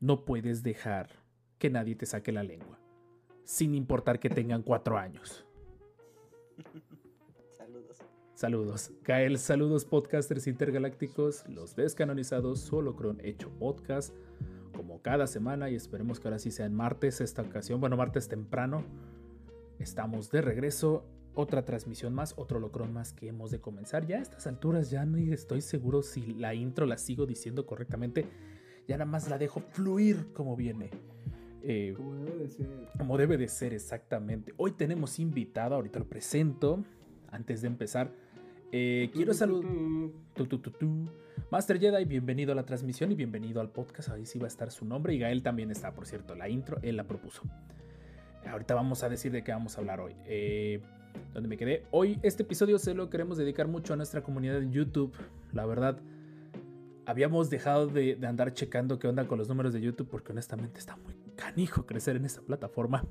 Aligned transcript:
no 0.00 0.24
puedes 0.24 0.62
dejar 0.62 1.10
que 1.58 1.70
nadie 1.70 1.94
te 1.94 2.06
saque 2.06 2.32
la 2.32 2.42
lengua, 2.42 2.80
sin 3.44 3.74
importar 3.74 4.18
que 4.18 4.30
tengan 4.30 4.62
cuatro 4.62 4.96
años. 4.96 5.46
Saludos. 7.56 7.98
Saludos. 8.34 8.92
Gael, 9.04 9.38
saludos 9.38 9.84
podcasters 9.84 10.46
intergalácticos, 10.46 11.46
los 11.48 11.76
descanonizados, 11.76 12.60
Solocron 12.60 13.20
hecho 13.22 13.50
podcast, 13.58 14.14
como 14.74 15.02
cada 15.02 15.26
semana 15.26 15.68
y 15.68 15.74
esperemos 15.74 16.18
que 16.18 16.28
ahora 16.28 16.38
sí 16.38 16.50
sea 16.50 16.64
en 16.64 16.74
martes 16.74 17.20
esta 17.20 17.42
ocasión, 17.42 17.80
bueno, 17.80 17.98
martes 17.98 18.28
temprano. 18.28 18.82
Estamos 19.78 20.30
de 20.30 20.40
regreso, 20.40 21.04
otra 21.34 21.64
transmisión 21.64 22.14
más, 22.14 22.34
otro 22.36 22.58
Holocron 22.58 22.92
más 22.92 23.12
que 23.12 23.28
hemos 23.28 23.50
de 23.50 23.60
comenzar. 23.60 24.06
Ya 24.06 24.16
a 24.16 24.22
estas 24.22 24.46
alturas 24.46 24.90
ya 24.90 25.04
no 25.04 25.18
estoy 25.18 25.60
seguro 25.60 26.02
si 26.02 26.34
la 26.34 26.54
intro 26.54 26.86
la 26.86 26.98
sigo 26.98 27.26
diciendo 27.26 27.66
correctamente, 27.66 28.26
ya 28.90 28.96
nada 28.98 29.08
más 29.08 29.30
la 29.30 29.38
dejo 29.38 29.60
fluir 29.60 30.32
como 30.32 30.56
viene. 30.56 30.90
Eh, 31.62 31.94
Como 31.96 32.16
debe 32.16 32.38
de 32.38 32.48
ser. 32.48 32.66
como 32.98 33.18
debe 33.18 33.38
de 33.38 33.46
ser 33.46 33.72
exactamente. 33.72 34.52
Hoy 34.56 34.72
tenemos 34.72 35.20
invitado, 35.20 35.76
ahorita 35.76 36.00
lo 36.00 36.06
presento. 36.06 36.82
Antes 37.30 37.62
de 37.62 37.68
empezar, 37.68 38.10
eh, 38.72 39.08
quiero 39.12 39.32
saludar. 39.32 39.70
Master 41.52 41.78
Jedi, 41.78 42.04
bienvenido 42.04 42.50
a 42.50 42.56
la 42.56 42.64
transmisión 42.66 43.12
y 43.12 43.14
bienvenido 43.14 43.60
al 43.60 43.70
podcast. 43.70 44.08
Ahí 44.08 44.26
sí 44.26 44.40
va 44.40 44.46
a 44.46 44.48
estar 44.48 44.72
su 44.72 44.84
nombre. 44.84 45.14
Y 45.14 45.20
Gael 45.20 45.44
también 45.44 45.70
está, 45.70 45.94
por 45.94 46.06
cierto. 46.06 46.34
La 46.34 46.48
intro, 46.48 46.78
él 46.82 46.96
la 46.96 47.04
propuso. 47.04 47.42
Ahorita 48.44 48.74
vamos 48.74 49.04
a 49.04 49.08
decir 49.08 49.30
de 49.30 49.44
qué 49.44 49.52
vamos 49.52 49.76
a 49.76 49.82
hablar 49.82 50.00
hoy. 50.00 50.16
Eh, 50.26 50.80
¿Dónde 51.32 51.48
me 51.48 51.56
quedé? 51.56 51.84
Hoy 51.92 52.18
este 52.24 52.42
episodio 52.42 52.76
se 52.80 52.94
lo 52.94 53.08
queremos 53.08 53.38
dedicar 53.38 53.68
mucho 53.68 53.92
a 53.92 53.96
nuestra 53.96 54.24
comunidad 54.24 54.60
en 54.60 54.72
YouTube. 54.72 55.14
La 55.52 55.64
verdad, 55.64 56.00
habíamos 57.10 57.50
dejado 57.50 57.86
de, 57.86 58.14
de 58.16 58.26
andar 58.26 58.52
checando 58.52 58.98
qué 58.98 59.08
onda 59.08 59.26
con 59.26 59.38
los 59.38 59.48
números 59.48 59.72
de 59.72 59.80
YouTube 59.80 60.08
porque 60.08 60.32
honestamente 60.32 60.78
está 60.78 60.96
muy 60.96 61.14
canijo 61.36 61.86
crecer 61.86 62.16
en 62.16 62.24
esta 62.24 62.40
plataforma. 62.40 63.04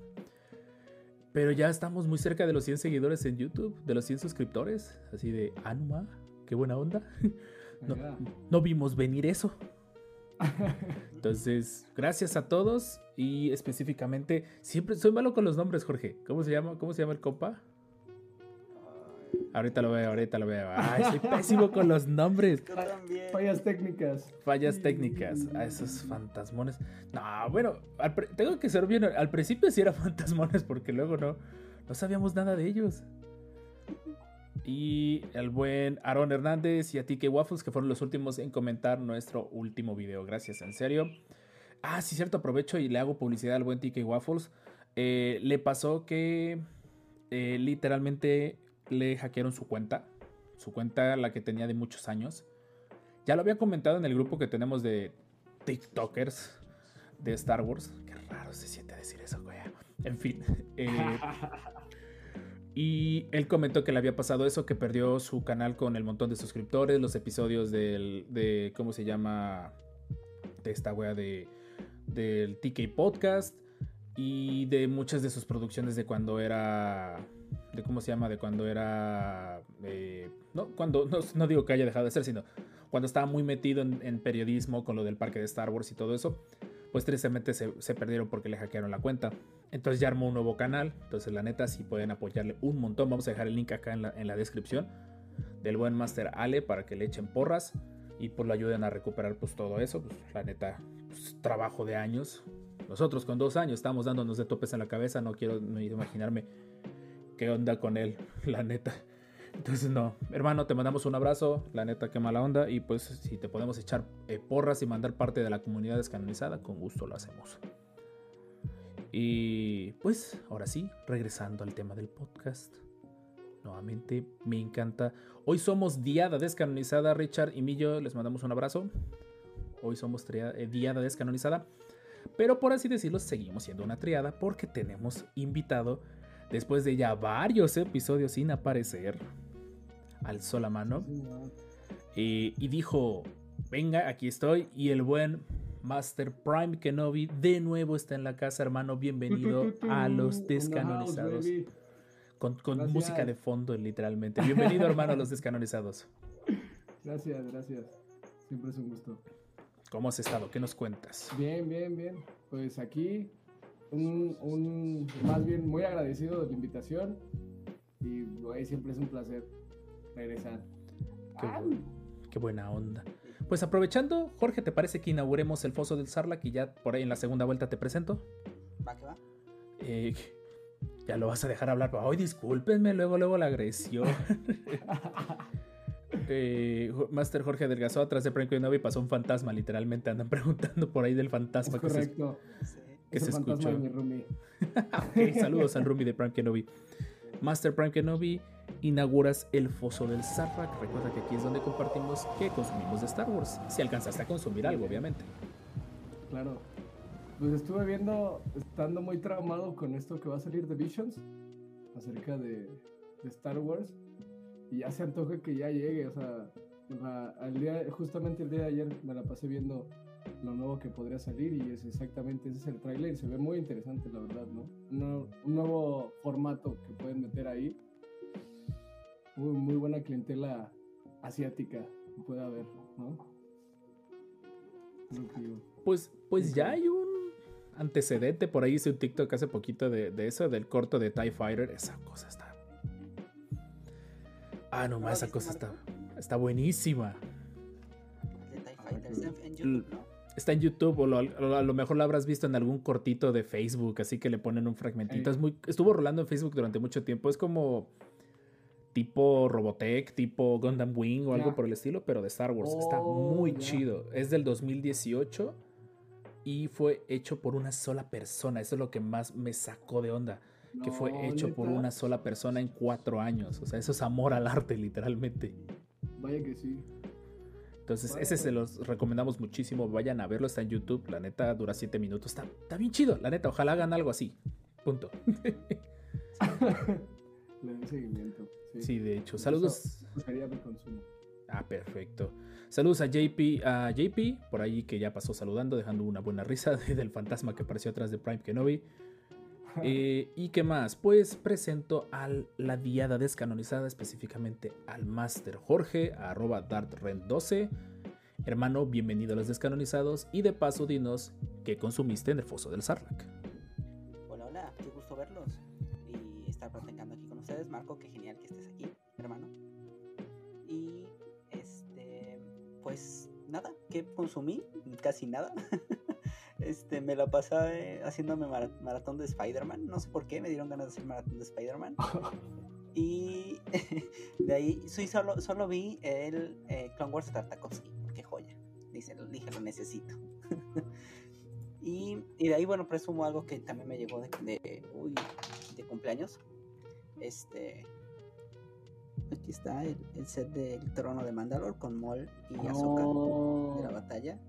Pero 1.32 1.52
ya 1.52 1.70
estamos 1.70 2.08
muy 2.08 2.18
cerca 2.18 2.48
de 2.48 2.54
los 2.54 2.64
100 2.66 2.80
seguidores 2.80 3.26
en 3.26 3.38
YouTube, 3.38 3.76
de 3.86 3.94
los 3.94 4.06
100 4.06 4.20
suscriptores. 4.20 5.00
Así 5.14 5.32
de, 5.32 5.54
Anuma, 5.64 6.08
qué 6.46 6.56
buena 6.56 6.78
onda. 6.78 7.02
No, 7.82 7.96
no 8.50 8.62
vimos 8.62 8.98
venir 8.98 9.26
eso. 9.26 9.54
Entonces, 11.14 11.88
gracias 11.96 12.36
a 12.36 12.50
todos 12.50 13.00
y 13.16 13.52
específicamente, 13.52 14.44
siempre 14.60 14.98
soy 14.98 15.14
malo 15.14 15.34
con 15.34 15.46
los 15.46 15.56
nombres, 15.56 15.86
Jorge. 15.86 16.18
¿Cómo 16.28 16.44
se 16.44 16.52
llama? 16.52 16.78
¿Cómo 16.78 16.94
se 16.94 17.04
llama 17.04 17.14
el 17.14 17.22
compa? 17.22 17.62
Ahorita 19.54 19.82
lo 19.82 19.92
veo, 19.92 20.10
ahorita 20.10 20.38
lo 20.38 20.46
veo. 20.46 20.70
Ay, 20.76 21.04
soy 21.06 21.20
pésimo 21.20 21.72
con 21.72 21.88
los 21.88 22.08
nombres. 22.08 22.64
Yo 22.66 22.76
también. 22.76 23.26
Fallas 23.32 23.64
técnicas. 23.64 24.34
Fallas 24.44 24.82
técnicas 24.82 25.48
a 25.56 25.66
esos 25.66 26.04
fantasmones. 26.04 26.78
No, 27.12 27.22
bueno, 27.50 27.78
tengo 28.36 28.60
que 28.60 28.70
ser 28.70 28.86
bien. 28.86 29.04
Al 29.04 29.30
principio 29.30 29.72
sí 29.72 29.82
eran 29.82 29.94
fantasmones 29.96 30.64
porque 30.64 30.94
luego 30.94 31.18
no, 31.18 31.38
no 31.88 31.96
sabíamos 31.96 32.36
nada 32.36 32.56
de 32.56 32.66
ellos. 32.66 33.04
Y 34.66 35.24
el 35.34 35.50
buen 35.50 36.00
Aaron 36.04 36.32
Hernández 36.32 36.94
y 36.94 37.00
a 37.00 37.06
TK 37.06 37.26
Waffles 37.32 37.64
que 37.64 37.72
fueron 37.72 37.90
los 37.90 38.02
últimos 38.02 38.38
en 38.38 38.52
comentar 38.52 39.00
nuestro 39.00 39.48
último 39.52 39.96
video. 39.96 40.26
Gracias, 40.26 40.62
en 40.62 40.74
serio. 40.74 41.10
Ah, 41.82 42.02
sí, 42.02 42.16
cierto, 42.16 42.38
aprovecho 42.38 42.78
y 42.78 42.88
le 42.88 43.00
hago 43.00 43.18
publicidad 43.18 43.56
al 43.56 43.64
buen 43.64 43.80
TK 43.80 44.06
Waffles. 44.06 44.52
Eh, 44.96 45.40
le 45.42 45.60
pasó 45.60 46.06
que 46.06 46.60
eh, 47.32 47.58
literalmente 47.60 48.60
le 48.90 49.18
hackearon 49.18 49.54
su 49.54 49.68
cuenta. 49.68 50.06
Su 50.58 50.72
cuenta, 50.72 51.16
la 51.16 51.32
que 51.32 51.42
tenía 51.42 51.68
de 51.68 51.74
muchos 51.74 52.08
años. 52.08 52.46
Ya 53.26 53.36
lo 53.36 53.42
había 53.42 53.58
comentado 53.58 53.98
en 53.98 54.06
el 54.06 54.14
grupo 54.14 54.38
que 54.38 54.48
tenemos 54.48 54.84
de 54.84 55.12
TikTokers 55.66 56.60
de 57.20 57.34
Star 57.34 57.62
Wars. 57.62 57.94
Qué 58.06 58.16
raro 58.16 58.54
se 58.54 58.68
siente 58.68 58.96
decir 58.96 59.22
eso, 59.22 59.42
güey. 59.44 59.58
En 60.04 60.18
fin. 60.18 60.44
eh, 60.78 60.90
y 62.76 63.28
él 63.32 63.48
comentó 63.48 63.84
que 63.84 63.92
le 63.92 64.00
había 64.00 64.16
pasado 64.16 64.46
eso, 64.46 64.66
que 64.66 64.76
perdió 64.76 65.20
su 65.20 65.44
canal 65.44 65.76
con 65.76 65.96
el 65.96 66.04
montón 66.04 66.30
de 66.30 66.36
suscriptores, 66.36 67.00
los 67.00 67.16
episodios 67.16 67.72
del, 67.72 68.26
de, 68.30 68.74
¿cómo 68.76 68.94
se 68.94 69.06
llama? 69.06 69.74
De 70.64 70.72
esta 70.72 70.94
wea 70.94 71.14
de, 71.14 71.48
del 72.08 72.60
TK 72.60 72.94
Podcast 72.96 73.56
y 74.16 74.66
de 74.66 74.88
muchas 74.88 75.22
de 75.22 75.30
sus 75.30 75.46
producciones 75.46 75.96
de 75.96 76.06
cuando 76.06 76.40
era, 76.40 77.26
de 77.74 77.84
cómo 77.84 78.02
se 78.02 78.12
llama, 78.12 78.30
de 78.30 78.38
cuando 78.38 78.68
era, 78.68 79.62
eh, 79.84 80.30
no, 80.54 80.68
cuando, 80.76 81.06
no, 81.06 81.20
no 81.36 81.48
digo 81.48 81.66
que 81.66 81.74
haya 81.74 81.86
dejado 81.86 82.06
de 82.06 82.12
ser, 82.12 82.24
sino 82.24 82.44
cuando 82.90 83.06
estaba 83.06 83.26
muy 83.26 83.44
metido 83.44 83.82
en, 83.82 84.20
periodismo 84.20 84.84
con 84.84 84.96
lo 84.96 85.04
del 85.04 85.16
parque 85.16 85.40
de 85.40 85.46
Star 85.46 85.70
Wars 85.70 85.92
y 85.92 85.96
todo 85.96 86.16
eso, 86.16 86.44
pues 86.92 87.06
tristemente 87.06 87.54
se, 87.54 87.72
se 87.80 87.94
perdieron 87.94 88.28
porque 88.28 88.50
le 88.50 88.58
hackearon 88.58 88.90
la 88.90 89.00
cuenta. 89.00 89.32
Entonces 89.72 90.00
ya 90.00 90.08
armó 90.08 90.28
un 90.28 90.34
nuevo 90.34 90.58
canal. 90.58 90.94
Entonces 91.04 91.32
la 91.32 91.44
neta 91.44 91.68
si 91.68 91.84
pueden 91.84 92.10
apoyarle 92.10 92.56
un 92.62 92.80
montón. 92.80 93.10
Vamos 93.10 93.28
a 93.28 93.32
dejar 93.32 93.48
el 93.48 93.56
link 93.56 93.72
acá 93.72 93.94
en 93.94 94.02
la, 94.02 94.14
en 94.18 94.26
la 94.26 94.36
descripción 94.36 94.88
del 95.62 95.78
buen 95.78 95.94
Master 95.94 96.32
Ale 96.34 96.62
para 96.62 96.86
que 96.86 96.96
le 96.96 97.06
echen 97.06 97.28
porras 97.28 97.74
y 98.18 98.30
pues 98.30 98.48
lo 98.48 98.54
ayuden 98.54 98.84
a 98.84 98.90
recuperar 98.90 99.36
pues 99.36 99.56
todo 99.56 99.80
eso. 99.80 100.02
Pues 100.02 100.16
la 100.34 100.44
neta, 100.44 100.80
pues, 101.10 101.38
trabajo 101.42 101.86
de 101.86 101.96
años. 101.96 102.44
Nosotros 102.88 103.24
con 103.24 103.38
dos 103.38 103.56
años 103.56 103.74
estamos 103.74 104.06
dándonos 104.06 104.38
de 104.38 104.46
topes 104.46 104.74
en 104.74 104.80
la 104.80 104.88
cabeza. 104.88 105.22
No 105.22 105.34
quiero 105.34 105.58
imaginarme 105.58 106.46
qué 107.40 107.50
onda 107.50 107.80
con 107.80 107.96
él, 107.96 108.18
la 108.46 108.64
neta. 108.64 108.94
Entonces, 109.56 109.90
no, 109.90 110.16
hermano, 110.32 110.68
te 110.68 110.76
mandamos 110.76 111.06
un 111.06 111.16
abrazo, 111.16 111.66
la 111.74 111.86
neta, 111.86 112.12
qué 112.12 112.20
mala 112.20 112.42
onda. 112.42 112.70
Y 112.70 112.82
pues, 112.82 113.02
si 113.04 113.38
te 113.38 113.48
podemos 113.50 113.78
echar 113.80 114.04
eh, 114.28 114.40
porras 114.40 114.82
y 114.82 114.86
mandar 114.86 115.14
parte 115.14 115.42
de 115.42 115.50
la 115.50 115.60
comunidad 115.60 115.96
descanonizada, 115.98 116.62
con 116.62 116.80
gusto 116.80 117.08
lo 117.08 117.16
hacemos. 117.16 117.58
Y 119.12 119.94
pues, 119.94 120.40
ahora 120.50 120.68
sí, 120.68 120.90
regresando 121.08 121.64
al 121.64 121.74
tema 121.74 121.96
del 121.96 122.10
podcast. 122.10 122.76
Nuevamente, 123.64 124.26
me 124.46 124.60
encanta. 124.60 125.14
Hoy 125.46 125.60
somos 125.60 126.04
Diada 126.04 126.38
Descanonizada, 126.38 127.14
Richard 127.14 127.54
y 127.56 127.62
Millo, 127.62 128.00
les 128.02 128.16
mandamos 128.16 128.44
un 128.44 128.52
abrazo. 128.52 128.90
Hoy 129.82 129.96
somos 129.96 130.26
tria- 130.26 130.54
eh, 130.56 130.68
Diada 130.68 131.02
Descanonizada. 131.02 131.66
Pero 132.38 132.60
por 132.60 132.72
así 132.74 132.88
decirlo, 132.88 133.20
seguimos 133.20 133.64
siendo 133.64 133.84
una 133.84 133.98
triada 134.00 134.38
porque 134.40 134.68
tenemos 134.68 135.26
invitado, 135.36 136.02
después 136.52 136.84
de 136.84 136.96
ya 136.96 137.16
varios 137.16 137.78
episodios 137.78 138.34
sin 138.34 138.52
aparecer, 138.52 139.18
al 140.24 140.42
sol 140.42 140.66
a 140.66 140.70
mano. 140.70 141.04
Eh, 142.16 142.54
y 142.58 142.68
dijo, 142.68 143.24
venga, 143.70 144.08
aquí 144.08 144.28
estoy. 144.28 144.68
Y 144.76 144.90
el 144.90 145.02
buen 145.02 145.42
Master 145.82 146.32
Prime 146.32 146.80
Kenobi 146.80 147.28
de 147.28 147.60
nuevo 147.60 147.96
está 147.96 148.16
en 148.16 148.24
la 148.24 148.36
casa, 148.36 148.64
hermano. 148.64 148.98
Bienvenido 148.98 149.74
a 149.90 150.10
los 150.10 150.46
descanonizados. 150.48 151.46
Con, 152.38 152.56
con 152.56 152.92
música 152.92 153.26
de 153.26 153.36
fondo, 153.36 153.76
literalmente. 153.76 154.42
Bienvenido, 154.46 154.86
hermano, 154.86 155.14
a 155.14 155.16
los 155.16 155.30
descanonizados. 155.30 156.08
Gracias, 157.04 157.52
gracias. 157.52 157.86
Siempre 158.48 158.72
es 158.72 158.78
un 158.78 158.90
gusto. 158.90 159.22
¿Cómo 159.90 160.10
has 160.10 160.20
estado? 160.20 160.52
¿Qué 160.52 160.60
nos 160.60 160.76
cuentas? 160.76 161.32
Bien, 161.38 161.68
bien, 161.68 161.96
bien. 161.96 162.16
Pues 162.50 162.78
aquí, 162.78 163.32
un, 163.92 164.38
un- 164.42 165.08
más 165.26 165.46
bien 165.46 165.68
muy 165.68 165.84
agradecido 165.84 166.42
de 166.42 166.48
la 166.48 166.54
invitación. 166.54 167.18
Y 168.02 168.24
güey, 168.42 168.66
siempre 168.66 168.92
es 168.94 168.98
un 168.98 169.08
placer 169.08 169.44
regresar. 170.16 170.62
Qué, 171.40 171.48
Ah, 171.48 171.62
bu- 171.62 171.78
qué 172.30 172.40
buena 172.40 172.70
onda. 172.72 173.04
Pues 173.48 173.64
aprovechando, 173.64 174.32
Jorge, 174.38 174.62
¿te 174.62 174.72
parece 174.72 175.02
que 175.02 175.10
inauguremos 175.12 175.66
el 175.66 175.72
foso 175.74 175.96
del 175.98 176.08
Sarlacc 176.08 176.46
y 176.46 176.52
ya 176.52 176.74
por 176.76 176.96
ahí 176.96 177.02
en 177.04 177.10
la 177.10 177.16
segunda 177.16 177.46
vuelta 177.46 177.68
te 177.70 177.78
presento? 177.78 178.22
Va 178.88 178.96
que 178.96 179.06
va. 179.06 179.18
Eh, 179.82 180.14
ya 181.08 181.18
lo 181.18 181.28
vas 181.28 181.44
a 181.44 181.48
dejar 181.48 181.70
hablar. 181.70 181.92
Ay, 182.00 182.18
discúlpenme, 182.18 182.94
luego, 182.94 183.18
luego 183.18 183.38
la 183.38 183.48
agresión. 183.48 184.08
Eh, 186.32 186.92
Master 187.12 187.42
Jorge 187.44 187.66
adelgazó 187.66 188.02
atrás 188.02 188.24
de 188.24 188.32
Franco 188.32 188.60
Novi 188.60 188.76
y 188.78 188.80
pasó 188.80 189.00
un 189.00 189.08
fantasma, 189.10 189.54
literalmente. 189.54 190.10
Andan 190.10 190.30
preguntando 190.30 190.92
por 190.92 191.06
ahí 191.06 191.14
del 191.14 191.28
es 191.28 191.32
fantasma 191.32 191.80
que 191.80 191.90
se, 191.90 191.94
correcto. 191.96 192.38
Sí. 192.64 192.80
Que 193.10 193.18
es 193.18 193.24
se 193.26 193.32
escuchó. 193.32 193.70
de 193.72 193.78
mi 193.80 193.90
roomie. 193.90 194.26
Ok, 194.76 195.34
saludos 195.40 195.76
al 195.76 195.86
Rumi 195.86 196.04
de 196.04 196.14
Prime 196.14 196.32
Kenobi. 196.34 196.66
Master 197.42 197.74
Prime 197.74 197.92
Kenobi, 197.92 198.42
inauguras 198.82 199.48
el 199.54 199.70
foso 199.70 200.06
del 200.08 200.22
Sarlacc. 200.24 200.82
Recuerda 200.82 201.14
que 201.14 201.22
aquí 201.22 201.36
es 201.36 201.44
donde 201.44 201.62
compartimos 201.62 202.28
qué 202.38 202.50
consumimos 202.50 203.00
de 203.00 203.06
Star 203.08 203.30
Wars. 203.30 203.60
Si 203.70 203.82
alcanzaste 203.82 204.22
a 204.22 204.28
consumir 204.28 204.68
algo, 204.68 204.86
obviamente. 204.86 205.24
claro. 206.30 206.58
Pues 207.40 207.54
estuve 207.54 207.86
viendo, 207.86 208.42
estando 208.58 209.02
muy 209.02 209.18
traumado 209.18 209.74
con 209.74 209.96
esto 209.96 210.20
que 210.20 210.28
va 210.28 210.36
a 210.36 210.40
salir 210.42 210.68
de 210.68 210.76
Visions, 210.76 211.22
acerca 211.96 212.38
de, 212.38 212.68
de 213.24 213.30
Star 213.30 213.58
Wars, 213.60 213.96
y 214.72 214.80
ya 214.80 214.92
se 214.92 215.04
antoja 215.04 215.38
que 215.38 215.56
ya 215.56 215.70
llegue, 215.70 216.06
o 216.08 216.12
sea, 216.12 216.52
la- 217.02 217.30
al 217.40 217.54
día, 217.54 217.82
justamente 217.92 218.44
el 218.44 218.50
día 218.50 218.60
de 218.64 218.66
ayer 218.66 218.88
me 219.04 219.14
la 219.14 219.24
pasé 219.24 219.48
viendo 219.48 219.88
lo 220.44 220.54
nuevo 220.54 220.80
que 220.80 220.90
podría 220.90 221.20
salir 221.20 221.54
y 221.54 221.72
es 221.72 221.86
exactamente, 221.86 222.50
ese 222.50 222.60
es 222.60 222.68
el 222.68 222.80
tráiler 222.80 223.14
y 223.14 223.18
se 223.18 223.28
ve 223.28 223.38
muy 223.38 223.58
interesante, 223.58 224.10
la 224.12 224.20
verdad, 224.20 224.48
¿no? 224.48 225.28
Un 225.44 225.56
nuevo 225.56 226.14
formato 226.24 226.78
que 226.88 226.94
pueden 226.94 227.22
meter 227.22 227.48
ahí. 227.48 227.76
Muy, 229.36 229.54
muy 229.54 229.76
buena 229.76 230.02
clientela 230.02 230.72
asiática 231.22 231.86
puede 232.26 232.42
haber, 232.42 232.66
¿no? 232.98 233.18
Pues, 235.84 236.12
pues 236.30 236.54
ya 236.54 236.72
hay 236.72 236.88
un 236.88 237.08
antecedente. 237.76 238.48
Por 238.48 238.64
ahí 238.64 238.76
hice 238.76 238.92
un 238.92 238.98
TikTok 238.98 239.34
hace 239.34 239.48
poquito 239.48 239.90
de, 239.90 240.12
de 240.12 240.28
eso, 240.28 240.50
del 240.50 240.68
corto 240.68 241.00
de 241.00 241.10
TIE 241.10 241.32
Fighter. 241.32 241.72
Esa 241.72 241.98
cosa 242.04 242.28
está. 242.28 242.56
Ah, 244.72 244.88
no, 244.88 245.00
¿No 245.00 245.06
más, 245.06 245.24
esa 245.24 245.32
cosa 245.32 245.52
está, 245.52 245.74
está 246.18 246.36
buenísima. 246.36 247.16
De 248.52 248.60
TIE 248.60 248.76
Fighter. 248.76 249.46
en 249.46 249.56
YouTube, 249.56 249.86
¿no? 249.92 250.09
Está 250.36 250.54
en 250.54 250.62
YouTube 250.62 250.98
o 251.00 251.08
lo- 251.08 251.18
a 251.58 251.64
lo 251.64 251.74
mejor 251.74 251.98
lo 251.98 252.04
habrás 252.04 252.26
visto 252.26 252.48
en 252.48 252.56
algún 252.56 252.80
cortito 252.80 253.32
de 253.32 253.44
Facebook, 253.44 254.00
así 254.02 254.20
que 254.20 254.30
le 254.30 254.38
ponen 254.38 254.68
un 254.68 254.76
fragmentito. 254.76 255.30
Es 255.30 255.38
muy, 255.38 255.56
estuvo 255.68 255.92
rolando 255.94 256.22
en 256.22 256.28
Facebook 256.28 256.54
durante 256.56 256.80
mucho 256.80 257.04
tiempo. 257.04 257.30
Es 257.30 257.38
como 257.38 257.88
tipo 258.94 259.48
Robotech, 259.50 260.14
tipo 260.14 260.60
Gundam 260.60 260.94
Wing 260.98 261.28
o 261.28 261.34
algo 261.34 261.56
por 261.56 261.66
el 261.66 261.74
estilo, 261.74 262.04
pero 262.06 262.22
de 262.22 262.28
Star 262.28 262.52
Wars. 262.52 262.74
Está 262.76 263.00
Oh, 263.02 263.36
muy 263.36 263.54
chido. 263.56 264.06
Es 264.14 264.30
del 264.30 264.44
2018 264.44 265.54
y 266.44 266.68
fue 266.68 267.04
hecho 267.08 267.40
por 267.42 267.56
una 267.56 267.72
sola 267.72 268.10
persona. 268.10 268.62
Eso 268.62 268.76
es 268.76 268.80
lo 268.80 268.90
que 268.92 269.00
más 269.00 269.36
me 269.36 269.54
sacó 269.54 270.02
de 270.02 270.12
onda. 270.12 270.40
Que 270.84 270.92
fue 270.92 271.28
hecho 271.28 271.54
por 271.56 271.68
una 271.68 271.90
sola 271.92 272.22
persona 272.22 272.60
en 272.62 272.68
cuatro 272.68 273.20
años. 273.20 273.60
O 273.62 273.66
sea, 273.66 273.80
eso 273.80 273.92
es 273.92 274.02
amor 274.04 274.34
al 274.34 274.46
arte, 274.48 274.78
literalmente. 274.78 275.54
Vaya 276.20 276.42
que 276.44 276.54
sí. 276.56 276.78
Entonces, 277.90 278.16
ese 278.20 278.38
se 278.38 278.52
los 278.52 278.86
recomendamos 278.86 279.40
muchísimo. 279.40 279.90
Vayan 279.90 280.22
a 280.22 280.28
verlo, 280.28 280.46
está 280.46 280.62
en 280.62 280.70
YouTube. 280.70 281.10
La 281.10 281.20
neta 281.20 281.52
dura 281.56 281.74
siete 281.74 281.98
minutos. 281.98 282.34
Está, 282.34 282.44
está 282.44 282.78
bien 282.78 282.92
chido, 282.92 283.18
la 283.20 283.32
neta. 283.32 283.50
Ojalá 283.50 283.72
hagan 283.72 283.94
algo 283.94 284.12
así. 284.12 284.38
Punto. 284.84 285.10
Le 287.64 287.74
den 287.74 287.88
seguimiento. 287.88 288.48
Sí. 288.74 288.82
Sí, 288.84 289.00
de 289.00 289.18
hecho. 289.18 289.40
Saludos. 289.40 290.04
eso 290.04 290.20
sería 290.24 290.46
mi 290.46 290.58
consumo. 290.58 291.02
Ah, 291.48 291.68
perfecto. 291.68 292.32
Saludos 292.70 293.02
a 293.02 293.08
JP, 293.08 293.66
a 293.66 293.90
JP, 293.90 294.52
por 294.52 294.62
ahí 294.62 294.84
que 294.84 295.00
ya 295.00 295.12
pasó 295.12 295.34
saludando, 295.34 295.76
dejando 295.76 296.04
una 296.04 296.20
buena 296.20 296.44
risa 296.44 296.76
del 296.96 297.10
fantasma 297.10 297.56
que 297.56 297.64
apareció 297.64 297.90
atrás 297.90 298.12
de 298.12 298.20
Prime 298.20 298.44
Kenobi. 298.44 298.84
Eh, 299.84 300.32
¿Y 300.36 300.50
qué 300.50 300.64
más? 300.64 300.96
Pues 300.96 301.36
presento 301.36 302.08
a 302.12 302.30
la 302.58 302.78
diada 302.78 303.18
descanonizada, 303.18 303.88
específicamente 303.88 304.74
al 304.88 305.06
Master 305.06 305.56
Jorge, 305.56 306.14
arroba 306.14 306.68
dartren12. 306.68 307.70
Hermano, 308.46 308.86
bienvenido 308.86 309.34
a 309.34 309.36
los 309.36 309.48
descanonizados 309.48 310.28
y 310.32 310.42
de 310.42 310.54
paso 310.54 310.86
dinos 310.86 311.34
qué 311.64 311.78
consumiste 311.78 312.32
en 312.32 312.40
el 312.40 312.46
foso 312.46 312.70
del 312.70 312.82
Sarlacc. 312.82 313.24
Hola, 314.30 314.46
hola, 314.48 314.74
qué 314.78 314.90
gusto 314.90 315.16
verlos 315.16 315.60
y 316.46 316.50
estar 316.50 316.72
platicando 316.72 317.16
aquí 317.16 317.28
con 317.28 317.40
ustedes. 317.40 317.68
Marco, 317.70 317.98
qué 318.00 318.10
genial 318.10 318.38
que 318.40 318.46
estés 318.46 318.68
aquí, 318.74 318.86
hermano. 319.18 319.48
Y 320.68 321.06
este, 321.52 322.42
pues 322.82 323.30
nada, 323.48 323.72
¿qué 323.90 324.06
consumí? 324.16 324.64
Casi 325.02 325.28
nada. 325.28 325.54
Este, 326.60 327.00
me 327.02 327.16
la 327.16 327.28
pasé 327.28 328.02
haciéndome 328.04 328.48
mara- 328.48 328.72
maratón 328.82 329.18
de 329.18 329.26
Spider-Man. 329.26 329.86
No 329.88 330.00
sé 330.00 330.10
por 330.10 330.28
qué, 330.28 330.42
me 330.42 330.50
dieron 330.50 330.70
ganas 330.70 330.88
de 330.88 330.92
hacer 330.94 331.06
maratón 331.06 331.38
de 331.38 331.44
Spider-Man. 331.44 331.96
Y 332.96 333.60
de 334.40 334.54
ahí 334.54 334.82
sí, 334.88 335.08
solo, 335.08 335.40
solo 335.40 335.68
vi 335.68 336.00
el 336.02 336.58
eh, 336.70 336.92
Clone 336.98 337.14
Wars 337.14 337.28
de 337.28 337.34
Tartakovsky. 337.34 337.90
Qué 338.16 338.24
joya. 338.24 338.58
Dice, 338.92 339.16
dije, 339.32 339.52
lo 339.52 339.62
necesito. 339.62 340.16
y, 341.82 342.26
y 342.40 342.48
de 342.50 342.56
ahí, 342.56 342.66
bueno, 342.66 342.88
presumo 342.90 343.24
algo 343.26 343.46
que 343.46 343.60
también 343.60 343.88
me 343.88 343.98
llegó 343.98 344.20
de, 344.20 344.28
de, 344.42 344.84
uy, 344.96 345.14
de 345.78 345.84
cumpleaños. 345.84 346.40
Este. 347.22 347.86
Aquí 349.32 349.52
está 349.52 349.86
el, 349.86 349.96
el 350.18 350.26
set 350.26 350.50
del 350.50 350.92
trono 350.94 351.24
de 351.24 351.32
Mandalor 351.32 351.78
con 351.78 351.96
Mol 351.98 352.28
y 352.50 352.68
Ahsoka 352.68 353.04
de 353.78 353.84
la 353.84 353.90
No. 353.90 353.94
batalla. 353.94 354.40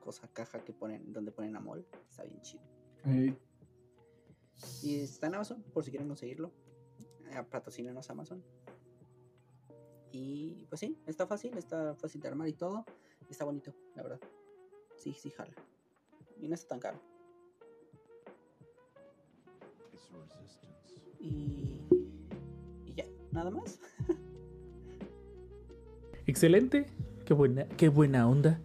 Cosa 0.00 0.28
caja 0.28 0.62
que 0.64 0.72
ponen 0.72 1.12
donde 1.12 1.32
ponen 1.32 1.56
a 1.56 1.60
Mol. 1.60 1.86
Está 2.08 2.24
bien 2.24 2.40
chido. 2.42 2.62
Y 4.82 5.00
está 5.00 5.26
en 5.26 5.34
Amazon, 5.34 5.62
por 5.72 5.84
si 5.84 5.90
quieren 5.90 6.08
conseguirlo. 6.08 6.52
Eh, 7.30 7.42
patrocínenos 7.50 8.08
Amazon. 8.10 8.42
Y 10.12 10.66
pues 10.66 10.80
sí, 10.80 10.96
está 11.06 11.26
fácil, 11.26 11.56
está 11.58 11.94
fácil 11.96 12.20
de 12.20 12.28
armar 12.28 12.48
y 12.48 12.52
todo. 12.52 12.84
y 13.28 13.32
Está 13.32 13.44
bonito, 13.44 13.74
la 13.96 14.02
verdad. 14.02 14.20
Sí, 14.96 15.12
sí, 15.14 15.30
jala. 15.30 15.54
Y 16.40 16.48
no 16.48 16.54
está 16.54 16.68
tan 16.68 16.80
caro. 16.80 17.00
Y, 21.18 21.80
y 22.84 22.94
ya, 22.94 23.06
nada 23.32 23.50
más. 23.50 23.80
Excelente, 26.26 26.86
qué 27.24 27.34
buena, 27.34 27.66
qué 27.76 27.88
buena 27.88 28.28
onda. 28.28 28.60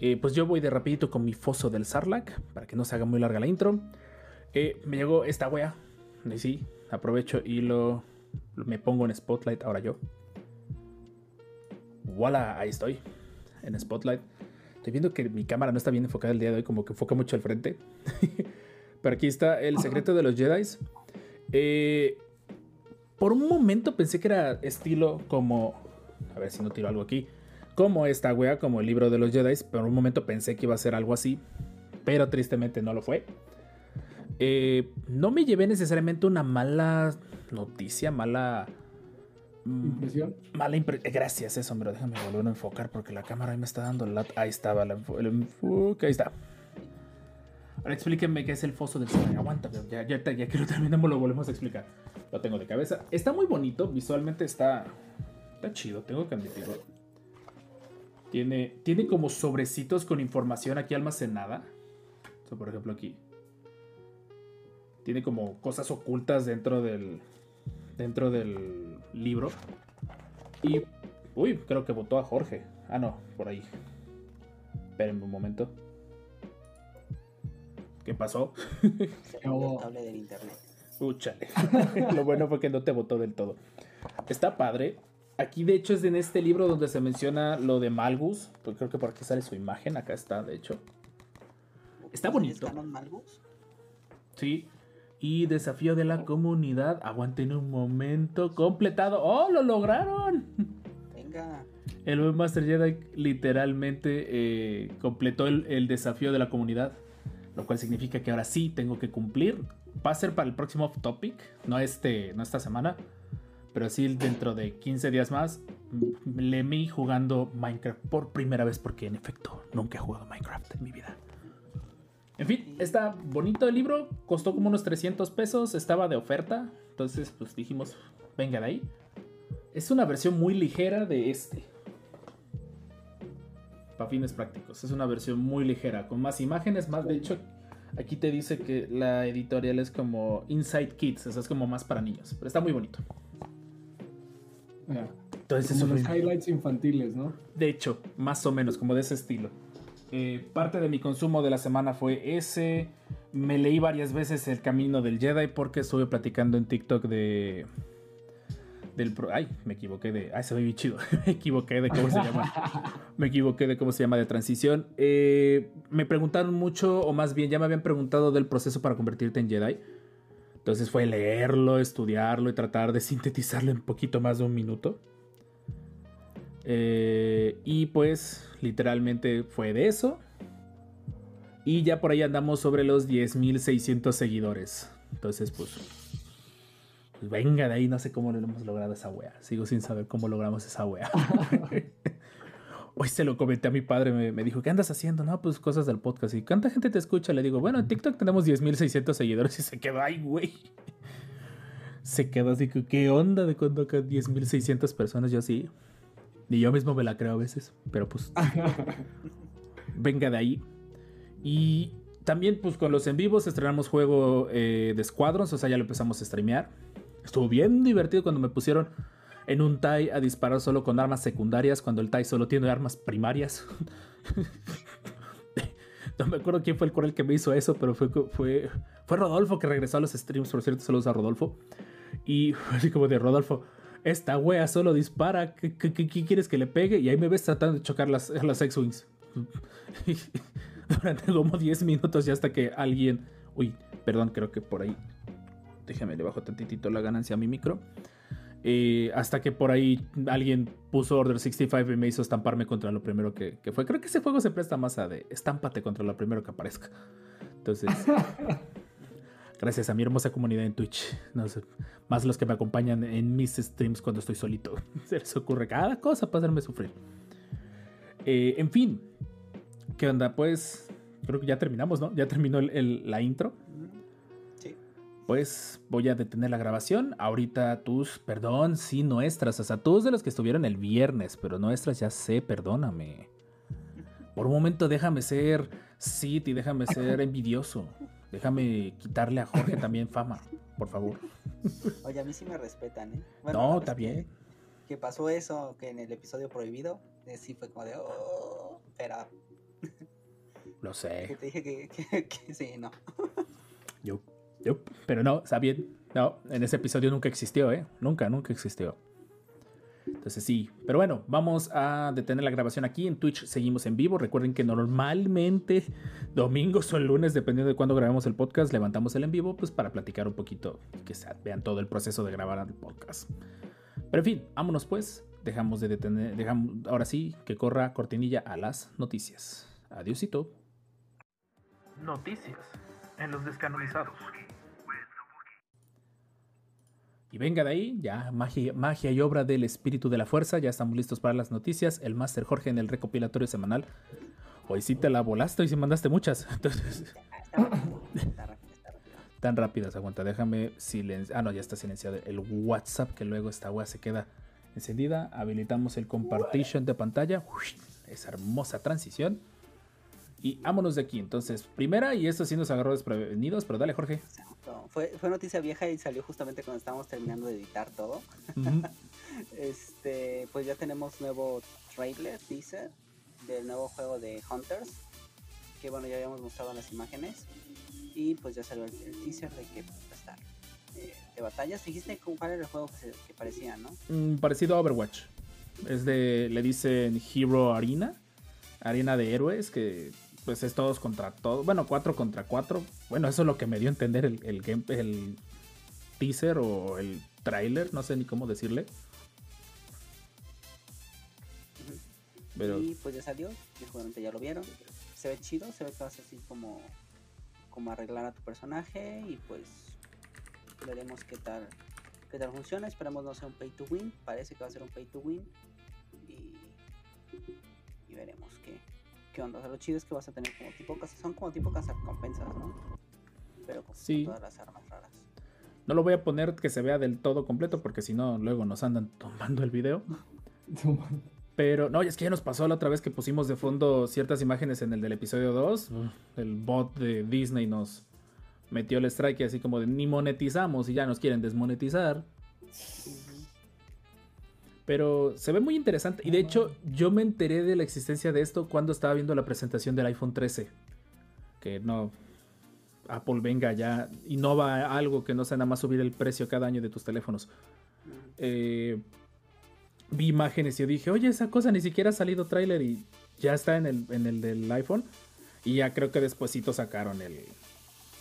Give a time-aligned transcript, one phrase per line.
[0.00, 2.94] Eh, pues yo voy de rapidito con mi foso del Sarlacc, para que no se
[2.94, 3.80] haga muy larga la intro.
[4.52, 5.74] Eh, me llegó esta wea,
[6.24, 8.02] y sí, aprovecho y lo,
[8.54, 9.96] me pongo en Spotlight ahora yo.
[12.04, 12.98] Voila, ahí estoy,
[13.62, 14.20] en Spotlight.
[14.76, 16.92] Estoy viendo que mi cámara no está bien enfocada el día de hoy, como que
[16.92, 17.76] enfoca mucho al frente.
[19.02, 20.62] Pero aquí está el secreto de los Jedi.
[21.52, 22.18] Eh,
[23.18, 25.85] por un momento pensé que era estilo como.
[26.36, 27.26] A ver si no tiro algo aquí.
[27.74, 29.54] Como esta wea, como el libro de los Jedi.
[29.70, 31.38] Por un momento pensé que iba a ser algo así.
[32.04, 33.24] Pero tristemente no lo fue.
[34.38, 37.14] Eh, no me llevé necesariamente una mala
[37.50, 38.66] noticia, mala.
[39.64, 40.34] mm, Impresión.
[40.52, 41.12] Mala impresión.
[41.12, 41.92] Gracias, eso, hombre.
[41.92, 44.24] Déjame volver a enfocar porque la cámara ahí me está dando la.
[44.36, 44.90] Ahí estaba el
[45.26, 46.06] enfoque.
[46.06, 46.32] Ahí está.
[47.78, 49.08] Ahora explíquenme qué es el foso del.
[49.36, 51.84] Aguanta, ya, ya, ya que lo terminemos lo volvemos a explicar.
[52.32, 53.02] Lo tengo de cabeza.
[53.10, 54.84] Está muy bonito, visualmente está.
[55.66, 56.74] Está chido, tengo que admitirlo.
[58.30, 61.64] Tiene, tiene como sobrecitos con información aquí almacenada.
[62.44, 63.16] O sea, por ejemplo, aquí.
[65.02, 67.20] Tiene como cosas ocultas dentro del.
[67.96, 69.48] Dentro del libro.
[70.62, 70.82] Y.
[71.34, 72.62] Uy, creo que votó a Jorge.
[72.88, 73.60] Ah, no, por ahí.
[74.90, 75.68] Espérenme un momento.
[78.04, 78.54] ¿Qué pasó?
[78.82, 80.54] Se el del internet.
[81.00, 81.48] Úchale.
[82.14, 83.56] Lo bueno fue que no te votó del todo.
[84.28, 84.96] Está padre.
[85.38, 88.50] Aquí, de hecho, es en este libro donde se menciona lo de Malgus.
[88.62, 89.96] Pues creo que por aquí sale su imagen.
[89.96, 90.78] Acá está, de hecho.
[92.12, 92.72] Está ¿Es bonito.
[92.72, 93.42] Malgus?
[94.34, 94.66] Sí.
[95.20, 97.00] Y desafío de la comunidad.
[97.02, 98.54] Aguanten un momento.
[98.54, 99.22] Completado.
[99.22, 100.46] ¡Oh, lo lograron!
[101.14, 101.64] Venga.
[102.06, 106.92] El buen Master Jedi literalmente eh, completó el, el desafío de la comunidad.
[107.56, 109.62] Lo cual significa que ahora sí tengo que cumplir.
[110.06, 111.34] Va a ser para el próximo off topic.
[111.66, 112.96] No, este, no esta semana.
[113.76, 115.60] Pero sí dentro de 15 días más.
[116.34, 120.82] le vi jugando Minecraft por primera vez porque en efecto nunca he jugado Minecraft en
[120.82, 121.14] mi vida.
[122.38, 127.30] En fin, está bonito el libro, costó como unos 300 pesos, estaba de oferta, entonces
[127.36, 127.94] pues dijimos,
[128.38, 128.82] venga de ahí.
[129.74, 131.62] Es una versión muy ligera de este.
[133.98, 137.36] Para fines prácticos, es una versión muy ligera, con más imágenes, más de hecho
[137.98, 141.84] aquí te dice que la editorial es como Inside Kids, o sea, es como más
[141.84, 143.00] para niños, pero está muy bonito.
[144.88, 145.08] Ya.
[145.32, 147.32] Entonces Como eso los fue- highlights infantiles, ¿no?
[147.54, 149.50] De hecho, más o menos, como de ese estilo.
[150.12, 152.88] Eh, parte de mi consumo de la semana fue ese.
[153.32, 157.66] Me leí varias veces El Camino del Jedi porque estuve platicando en TikTok de.
[158.96, 160.30] Del pro- ay, me equivoqué de.
[160.32, 160.96] Ay, se ve bien chido.
[161.26, 162.52] me equivoqué de cómo se llama.
[163.18, 164.86] me equivoqué de cómo se llama de transición.
[164.96, 169.40] Eh, me preguntaron mucho, o más bien ya me habían preguntado del proceso para convertirte
[169.40, 169.76] en Jedi.
[170.66, 174.98] Entonces fue leerlo, estudiarlo y tratar de sintetizarlo en poquito más de un minuto.
[176.64, 180.18] Eh, y pues literalmente fue de eso.
[181.64, 184.90] Y ya por ahí andamos sobre los 10.600 seguidores.
[185.12, 185.70] Entonces pues,
[187.20, 189.40] pues venga de ahí, no sé cómo lo hemos logrado esa wea.
[189.42, 191.12] Sigo sin saber cómo logramos esa wea.
[192.98, 195.22] Hoy se lo comenté a mi padre, me, me dijo, ¿qué andas haciendo?
[195.22, 196.34] No, pues cosas del podcast.
[196.34, 197.34] ¿Y cuánta gente te escucha?
[197.34, 200.54] Le digo, bueno, en TikTok tenemos 10.600 seguidores y se quedó, ay, güey.
[202.02, 205.30] Se quedó así, ¿qué onda de cuando acá 10.600 personas?
[205.30, 205.68] Yo sí.
[206.48, 208.32] Y yo mismo me la creo a veces, pero pues
[209.94, 210.62] venga de ahí.
[211.42, 211.92] Y
[212.24, 215.82] también pues con los en vivos estrenamos juego eh, de Squadrons, o sea, ya lo
[215.82, 216.70] empezamos a streamear.
[217.24, 218.88] Estuvo bien divertido cuando me pusieron
[219.46, 222.96] en un TIE a disparar solo con armas secundarias, cuando el TIE solo tiene armas
[222.96, 223.66] primarias.
[226.18, 228.68] no me acuerdo quién fue el coronel que me hizo eso, pero fue, fue,
[229.06, 231.56] fue Rodolfo que regresó a los streams, por cierto, saludos a Rodolfo.
[232.24, 233.64] Y así como de Rodolfo,
[234.04, 236.98] esta wea solo dispara, ¿qué, qué- quieres que le pegue?
[236.98, 239.06] Y ahí me ves tratando de chocar las, las X-Wings.
[240.88, 243.26] Durante como 10 minutos ya hasta que alguien...
[243.56, 243.74] Uy,
[244.04, 244.96] perdón, creo que por ahí...
[245.86, 247.78] Déjame, le bajo tantitito la ganancia a mi micro.
[248.68, 253.00] Eh, hasta que por ahí alguien puso Order 65 y me hizo estamparme contra lo
[253.00, 253.86] primero que, que fue.
[253.86, 256.90] Creo que ese juego se presta más a de estámpate contra lo primero que aparezca.
[257.58, 257.90] Entonces,
[259.60, 261.16] gracias a mi hermosa comunidad en Twitch.
[261.34, 261.62] No sé,
[262.08, 264.74] más los que me acompañan en mis streams cuando estoy solito.
[265.04, 266.90] Se les ocurre cada cosa para hacerme sufrir.
[268.24, 269.00] Eh, en fin,
[269.96, 270.34] ¿qué onda?
[270.34, 270.88] Pues
[271.24, 272.12] creo que ya terminamos, ¿no?
[272.16, 273.52] Ya terminó el- el- la intro.
[275.26, 277.16] Pues voy a detener la grabación.
[277.18, 279.58] Ahorita tus, perdón, sí, nuestras.
[279.58, 283.28] O sea, tus de los que estuvieron el viernes, pero nuestras ya sé, perdóname.
[284.36, 285.68] Por un momento déjame ser
[285.98, 287.88] Sid y déjame ser envidioso.
[288.30, 290.38] Déjame quitarle a Jorge también fama,
[290.78, 291.18] por favor.
[292.04, 293.20] Oye, a mí sí me respetan, ¿eh?
[293.44, 294.26] No, la vez está que- bien.
[294.86, 299.28] Que pasó eso, que en el episodio prohibido, eh, sí fue como de, oh, espera,
[300.82, 301.36] Lo que sé.
[301.40, 302.92] te dije que, que, que sí, no.
[304.04, 304.20] Yo,
[305.06, 305.86] pero no, está bien.
[306.14, 307.86] No, en ese episodio nunca existió, ¿eh?
[308.00, 308.96] Nunca, nunca existió.
[310.06, 313.06] Entonces sí, pero bueno, vamos a detener la grabación aquí.
[313.06, 314.18] En Twitch seguimos en vivo.
[314.18, 315.84] Recuerden que normalmente
[316.34, 319.70] domingos o el lunes, dependiendo de cuándo grabemos el podcast, levantamos el en vivo, pues
[319.70, 323.28] para platicar un poquito, que vean todo el proceso de grabar el podcast.
[324.10, 325.24] Pero en fin, vámonos pues.
[325.44, 329.68] Dejamos de detener, dejamos, ahora sí, que corra cortinilla a las noticias.
[329.90, 330.50] Adiósito.
[332.02, 332.58] Noticias
[333.18, 334.14] en los descanonizados.
[337.36, 340.70] Y venga de ahí, ya magia, magia y obra del espíritu de la fuerza, ya
[340.70, 342.00] estamos listos para las noticias.
[342.02, 343.84] El Master Jorge en el recopilatorio semanal.
[344.68, 346.48] Hoy sí te la volaste y sí mandaste muchas.
[349.40, 351.38] Tan rápidas, aguanta, déjame silenciar.
[351.38, 354.26] Ah, no, ya está silenciado el WhatsApp, que luego esta wea se queda
[354.74, 355.28] encendida.
[355.34, 357.44] Habilitamos el compartition de pantalla.
[358.08, 359.40] Esa hermosa transición.
[360.46, 361.18] Y vámonos de aquí.
[361.18, 364.14] Entonces, primera, y esto sí nos agarró desprevenidos, pero dale, Jorge.
[364.14, 364.88] Exacto.
[364.90, 368.20] Fue, fue noticia vieja y salió justamente cuando estábamos terminando de editar todo.
[369.58, 371.60] Este, pues ya tenemos nuevo
[371.94, 372.90] trailer, teaser,
[373.46, 374.90] del nuevo juego de Hunters.
[375.82, 377.44] Que bueno, ya habíamos mostrado las imágenes.
[378.14, 380.38] Y pues ya salió el, el teaser de que va a estar
[380.96, 381.84] eh, de batallas.
[381.84, 383.90] Dijiste cu- cuál era el juego que, se- que parecía, ¿no?
[384.08, 385.22] Mm, parecido a Overwatch.
[385.88, 388.14] Es de, le dicen Hero Arena,
[388.80, 390.12] arena de héroes, que
[390.46, 392.82] pues es todos contra todos, bueno, cuatro contra cuatro.
[393.10, 395.36] Bueno, eso es lo que me dio a entender el, el, el
[396.18, 398.86] teaser o el trailer, no sé ni cómo decirle.
[402.54, 404.64] Y pues ya salió, y seguramente ya lo vieron.
[405.14, 406.80] Se ve chido, se ve que vas así como,
[407.68, 409.62] como arreglar a tu personaje y pues
[410.86, 411.68] veremos qué tal,
[412.30, 412.86] qué tal funciona.
[412.86, 415.18] Esperemos no sea un pay to win, parece que va a ser un pay to
[415.18, 415.44] win.
[418.08, 418.78] veremos qué,
[419.36, 419.58] qué onda.
[419.58, 421.70] O sea, lo chido es que vas a tener como tipo, casa- son como tipo
[421.70, 422.72] cazarrecompensas, ¿no?
[423.66, 424.24] Pero con Sí.
[424.24, 425.10] todas las armas raras.
[425.86, 428.64] No lo voy a poner que se vea del todo completo porque si no, luego
[428.64, 430.02] nos andan tomando el video.
[431.54, 434.42] Pero no, es que ya nos pasó la otra vez que pusimos de fondo ciertas
[434.42, 435.90] imágenes en el del episodio 2.
[436.36, 438.04] El bot de Disney nos
[438.70, 442.24] metió el strike así como de ni monetizamos y ya nos quieren desmonetizar.
[444.86, 446.22] Pero se ve muy interesante.
[446.24, 449.44] Y de hecho, yo me enteré de la existencia de esto cuando estaba viendo la
[449.44, 450.68] presentación del iPhone 13.
[451.60, 452.12] Que no.
[453.08, 454.08] Apple venga ya.
[454.28, 457.48] Innova algo que no sea nada más subir el precio cada año de tus teléfonos.
[458.38, 458.98] Eh,
[460.10, 463.04] vi imágenes y dije, oye, esa cosa ni siquiera ha salido tráiler y
[463.40, 465.02] ya está en el, en el del iPhone.
[465.64, 467.40] Y ya creo que despuesito sacaron el,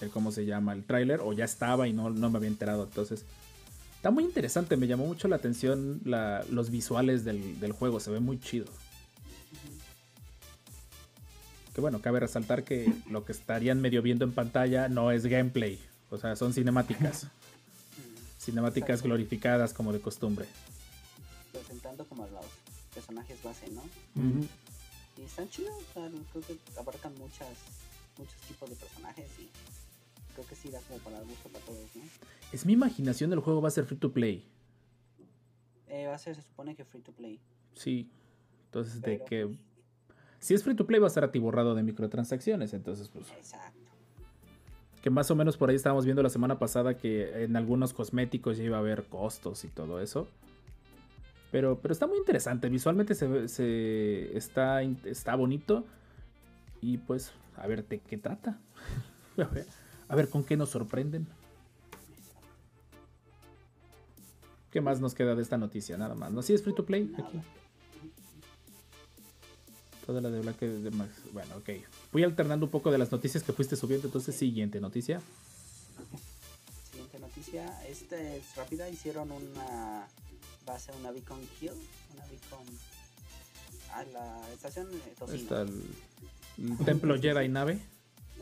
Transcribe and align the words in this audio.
el 0.01 0.10
¿cómo 0.10 0.31
se 0.31 0.48
llama? 0.48 0.74
El 0.74 0.84
tráiler. 0.84 1.19
O 1.22 1.31
ya 1.34 1.45
estaba 1.45 1.88
y 1.88 1.93
no, 1.93 2.10
no 2.10 2.31
me 2.31 2.38
había 2.38 2.50
enterado. 2.50 2.86
Entonces, 2.86 3.24
está 4.05 4.12
muy 4.13 4.24
interesante. 4.24 4.77
Me 4.77 4.85
llamó 4.85 5.07
mucho 5.07 5.27
la 5.27 5.38
atención 5.38 6.00
la- 6.05 6.45
los 6.51 6.69
visuales 6.69 7.25
del, 7.25 7.59
del 7.59 7.71
juego. 7.71 8.00
Se 8.00 8.12
ve 8.12 8.19
muy 8.19 8.39
chido. 8.39 8.67
Que 11.74 11.81
bueno, 11.81 12.00
cabe 12.03 12.19
resaltar 12.19 12.63
que 12.63 12.93
lo 13.09 13.25
que 13.25 13.31
estarían 13.31 13.81
medio 13.81 14.03
viendo 14.03 14.24
en 14.24 14.31
pantalla 14.31 14.89
no 14.89 15.09
es 15.09 15.25
gameplay. 15.25 15.81
O 16.12 16.19
sea, 16.19 16.35
son 16.35 16.53
cinemáticas. 16.53 17.25
cinemáticas 18.39 19.01
glorificadas 19.01 19.74
como 19.74 19.91
de 19.91 20.00
costumbre. 20.00 20.45
Presentando 21.51 22.05
como 22.05 22.25
a 22.25 22.27
los 22.27 22.45
personajes 22.93 23.41
base, 23.41 23.71
¿no? 23.71 23.81
Y 25.17 25.24
están 25.24 25.50
chidos, 25.50 25.74
o 25.74 25.93
sea, 25.95 26.12
creo 26.31 26.43
que 26.45 26.59
abarcan 26.79 27.12
muchas, 27.17 27.50
muchos 28.19 28.35
tipos 28.47 28.69
de 28.69 28.75
personajes 28.75 29.25
y 29.39 29.50
creo 30.35 30.47
que 30.47 30.55
sí 30.55 30.69
da 30.69 30.79
como 30.81 30.99
para 30.99 31.19
el 31.19 31.25
gusto 31.25 31.49
para 31.49 31.65
todos, 31.65 31.95
¿no? 31.95 32.03
Es 32.51 32.65
mi 32.65 32.73
imaginación, 32.73 33.33
el 33.33 33.39
juego 33.39 33.61
va 33.61 33.69
a 33.69 33.71
ser 33.71 33.85
free 33.85 33.97
to 33.97 34.11
play. 34.11 34.45
Eh, 35.87 36.07
va 36.07 36.15
a 36.15 36.17
ser, 36.17 36.35
se 36.35 36.41
supone 36.41 36.75
que 36.75 36.83
free 36.83 37.01
to 37.01 37.11
play. 37.13 37.39
Sí. 37.73 38.09
Entonces, 38.65 39.01
de 39.01 39.23
que. 39.23 39.47
pues, 39.47 39.59
Si 40.39 40.53
es 40.53 40.63
free 40.63 40.75
to 40.75 40.85
play, 40.85 40.99
va 40.99 41.07
a 41.07 41.09
estar 41.09 41.23
atiborrado 41.23 41.73
de 41.73 41.83
microtransacciones. 41.83 42.73
Entonces, 42.73 43.09
pues. 43.09 43.31
exacto. 43.31 43.79
Que 45.01 45.09
más 45.09 45.29
o 45.31 45.35
menos 45.35 45.55
por 45.55 45.69
ahí 45.69 45.75
estábamos 45.75 46.05
viendo 46.05 46.23
la 46.23 46.29
semana 46.29 46.57
pasada 46.59 46.97
que 46.97 47.43
en 47.43 47.55
algunos 47.55 47.93
cosméticos 47.93 48.57
ya 48.57 48.63
iba 48.63 48.77
a 48.77 48.79
haber 48.79 49.03
costos 49.03 49.63
y 49.63 49.67
todo 49.67 50.01
eso. 50.01 50.27
Pero, 51.51 51.79
pero 51.79 51.91
está 51.91 52.07
muy 52.07 52.17
interesante. 52.17 52.69
Visualmente 52.69 53.13
se, 53.15 53.47
se 53.47 54.35
está, 54.35 54.81
está 54.81 55.35
bonito. 55.35 55.85
Y 56.81 56.97
pues, 56.97 57.31
a 57.55 57.67
ver 57.67 57.87
de 57.87 57.99
qué 57.99 58.17
trata. 58.17 58.59
a, 59.37 59.43
ver, 59.45 59.65
a 60.07 60.15
ver 60.15 60.29
con 60.29 60.43
qué 60.43 60.57
nos 60.57 60.69
sorprenden. 60.69 61.27
¿Qué 64.72 64.81
más 64.81 65.00
nos 65.00 65.13
queda 65.13 65.35
de 65.35 65.41
esta 65.41 65.57
noticia? 65.57 65.98
Nada 65.98 66.15
más. 66.15 66.31
¿No? 66.31 66.41
Sí 66.41 66.53
es 66.53 66.61
free 66.61 66.75
to 66.75 66.85
play 66.85 67.13
aquí. 67.18 67.41
Toda 70.05 70.22
la 70.22 70.29
de 70.29 70.41
Black 70.41 70.59
de 70.59 70.91
Max. 70.91 71.11
Bueno, 71.31 71.55
ok. 71.55 71.70
Voy 72.11 72.24
alternando 72.24 72.65
un 72.65 72.72
poco 72.72 72.91
de 72.91 72.98
las 72.98 73.11
noticias 73.11 73.41
que 73.41 73.53
fuiste 73.53 73.75
subiendo. 73.75 74.07
Entonces, 74.07 74.35
siguiente 74.35 74.81
noticia. 74.81 75.22
Siguiente 76.91 77.20
noticia, 77.20 77.87
esta 77.87 78.22
es 78.22 78.55
rápida, 78.55 78.89
hicieron 78.89 79.31
una, 79.31 80.07
ser 80.77 80.96
una 81.00 81.11
Beacon 81.11 81.39
Hill, 81.61 81.72
una 82.13 82.25
Beacon 82.25 82.65
a 83.94 84.03
la 84.03 84.51
estación 84.51 84.87
eh. 84.94 85.13
Está 85.33 85.61
el, 85.61 85.83
el 86.57 86.77
templo 86.85 87.20
Jedi 87.20 87.48
nave. 87.48 87.95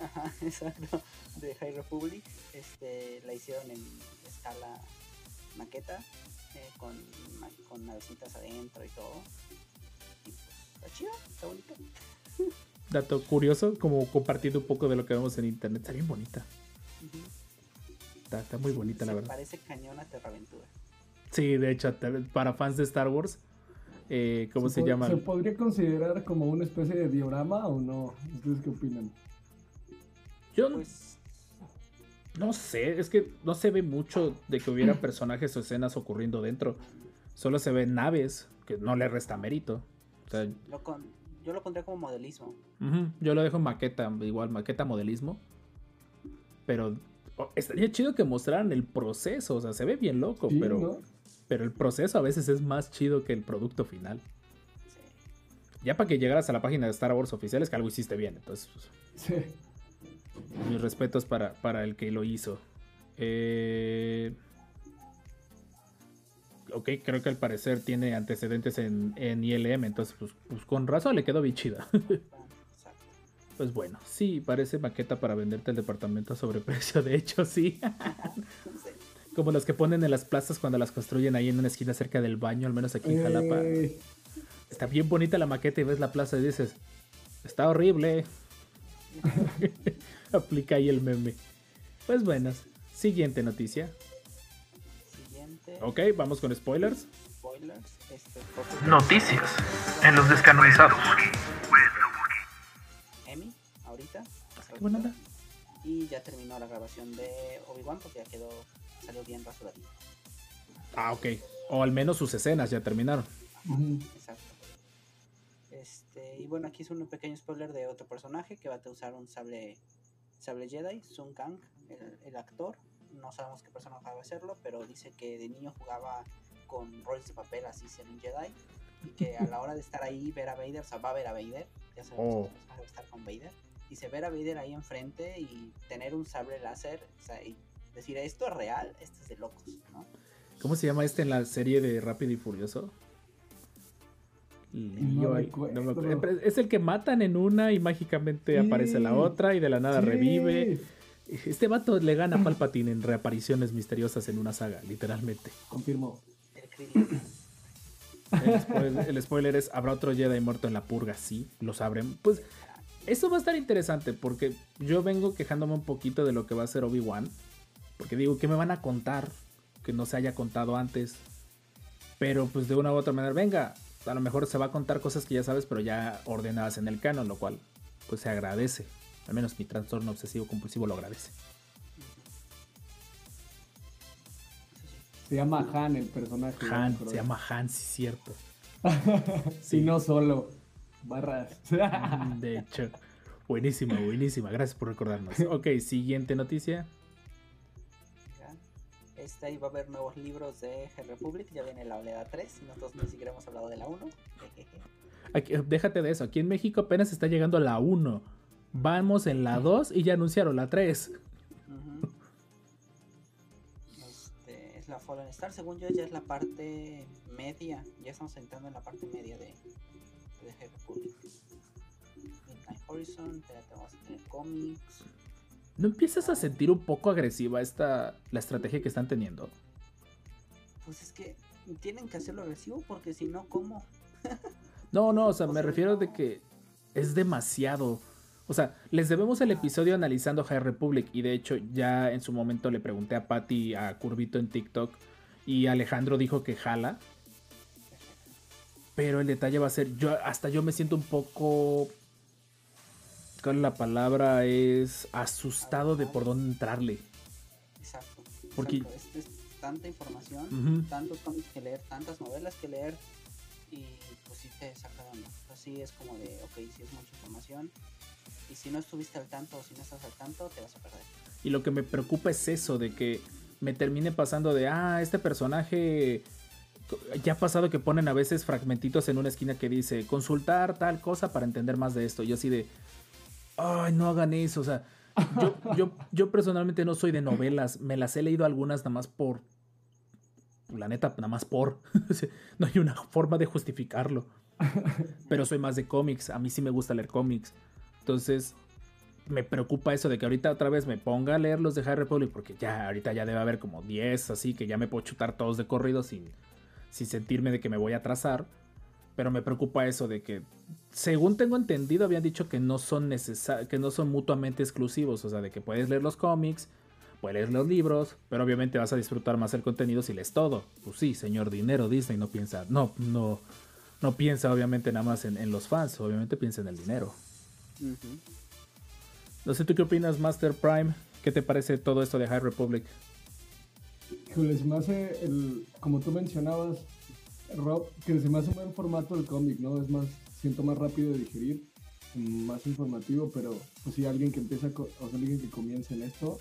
Ajá, 0.03 0.33
exacto, 0.41 1.01
de 1.39 1.55
High 1.55 1.75
Republic, 1.75 2.23
este, 2.53 3.21
la 3.25 3.33
hicieron 3.33 3.69
en 3.71 3.81
escala 4.27 4.79
maqueta, 5.57 5.97
eh, 6.55 6.69
con, 6.77 6.93
con 7.69 7.85
navecitas 7.85 8.35
adentro 8.35 8.83
y 8.83 8.89
todo. 8.89 9.21
Y 10.25 10.29
pues, 10.29 10.35
está 10.75 10.97
chido, 10.97 11.11
está 11.29 11.47
bonito. 11.47 11.73
Dato 12.89 13.23
curioso, 13.23 13.73
como 13.79 14.05
compartiendo 14.07 14.59
un 14.59 14.67
poco 14.67 14.87
de 14.87 14.95
lo 14.95 15.05
que 15.05 15.13
vemos 15.13 15.37
en 15.37 15.45
internet. 15.45 15.81
Está 15.81 15.93
bien 15.93 16.07
bonita. 16.07 16.45
Está, 18.23 18.41
está 18.41 18.57
muy 18.57 18.71
bonita, 18.71 19.05
la 19.05 19.11
Se 19.11 19.15
verdad. 19.15 19.29
Parece 19.29 19.57
cañón 19.59 19.99
a 19.99 20.05
Terraventura. 20.05 20.65
Sí, 21.31 21.57
de 21.57 21.71
hecho, 21.71 21.95
para 22.31 22.53
fans 22.53 22.77
de 22.77 22.83
Star 22.83 23.07
Wars, 23.07 23.39
eh, 24.09 24.49
¿cómo 24.53 24.69
se, 24.69 24.83
llama? 24.83 25.07
¿Se 25.07 25.17
podría 25.17 25.55
considerar 25.55 26.23
como 26.23 26.45
una 26.45 26.65
especie 26.65 26.93
de 26.93 27.09
diorama 27.09 27.65
o 27.67 27.81
no? 27.81 28.13
¿Ustedes 28.35 28.59
qué 28.63 28.69
opinan? 28.69 29.09
Yo 30.55 30.71
Pues, 30.71 31.17
no 32.39 32.53
sé, 32.53 32.99
es 32.99 33.09
que 33.09 33.31
no 33.43 33.53
se 33.53 33.69
ve 33.71 33.81
mucho 33.83 34.35
de 34.47 34.59
que 34.59 34.71
hubiera 34.71 34.95
personajes 34.95 35.55
o 35.55 35.59
escenas 35.59 35.97
ocurriendo 35.97 36.41
dentro. 36.41 36.75
Solo 37.35 37.59
se 37.59 37.71
ven 37.71 37.93
naves, 37.93 38.47
que 38.65 38.77
no 38.77 38.95
le 38.95 39.07
resta 39.07 39.37
mérito. 39.37 39.81
O 40.27 40.29
sea, 40.31 40.47
lo 40.69 40.83
con, 40.83 41.05
yo 41.45 41.53
lo 41.53 41.61
pondría 41.61 41.83
como 41.83 41.97
modelismo. 41.97 42.55
Yo 43.19 43.35
lo 43.35 43.43
dejo 43.43 43.57
en 43.57 43.63
maqueta, 43.63 44.11
igual 44.21 44.49
maqueta 44.49 44.83
modelismo. 44.85 45.37
Pero 46.65 46.95
oh, 47.37 47.51
estaría 47.55 47.91
chido 47.91 48.15
que 48.15 48.23
mostraran 48.23 48.71
el 48.71 48.83
proceso, 48.83 49.55
o 49.55 49.61
sea, 49.61 49.73
se 49.73 49.85
ve 49.85 49.95
bien 49.95 50.19
loco, 50.19 50.49
Sí, 50.49 50.57
pero, 50.59 50.79
¿no? 50.79 50.97
pero 51.47 51.63
el 51.63 51.71
proceso 51.71 52.17
a 52.17 52.21
veces 52.21 52.47
es 52.49 52.61
más 52.61 52.89
chido 52.91 53.25
que 53.25 53.33
el 53.33 53.41
producto 53.41 53.85
final. 53.85 54.19
Sí. 54.87 54.99
Ya 55.85 55.97
para 55.97 56.07
que 56.07 56.17
llegaras 56.17 56.49
a 56.49 56.53
la 56.53 56.61
página 56.61 56.87
de 56.87 56.91
Star 56.91 57.11
Wars 57.13 57.33
oficial 57.33 57.61
es 57.61 57.69
que 57.69 57.75
algo 57.75 57.89
hiciste 57.89 58.15
bien, 58.15 58.37
entonces 58.37 58.69
pues, 58.73 58.89
Sí. 59.15 59.35
Mis 60.69 60.81
respetos 60.81 61.25
para, 61.25 61.53
para 61.53 61.83
el 61.83 61.95
que 61.95 62.11
lo 62.11 62.23
hizo. 62.23 62.59
Eh, 63.17 64.33
Ok, 66.73 66.89
creo 67.03 67.21
que 67.21 67.29
al 67.29 67.37
parecer 67.37 67.81
tiene 67.81 68.15
antecedentes 68.15 68.79
en, 68.79 69.13
en 69.15 69.43
ILM, 69.43 69.83
entonces 69.83 70.15
pues, 70.17 70.31
pues 70.47 70.65
con 70.65 70.87
razón 70.87 71.15
le 71.15 71.23
quedó 71.23 71.41
bien 71.41 71.55
chida. 71.55 71.87
Pues 73.55 73.71
bueno, 73.71 73.99
sí, 74.03 74.41
parece 74.43 74.79
maqueta 74.79 75.19
para 75.19 75.35
venderte 75.35 75.69
el 75.69 75.77
departamento 75.77 76.33
a 76.33 76.35
sobreprecio. 76.35 77.03
De 77.03 77.13
hecho, 77.13 77.45
sí. 77.45 77.79
Como 79.35 79.51
las 79.51 79.63
que 79.63 79.75
ponen 79.75 80.03
en 80.03 80.09
las 80.09 80.25
plazas 80.25 80.57
cuando 80.57 80.79
las 80.79 80.91
construyen 80.91 81.35
ahí 81.35 81.49
en 81.49 81.59
una 81.59 81.67
esquina 81.67 81.93
cerca 81.93 82.19
del 82.19 82.35
baño, 82.35 82.65
al 82.65 82.73
menos 82.73 82.95
aquí 82.95 83.11
en 83.13 83.21
Jalapa. 83.21 83.61
Ey, 83.61 83.99
Está 84.71 84.87
bien 84.87 85.07
bonita 85.07 85.37
la 85.37 85.45
maqueta 85.45 85.81
y 85.81 85.83
ves 85.83 85.99
la 85.99 86.11
plaza 86.11 86.39
y 86.39 86.41
dices, 86.41 86.73
está 87.43 87.69
horrible. 87.69 88.25
Aplica 90.37 90.75
ahí 90.75 90.89
el 90.89 91.01
meme. 91.01 91.35
Pues 92.07 92.23
bueno, 92.23 92.51
siguiente 92.95 93.43
noticia. 93.43 93.89
Siguiente. 95.27 95.77
Ok, 95.81 95.99
vamos 96.15 96.39
con 96.41 96.53
spoilers. 96.55 97.07
Spoilers. 97.37 97.81
Este, 98.11 98.39
Pokémon- 98.55 98.87
Noticias 98.87 99.49
en 100.03 100.15
los 100.15 100.29
descanonizados. 100.29 100.97
Emmy, 103.27 103.51
ahorita. 103.85 104.21
hace 104.59 104.73
Qué 104.73 104.79
buena 104.79 104.97
onda. 104.99 105.13
Y 105.83 106.07
ya 106.07 106.21
terminó 106.23 106.57
la 106.59 106.67
grabación 106.67 107.15
de 107.15 107.29
Obi-Wan 107.67 107.99
porque 107.99 108.19
ya 108.19 108.25
quedó, 108.25 108.49
salió 109.05 109.23
bien 109.23 109.43
rasuradito. 109.43 109.87
Ah, 110.95 111.11
ok. 111.13 111.25
O 111.69 111.83
al 111.83 111.91
menos 111.91 112.17
sus 112.17 112.33
escenas 112.33 112.69
ya 112.69 112.81
terminaron. 112.81 113.25
Exacto. 114.15 114.41
Este, 115.71 116.37
y 116.39 116.45
bueno, 116.45 116.67
aquí 116.67 116.83
es 116.83 116.91
un 116.91 117.05
pequeño 117.07 117.35
spoiler 117.35 117.73
de 117.73 117.87
otro 117.87 118.05
personaje 118.05 118.55
que 118.57 118.69
va 118.69 118.75
a 118.75 118.89
usar 118.89 119.13
un 119.13 119.27
sable, 119.27 119.75
sable 120.43 120.67
Jedi, 120.69 121.01
Sun 121.01 121.33
Kang, 121.33 121.57
el, 121.89 122.19
el 122.25 122.35
actor. 122.35 122.77
No 123.13 123.31
sabemos 123.31 123.63
qué 123.63 123.69
personaje 123.71 124.03
va 124.05 124.11
a 124.11 124.19
hacerlo, 124.21 124.57
pero 124.63 124.85
dice 124.85 125.11
que 125.11 125.37
de 125.37 125.47
niño 125.49 125.71
jugaba 125.77 126.23
con 126.67 127.03
roles 127.05 127.27
de 127.27 127.33
papel 127.33 127.65
así 127.65 127.87
ser 127.87 128.05
un 128.07 128.19
Jedi. 128.19 128.53
Y 129.05 129.09
que 129.11 129.37
a 129.37 129.45
la 129.45 129.59
hora 129.61 129.73
de 129.73 129.79
estar 129.81 130.01
ahí, 130.03 130.31
ver 130.31 130.49
a 130.49 130.55
Vader, 130.55 130.79
o 130.79 130.83
sea, 130.83 130.97
va 130.97 131.09
a 131.09 131.13
ver 131.13 131.27
a 131.27 131.33
Vader. 131.33 131.67
Ya 131.95 132.03
sabemos 132.03 132.35
Oh. 132.35 132.43
que 132.47 132.49
personaje 132.53 132.77
va 132.79 132.83
a 132.83 132.87
estar 132.87 133.05
con 133.09 133.25
Vader. 133.25 133.51
Dice 133.89 134.07
ver 134.07 134.25
a 134.25 134.29
Vader 134.29 134.57
ahí 134.57 134.73
enfrente 134.73 135.39
y 135.39 135.71
tener 135.87 136.15
un 136.15 136.25
sable 136.25 136.59
láser, 136.59 137.05
o 137.19 137.23
sea, 137.23 137.41
y 137.43 137.55
decir 137.93 138.17
esto 138.17 138.47
es 138.47 138.53
real, 138.53 138.95
esto 138.99 139.15
es 139.21 139.29
de 139.29 139.35
locos, 139.37 139.63
¿no? 139.91 140.05
¿Cómo 140.61 140.75
se 140.75 140.87
llama 140.87 141.03
este 141.05 141.21
en 141.21 141.29
la 141.29 141.45
serie 141.45 141.79
de 141.81 141.99
Rápido 142.01 142.31
y 142.31 142.37
Furioso? 142.37 142.91
No 144.73 145.29
me. 145.35 145.47
Es 146.43 146.57
el 146.57 146.67
que 146.67 146.79
matan 146.79 147.21
en 147.21 147.37
una 147.37 147.71
y 147.71 147.79
mágicamente 147.79 148.59
Sí. 148.59 148.65
aparece 148.67 148.99
la 148.99 149.13
otra 149.13 149.53
y 149.53 149.59
de 149.59 149.69
la 149.69 149.79
nada 149.79 150.01
Sí. 150.01 150.07
revive. 150.07 150.79
Este 151.45 151.67
vato 151.67 151.99
le 151.99 152.15
gana 152.15 152.37
a 152.37 152.43
Palpatine 152.43 152.91
en 152.91 153.01
reapariciones 153.01 153.71
misteriosas 153.71 154.27
en 154.29 154.39
una 154.39 154.51
saga, 154.51 154.81
literalmente. 154.87 155.51
Confirmo. 155.69 156.19
Spoiler, 158.61 159.09
el 159.09 159.21
spoiler 159.21 159.55
es, 159.55 159.69
¿habrá 159.73 159.93
otro 159.93 160.13
Jedi 160.15 160.39
muerto 160.39 160.67
en 160.67 160.73
la 160.73 160.81
purga? 160.81 161.13
Sí, 161.13 161.47
lo 161.59 161.73
sabremos. 161.73 162.15
Pues 162.21 162.41
eso 163.05 163.29
va 163.29 163.37
a 163.37 163.39
estar 163.39 163.55
interesante 163.55 164.13
porque 164.13 164.53
yo 164.79 165.03
vengo 165.03 165.35
quejándome 165.35 165.73
un 165.73 165.83
poquito 165.83 166.25
de 166.25 166.33
lo 166.33 166.47
que 166.47 166.55
va 166.55 166.63
a 166.63 166.67
ser 166.67 166.83
Obi-Wan. 166.83 167.29
Porque 167.97 168.15
digo, 168.15 168.37
¿qué 168.39 168.47
me 168.47 168.55
van 168.55 168.71
a 168.71 168.81
contar? 168.81 169.29
Que 169.83 169.93
no 169.93 170.05
se 170.07 170.17
haya 170.17 170.33
contado 170.33 170.75
antes. 170.75 171.15
Pero 172.17 172.47
pues 172.47 172.67
de 172.67 172.75
una 172.75 172.91
u 172.91 172.95
otra 172.95 173.13
manera, 173.13 173.33
venga, 173.33 173.75
a 174.05 174.13
lo 174.13 174.21
mejor 174.21 174.47
se 174.47 174.57
va 174.57 174.65
a 174.65 174.71
contar 174.71 174.99
cosas 174.99 175.25
que 175.25 175.35
ya 175.35 175.43
sabes, 175.43 175.65
pero 175.65 175.81
ya 175.81 176.21
ordenadas 176.25 176.77
en 176.77 176.87
el 176.87 176.99
canon, 176.99 177.27
lo 177.27 177.35
cual 177.37 177.59
pues 178.07 178.21
se 178.21 178.29
agradece. 178.29 178.85
Al 179.27 179.33
menos 179.33 179.57
mi 179.57 179.65
trastorno 179.65 180.11
obsesivo 180.11 180.45
compulsivo 180.45 180.87
lo 180.87 180.95
agradece. 180.95 181.31
Se 185.29 185.35
llama 185.35 185.67
Han 185.73 185.95
el 185.95 186.05
personaje. 186.05 186.57
Han, 186.69 186.97
se 187.07 187.15
llama 187.15 187.39
Han, 187.49 187.69
sí, 187.69 187.83
cierto. 187.83 188.33
Sí, 189.61 189.81
no 189.81 189.99
solo. 189.99 190.49
Barras. 191.03 191.49
Mm, 191.71 192.39
De 192.39 192.59
hecho, 192.59 192.89
buenísima, 193.47 193.99
buenísima. 193.99 194.51
Gracias 194.51 194.77
por 194.77 194.89
recordarnos. 194.89 195.39
Ok, 195.49 195.67
siguiente 195.79 196.35
noticia. 196.35 196.85
Este, 199.23 199.45
ahí 199.45 199.57
va 199.57 199.67
a 199.67 199.69
haber 199.71 199.89
nuevos 199.89 200.17
libros 200.17 200.59
de 200.61 200.89
Hell 200.97 201.07
Republic, 201.07 201.47
ya 201.53 201.63
viene 201.63 201.85
la 201.85 201.97
oleada 201.97 202.25
3, 202.29 202.59
y 202.61 202.65
nosotros 202.65 202.95
ni 203.03 203.09
siquiera 203.09 203.31
hemos 203.31 203.47
hablado 203.47 203.69
de 203.69 203.77
la 203.77 203.87
1. 203.87 203.97
Jejeje. 204.39 204.77
Aquí- 205.33 205.53
déjate 205.65 206.01
de 206.01 206.11
eso. 206.11 206.23
Aquí 206.25 206.39
en 206.39 206.47
México 206.47 206.81
apenas 206.81 207.11
está 207.11 207.27
llegando 207.27 207.59
la 207.59 207.79
1. 207.79 208.21
Vamos 208.73 209.27
en 209.27 209.43
la 209.43 209.59
2 209.59 209.91
y 209.91 210.03
ya 210.03 210.13
anunciaron 210.15 210.55
la 210.55 210.69
3. 210.69 211.11
Ujú. 211.69 212.09
Este, 214.09 214.77
es 214.77 214.87
la 214.89 214.99
Fallen 214.99 215.27
Star, 215.29 215.53
según 215.53 215.79
yo 215.79 215.87
ya 215.89 216.03
es 216.03 216.11
la 216.11 216.21
parte 216.21 217.05
media, 217.37 217.83
ya 218.03 218.11
estamos 218.11 218.35
entrando 218.37 218.67
en 218.67 218.73
la 218.73 218.81
parte 218.81 219.05
media 219.07 219.37
de, 219.37 219.45
de 219.45 220.49
Hell 220.59 220.71
Republic. 220.71 221.15
Midnight 222.17 222.79
Horizon, 222.87 223.41
ya 223.41 223.61
te 223.61 223.75
vamos 223.75 223.93
a 223.93 223.97
tener 224.07 224.21
cómics. 224.27 225.03
¿No 225.77 225.87
empiezas 225.87 226.29
a 226.29 226.35
sentir 226.35 226.69
un 226.69 226.79
poco 226.79 227.09
agresiva 227.09 227.61
esta 227.61 228.15
la 228.31 228.39
estrategia 228.39 228.81
que 228.81 228.87
están 228.87 229.07
teniendo? 229.07 229.49
Pues 230.85 231.01
es 231.01 231.11
que 231.11 231.35
tienen 231.79 232.07
que 232.07 232.17
hacerlo 232.17 232.41
agresivo 232.43 232.83
porque 232.87 233.13
si 233.13 233.25
no, 233.25 233.45
¿cómo? 233.49 233.83
No, 234.91 235.13
no, 235.13 235.27
o 235.27 235.33
sea, 235.33 235.47
O 235.49 235.53
me 235.53 235.61
sea, 235.61 235.67
refiero 235.67 235.97
de 235.97 236.07
no. 236.07 236.13
que 236.13 236.41
es 236.93 237.15
demasiado. 237.15 237.99
O 238.47 238.53
sea, 238.53 238.75
les 238.91 239.09
debemos 239.09 239.41
el 239.41 239.51
episodio 239.51 239.95
analizando 239.95 240.43
High 240.43 240.59
Republic 240.59 241.07
y 241.13 241.21
de 241.21 241.33
hecho 241.33 241.55
ya 241.55 242.11
en 242.11 242.21
su 242.21 242.31
momento 242.33 242.69
le 242.71 242.79
pregunté 242.79 243.15
a 243.15 243.27
Patty, 243.27 243.73
a 243.73 243.97
Curvito 243.97 244.37
en 244.37 244.49
TikTok 244.49 244.91
y 245.45 245.67
Alejandro 245.67 246.17
dijo 246.17 246.43
que 246.43 246.55
jala. 246.55 246.99
Pero 248.95 249.21
el 249.21 249.27
detalle 249.27 249.57
va 249.57 249.67
a 249.67 249.71
ser, 249.71 249.95
yo 249.97 250.15
hasta 250.23 250.49
yo 250.49 250.61
me 250.61 250.71
siento 250.71 250.95
un 250.95 251.01
poco, 251.01 251.87
¿cuál 253.43 253.57
es 253.57 253.61
la 253.61 253.73
palabra? 253.75 254.45
Es 254.45 255.07
asustado 255.11 255.95
de 255.95 256.05
por 256.05 256.25
dónde 256.25 256.51
entrarle. 256.51 256.99
Exacto. 257.79 258.23
Porque- 258.55 258.77
Es, 258.77 259.15
es 259.15 259.25
tanta 259.61 259.87
información, 259.87 260.85
tantos 260.89 261.17
cómics 261.19 261.47
que 261.53 261.61
leer, 261.61 261.79
tantas 261.89 262.19
novelas 262.19 262.53
que 262.55 262.67
leer 262.67 262.95
y 263.71 263.85
pues 264.27 264.39
sí 264.39 264.49
te 264.59 264.73
saca 264.75 265.03
de 265.03 265.09
onda. 265.11 265.29
Así 265.51 265.81
es 265.81 265.91
como 265.93 266.13
de, 266.17 266.25
ok, 266.43 266.55
si 266.55 266.83
es 266.83 266.93
mucha 266.93 267.09
información 267.21 267.71
y 268.51 268.55
si 268.55 268.69
no 268.71 268.79
estuviste 268.79 269.19
al 269.19 269.25
tanto 269.27 269.57
o 269.57 269.63
si 269.63 269.73
no 269.75 269.81
estás 269.83 270.03
al 270.03 270.11
tanto, 270.11 270.49
te 270.49 270.61
vas 270.61 270.75
a 270.75 270.79
perder. 270.79 270.99
Y 271.43 271.49
lo 271.49 271.63
que 271.63 271.71
me 271.71 271.83
preocupa 271.83 272.29
es 272.31 272.47
eso, 272.47 272.77
de 272.77 272.93
que 272.93 273.21
me 273.61 273.73
termine 273.73 274.11
pasando 274.11 274.53
de, 274.53 274.67
ah, 274.67 275.01
este 275.01 275.19
personaje... 275.19 276.23
Ya 277.23 277.33
ha 277.33 277.37
pasado 277.37 277.69
que 277.69 277.79
ponen 277.79 278.07
a 278.09 278.13
veces 278.13 278.43
fragmentitos 278.45 279.07
en 279.09 279.17
una 279.17 279.29
esquina 279.29 279.57
que 279.57 279.69
dice, 279.69 280.05
consultar 280.05 280.77
tal 280.77 280.99
cosa 281.01 281.31
para 281.31 281.45
entender 281.45 281.77
más 281.77 281.93
de 281.95 282.05
esto. 282.05 282.21
Y 282.23 282.27
yo 282.27 282.35
así 282.35 282.49
de, 282.49 282.67
ay, 283.57 283.93
no 283.93 284.07
hagan 284.07 284.33
eso. 284.33 284.61
O 284.61 284.63
sea, 284.63 284.83
yo, 285.39 285.55
yo, 285.77 285.91
yo 286.11 286.31
personalmente 286.31 286.85
no 286.85 286.95
soy 286.95 287.11
de 287.11 287.21
novelas. 287.21 287.79
Me 287.79 287.97
las 287.97 288.15
he 288.17 288.21
leído 288.21 288.45
algunas 288.45 288.81
nada 288.81 288.91
más 288.91 289.07
por... 289.07 289.41
La 290.69 290.87
neta, 290.87 291.13
nada 291.17 291.27
más 291.27 291.45
por. 291.45 291.79
No 292.57 292.67
hay 292.67 292.79
una 292.79 292.95
forma 292.95 293.37
de 293.37 293.45
justificarlo. 293.45 294.25
Pero 295.29 295.45
soy 295.45 295.59
más 295.59 295.75
de 295.75 295.85
cómics. 295.85 296.29
A 296.29 296.39
mí 296.39 296.49
sí 296.49 296.61
me 296.61 296.69
gusta 296.69 296.93
leer 296.93 297.07
cómics. 297.07 297.53
Entonces, 297.99 298.55
me 299.27 299.43
preocupa 299.43 299.93
eso 299.93 300.09
de 300.09 300.17
que 300.17 300.25
ahorita 300.25 300.51
otra 300.51 300.69
vez 300.69 300.87
me 300.87 300.97
ponga 300.97 301.35
a 301.35 301.37
leer 301.37 301.59
los 301.59 301.75
de 301.75 301.83
High 301.83 301.95
Republic, 301.95 302.31
porque 302.31 302.55
ya 302.59 302.87
ahorita 302.87 303.13
ya 303.13 303.25
debe 303.25 303.39
haber 303.39 303.59
como 303.59 303.81
10, 303.81 304.31
así 304.31 304.53
que 304.53 304.67
ya 304.67 304.77
me 304.77 304.87
puedo 304.87 305.03
chutar 305.03 305.37
todos 305.37 305.57
de 305.57 305.65
corrido 305.65 306.03
sin, 306.03 306.29
sin 306.89 307.07
sentirme 307.07 307.51
de 307.51 307.59
que 307.59 307.69
me 307.69 307.77
voy 307.77 307.93
a 307.93 307.97
atrasar. 307.97 308.45
Pero 309.15 309.31
me 309.31 309.41
preocupa 309.41 309.87
eso 309.87 310.07
de 310.07 310.21
que, 310.21 310.41
según 310.91 311.37
tengo 311.37 311.55
entendido, 311.55 312.05
habían 312.05 312.23
dicho 312.23 312.49
que 312.49 312.59
no 312.59 312.79
son 312.79 313.13
que 313.69 313.79
no 313.79 313.91
son 313.91 314.09
mutuamente 314.09 314.63
exclusivos. 314.63 315.23
O 315.25 315.29
sea, 315.29 315.41
de 315.41 315.51
que 315.51 315.61
puedes 315.61 315.89
leer 315.89 316.01
los 316.01 316.15
cómics, 316.15 316.67
puedes 317.21 317.35
leer 317.35 317.51
los 317.51 317.67
libros, 317.67 318.15
pero 318.29 318.43
obviamente 318.43 318.77
vas 318.77 318.91
a 318.91 318.95
disfrutar 318.95 319.37
más 319.37 319.53
el 319.53 319.61
contenido 319.61 320.01
si 320.01 320.13
lees 320.13 320.33
todo. 320.33 320.63
Pues 320.83 320.97
sí, 320.97 321.13
señor 321.13 321.49
dinero, 321.49 321.89
Disney 321.89 322.17
no 322.17 322.27
piensa, 322.27 322.65
no, 322.69 322.93
no, 322.97 323.39
no 324.01 324.17
piensa 324.17 324.51
obviamente 324.51 324.91
nada 324.91 325.05
más 325.05 325.25
en, 325.25 325.37
en 325.37 325.51
los 325.51 325.67
fans, 325.67 325.99
obviamente 325.99 326.37
piensa 326.37 326.61
en 326.61 326.67
el 326.67 326.77
dinero. 326.77 327.13
No 329.45 329.53
sé 329.53 329.65
tú 329.65 329.75
qué 329.75 329.81
opinas, 329.81 330.19
Master 330.19 330.53
Prime. 330.53 330.93
¿Qué 331.23 331.31
te 331.31 331.41
parece 331.41 331.77
todo 331.77 332.03
esto 332.03 332.19
de 332.19 332.27
High 332.27 332.39
Republic? 332.41 332.83
Híjole, 334.29 334.57
se 334.57 334.63
me 334.65 334.77
hace, 334.77 335.23
el, 335.23 335.65
como 335.79 335.99
tú 335.99 336.11
mencionabas, 336.11 336.77
Rob, 337.55 337.85
que 338.05 338.19
se 338.19 338.29
me 338.29 338.39
hace 338.39 338.49
un 338.49 338.55
buen 338.55 338.73
formato 338.73 339.15
el 339.15 339.25
cómic, 339.25 339.59
¿no? 339.59 339.81
Es 339.81 339.89
más, 339.89 340.05
siento 340.41 340.63
más 340.63 340.77
rápido 340.77 341.11
de 341.11 341.19
digerir, 341.19 341.63
más 342.15 342.65
informativo, 342.67 343.29
pero 343.33 343.55
pues 343.83 343.95
si 343.95 344.05
alguien 344.05 344.31
que 344.31 344.39
empieza, 344.39 344.67
o 344.67 344.87
sea, 344.87 345.07
alguien 345.13 345.39
que 345.39 345.49
comienza 345.49 345.93
en 345.93 346.03
esto, 346.03 346.37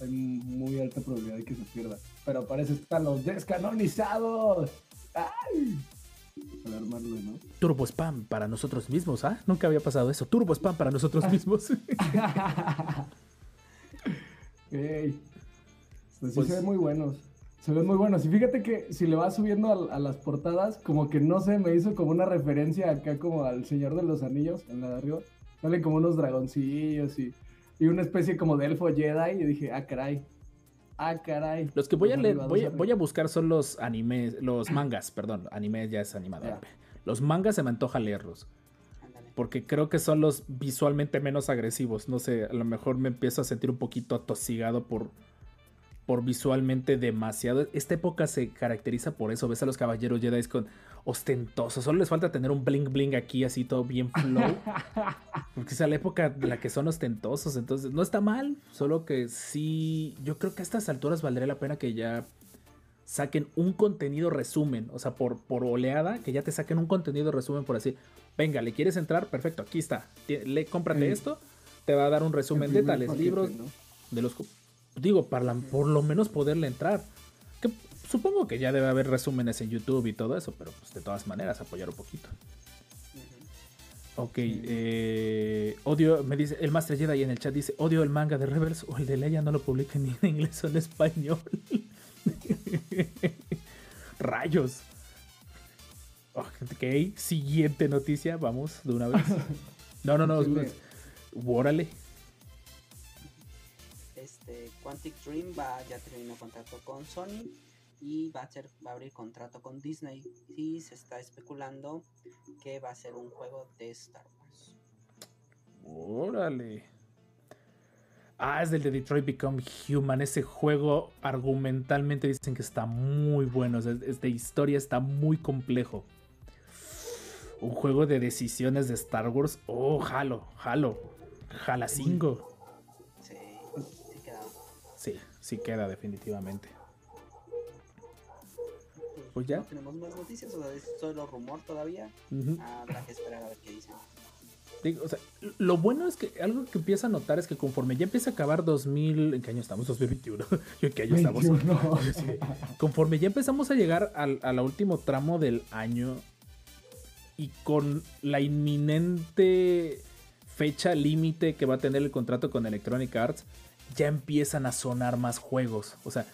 hay 0.00 0.08
muy 0.10 0.78
alta 0.80 1.00
probabilidad 1.00 1.36
de 1.38 1.44
que 1.44 1.54
se 1.54 1.62
pierda. 1.74 1.98
Pero 2.24 2.46
parece 2.46 2.74
que 2.74 2.82
están 2.82 3.04
los 3.04 3.24
descanonizados. 3.24 4.70
¡Ay! 5.14 5.78
Para 6.62 6.76
armarlo, 6.76 7.16
¿no? 7.16 7.32
Turbo 7.58 7.84
Spam 7.84 8.24
para 8.24 8.46
nosotros 8.46 8.88
mismos, 8.88 9.24
¿ah? 9.24 9.40
Nunca 9.48 9.66
había 9.66 9.80
pasado 9.80 10.08
eso. 10.10 10.24
Turbo 10.26 10.52
Spam 10.54 10.76
para 10.76 10.90
nosotros 10.92 11.24
mismos. 11.32 11.70
Ey. 14.70 15.18
Pues 16.20 16.32
sí 16.32 16.36
Pues- 16.36 16.48
se 16.48 16.54
ven 16.56 16.64
muy 16.64 16.76
buenos. 16.76 17.16
Se 17.60 17.72
ven 17.72 17.86
muy 17.86 17.96
buenos. 17.96 18.24
Y 18.24 18.28
fíjate 18.28 18.62
que 18.62 18.92
si 18.92 19.06
le 19.06 19.16
vas 19.16 19.36
subiendo 19.36 19.90
a, 19.90 19.94
a 19.94 19.98
las 19.98 20.16
portadas, 20.16 20.78
como 20.78 21.10
que 21.10 21.20
no 21.20 21.40
sé, 21.40 21.58
me 21.58 21.74
hizo 21.74 21.94
como 21.94 22.10
una 22.10 22.24
referencia 22.24 22.90
acá 22.90 23.18
como 23.18 23.44
al 23.44 23.64
Señor 23.64 23.94
de 23.94 24.02
los 24.02 24.22
Anillos, 24.22 24.64
en 24.68 24.80
la 24.80 24.90
de 24.90 24.96
arriba. 24.96 25.18
Salen 25.60 25.82
como 25.82 25.96
unos 25.96 26.16
dragoncillos 26.16 27.18
y, 27.18 27.34
y 27.78 27.86
una 27.86 28.02
especie 28.02 28.36
como 28.36 28.56
de 28.56 28.66
elfo 28.66 28.86
Jedi. 28.88 29.42
Y 29.42 29.44
dije, 29.44 29.72
ah, 29.72 29.86
caray. 29.86 30.24
Ah, 30.96 31.22
caray. 31.22 31.70
Los 31.74 31.88
que 31.88 31.96
voy 31.96 32.12
a 32.12 32.16
leer, 32.16 32.36
voy 32.36 32.64
a, 32.64 32.70
voy 32.70 32.92
buscar 32.94 33.28
son 33.28 33.48
los 33.48 33.78
animes, 33.78 34.40
los 34.40 34.70
mangas, 34.70 35.10
perdón. 35.10 35.48
Anime 35.52 35.88
ya 35.88 36.00
es 36.00 36.14
animado. 36.14 36.44
Ya. 36.44 36.60
Los 37.04 37.20
mangas 37.20 37.54
se 37.54 37.62
me 37.62 37.70
antoja 37.70 37.98
leerlos. 37.98 38.46
Porque 39.34 39.64
creo 39.64 39.88
que 39.88 40.00
son 40.00 40.20
los 40.20 40.42
visualmente 40.48 41.20
menos 41.20 41.48
agresivos. 41.48 42.08
No 42.08 42.18
sé, 42.18 42.44
a 42.46 42.52
lo 42.52 42.64
mejor 42.64 42.98
me 42.98 43.08
empiezo 43.08 43.40
a 43.40 43.44
sentir 43.44 43.70
un 43.70 43.76
poquito 43.76 44.16
atosigado 44.16 44.84
por, 44.84 45.10
por 46.08 46.24
visualmente 46.24 46.96
demasiado. 46.96 47.68
Esta 47.74 47.92
época 47.92 48.26
se 48.26 48.48
caracteriza 48.48 49.10
por 49.12 49.30
eso. 49.30 49.46
Ves 49.46 49.62
a 49.62 49.66
los 49.66 49.76
caballeros 49.76 50.22
Jedi 50.22 50.42
con 50.44 50.66
ostentosos. 51.04 51.84
Solo 51.84 51.98
les 51.98 52.08
falta 52.08 52.32
tener 52.32 52.50
un 52.50 52.64
bling 52.64 52.90
bling 52.90 53.14
aquí, 53.14 53.44
así 53.44 53.62
todo 53.64 53.84
bien 53.84 54.10
flow. 54.10 54.56
Porque 55.54 55.74
es 55.74 55.80
la 55.80 55.94
época 55.94 56.30
de 56.30 56.46
la 56.46 56.60
que 56.60 56.70
son 56.70 56.88
ostentosos. 56.88 57.56
Entonces, 57.56 57.92
no 57.92 58.00
está 58.00 58.22
mal. 58.22 58.56
Solo 58.72 59.04
que 59.04 59.28
sí. 59.28 60.16
Yo 60.24 60.38
creo 60.38 60.54
que 60.54 60.62
a 60.62 60.64
estas 60.64 60.88
alturas 60.88 61.20
valdría 61.20 61.46
la 61.46 61.58
pena 61.58 61.76
que 61.76 61.92
ya 61.92 62.24
saquen 63.04 63.46
un 63.54 63.74
contenido 63.74 64.30
resumen. 64.30 64.88
O 64.94 64.98
sea, 64.98 65.10
por, 65.14 65.36
por 65.42 65.62
oleada, 65.62 66.20
que 66.20 66.32
ya 66.32 66.40
te 66.40 66.52
saquen 66.52 66.78
un 66.78 66.86
contenido 66.86 67.32
resumen 67.32 67.64
por 67.64 67.76
así. 67.76 67.96
Venga, 68.38 68.62
¿le 68.62 68.72
quieres 68.72 68.96
entrar? 68.96 69.26
Perfecto, 69.26 69.60
aquí 69.60 69.78
está. 69.78 70.06
Le, 70.26 70.64
cómprate 70.64 71.00
Sí. 71.04 71.12
esto. 71.12 71.38
Te 71.84 71.94
va 71.94 72.06
a 72.06 72.08
dar 72.08 72.22
un 72.22 72.32
resumen 72.32 72.72
de 72.72 72.82
tales 72.82 73.08
paquete, 73.08 73.24
libros. 73.24 73.50
¿no? 73.50 73.64
De 74.10 74.22
los. 74.22 74.34
Digo, 75.00 75.26
para 75.28 75.44
la- 75.44 75.54
por 75.54 75.86
lo 75.86 76.02
menos 76.02 76.28
poderle 76.28 76.66
entrar. 76.66 77.02
Que 77.60 77.70
supongo 78.08 78.46
que 78.46 78.58
ya 78.58 78.72
debe 78.72 78.86
haber 78.88 79.08
resúmenes 79.08 79.60
en 79.60 79.70
YouTube 79.70 80.06
y 80.06 80.12
todo 80.12 80.36
eso, 80.36 80.52
pero 80.58 80.70
pues 80.72 80.92
de 80.94 81.00
todas 81.00 81.26
maneras 81.26 81.60
apoyar 81.60 81.88
un 81.90 81.94
poquito. 81.96 82.28
Ok, 84.16 84.32
eh, 84.38 85.76
odio, 85.84 86.24
me 86.24 86.36
dice, 86.36 86.56
el 86.60 86.72
Master 86.72 86.98
Jedi 86.98 87.22
en 87.22 87.30
el 87.30 87.38
chat 87.38 87.54
dice, 87.54 87.74
odio 87.78 88.02
el 88.02 88.08
manga 88.10 88.36
de 88.36 88.46
Rebels 88.46 88.84
o 88.88 88.96
el 88.96 89.06
de 89.06 89.16
Leia 89.16 89.42
no 89.42 89.52
lo 89.52 89.60
publican 89.62 90.02
ni 90.02 90.16
en 90.22 90.28
inglés 90.30 90.62
o 90.64 90.66
en 90.66 90.76
español. 90.76 91.38
Rayos. 94.18 94.78
Ok, 96.34 97.16
siguiente 97.16 97.88
noticia, 97.88 98.36
vamos 98.36 98.80
de 98.84 98.92
una 98.92 99.08
vez. 99.08 99.22
No, 100.04 100.16
no, 100.16 100.26
no, 100.28 100.42
órale. 101.44 101.88
Quantic 104.82 105.14
Dream 105.24 105.52
va, 105.58 105.82
ya 105.88 105.98
terminó 105.98 106.34
contrato 106.36 106.78
con 106.84 107.04
Sony 107.04 107.50
y 108.00 108.30
va 108.30 108.42
a, 108.42 108.46
ser, 108.46 108.68
va 108.86 108.92
a 108.92 108.94
abrir 108.94 109.12
contrato 109.12 109.60
con 109.60 109.80
Disney 109.80 110.22
y 110.56 110.80
se 110.80 110.94
está 110.94 111.18
especulando 111.18 112.04
que 112.62 112.80
va 112.80 112.90
a 112.90 112.94
ser 112.94 113.14
un 113.14 113.30
juego 113.30 113.68
de 113.78 113.90
Star 113.90 114.26
Wars. 114.38 114.76
Órale. 115.84 116.84
Ah, 118.40 118.62
es 118.62 118.70
del 118.70 118.82
de 118.82 118.92
Detroit 118.92 119.24
Become 119.24 119.62
Human. 119.88 120.20
Ese 120.20 120.42
juego 120.42 121.10
argumentalmente 121.22 122.28
dicen 122.28 122.54
que 122.54 122.62
está 122.62 122.86
muy 122.86 123.46
bueno. 123.46 123.78
Es, 123.78 124.20
de 124.20 124.28
historia, 124.28 124.78
está 124.78 125.00
muy 125.00 125.36
complejo. 125.36 126.04
Un 127.60 127.70
juego 127.70 128.06
de 128.06 128.20
decisiones 128.20 128.86
de 128.86 128.94
Star 128.94 129.28
Wars. 129.28 129.58
Oh, 129.66 129.98
jalo, 129.98 130.44
jalo. 130.56 130.96
Sí 131.88 132.18
queda. 132.18 132.57
Sí, 134.98 135.14
sí 135.40 135.58
queda 135.58 135.88
definitivamente. 135.88 136.68
Pues, 139.38 139.46
ya. 139.46 139.58
No 139.58 139.64
tenemos 139.64 139.94
más 139.94 140.16
noticias, 140.16 140.52
o 140.52 140.60
sea, 140.60 140.72
es 140.72 140.82
solo 140.98 141.24
rumor 141.26 141.60
todavía. 141.64 142.10
Ujú. 142.32 142.60
Habrá 142.60 143.06
que 143.06 143.12
esperar 143.12 143.44
a 143.44 143.48
ver 143.48 143.56
qué 143.64 143.70
dicen. 143.70 143.94
Digo, 144.82 145.04
o 145.04 145.08
sea, 145.08 145.20
lo 145.58 145.76
bueno 145.76 146.08
es 146.08 146.16
que 146.16 146.32
algo 146.42 146.64
que 146.64 146.78
empieza 146.78 147.06
a 147.06 147.10
notar 147.10 147.38
es 147.38 147.46
que 147.46 147.56
conforme 147.56 147.96
ya 147.96 148.02
empieza 148.02 148.30
a 148.30 148.32
acabar 148.32 148.64
2000, 148.64 149.34
¿en 149.34 149.42
qué 149.42 149.50
año 149.50 149.60
estamos? 149.60 149.86
2021. 149.86 150.44
¿Yo 150.82 150.88
en 150.88 150.92
qué 150.92 151.02
año 151.02 151.14
estamos? 151.14 151.44
21. 151.44 151.98
Sí. 152.14 152.22
Conforme 152.78 153.20
ya 153.20 153.28
empezamos 153.28 153.70
a 153.70 153.74
llegar 153.74 154.10
al, 154.16 154.40
al 154.42 154.58
último 154.58 154.98
tramo 154.98 155.38
del 155.38 155.62
año 155.70 156.16
y 157.36 157.48
con 157.62 158.02
la 158.22 158.40
inminente 158.40 160.00
fecha 160.56 160.96
límite 160.96 161.54
que 161.54 161.64
va 161.64 161.76
a 161.76 161.78
tener 161.78 162.02
el 162.02 162.10
contrato 162.10 162.50
con 162.50 162.66
Electronic 162.66 163.14
Arts, 163.14 163.44
ya 163.96 164.06
empiezan 164.06 164.66
a 164.66 164.72
sonar 164.72 165.16
más 165.16 165.38
juegos. 165.38 165.96
O 166.04 166.10
sea, 166.10 166.26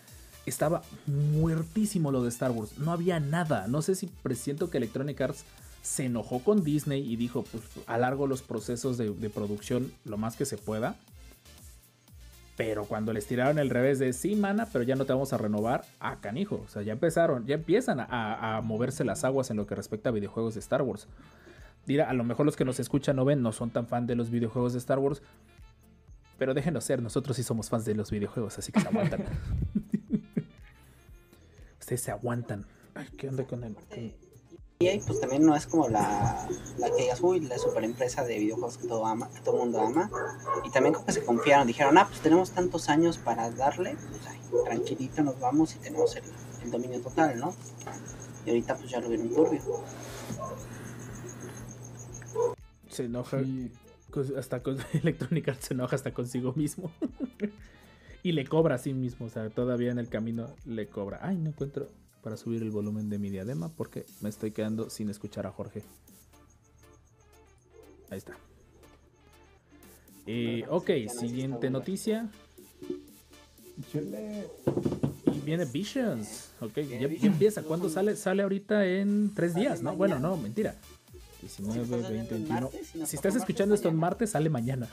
estaba 0.47 0.83
muertísimo 1.07 2.11
lo 2.11 2.23
de 2.23 2.29
Star 2.29 2.51
Wars. 2.51 2.79
No 2.79 2.93
había 2.93 3.21
nada. 3.21 3.67
No 3.69 3.83
sé 3.83 3.95
si 3.95 4.07
presiento 4.07 4.71
que 4.71 4.79
Electronic 4.79 5.21
Arts 5.21 5.45
se 5.83 6.07
enojó 6.07 6.41
con 6.41 6.65
Disney 6.65 7.01
y 7.11 7.17
dijo, 7.17 7.45
pues 7.45 7.63
alargo 7.87 8.27
los 8.27 8.43
procesos 8.43 8.97
de, 8.97 9.31
producción 9.31 9.93
lo 10.05 10.17
más 10.17 10.37
que 10.37 10.45
se 10.45 10.57
pueda. 10.57 10.97
Pero 12.57 12.85
cuando 12.85 13.13
les 13.13 13.27
tiraron 13.27 13.59
el 13.59 13.69
revés 13.69 13.99
de 13.99 14.13
sí, 14.13 14.37
mana, 14.37 14.69
pero 14.73 14.85
ya 14.85 14.95
no 14.95 15.05
te 15.07 15.13
vamos 15.13 15.33
a 15.33 15.39
renovar, 15.39 15.85
ah, 15.99 16.19
canijo. 16.21 16.63
O 16.65 16.69
sea, 16.69 16.83
ya 16.83 16.93
empezaron, 16.93 17.47
ya 17.47 17.57
empiezan 17.57 17.99
a, 18.01 18.57
a 18.57 18.61
moverse 18.61 19.05
las 19.05 19.25
aguas 19.25 19.51
en 19.51 19.57
lo 19.57 19.67
que 19.67 19.75
respecta 19.75 20.11
a 20.11 20.13
videojuegos 20.13 20.55
de 20.55 20.61
Star 20.61 20.83
Wars. 20.83 21.09
Dirá, 21.87 22.09
a 22.09 22.15
lo 22.15 22.25
mejor 22.25 22.47
los 22.47 22.57
que 22.57 22.65
nos 22.65 22.81
escuchan 22.81 23.19
o 23.19 23.25
ven 23.25 23.43
no 23.43 23.53
son 23.53 23.71
tan 23.71 23.87
fan 23.87 24.07
de 24.07 24.15
los 24.15 24.31
videojuegos 24.31 24.73
de 24.73 24.79
Star 24.79 24.99
Wars. 24.99 25.21
Pero 26.45 26.53
déjenos 26.53 26.85
ser, 26.85 27.01
nosotros 27.01 27.39
sí 27.39 27.43
somos 27.43 27.71
fans 27.71 27.87
de 27.87 27.95
los 27.95 28.11
videojuegos, 28.11 28.59
así 28.59 28.71
que 28.71 28.79
se 28.79 28.89
aguantan. 28.89 29.23
Ustedes 31.81 32.03
se 32.03 32.11
aguantan. 32.11 32.67
Ay, 32.95 33.09
¿qué 33.17 33.31
onda 33.31 33.47
con 33.47 33.65
el.? 33.65 33.73
Aparte, 33.73 34.15
EA 34.81 35.01
pues 35.07 35.21
también 35.21 35.47
no 35.47 35.57
es 35.57 35.67
como 35.67 35.89
la, 35.89 36.47
la 36.77 36.91
que 36.91 37.01
digas, 37.01 37.23
uy, 37.23 37.41
la 37.41 37.57
super 37.57 37.83
empresa 37.83 38.27
de 38.27 38.39
videojuegos 38.39 38.77
que 38.77 38.89
todo 38.89 39.07
ama, 39.07 39.31
que 39.31 39.41
todo 39.41 39.57
mundo 39.57 39.81
ama. 39.81 40.11
Y 40.67 40.71
también 40.71 40.93
como 40.93 41.07
que 41.07 41.13
se 41.13 41.25
confiaron, 41.25 41.67
dijeron, 41.67 41.97
ah, 41.97 42.09
pues 42.09 42.21
tenemos 42.21 42.51
tantos 42.51 42.91
años 42.91 43.17
para 43.17 43.51
darle, 43.51 43.97
pues 44.11 44.27
ay, 44.27 44.39
tranquilito 44.67 45.23
nos 45.23 45.41
vamos 45.41 45.75
y 45.77 45.79
tenemos 45.79 46.15
el, 46.15 46.25
el 46.63 46.71
dominio 46.71 47.01
total, 47.01 47.39
¿no? 47.39 47.55
Y 48.45 48.51
ahorita 48.51 48.77
pues 48.77 48.91
ya 48.91 49.01
lo 49.01 49.09
vieron 49.09 49.31
turbio. 49.31 49.63
Se 52.91 53.07
enoja. 53.07 53.41
Sí. 53.41 53.73
Hasta 54.37 54.63
con 54.63 54.79
Electronic 54.93 55.49
Arts 55.49 55.67
se 55.67 55.75
enoja 55.75 55.97
hasta 55.97 56.13
consigo 56.13 56.53
mismo. 56.55 56.91
y 58.23 58.33
le 58.33 58.45
cobra 58.47 58.77
a 58.77 58.79
sí 58.79 58.93
mismo. 58.93 59.27
O 59.27 59.31
sea, 59.31 59.51
todavía 59.51 59.91
en 59.91 59.99
el 59.99 60.09
camino 60.09 60.55
le 60.65 60.89
cobra. 60.89 61.21
Ay, 61.23 61.37
no 61.37 61.51
encuentro 61.51 61.89
para 62.23 62.37
subir 62.37 62.63
el 62.63 62.71
volumen 62.71 63.11
de 63.11 63.19
mi 63.19 63.29
diadema 63.29 63.69
porque 63.69 64.07
me 64.23 64.31
estoy 64.31 64.51
quedando 64.51 64.89
sin 64.89 65.11
escuchar 65.11 65.47
a 65.47 65.51
Jorge. 65.51 65.83
Ahí 68.11 68.19
está. 68.19 68.35
Eh, 70.27 70.65
ok, 70.71 70.91
siguiente 71.09 71.69
noticia. 71.69 72.31
Y 75.27 75.41
viene 75.41 75.67
Visions. 75.67 76.51
Ok, 76.61 76.77
ya, 76.77 77.09
ya 77.09 77.27
empieza. 77.27 77.63
¿Cuándo 77.63 77.91
sale? 77.91 78.17
Sale 78.17 78.43
ahorita 78.43 78.87
en 78.87 79.35
tres 79.35 79.55
días, 79.55 79.83
¿no? 79.83 79.95
Bueno, 79.97 80.19
no, 80.19 80.37
mentira. 80.37 80.77
19, 81.45 81.83
estás 81.83 81.91
20, 81.91 82.07
oyendo 82.07 82.35
en 82.35 82.43
21. 82.49 82.61
martes 82.61 82.95
y 82.95 82.99
nos 82.99 83.09
Si 83.09 83.17
estás 83.17 83.33
martes, 83.35 83.43
escuchando 83.43 83.75
esto 83.75 83.89
en 83.89 83.97
martes, 83.97 84.31
sale 84.31 84.51
mañana. 84.51 84.89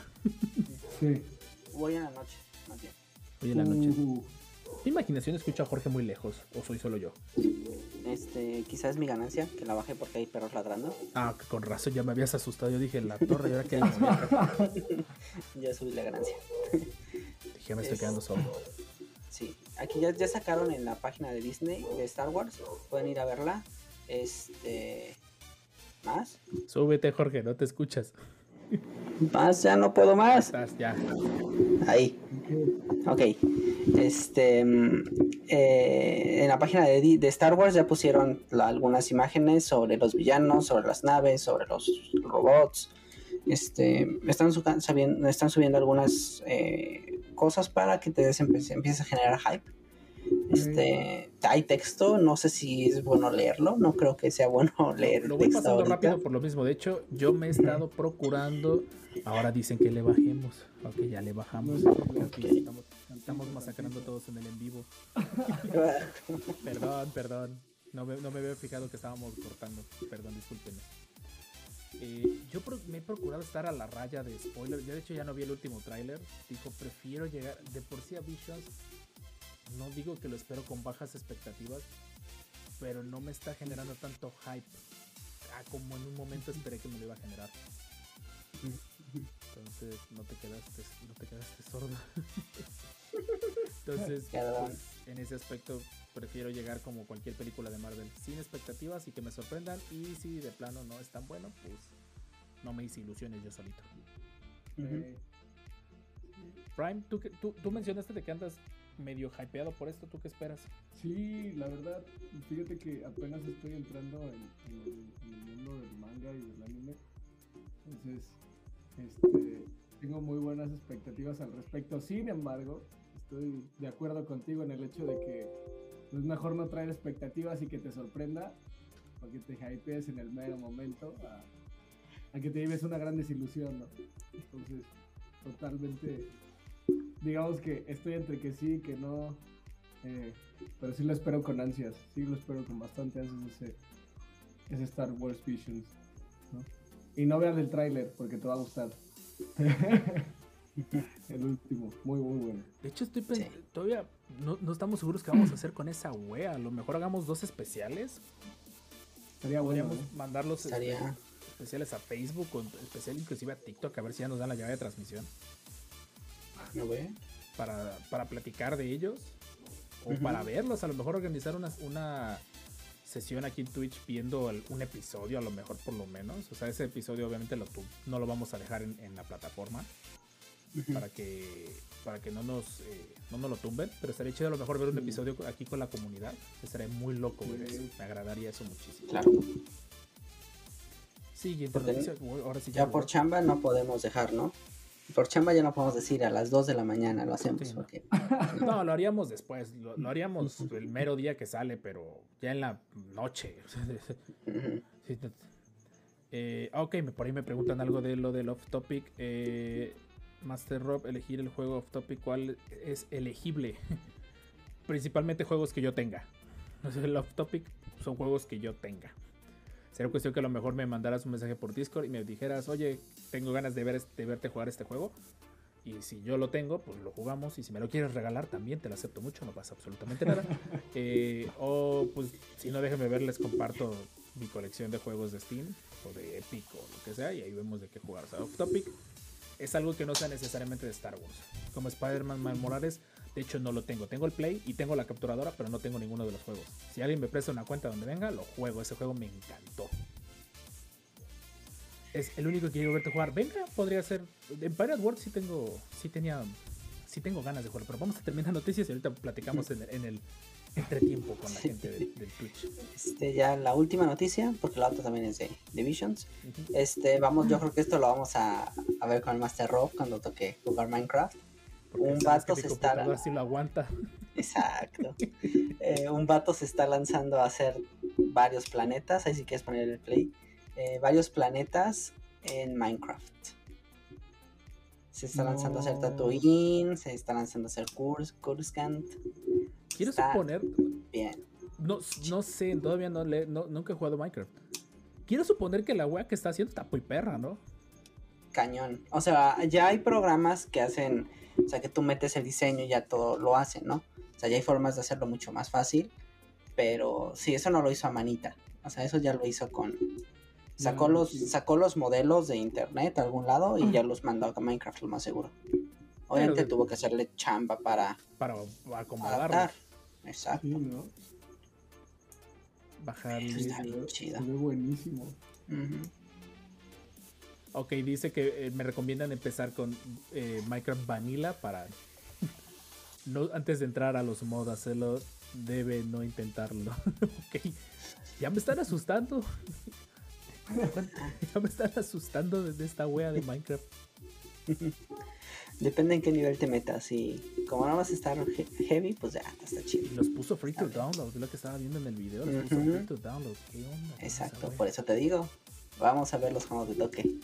Sí. 1.00 1.22
Hoy 1.74 1.96
en 1.96 2.02
la 2.04 2.10
noche, 2.10 2.36
más 2.68 2.80
bien. 2.80 2.92
Hoy 3.42 3.50
en 3.52 3.58
la 3.58 3.64
noche. 3.64 3.88
Uh, 4.00 4.22
Mi 4.84 4.90
imaginación 4.90 5.36
escucha 5.36 5.62
a 5.62 5.66
Jorge 5.66 5.88
muy 5.88 6.04
lejos, 6.04 6.36
o 6.58 6.62
soy 6.64 6.78
solo 6.78 6.96
yo. 6.96 7.12
Este, 8.06 8.64
quizás 8.68 8.90
es 8.92 8.96
mi 8.98 9.06
ganancia, 9.06 9.48
que 9.58 9.64
la 9.64 9.74
bajé 9.74 9.94
porque 9.94 10.18
hay 10.18 10.26
perros 10.26 10.52
ladrando. 10.52 10.94
Ah, 11.14 11.34
que 11.38 11.46
con 11.46 11.62
razón 11.62 11.94
ya 11.94 12.02
me 12.02 12.12
habías 12.12 12.34
asustado. 12.34 12.70
Yo 12.70 12.78
dije, 12.78 13.00
la 13.00 13.16
torre, 13.18 13.50
¿y 13.50 13.52
ahora 13.54 13.86
hago? 13.86 14.68
Ya 15.60 15.72
subí 15.72 15.92
la 15.92 16.02
ganancia. 16.02 16.34
Dije, 16.72 17.74
me 17.76 17.82
estoy 17.82 17.94
Es- 17.94 18.00
quedando 18.00 18.20
solo. 18.20 18.42
Sí, 19.30 19.54
aquí 19.78 20.00
ya, 20.00 20.10
ya 20.10 20.28
sacaron 20.28 20.70
en 20.72 20.84
la 20.84 20.96
página 20.96 21.30
de 21.32 21.40
Disney 21.40 21.86
de 21.96 22.04
Star 22.04 22.28
Wars. 22.28 22.54
Pueden 22.90 23.08
ir 23.08 23.18
a 23.18 23.24
verla. 23.24 23.64
Este. 24.08 25.16
¿Más? 26.04 26.40
Súbete, 26.66 27.12
Jorge, 27.12 27.42
no 27.42 27.54
te 27.54 27.64
escuchas. 27.64 28.12
Más, 29.32 29.62
ya 29.62 29.76
no 29.76 29.92
puedo 29.94 30.16
más. 30.16 30.46
Estás 30.46 30.76
ya. 30.78 30.96
Ahí. 31.86 32.18
Ok. 33.06 33.20
Este. 33.98 34.64
mm, 34.64 35.04
eh, 35.48 36.38
en 36.42 36.48
la 36.48 36.58
página 36.58 36.84
de, 36.86 37.18
Star 37.28 37.54
Wars 37.54 37.74
ya 37.74 37.86
pusieron 37.86 38.42
la- 38.50 38.68
algunas 38.68 39.10
imágenes 39.10 39.64
sobre 39.64 39.96
los 39.98 40.14
villanos, 40.14 40.66
sobre 40.66 40.86
las 40.86 41.04
naves, 41.04 41.42
sobre 41.42 41.66
los 41.66 41.90
robots. 42.22 42.90
Este. 43.46 44.08
Están, 44.26 44.52
su- 44.52 44.62
sabiendo- 44.78 45.28
están 45.28 45.50
subiendo 45.50 45.78
algunas 45.78 46.42
eh, 46.46 47.20
cosas 47.34 47.68
para 47.68 48.00
que 48.00 48.10
te 48.10 48.22
des- 48.24 48.40
empieces 48.40 49.00
a 49.02 49.04
generar 49.04 49.38
hype. 49.38 49.70
Este, 50.52 51.30
hay 51.42 51.62
texto, 51.62 52.18
no 52.18 52.36
sé 52.36 52.48
si 52.48 52.86
es 52.86 53.02
bueno 53.02 53.30
leerlo, 53.30 53.76
no 53.78 53.94
creo 53.94 54.16
que 54.16 54.30
sea 54.30 54.48
bueno 54.48 54.94
leer 54.96 55.26
Lo 55.26 55.36
voy 55.36 55.46
texto 55.46 55.60
pasando 55.60 55.78
ahorita. 55.78 55.94
rápido 55.94 56.18
por 56.22 56.32
lo 56.32 56.40
mismo. 56.40 56.64
De 56.64 56.72
hecho, 56.72 57.04
yo 57.10 57.32
me 57.32 57.46
he 57.46 57.50
estado 57.50 57.88
procurando. 57.88 58.84
Ahora 59.24 59.52
dicen 59.52 59.78
que 59.78 59.90
le 59.90 60.02
bajemos. 60.02 60.64
Ok, 60.84 61.02
ya 61.10 61.20
le 61.20 61.32
bajamos. 61.32 61.80
Estamos, 61.80 62.84
estamos 63.14 63.48
masacrando 63.52 64.00
a 64.00 64.02
todos 64.02 64.28
en 64.28 64.38
el 64.38 64.46
en 64.46 64.58
vivo. 64.58 64.84
Perdón, 66.64 67.10
perdón. 67.14 67.60
No 67.92 68.06
me, 68.06 68.16
no 68.16 68.30
me 68.30 68.38
había 68.38 68.54
fijado 68.56 68.88
que 68.88 68.96
estábamos 68.96 69.34
cortando. 69.34 69.82
Perdón, 70.08 70.34
discúlpenme. 70.34 70.80
Eh, 72.00 72.40
yo 72.50 72.60
me 72.88 72.98
he 72.98 73.02
procurado 73.02 73.42
estar 73.42 73.66
a 73.66 73.72
la 73.72 73.86
raya 73.86 74.22
de 74.22 74.36
spoiler. 74.38 74.80
Ya 74.84 74.94
de 74.94 75.00
hecho 75.00 75.14
ya 75.14 75.24
no 75.24 75.34
vi 75.34 75.42
el 75.42 75.50
último 75.50 75.80
tráiler. 75.84 76.18
Dijo, 76.48 76.70
prefiero 76.78 77.26
llegar 77.26 77.58
de 77.72 77.82
por 77.82 78.00
sí 78.00 78.16
a 78.16 78.20
Visions. 78.20 78.64
No 79.78 79.90
digo 79.90 80.18
que 80.20 80.28
lo 80.28 80.36
espero 80.36 80.62
con 80.64 80.82
bajas 80.82 81.14
expectativas, 81.14 81.82
pero 82.80 83.02
no 83.02 83.20
me 83.20 83.30
está 83.32 83.54
generando 83.54 83.94
tanto 83.94 84.32
hype 84.44 84.66
ah, 85.54 85.62
como 85.70 85.96
en 85.96 86.06
un 86.06 86.14
momento 86.14 86.50
esperé 86.50 86.78
que 86.78 86.88
me 86.88 86.98
lo 86.98 87.06
iba 87.06 87.14
a 87.14 87.18
generar. 87.18 87.48
Entonces 89.54 89.96
no 90.10 90.22
te 90.22 90.34
quedaste, 90.36 90.82
no 91.08 91.14
te 91.14 91.26
quedaste 91.26 91.62
sordo. 91.70 91.88
Entonces, 93.86 94.24
pues, 94.30 94.78
en 95.06 95.18
ese 95.18 95.34
aspecto 95.34 95.82
prefiero 96.14 96.50
llegar 96.50 96.80
como 96.80 97.04
cualquier 97.06 97.34
película 97.34 97.68
de 97.68 97.78
Marvel, 97.78 98.08
sin 98.24 98.38
expectativas 98.38 99.06
y 99.08 99.12
que 99.12 99.20
me 99.22 99.30
sorprendan. 99.30 99.80
Y 99.90 100.14
si 100.14 100.38
de 100.38 100.50
plano 100.50 100.82
no 100.84 100.98
es 101.00 101.08
tan 101.08 101.26
bueno, 101.26 101.52
pues 101.62 101.74
no 102.62 102.72
me 102.72 102.84
hice 102.84 103.00
ilusiones 103.00 103.42
yo 103.42 103.50
solito. 103.52 103.82
eh, 104.78 105.16
Prime, 106.76 107.02
¿tú, 107.08 107.18
tú, 107.40 107.52
tú 107.62 107.70
mencionaste 107.70 108.12
de 108.12 108.22
que 108.22 108.30
andas 108.30 108.54
medio 108.98 109.30
hypeado 109.38 109.72
por 109.72 109.88
esto, 109.88 110.06
¿tú 110.06 110.20
qué 110.20 110.28
esperas? 110.28 110.60
Sí, 110.94 111.52
la 111.56 111.68
verdad, 111.68 112.02
fíjate 112.48 112.78
que 112.78 113.04
apenas 113.04 113.44
estoy 113.46 113.72
entrando 113.72 114.18
en, 114.22 114.82
el, 114.86 115.56
mundo 115.56 115.78
del 115.80 115.92
manga 115.98 116.32
y 116.32 116.40
del 116.40 116.62
anime. 116.62 116.96
Entonces, 117.86 118.30
este, 118.98 119.64
tengo 120.00 120.20
muy 120.20 120.38
buenas 120.38 120.70
expectativas 120.70 121.40
al 121.40 121.52
respecto. 121.52 122.00
Sin 122.00 122.28
embargo, 122.28 122.82
estoy 123.16 123.64
de 123.78 123.86
acuerdo 123.86 124.24
contigo 124.24 124.62
en 124.62 124.70
el 124.70 124.84
hecho 124.84 125.04
de 125.04 125.18
que 125.20 125.50
es 126.12 126.24
mejor 126.24 126.54
no 126.54 126.68
traer 126.68 126.90
expectativas 126.90 127.62
y 127.62 127.68
que 127.68 127.78
te 127.78 127.90
sorprenda, 127.90 128.54
o 129.22 129.30
que 129.30 129.38
te 129.38 129.54
hypees 129.54 130.08
en 130.08 130.18
el 130.18 130.30
mero 130.30 130.56
momento, 130.56 131.14
a, 131.24 132.36
a 132.36 132.40
que 132.40 132.50
te 132.50 132.60
lleves 132.60 132.82
una 132.82 132.98
gran 132.98 133.16
desilusión, 133.16 133.78
¿no? 133.78 133.86
Entonces, 134.34 134.84
totalmente, 135.44 136.26
digamos 137.22 137.60
que 137.60 137.84
estoy 137.88 138.14
entre 138.14 138.38
que 138.38 138.52
sí 138.52 138.74
y 138.74 138.78
que 138.80 138.96
no. 138.96 139.34
eh, 140.04 140.32
pero 140.80 140.92
sí 140.94 141.02
lo 141.04 141.12
espero 141.12 141.42
con 141.42 141.60
ansias, 141.60 141.94
sí 142.14 142.24
lo 142.24 142.36
espero 142.36 142.64
con 142.64 142.78
bastante 142.78 143.20
ansias 143.20 143.40
ese, 143.56 143.74
ese 144.70 144.84
Star 144.84 145.10
Wars 145.12 145.38
Visions. 145.46 145.84
¿no? 146.52 146.60
Y 147.16 147.26
no 147.26 147.38
veas 147.38 147.56
el 147.58 147.68
tráiler 147.70 148.12
porque 148.16 148.36
te 148.38 148.46
va 148.48 148.54
a 148.54 148.58
gustar. 148.58 148.90
El 151.28 151.44
último, 151.44 151.92
muy, 152.04 152.18
muy 152.18 152.38
bueno. 152.44 152.62
De 152.82 152.88
hecho, 152.88 153.04
estoy 153.04 153.20
pensando, 153.22 153.52
Sí. 153.54 153.64
todavía 153.72 154.04
no, 154.42 154.56
no 154.62 154.72
estamos 154.72 155.00
seguros 155.00 155.22
qué 155.22 155.30
vamos 155.30 155.50
a 155.50 155.54
hacer 155.54 155.72
con 155.74 155.86
esa 155.88 156.12
wea. 156.12 156.52
A 156.54 156.58
lo 156.58 156.70
mejor 156.70 156.96
hagamos 156.96 157.26
dos 157.26 157.42
especiales. 157.44 158.20
Estaría 159.34 159.60
bueno. 159.60 159.90
¿eh? 159.92 159.96
mandarlos 160.16 160.64
Estaría. 160.64 161.14
especiales 161.50 161.92
a 161.92 161.98
Facebook 161.98 162.46
o 162.54 162.62
especial 162.82 163.16
inclusive 163.18 163.52
a 163.52 163.56
TikTok 163.56 163.96
a 163.98 164.02
ver 164.02 164.14
si 164.14 164.20
ya 164.20 164.28
nos 164.28 164.38
dan 164.38 164.48
la 164.48 164.54
llave 164.54 164.70
de 164.70 164.78
transmisión 164.78 165.24
¿No 166.74 166.86
ve? 166.88 167.10
para, 167.56 167.96
para 168.10 168.24
platicar 168.26 168.76
de 168.76 168.90
ellos 168.92 169.18
o 170.06 170.14
para 170.22 170.42
verlos. 170.42 170.82
A 170.84 170.88
lo 170.88 170.94
mejor 170.94 171.16
organizar 171.16 171.54
una, 171.54 171.70
una 171.82 172.38
sesión 173.04 173.44
aquí 173.44 173.60
en 173.60 173.66
Twitch 173.66 173.94
viendo 174.06 174.48
el- 174.50 174.64
un 174.70 174.80
episodio, 174.82 175.38
a 175.38 175.42
lo 175.42 175.50
mejor 175.50 175.76
por 175.78 175.92
lo 175.94 176.06
menos. 176.06 176.50
O 176.50 176.54
sea, 176.54 176.68
ese 176.68 176.84
episodio 176.84 177.28
obviamente 177.28 177.56
lo 177.56 177.66
no 178.06 178.18
lo 178.18 178.26
vamos 178.26 178.54
a 178.54 178.58
dejar 178.58 178.82
en, 178.82 178.98
en 179.00 179.14
la 179.16 179.22
plataforma 179.22 179.84
para 180.94 181.10
que 181.10 181.70
para 182.02 182.18
que 182.20 182.30
no 182.30 182.42
nos 182.42 182.80
eh, 182.80 183.14
no 183.30 183.36
nos 183.36 183.50
lo 183.50 183.56
tumben. 183.58 183.90
Pero 184.00 184.10
estaría 184.12 184.32
chido 184.32 184.46
a 184.48 184.50
lo 184.50 184.56
mejor 184.58 184.78
ver 184.78 184.88
un 184.88 184.96
episodio 184.98 185.36
aquí 185.46 185.66
con 185.66 185.78
la 185.78 185.88
comunidad. 185.88 186.32
Estaría 186.62 186.88
muy 186.88 187.14
loco 187.14 187.44
ver 187.46 187.62
eso. 187.70 187.82
Me 187.98 188.04
agradaría 188.04 188.48
eso 188.50 188.64
muchísimo. 188.64 189.10
Claro. 189.10 189.30
Siguiente. 191.34 191.78
Ahora 192.44 192.60
sí 192.60 192.72
Ya 192.72 192.90
por 192.90 193.04
chamba 193.06 193.40
no 193.40 193.60
podemos 193.60 194.00
dejar, 194.02 194.32
¿no? 194.32 194.52
Por 195.14 195.28
chamba 195.28 195.52
ya 195.52 195.62
no 195.62 195.74
podemos 195.74 195.94
decir 195.94 196.24
a 196.24 196.30
las 196.30 196.50
2 196.50 196.66
de 196.66 196.74
la 196.74 196.84
mañana 196.84 197.26
lo 197.26 197.34
hacemos. 197.34 197.68
Sí, 197.68 197.74
porque... 197.74 198.02
No, 198.64 198.84
lo 198.84 198.92
haríamos 198.92 199.28
después. 199.28 199.74
Lo, 199.74 199.96
lo 199.96 200.08
haríamos 200.08 200.60
el 200.60 200.88
mero 200.88 201.16
día 201.16 201.36
que 201.36 201.46
sale, 201.46 201.76
pero 201.76 202.22
ya 202.40 202.52
en 202.52 202.60
la 202.60 202.80
noche. 203.14 203.56
Sí, 205.04 205.18
eh, 206.30 206.70
ok, 206.72 206.96
por 207.14 207.26
ahí 207.26 207.32
me 207.32 207.42
preguntan 207.42 207.80
algo 207.80 208.00
de 208.00 208.16
lo 208.16 208.32
del 208.32 208.48
off 208.48 208.64
topic. 208.70 209.04
Eh, 209.18 209.94
Master 210.42 210.82
Rob, 210.82 211.06
elegir 211.06 211.40
el 211.40 211.48
juego 211.48 211.78
off 211.78 211.90
topic, 211.90 212.20
¿cuál 212.22 212.56
es 212.84 213.06
elegible? 213.10 213.76
Principalmente 214.86 215.44
juegos 215.44 215.72
que 215.72 215.82
yo 215.82 215.92
tenga. 215.92 216.24
El 216.96 217.16
off 217.16 217.32
topic 217.34 217.64
son 218.02 218.16
juegos 218.16 218.46
que 218.46 218.58
yo 218.58 218.74
tenga. 218.74 219.12
Sería 219.92 220.10
cuestión 220.10 220.32
que 220.32 220.40
a 220.40 220.42
lo 220.42 220.48
mejor 220.48 220.74
me 220.74 220.86
mandaras 220.86 221.24
un 221.26 221.32
mensaje 221.32 221.54
por 221.54 221.74
Discord 221.74 222.04
y 222.04 222.08
me 222.08 222.24
dijeras, 222.24 222.68
oye, 222.68 222.98
tengo 223.30 223.52
ganas 223.52 223.74
de, 223.74 223.84
ver, 223.84 224.02
de 224.16 224.24
verte 224.24 224.48
jugar 224.48 224.68
este 224.68 224.84
juego. 224.84 225.12
Y 225.84 226.00
si 226.02 226.22
yo 226.22 226.36
lo 226.36 226.48
tengo, 226.48 226.78
pues 226.78 227.00
lo 227.00 227.10
jugamos. 227.10 227.58
Y 227.58 227.62
si 227.62 227.72
me 227.72 227.80
lo 227.80 227.88
quieres 227.90 228.14
regalar, 228.14 228.46
también 228.46 228.80
te 228.80 228.88
lo 228.88 228.94
acepto 228.94 229.20
mucho, 229.20 229.44
no 229.44 229.52
pasa 229.52 229.74
absolutamente 229.74 230.24
nada. 230.24 230.44
Eh, 230.94 231.50
o 231.58 232.06
pues 232.14 232.32
si 232.58 232.70
no, 232.70 232.82
déjenme 232.82 233.08
ver, 233.08 233.22
les 233.22 233.38
comparto 233.38 233.94
mi 234.34 234.46
colección 234.46 234.90
de 234.90 234.98
juegos 234.98 235.32
de 235.32 235.40
Steam 235.40 235.74
o 236.04 236.12
de 236.12 236.38
Epic 236.38 236.64
o 236.74 236.76
lo 236.76 237.04
que 237.04 237.14
sea. 237.14 237.32
Y 237.32 237.40
ahí 237.40 237.52
vemos 237.52 237.80
de 237.80 237.88
qué 237.88 237.98
jugar. 237.98 238.24
O 238.24 238.26
sea, 238.26 238.40
off 238.40 238.56
topic 238.56 238.84
es 239.58 239.74
algo 239.74 239.96
que 239.96 240.04
no 240.04 240.14
sea 240.14 240.28
necesariamente 240.28 240.86
de 240.86 240.92
Star 240.92 241.14
Wars. 241.14 241.34
Como 241.72 241.88
Spider-Man 241.88 242.42
Miles 242.42 242.58
Morales, 242.58 243.00
de 243.34 243.40
hecho 243.40 243.58
no 243.58 243.72
lo 243.72 243.82
tengo. 243.82 244.06
Tengo 244.06 244.26
el 244.26 244.32
Play 244.32 244.62
y 244.66 244.74
tengo 244.74 244.94
la 244.94 245.06
capturadora, 245.06 245.52
pero 245.56 245.68
no 245.70 245.78
tengo 245.78 245.98
ninguno 245.98 246.26
de 246.26 246.32
los 246.32 246.40
juegos. 246.42 246.64
Si 246.94 247.00
alguien 247.00 247.20
me 247.20 247.28
presta 247.28 247.52
una 247.52 247.64
cuenta 247.64 247.88
donde 247.88 248.06
venga, 248.06 248.30
lo 248.30 248.42
juego. 248.42 248.82
Ese 248.82 248.94
juego 248.94 249.14
me 249.14 249.26
encantó. 249.26 249.88
Es 252.12 252.36
el 252.36 252.46
único 252.46 252.66
que 252.66 252.72
quiero 252.72 252.92
verte 252.92 253.10
jugar. 253.10 253.32
Venga, 253.32 253.64
podría 253.74 254.02
ser. 254.02 254.22
En 254.60 254.74
Pirate 254.74 255.00
World 255.00 255.18
sí 255.18 255.30
tengo. 255.30 255.80
Sí 256.00 256.08
tenía. 256.10 256.42
Sí 257.06 257.20
tengo 257.20 257.42
ganas 257.42 257.64
de 257.64 257.70
jugar. 257.70 257.86
Pero 257.86 257.98
vamos 257.98 258.16
a 258.16 258.20
terminar 258.20 258.52
noticias 258.52 258.88
y 258.88 258.92
ahorita 258.92 259.10
platicamos 259.10 259.70
en 259.70 259.82
el, 259.82 259.90
en 259.90 260.04
el 260.04 260.20
entretiempo 260.76 261.34
con 261.36 261.52
la 261.52 261.60
gente 261.60 261.90
del, 261.90 262.14
del 262.14 262.30
Twitch. 262.32 262.68
Este, 262.94 263.32
ya 263.32 263.56
la 263.56 263.74
última 263.74 264.04
noticia, 264.04 264.54
porque 264.60 264.80
la 264.80 264.88
otra 264.88 265.02
también 265.02 265.26
es 265.26 265.38
de 265.38 265.50
Divisions. 265.72 266.26
Este, 266.74 267.18
vamos, 267.18 267.48
yo 267.48 267.58
creo 267.58 267.72
que 267.72 267.80
esto 267.80 267.98
lo 267.98 268.08
vamos 268.08 268.36
a, 268.36 268.72
a 269.00 269.06
ver 269.06 269.22
con 269.22 269.34
el 269.34 269.38
Master 269.40 269.70
Rob 269.70 269.90
cuando 269.96 270.20
toque 270.20 270.58
jugar 270.64 270.88
Minecraft. 270.88 271.36
Un 271.98 272.18
vato 272.20 272.54
se 272.54 272.66
está- 272.66 272.90
computadora 272.90 273.18
sí 273.18 273.30
lo 273.30 273.40
aguanta. 273.40 273.86
Exacto. 274.36 275.14
Eh, 275.80 276.08
un 276.10 276.26
vato 276.26 276.54
se 276.54 276.64
está 276.64 276.86
lanzando 276.86 277.38
a 277.40 277.44
hacer 277.44 277.76
varios 278.18 278.68
planetas, 278.70 279.26
ahí 279.26 279.34
si 279.34 279.44
quieres 279.44 279.62
poner 279.62 279.88
el 279.88 279.98
play, 279.98 280.32
eh, 280.76 280.98
varios 281.02 281.28
planetas 281.28 282.12
en 282.44 282.76
Minecraft. 282.76 283.22
Se 285.10 285.26
está 285.26 285.44
lanzando 285.44 285.78
a 285.78 285.82
hacer. 285.82 286.00
Tatooine, 286.00 286.96
se 286.96 287.12
está 287.12 287.34
lanzando 287.34 287.66
a 287.66 287.68
hacer 287.70 287.84
Kurs, 287.94 288.32
Coruscant. 288.32 289.04
Quiero 289.94 290.10
Está 290.10 290.32
suponer. 290.32 290.62
Bien. 291.12 291.36
No, 291.78 291.98
no 292.30 292.42
sé, 292.42 292.74
todavía 292.76 293.10
no 293.10 293.22
le, 293.24 293.46
no- 293.46 293.66
nunca 293.66 293.92
he 293.92 293.96
jugado 293.96 294.16
Minecraft. 294.16 294.50
Quiero 295.26 295.44
suponer 295.44 295.84
que 295.84 295.94
la 295.94 296.06
wea 296.06 296.26
que 296.26 296.34
está 296.34 296.48
haciendo 296.48 296.70
está 296.70 296.86
muy 296.90 297.00
perra, 297.00 297.36
¿no? 297.38 297.58
cañón. 298.52 299.00
O 299.10 299.22
sea, 299.22 299.56
ya 299.64 299.86
hay 299.86 299.98
programas 300.00 300.66
que 300.66 300.82
hacen, 300.82 301.26
o 301.64 301.68
sea, 301.68 301.80
que 301.80 301.88
tú 301.88 302.02
metes 302.02 302.36
el 302.36 302.44
diseño 302.44 302.84
y 302.84 302.88
ya 302.88 303.06
todo 303.06 303.38
lo 303.38 303.56
hacen, 303.56 303.86
¿no? 303.86 303.96
O 304.36 304.38
sea, 304.38 304.48
ya 304.48 304.56
hay 304.56 304.62
formas 304.62 304.94
de 304.94 305.00
hacerlo 305.02 305.26
mucho 305.26 305.52
más 305.52 305.70
fácil, 305.70 306.10
pero 306.76 307.32
sí, 307.34 307.54
eso 307.54 307.70
no 307.70 307.82
lo 307.82 307.90
hizo 307.90 308.06
a 308.06 308.10
manita. 308.10 308.56
O 308.84 308.90
sea, 308.90 309.04
eso 309.04 309.18
ya 309.18 309.34
lo 309.34 309.46
hizo 309.46 309.70
con... 309.70 309.96
Sacó, 310.76 311.06
Ya, 311.06 311.12
los, 311.12 311.50
sacó 311.50 311.76
los 311.76 311.96
modelos 311.96 312.48
de 312.48 312.56
internet 312.56 313.18
a 313.18 313.22
algún 313.22 313.46
lado 313.46 313.78
y 313.78 313.90
ya 313.92 314.02
los 314.02 314.24
mandó 314.24 314.52
a 314.56 314.60
Minecraft, 314.60 315.02
lo 315.02 315.08
más 315.08 315.22
seguro. 315.22 315.50
Obviamente 316.28 316.64
tuvo 316.64 316.86
que 316.86 316.94
hacerle 316.94 317.30
chamba 317.36 317.78
para 317.78 318.16
Para 318.38 318.54
acomodarlo. 318.96 319.54
adaptar. 319.54 319.70
Exacto. 320.24 320.66
Sí, 320.66 320.74
¿no? 320.74 321.04
Bajarle. 323.04 323.50
Eso 323.50 323.58
está 323.60 323.82
bien 323.82 324.06
chido. 324.06 324.40
buenísimo. 324.40 325.26
Ok, 327.72 327.92
dice 327.92 328.32
que 328.32 328.66
eh, 328.66 328.70
me 328.70 328.84
recomiendan 328.84 329.32
empezar 329.32 329.72
con 329.72 329.96
eh, 330.32 330.62
Minecraft 330.68 331.06
Vanilla 331.06 331.52
para. 331.60 331.86
no, 333.26 333.48
antes 333.54 333.78
de 333.80 333.86
entrar 333.86 334.16
a 334.16 334.22
los 334.22 334.42
mods, 334.42 334.68
hacerlo. 334.68 335.20
Debe 335.54 336.02
no 336.04 336.22
intentarlo. 336.24 336.90
ok. 337.22 337.60
Ya 338.40 338.50
me 338.50 338.58
están 338.58 338.78
asustando. 338.78 339.44
ya 341.54 341.60
me 341.60 341.68
están 341.68 341.92
asustando 341.96 342.62
desde 342.62 342.84
esta 342.86 343.06
wea 343.06 343.32
de 343.32 343.42
Minecraft. 343.42 343.84
Depende 345.80 346.14
en 346.14 346.22
qué 346.22 346.32
nivel 346.32 346.56
te 346.58 346.66
metas. 346.66 347.10
Y 347.12 347.42
como 347.68 347.86
no 347.86 347.96
vas 347.96 348.10
a 348.10 348.14
estar 348.14 348.38
he- 348.38 348.84
heavy, 348.84 349.12
pues 349.14 349.34
ya 349.34 349.42
está 349.62 349.82
chido. 349.84 350.06
Y 350.06 350.14
los 350.14 350.28
puso 350.28 350.56
free 350.56 350.72
to 350.72 350.88
download. 350.88 351.28
Es 351.28 351.34
lo 351.36 351.48
que 351.50 351.56
estaba 351.56 351.76
viendo 351.78 351.98
en 351.98 352.06
el 352.06 352.14
video. 352.14 352.46
Los 352.46 352.62
puso 352.64 352.76
Ujú. 352.76 352.92
free 352.92 353.06
to 353.06 353.16
download. 353.16 353.54
¿Qué 353.70 353.78
onda? 353.78 354.16
con 354.16 354.24
esa 354.26 354.46
Exacto, 354.46 354.70
por 354.70 354.86
eso 354.88 355.02
te 355.04 355.14
digo. 355.16 355.48
Vamos 355.98 356.34
a 356.34 356.38
verlos 356.38 356.66
cuando 356.66 356.92
te 356.92 356.98
toque. 356.98 357.38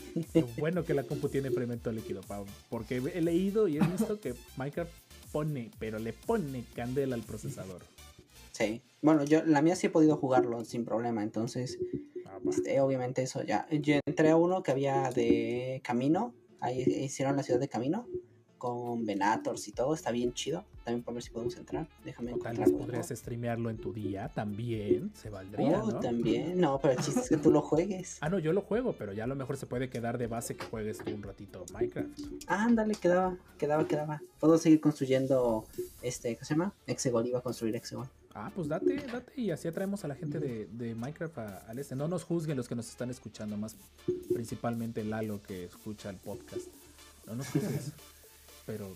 Bueno 0.58 0.84
que 0.84 0.94
la 0.94 1.04
compu 1.04 1.28
tiene 1.28 1.50
fermento 1.50 1.92
líquido, 1.92 2.22
porque 2.68 2.96
he 2.96 3.20
leído 3.20 3.68
y 3.68 3.78
he 3.78 3.80
visto 3.80 4.20
que 4.20 4.34
Minecraft 4.56 4.90
pone, 5.30 5.70
pero 5.78 5.98
le 5.98 6.12
pone 6.12 6.64
candela 6.74 7.14
al 7.14 7.22
procesador. 7.22 7.82
Sí. 8.52 8.82
Bueno, 9.02 9.24
yo 9.24 9.44
la 9.44 9.62
mía 9.62 9.76
sí 9.76 9.86
he 9.86 9.90
podido 9.90 10.16
jugarlo 10.16 10.64
sin 10.64 10.84
problema, 10.84 11.22
entonces 11.22 11.78
Ah, 12.28 12.38
este, 12.48 12.80
obviamente 12.80 13.22
eso 13.22 13.42
ya. 13.42 13.66
Yo 13.70 13.96
entré 14.06 14.30
a 14.30 14.36
uno 14.36 14.62
que 14.62 14.70
había 14.70 15.10
de 15.10 15.80
Camino, 15.82 16.34
ahí 16.60 16.82
hicieron 16.82 17.36
la 17.36 17.42
ciudad 17.42 17.60
de 17.60 17.68
Camino 17.68 18.06
con 18.58 19.06
Venators 19.06 19.66
y 19.68 19.72
todo, 19.72 19.94
está 19.94 20.10
bien 20.10 20.32
chido. 20.34 20.64
También 20.84 21.02
por 21.04 21.14
ver 21.14 21.22
si 21.22 21.30
podemos 21.30 21.54
entrar. 21.56 21.86
Déjame 22.04 22.32
O 22.34 22.38
tal 22.38 22.56
vez 22.56 22.72
podrías 22.72 23.08
streamearlo 23.08 23.68
en 23.70 23.76
tu 23.78 23.92
día 23.92 24.30
también, 24.34 25.12
se 25.14 25.28
valdría, 25.30 25.82
Oh, 25.82 25.90
¿no? 25.92 26.00
también. 26.00 26.58
No, 26.60 26.78
pero 26.80 26.94
el 26.94 27.00
chiste 27.04 27.20
es 27.20 27.28
que 27.28 27.36
tú 27.36 27.50
lo 27.50 27.60
juegues. 27.62 28.18
Ah, 28.20 28.28
no, 28.30 28.38
yo 28.38 28.52
lo 28.52 28.62
juego, 28.62 28.94
pero 28.98 29.12
ya 29.12 29.24
a 29.24 29.26
lo 29.26 29.36
mejor 29.36 29.56
se 29.56 29.66
puede 29.66 29.90
quedar 29.90 30.18
de 30.18 30.26
base 30.26 30.56
que 30.56 30.64
juegues 30.64 30.98
tú 30.98 31.12
un 31.14 31.22
ratito 31.22 31.64
Minecraft. 31.72 32.08
Ándale, 32.46 32.94
quedaba, 32.94 33.36
quedaba, 33.58 33.86
quedaba. 33.86 34.22
Puedo 34.40 34.56
seguir 34.58 34.80
construyendo 34.80 35.64
este, 36.02 36.34
¿cómo 36.36 36.44
se 36.46 36.54
llama? 36.54 36.72
Exegol, 36.86 37.26
iba 37.26 37.38
a 37.38 37.42
construir 37.42 37.76
Exegol. 37.76 38.08
Ah, 38.34 38.50
pues 38.54 38.68
date, 38.68 38.94
date 38.94 39.32
y 39.36 39.50
así 39.50 39.66
atraemos 39.68 40.04
a 40.04 40.08
la 40.08 40.14
gente 40.14 40.38
de, 40.38 40.66
de 40.66 40.94
Minecraft 40.94 41.38
al 41.68 41.78
este. 41.78 41.96
No 41.96 42.06
nos 42.08 42.22
juzguen 42.24 42.56
los 42.56 42.68
que 42.68 42.74
nos 42.76 42.88
están 42.88 43.10
escuchando, 43.10 43.56
más 43.56 43.74
principalmente 44.32 45.02
Lalo 45.04 45.42
que 45.42 45.64
escucha 45.64 46.08
el 46.10 46.16
podcast. 46.16 46.66
No 47.26 47.34
nos 47.34 47.48
juzgues. 47.48 47.92
Pero 48.68 48.94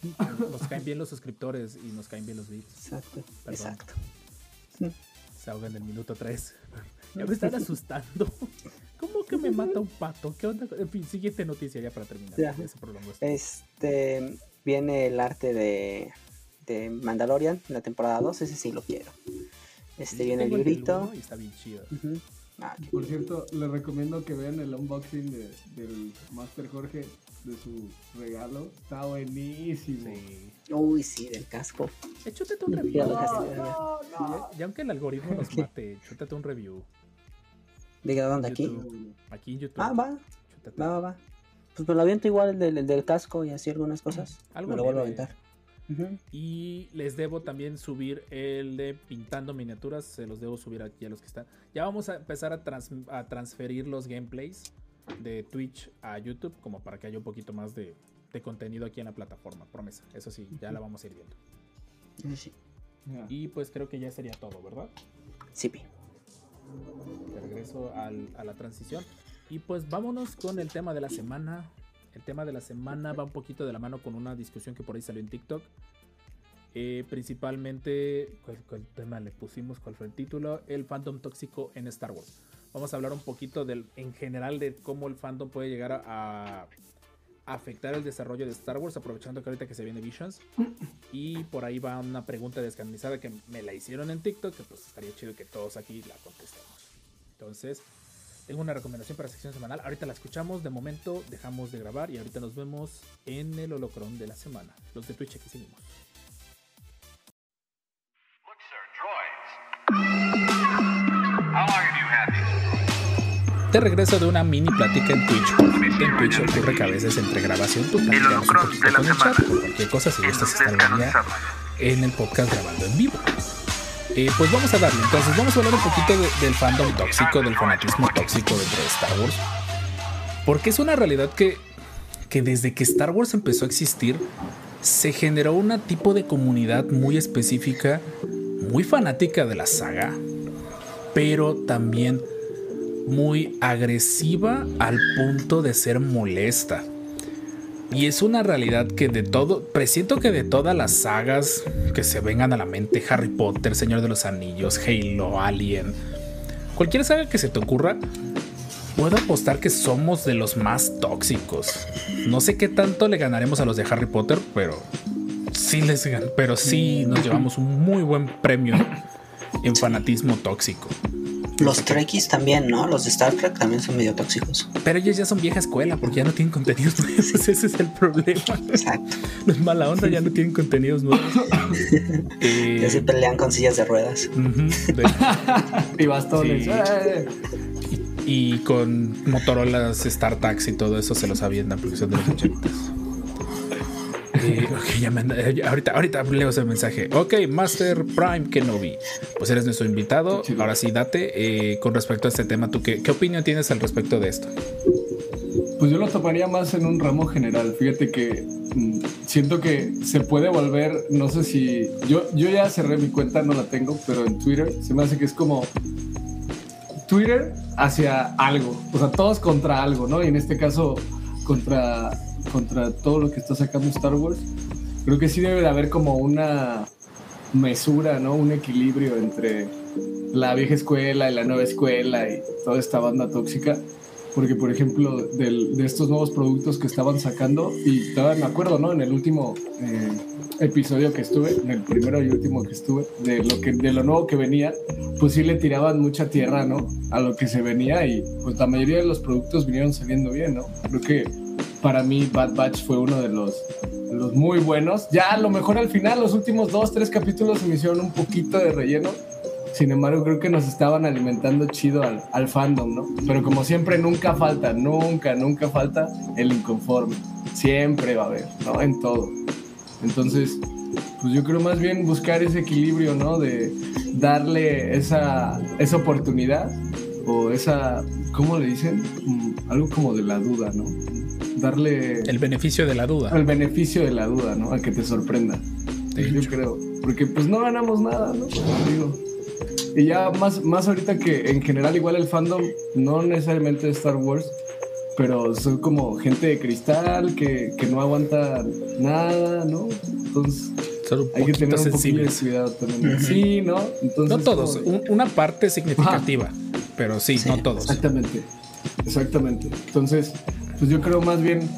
nos 0.50 0.68
caen 0.68 0.84
bien 0.84 0.98
los 0.98 1.08
suscriptores 1.08 1.76
y 1.82 1.86
nos 1.92 2.06
caen 2.06 2.26
bien 2.26 2.36
los 2.36 2.48
beats. 2.50 2.66
Exacto, 2.84 3.24
Perdón. 3.42 3.54
exacto. 3.54 3.94
Se 5.42 5.50
ahoga 5.50 5.66
en 5.68 5.76
el 5.76 5.82
minuto 5.82 6.14
3. 6.14 6.54
Ya 7.14 7.24
me 7.24 7.32
están 7.32 7.54
asustando. 7.54 8.30
¿Cómo 9.00 9.24
que 9.24 9.38
me 9.38 9.50
mata 9.50 9.80
un 9.80 9.86
pato? 9.88 10.34
¿Qué 10.38 10.46
onda? 10.46 10.66
En 10.78 10.88
fin, 10.90 11.04
siguiente 11.04 11.44
noticia 11.46 11.80
ya 11.80 11.90
para 11.90 12.04
terminar. 12.06 12.38
Ya. 12.38 12.54
Este 13.20 14.38
viene 14.64 15.06
el 15.06 15.18
arte 15.20 15.52
de, 15.54 16.12
de 16.66 16.90
Mandalorian, 16.90 17.60
la 17.68 17.80
temporada 17.80 18.20
2, 18.20 18.42
ese 18.42 18.54
sí 18.56 18.72
lo 18.72 18.82
quiero. 18.82 19.10
Este 19.98 20.18
Sí, 20.18 20.24
viene 20.24 20.44
el 20.44 20.50
librito. 20.50 21.10
Y 21.14 21.18
está 21.18 21.36
bien 21.36 21.52
chido. 21.64 21.82
Ah, 22.60 22.76
Por 22.90 23.06
bien. 23.06 23.24
cierto, 23.24 23.46
les 23.52 23.70
recomiendo 23.70 24.22
que 24.24 24.34
vean 24.34 24.60
el 24.60 24.74
unboxing 24.74 25.30
de- 25.32 25.50
del 25.76 26.12
Master 26.32 26.68
Jorge 26.68 27.06
de 27.44 27.56
su 27.56 27.88
regalo. 28.18 28.70
Está 28.82 29.04
buenísimo. 29.06 30.14
Sí. 30.14 30.52
Uy, 30.72 31.02
sí, 31.02 31.28
del 31.28 31.46
casco. 31.46 31.90
Eh, 32.24 32.32
chútate 32.32 32.64
un 32.64 32.72
review. 32.72 33.04
No, 33.06 33.08
de 33.42 33.56
no, 33.56 34.00
ya, 34.50 34.58
ya 34.58 34.64
aunque 34.64 34.82
el 34.82 34.90
algoritmo 34.90 35.34
nos 35.34 35.56
mate, 35.58 35.98
chútate 36.08 36.34
un 36.34 36.42
review. 36.42 36.82
Diga 38.04 38.26
dónde 38.26 38.48
aquí. 38.48 38.64
YouTube. 38.64 39.14
Aquí 39.30 39.52
en 39.54 39.58
YouTube. 39.60 39.80
Ah, 39.82 39.92
va, 39.92 40.18
Chútate. 40.54 40.80
va, 40.80 40.88
va, 40.88 41.00
va. 41.00 41.16
Pues 41.76 41.88
me 41.88 41.94
lo 41.94 42.02
aviento 42.02 42.26
igual 42.28 42.50
el 42.50 42.58
del, 42.58 42.78
el 42.78 42.86
del 42.86 43.04
casco 43.04 43.44
y 43.44 43.50
así 43.50 43.70
algunas 43.70 44.02
cosas. 44.02 44.38
Algo 44.54 44.70
me 44.70 44.76
lo 44.76 44.84
vuelvo 44.84 45.00
a 45.00 45.02
aventar. 45.02 45.34
Y 46.30 46.88
les 46.94 47.16
debo 47.16 47.42
también 47.42 47.76
subir 47.76 48.22
el 48.30 48.76
de 48.76 48.94
pintando 48.94 49.52
miniaturas. 49.52 50.04
Se 50.04 50.26
los 50.26 50.40
debo 50.40 50.56
subir 50.56 50.82
aquí 50.82 51.04
a 51.04 51.08
los 51.10 51.20
que 51.20 51.26
están. 51.26 51.46
Ya 51.74 51.84
vamos 51.84 52.08
a 52.08 52.16
empezar 52.16 52.52
a, 52.52 52.62
trans- 52.64 52.90
a 53.10 53.26
transferir 53.28 53.86
los 53.86 54.06
gameplays 54.06 54.72
de 55.20 55.42
Twitch 55.42 55.90
a 56.02 56.18
YouTube. 56.18 56.54
Como 56.60 56.80
para 56.80 56.98
que 56.98 57.06
haya 57.06 57.18
un 57.18 57.24
poquito 57.24 57.52
más 57.52 57.74
de, 57.74 57.94
de 58.32 58.42
contenido 58.42 58.86
aquí 58.86 59.00
en 59.00 59.06
la 59.06 59.12
plataforma. 59.12 59.66
Promesa. 59.66 60.04
Eso 60.14 60.30
sí, 60.30 60.48
ya 60.60 60.72
la 60.72 60.80
vamos 60.80 61.02
a 61.04 61.06
ir 61.06 61.14
viendo. 61.14 61.36
Sí. 62.36 62.52
Y 63.28 63.48
pues 63.48 63.70
creo 63.70 63.88
que 63.88 63.98
ya 63.98 64.10
sería 64.10 64.32
todo, 64.32 64.62
¿verdad? 64.62 64.88
Sí, 65.52 65.68
pi. 65.68 65.82
De 67.34 67.40
regreso 67.40 67.92
al- 67.94 68.28
a 68.36 68.44
la 68.44 68.54
transición. 68.54 69.04
Y 69.50 69.58
pues 69.58 69.88
vámonos 69.90 70.36
con 70.36 70.58
el 70.58 70.68
tema 70.68 70.94
de 70.94 71.00
la 71.00 71.08
semana. 71.08 71.68
El 72.14 72.22
tema 72.22 72.44
de 72.44 72.52
la 72.52 72.60
semana 72.60 73.12
va 73.12 73.24
un 73.24 73.30
poquito 73.30 73.66
de 73.66 73.72
la 73.72 73.78
mano 73.78 73.98
con 74.02 74.14
una 74.14 74.34
discusión 74.36 74.74
que 74.74 74.82
por 74.82 74.96
ahí 74.96 75.02
salió 75.02 75.20
en 75.20 75.28
TikTok. 75.28 75.62
Eh, 76.74 77.04
principalmente, 77.10 78.38
¿cuál, 78.44 78.58
cuál 78.68 78.86
tema 78.94 79.20
le 79.20 79.30
pusimos? 79.30 79.78
¿Cuál 79.80 79.94
fue 79.94 80.06
el 80.06 80.12
título? 80.12 80.62
El 80.68 80.84
fandom 80.84 81.20
tóxico 81.20 81.70
en 81.74 81.86
Star 81.88 82.12
Wars. 82.12 82.40
Vamos 82.72 82.92
a 82.92 82.96
hablar 82.96 83.12
un 83.12 83.20
poquito 83.20 83.64
del, 83.64 83.86
en 83.96 84.14
general 84.14 84.58
de 84.58 84.74
cómo 84.74 85.08
el 85.08 85.14
fandom 85.14 85.50
puede 85.50 85.68
llegar 85.68 85.92
a, 85.92 86.66
a 87.46 87.54
afectar 87.54 87.94
el 87.94 88.04
desarrollo 88.04 88.46
de 88.46 88.52
Star 88.52 88.78
Wars, 88.78 88.96
aprovechando 88.96 89.42
que 89.42 89.50
ahorita 89.50 89.66
que 89.66 89.74
se 89.74 89.84
viene 89.84 90.00
Visions. 90.00 90.40
Y 91.14 91.44
por 91.44 91.66
ahí 91.66 91.78
va 91.78 91.98
una 91.98 92.24
pregunta 92.24 92.62
descanonizada 92.62 93.20
que 93.20 93.30
me 93.48 93.60
la 93.60 93.74
hicieron 93.74 94.10
en 94.10 94.22
TikTok, 94.22 94.56
que 94.56 94.62
pues 94.62 94.86
estaría 94.86 95.14
chido 95.14 95.36
que 95.36 95.44
todos 95.44 95.76
aquí 95.76 96.02
la 96.08 96.14
contestemos. 96.24 96.88
Entonces, 97.32 97.82
tengo 98.46 98.62
una 98.62 98.72
recomendación 98.72 99.16
para 99.16 99.28
sección 99.28 99.52
semanal. 99.52 99.80
Ahorita 99.84 100.06
la 100.06 100.14
escuchamos, 100.14 100.62
de 100.62 100.70
momento 100.70 101.22
dejamos 101.28 101.70
de 101.70 101.80
grabar 101.80 102.10
y 102.10 102.16
ahorita 102.16 102.40
nos 102.40 102.54
vemos 102.54 103.02
en 103.26 103.58
el 103.58 103.72
holocron 103.74 104.18
de 104.18 104.26
la 104.26 104.34
semana. 104.34 104.74
Los 104.94 105.06
de 105.06 105.14
Twitch 105.14 105.36
aquí 105.36 105.50
seguimos. 105.50 105.78
Look, 108.46 108.56
sir, 108.70 108.82
droids. 108.96 109.50
How 111.52 111.66
long 111.66 111.84
have 111.84 111.98
you 112.00 112.06
had 112.06 112.32
these? 112.32 112.41
De 113.72 113.80
regreso 113.80 114.18
de 114.18 114.26
una 114.26 114.44
mini 114.44 114.68
plática 114.70 115.12
en 115.14 115.26
Twitch. 115.26 115.54
En 116.00 116.16
Twitch 116.18 116.40
ocurre 116.40 116.74
que 116.74 116.82
a 116.82 116.86
veces 116.86 117.16
entre 117.16 117.40
grabación 117.40 117.86
pues 117.90 118.04
platicamos 118.06 118.48
un 118.48 118.54
poquito 118.54 118.92
con 118.94 119.06
el 119.06 119.16
chat. 119.16 119.36
Por 119.46 119.60
cualquier 119.60 119.88
cosa, 119.88 120.10
si 120.10 120.22
gustas 120.26 120.52
estar 120.52 120.74
en 121.78 122.04
el 122.04 122.12
podcast 122.12 122.52
grabando 122.52 122.84
en 122.86 122.98
vivo. 122.98 123.14
Eh, 124.14 124.30
pues 124.36 124.52
vamos 124.52 124.72
a 124.74 124.78
darle. 124.78 125.02
Entonces 125.02 125.36
vamos 125.38 125.56
a 125.56 125.58
hablar 125.60 125.74
un 125.74 125.80
poquito 125.80 126.12
de- 126.18 126.44
del 126.46 126.54
fandom 126.54 126.92
tóxico, 126.96 127.40
del 127.40 127.56
fanatismo 127.56 128.08
tóxico 128.14 128.54
dentro 128.56 128.78
de 128.78 128.86
Star 128.88 129.18
Wars. 129.20 129.34
Porque 130.44 130.68
es 130.70 130.78
una 130.78 130.94
realidad 130.94 131.30
que, 131.30 131.56
que 132.28 132.42
desde 132.42 132.74
que 132.74 132.84
Star 132.84 133.10
Wars 133.10 133.32
empezó 133.32 133.64
a 133.64 133.68
existir, 133.68 134.16
se 134.82 135.12
generó 135.12 135.54
un 135.54 135.80
tipo 135.80 136.12
de 136.12 136.26
comunidad 136.26 136.84
muy 136.86 137.16
específica, 137.16 138.00
muy 138.70 138.84
fanática 138.84 139.46
de 139.46 139.54
la 139.54 139.64
saga, 139.66 140.12
pero 141.14 141.54
también 141.54 142.20
muy 143.06 143.56
agresiva 143.60 144.66
al 144.78 144.98
punto 145.16 145.62
de 145.62 145.74
ser 145.74 146.00
molesta. 146.00 146.84
Y 147.92 148.06
es 148.06 148.22
una 148.22 148.42
realidad 148.42 148.86
que 148.86 149.08
de 149.08 149.22
todo, 149.22 149.64
presiento 149.64 150.18
que 150.18 150.30
de 150.30 150.44
todas 150.44 150.74
las 150.74 150.92
sagas 150.92 151.62
que 151.94 152.04
se 152.04 152.20
vengan 152.20 152.52
a 152.52 152.56
la 152.56 152.64
mente, 152.64 153.02
Harry 153.10 153.28
Potter, 153.28 153.74
Señor 153.74 154.00
de 154.00 154.08
los 154.08 154.24
Anillos, 154.24 154.80
Halo, 154.86 155.40
Alien, 155.40 155.92
cualquier 156.74 157.04
saga 157.04 157.28
que 157.28 157.36
se 157.36 157.50
te 157.50 157.58
ocurra, 157.58 157.98
puedo 158.96 159.16
apostar 159.16 159.58
que 159.58 159.68
somos 159.68 160.24
de 160.24 160.34
los 160.34 160.56
más 160.56 161.00
tóxicos. 161.00 161.86
No 162.26 162.40
sé 162.40 162.56
qué 162.56 162.68
tanto 162.68 163.08
le 163.08 163.18
ganaremos 163.18 163.60
a 163.60 163.66
los 163.66 163.76
de 163.76 163.84
Harry 163.84 164.06
Potter, 164.06 164.38
pero 164.54 164.82
sí 165.52 165.82
les 165.82 166.08
pero 166.36 166.56
sí 166.56 167.04
nos 167.06 167.22
llevamos 167.22 167.58
un 167.58 167.80
muy 167.82 168.02
buen 168.02 168.26
premio 168.40 168.74
en 169.64 169.76
fanatismo 169.76 170.36
tóxico. 170.36 170.88
Los 171.62 171.84
Trekkies 171.84 172.28
también, 172.28 172.68
¿no? 172.68 172.86
Los 172.86 173.04
de 173.04 173.10
Star 173.10 173.32
Trek 173.34 173.58
también 173.58 173.80
son 173.82 173.96
medio 173.96 174.14
tóxicos. 174.14 174.68
Pero 174.84 174.98
ellos 174.98 175.16
ya 175.16 175.24
son 175.24 175.40
vieja 175.40 175.58
escuela 175.60 175.96
porque 175.96 176.16
ya 176.16 176.24
no 176.24 176.32
tienen 176.32 176.52
contenidos 176.52 176.98
nuevos. 177.00 177.34
Ese 177.34 177.52
es 177.52 177.74
el 177.78 177.86
problema. 177.92 178.40
Exacto. 178.68 179.16
Los 179.46 179.58
mala 179.60 179.88
onda 179.88 180.08
ya 180.08 180.20
no 180.20 180.30
tienen 180.30 180.52
contenidos 180.52 181.02
nuevos. 181.02 181.24
Eh, 182.40 182.78
Ya 182.82 182.90
se 182.90 183.00
pelean 183.02 183.36
con 183.36 183.52
sillas 183.52 183.76
de 183.76 183.84
ruedas. 183.84 184.28
de- 184.34 185.04
Y 185.98 186.06
bastones. 186.06 186.64
Sí. 186.64 186.70
¡eh! 186.72 187.26
y 188.26 188.58
con 188.58 189.28
Motorolas, 189.30 189.98
StarTax 190.08 190.68
y 190.68 190.72
todo 190.72 190.98
eso 190.98 191.14
se 191.14 191.26
los 191.26 191.42
aviendan 191.42 191.78
porque 191.80 191.96
son 191.96 192.10
de 192.10 192.16
los 192.18 192.28
80. 192.28 192.68
Ya 195.02 195.10
me 195.10 195.20
anda- 195.22 195.34
eh, 195.36 195.62
ahorita, 195.66 195.90
ahorita 195.92 196.22
leo 196.22 196.50
ese 196.50 196.64
mensaje. 196.64 197.08
Ok, 197.12 197.34
Master 197.48 198.04
Prime 198.04 198.48
Kenobi. 198.50 198.96
Pues 199.36 199.50
eres 199.50 199.64
nuestro 199.64 199.84
invitado. 199.86 200.42
Ahora 200.60 200.76
sí, 200.76 200.92
date. 200.92 201.72
eh, 201.72 201.78
con 201.80 201.92
respecto 201.92 202.28
a 202.28 202.30
este 202.30 202.44
tema, 202.44 202.70
¿tú 202.70 202.82
qué, 202.82 203.02
qué 203.02 203.10
opinión 203.10 203.42
tienes 203.42 203.70
al 203.72 203.80
respecto 203.80 204.20
de 204.20 204.28
esto? 204.28 204.46
Pues 205.80 205.90
yo 205.90 205.98
lo 205.98 206.06
tomaría 206.06 206.46
más 206.46 206.72
en 206.74 206.86
un 206.86 207.00
ramo 207.00 207.26
general. 207.26 207.74
Fíjate 207.76 208.12
que 208.12 208.46
mm, 208.76 209.00
siento 209.26 209.60
que 209.60 209.92
se 210.04 210.20
puede 210.20 210.48
volver, 210.48 210.92
no 211.10 211.28
sé 211.28 211.42
si. 211.42 211.90
Yo, 212.08 212.22
yo 212.34 212.48
ya 212.48 212.70
cerré 212.70 212.96
mi 212.96 213.08
cuenta, 213.08 213.42
no 213.42 213.54
la 213.54 213.64
tengo, 213.64 213.98
pero 214.06 214.24
en 214.24 214.38
Twitter 214.38 214.72
se 214.82 214.94
me 214.94 215.02
hace 215.02 215.18
que 215.18 215.24
es 215.24 215.32
como 215.32 215.66
Twitter 217.08 217.52
hacia 217.76 218.34
algo. 218.36 218.80
O 218.92 218.98
sea, 218.98 219.10
todos 219.10 219.40
contra 219.40 219.82
algo, 219.82 220.06
¿no? 220.06 220.22
Y 220.22 220.28
en 220.28 220.36
este 220.36 220.56
caso, 220.56 220.94
contra, 221.44 222.10
contra 222.52 222.92
todo 222.92 223.18
lo 223.18 223.30
que 223.32 223.40
está 223.40 223.54
sacando 223.56 223.88
Star 223.88 224.14
Wars. 224.14 224.38
Creo 225.04 225.18
que 225.18 225.28
sí 225.28 225.40
debe 225.40 225.60
de 225.60 225.66
haber 225.68 225.88
como 225.88 226.16
una 226.16 226.84
mesura, 227.52 228.18
¿no? 228.18 228.34
Un 228.34 228.52
equilibrio 228.52 229.16
entre 229.16 229.66
la 230.32 230.54
vieja 230.54 230.74
escuela 230.74 231.30
y 231.30 231.34
la 231.34 231.44
nueva 231.44 231.62
escuela 231.64 232.28
y 232.28 232.40
toda 232.64 232.78
esta 232.78 233.00
banda 233.00 233.28
tóxica. 233.28 233.78
Porque, 234.34 234.54
por 234.54 234.70
ejemplo, 234.72 235.26
del- 235.26 235.76
de 235.76 235.84
estos 235.84 236.08
nuevos 236.08 236.30
productos 236.30 236.78
que 236.78 236.86
estaban 236.86 237.20
sacando, 237.20 237.70
y 237.84 238.14
me 238.16 238.44
acuerdo, 238.44 238.78
¿no? 238.78 238.90
En 238.92 239.02
el 239.02 239.12
último 239.12 239.54
eh, 239.82 240.08
episodio 240.60 241.12
que 241.12 241.20
estuve, 241.20 241.50
en 241.62 241.70
el 241.70 241.82
primero 241.82 242.22
y 242.22 242.30
último 242.30 242.62
que 242.62 242.72
estuve, 242.72 243.06
de 243.24 243.44
lo, 243.44 243.60
que, 243.60 243.72
de 243.72 243.92
lo 243.92 244.02
nuevo 244.04 244.26
que 244.26 244.36
venía, 244.36 244.72
pues 245.20 245.34
sí 245.34 245.42
le 245.42 245.56
tiraban 245.56 246.00
mucha 246.00 246.30
tierra, 246.30 246.64
¿no? 246.64 246.88
A 247.10 247.20
lo 247.20 247.36
que 247.36 247.46
se 247.46 247.60
venía 247.60 248.06
y 248.06 248.24
pues 248.42 248.58
la 248.58 248.66
mayoría 248.66 248.98
de 248.98 249.04
los 249.04 249.18
productos 249.18 249.66
vinieron 249.66 249.92
saliendo 249.92 250.30
bien, 250.30 250.54
¿no? 250.54 250.66
Creo 250.88 251.00
que 251.02 251.24
para 251.82 252.02
mí 252.02 252.30
Bad 252.32 252.54
Batch 252.54 252.84
fue 252.84 252.96
uno 252.96 253.20
de 253.20 253.28
los, 253.28 253.54
muy 254.32 254.60
buenos. 254.60 255.08
Ya 255.10 255.32
a 255.32 255.36
lo 255.36 255.50
mejor 255.50 255.76
al 255.76 255.88
final, 255.88 256.20
los 256.20 256.32
últimos 256.32 256.70
dos, 256.70 256.92
tres 256.92 257.10
capítulos 257.10 257.58
se 257.58 257.66
me 257.66 257.74
hicieron 257.74 258.00
un 258.00 258.12
poquito 258.12 258.58
de 258.58 258.72
relleno. 258.72 259.10
Sin 259.74 259.90
embargo, 259.90 260.22
creo 260.22 260.38
que 260.38 260.50
nos 260.50 260.68
estaban 260.68 261.06
alimentando 261.06 261.66
chido 261.66 262.02
al, 262.02 262.22
al 262.32 262.46
fandom, 262.46 262.94
¿no? 262.94 263.06
Pero 263.26 263.42
como 263.42 263.64
siempre, 263.64 263.98
nunca 263.98 264.34
falta, 264.34 264.72
nunca, 264.72 265.34
nunca 265.34 265.68
falta 265.68 266.08
el 266.36 266.52
inconforme. 266.52 267.16
Siempre 267.54 268.14
va 268.14 268.24
a 268.24 268.26
haber, 268.26 268.46
¿no? 268.64 268.80
En 268.80 269.00
todo. 269.00 269.30
Entonces, 270.02 270.58
pues 271.20 271.32
yo 271.32 271.42
creo 271.42 271.60
más 271.60 271.78
bien 271.78 272.04
buscar 272.04 272.42
ese 272.42 272.60
equilibrio, 272.60 273.14
¿no? 273.14 273.38
De 273.38 273.72
darle 274.14 274.96
esa, 274.96 275.60
esa 275.78 275.96
oportunidad 275.96 276.70
o 277.26 277.50
esa, 277.50 278.04
¿cómo 278.32 278.58
le 278.58 278.66
dicen? 278.66 279.02
Mm, 279.24 279.54
algo 279.68 279.88
como 279.90 280.14
de 280.14 280.22
la 280.22 280.38
duda, 280.38 280.70
¿no? 280.74 280.84
Darle 281.56 282.20
El 282.22 282.38
beneficio 282.38 282.86
de 282.86 282.94
la 282.94 283.06
duda. 283.06 283.30
el 283.36 283.44
beneficio 283.44 284.04
de 284.04 284.10
la 284.12 284.26
duda, 284.26 284.54
¿no? 284.56 284.72
A 284.72 284.80
que 284.80 284.90
te 284.90 285.04
sorprenda. 285.04 285.58
De 286.14 286.30
yo 286.30 286.40
hecho. 286.40 286.50
creo. 286.50 286.78
Porque 287.02 287.26
pues 287.26 287.46
no 287.46 287.60
ganamos 287.60 288.00
nada, 288.00 288.32
¿no? 288.32 288.46
Digo. 288.46 289.18
Y 289.96 290.06
ya 290.06 290.30
más, 290.30 290.62
más 290.64 290.88
ahorita 290.88 291.18
que 291.18 291.50
en 291.50 291.60
general 291.62 291.94
igual 291.96 292.16
el 292.16 292.26
fandom, 292.26 292.62
no 292.94 293.22
necesariamente 293.22 293.86
de 293.86 293.92
Star 293.92 294.16
Wars, 294.16 294.46
pero 295.16 295.54
son 295.54 295.78
como 295.78 296.16
gente 296.16 296.46
de 296.46 296.58
cristal 296.58 297.34
que, 297.34 297.72
que 297.76 297.86
no 297.86 298.00
aguanta 298.00 298.64
nada, 298.98 299.64
¿no? 299.66 299.88
Entonces 300.26 300.70
un 301.10 301.28
hay 301.34 301.44
que 301.44 301.52
tener 301.52 301.74
poquito 301.76 301.84
un 301.84 301.92
poquillo 301.92 302.22
de 302.22 302.30
sensibles. 302.30 302.38
cuidado 302.40 302.70
también. 302.72 303.20
Sí, 303.20 303.60
¿no? 303.60 303.78
Entonces, 304.00 304.38
No 304.38 304.42
todos, 304.42 304.76
un- 304.82 305.02
una 305.10 305.26
parte 305.26 305.68
significativa, 305.68 306.50
pero 307.02 307.18
sí, 307.18 307.36
Sí, 307.36 307.48
no 307.48 307.60
todos. 307.60 307.82
Exactamente, 307.82 308.42
exactamente. 309.04 309.68
Entonces, 309.88 310.32
pues 310.78 310.88
yo 310.88 311.00
creo 311.00 311.20
más 311.20 311.42
bien, 311.42 311.68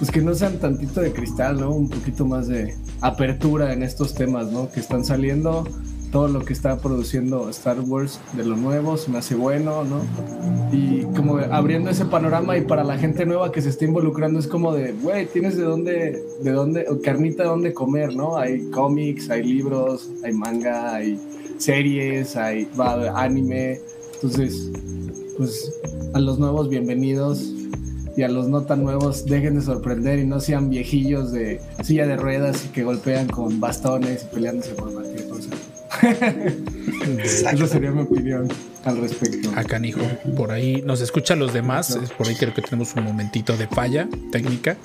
pues 0.00 0.10
que 0.10 0.20
no 0.20 0.34
sean 0.34 0.58
tantito 0.58 1.00
de 1.00 1.12
cristal, 1.12 1.60
¿no? 1.60 1.70
Un 1.70 1.88
poquito 1.88 2.26
más 2.26 2.48
de 2.48 2.74
apertura 3.00 3.72
en 3.72 3.84
estos 3.84 4.14
temas, 4.14 4.50
¿no? 4.50 4.68
Que 4.72 4.80
están 4.80 5.04
saliendo, 5.04 5.64
todo 6.10 6.26
lo 6.26 6.44
que 6.44 6.52
está 6.52 6.78
produciendo 6.78 7.48
Star 7.50 7.78
Wars 7.78 8.18
de 8.32 8.44
lo 8.44 8.56
nuevo, 8.56 8.96
se 8.96 9.12
me 9.12 9.18
hace 9.18 9.36
bueno, 9.36 9.84
¿no? 9.84 10.00
Y 10.72 11.02
como 11.16 11.38
abriendo 11.38 11.88
ese 11.90 12.04
panorama 12.06 12.56
y 12.56 12.62
para 12.62 12.82
la 12.82 12.98
gente 12.98 13.26
nueva 13.26 13.52
que 13.52 13.62
se 13.62 13.68
está 13.68 13.84
involucrando 13.84 14.40
es 14.40 14.48
como 14.48 14.74
de, 14.74 14.90
güey, 14.90 15.26
tienes 15.26 15.56
de 15.56 15.62
dónde, 15.62 16.24
de 16.42 16.50
dónde, 16.50 16.84
carnita 17.04 17.44
de 17.44 17.48
dónde 17.48 17.72
comer, 17.72 18.16
¿no? 18.16 18.36
Hay 18.36 18.68
cómics, 18.70 19.30
hay 19.30 19.44
libros, 19.44 20.10
hay 20.24 20.32
manga, 20.32 20.96
hay 20.96 21.16
series, 21.58 22.34
hay 22.34 22.68
va, 22.78 23.22
anime. 23.22 23.80
Entonces, 24.24 24.70
pues 25.36 25.70
a 26.14 26.18
los 26.18 26.38
nuevos 26.38 26.70
bienvenidos. 26.70 27.52
y 28.16 28.22
a 28.22 28.28
los 28.28 28.48
no 28.48 28.62
tan 28.62 28.82
nuevos 28.82 29.26
dejen 29.26 29.56
de 29.56 29.60
sorprender 29.60 30.18
y 30.20 30.24
no 30.26 30.40
sean 30.40 30.70
viejillos 30.70 31.30
de 31.32 31.60
silla 31.82 32.06
de 32.06 32.16
ruedas 32.16 32.64
y 32.64 32.68
que 32.68 32.84
golpean 32.84 33.26
con 33.26 33.60
bastones 33.60 34.24
y 34.24 34.34
peleándose 34.34 34.70
por 34.70 34.94
cualquier 34.94 35.28
cosa. 35.28 35.50
Esa 37.22 37.66
sería 37.66 37.90
mi 37.90 38.02
opinión 38.02 38.48
al 38.84 38.96
respecto. 38.98 39.50
Acá, 39.56 39.78
hijo. 39.84 40.00
Por 40.36 40.52
ahí 40.52 40.80
nos 40.86 41.02
escuchan 41.02 41.38
los 41.38 41.52
demás. 41.52 41.90
es 41.90 42.10
Por 42.10 42.26
ahí 42.26 42.34
creo 42.36 42.54
que 42.54 42.62
tenemos 42.62 42.94
un 42.94 43.04
momentito 43.04 43.54
de 43.58 43.66
falla 43.66 44.08
técnica. 44.32 44.78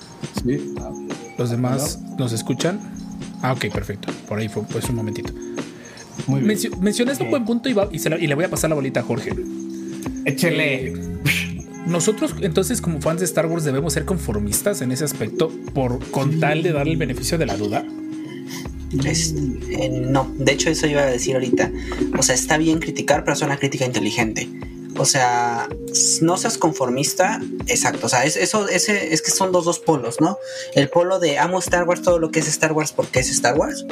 Sí. 0.43 0.73
ah, 0.81 0.91
Los 1.37 1.49
demás 1.51 1.97
nos 2.17 2.33
escuchan. 2.33 2.79
Ah, 3.41 3.53
ok, 3.53 3.71
perfecto. 3.73 4.11
Por 4.27 4.39
ahí 4.39 4.49
fue 4.49 4.63
pues 4.63 4.89
un 4.89 4.95
momentito. 4.95 5.31
Muy 6.29 6.41
bien. 6.41 6.47
Mencio- 6.57 6.77
mencionaste 6.79 7.23
un 7.23 7.29
buen 7.31 7.45
punto 7.45 7.69
y, 7.69 7.73
va- 7.73 7.89
y 7.91 7.99
se 7.99 8.09
la- 8.09 8.17
y 8.19 8.27
le 8.27 8.35
voy 8.35 8.45
a 8.45 8.49
pasar 8.49 8.69
la 8.69 8.75
bolita 8.75 8.99
a 9.01 9.03
Jorge. 9.03 9.31
Échele. 10.25 10.87
Eh, 10.87 10.93
nosotros, 11.87 12.35
entonces, 12.41 12.81
como 12.81 13.01
fans 13.01 13.19
de 13.19 13.25
Star 13.25 13.45
Wars, 13.47 13.63
debemos 13.63 13.93
ser 13.93 14.05
conformistas 14.05 14.81
en 14.81 14.91
ese 14.91 15.03
aspecto 15.05 15.51
por 15.73 15.99
con 16.11 16.39
tal 16.39 16.61
de 16.63 16.71
darle 16.71 16.91
el 16.93 16.97
beneficio 16.97 17.37
de 17.37 17.45
la 17.45 17.57
duda. 17.57 17.85
Es- 19.05 19.33
eh, 19.69 19.89
no, 20.09 20.31
de 20.37 20.51
hecho 20.51 20.69
eso 20.69 20.87
iba 20.87 21.01
a 21.01 21.05
decir 21.05 21.35
ahorita. 21.35 21.71
O 22.17 22.23
sea, 22.23 22.35
está 22.35 22.57
bien 22.57 22.79
criticar, 22.79 23.23
pero 23.23 23.33
es 23.35 23.41
una 23.41 23.57
crítica 23.57 23.85
inteligente. 23.85 24.49
O 24.97 25.05
sea, 25.05 25.69
no 26.21 26.35
seas 26.37 26.57
conformista, 26.57 27.39
exacto. 27.67 28.07
O 28.07 28.09
sea, 28.09 28.25
es, 28.25 28.35
eso, 28.35 28.67
ese, 28.67 29.13
es 29.13 29.21
que 29.21 29.31
son 29.31 29.51
dos, 29.51 29.63
dos 29.65 29.79
polos, 29.79 30.19
¿no? 30.19 30.37
El 30.75 30.89
polo 30.89 31.19
de 31.19 31.37
amo 31.37 31.59
Star 31.59 31.87
Wars, 31.87 32.01
todo 32.01 32.19
lo 32.19 32.31
que 32.31 32.39
es 32.39 32.47
Star 32.49 32.73
Wars 32.73 32.91
porque 32.91 33.19
es 33.19 33.29
Star 33.29 33.57
Wars. 33.57 33.85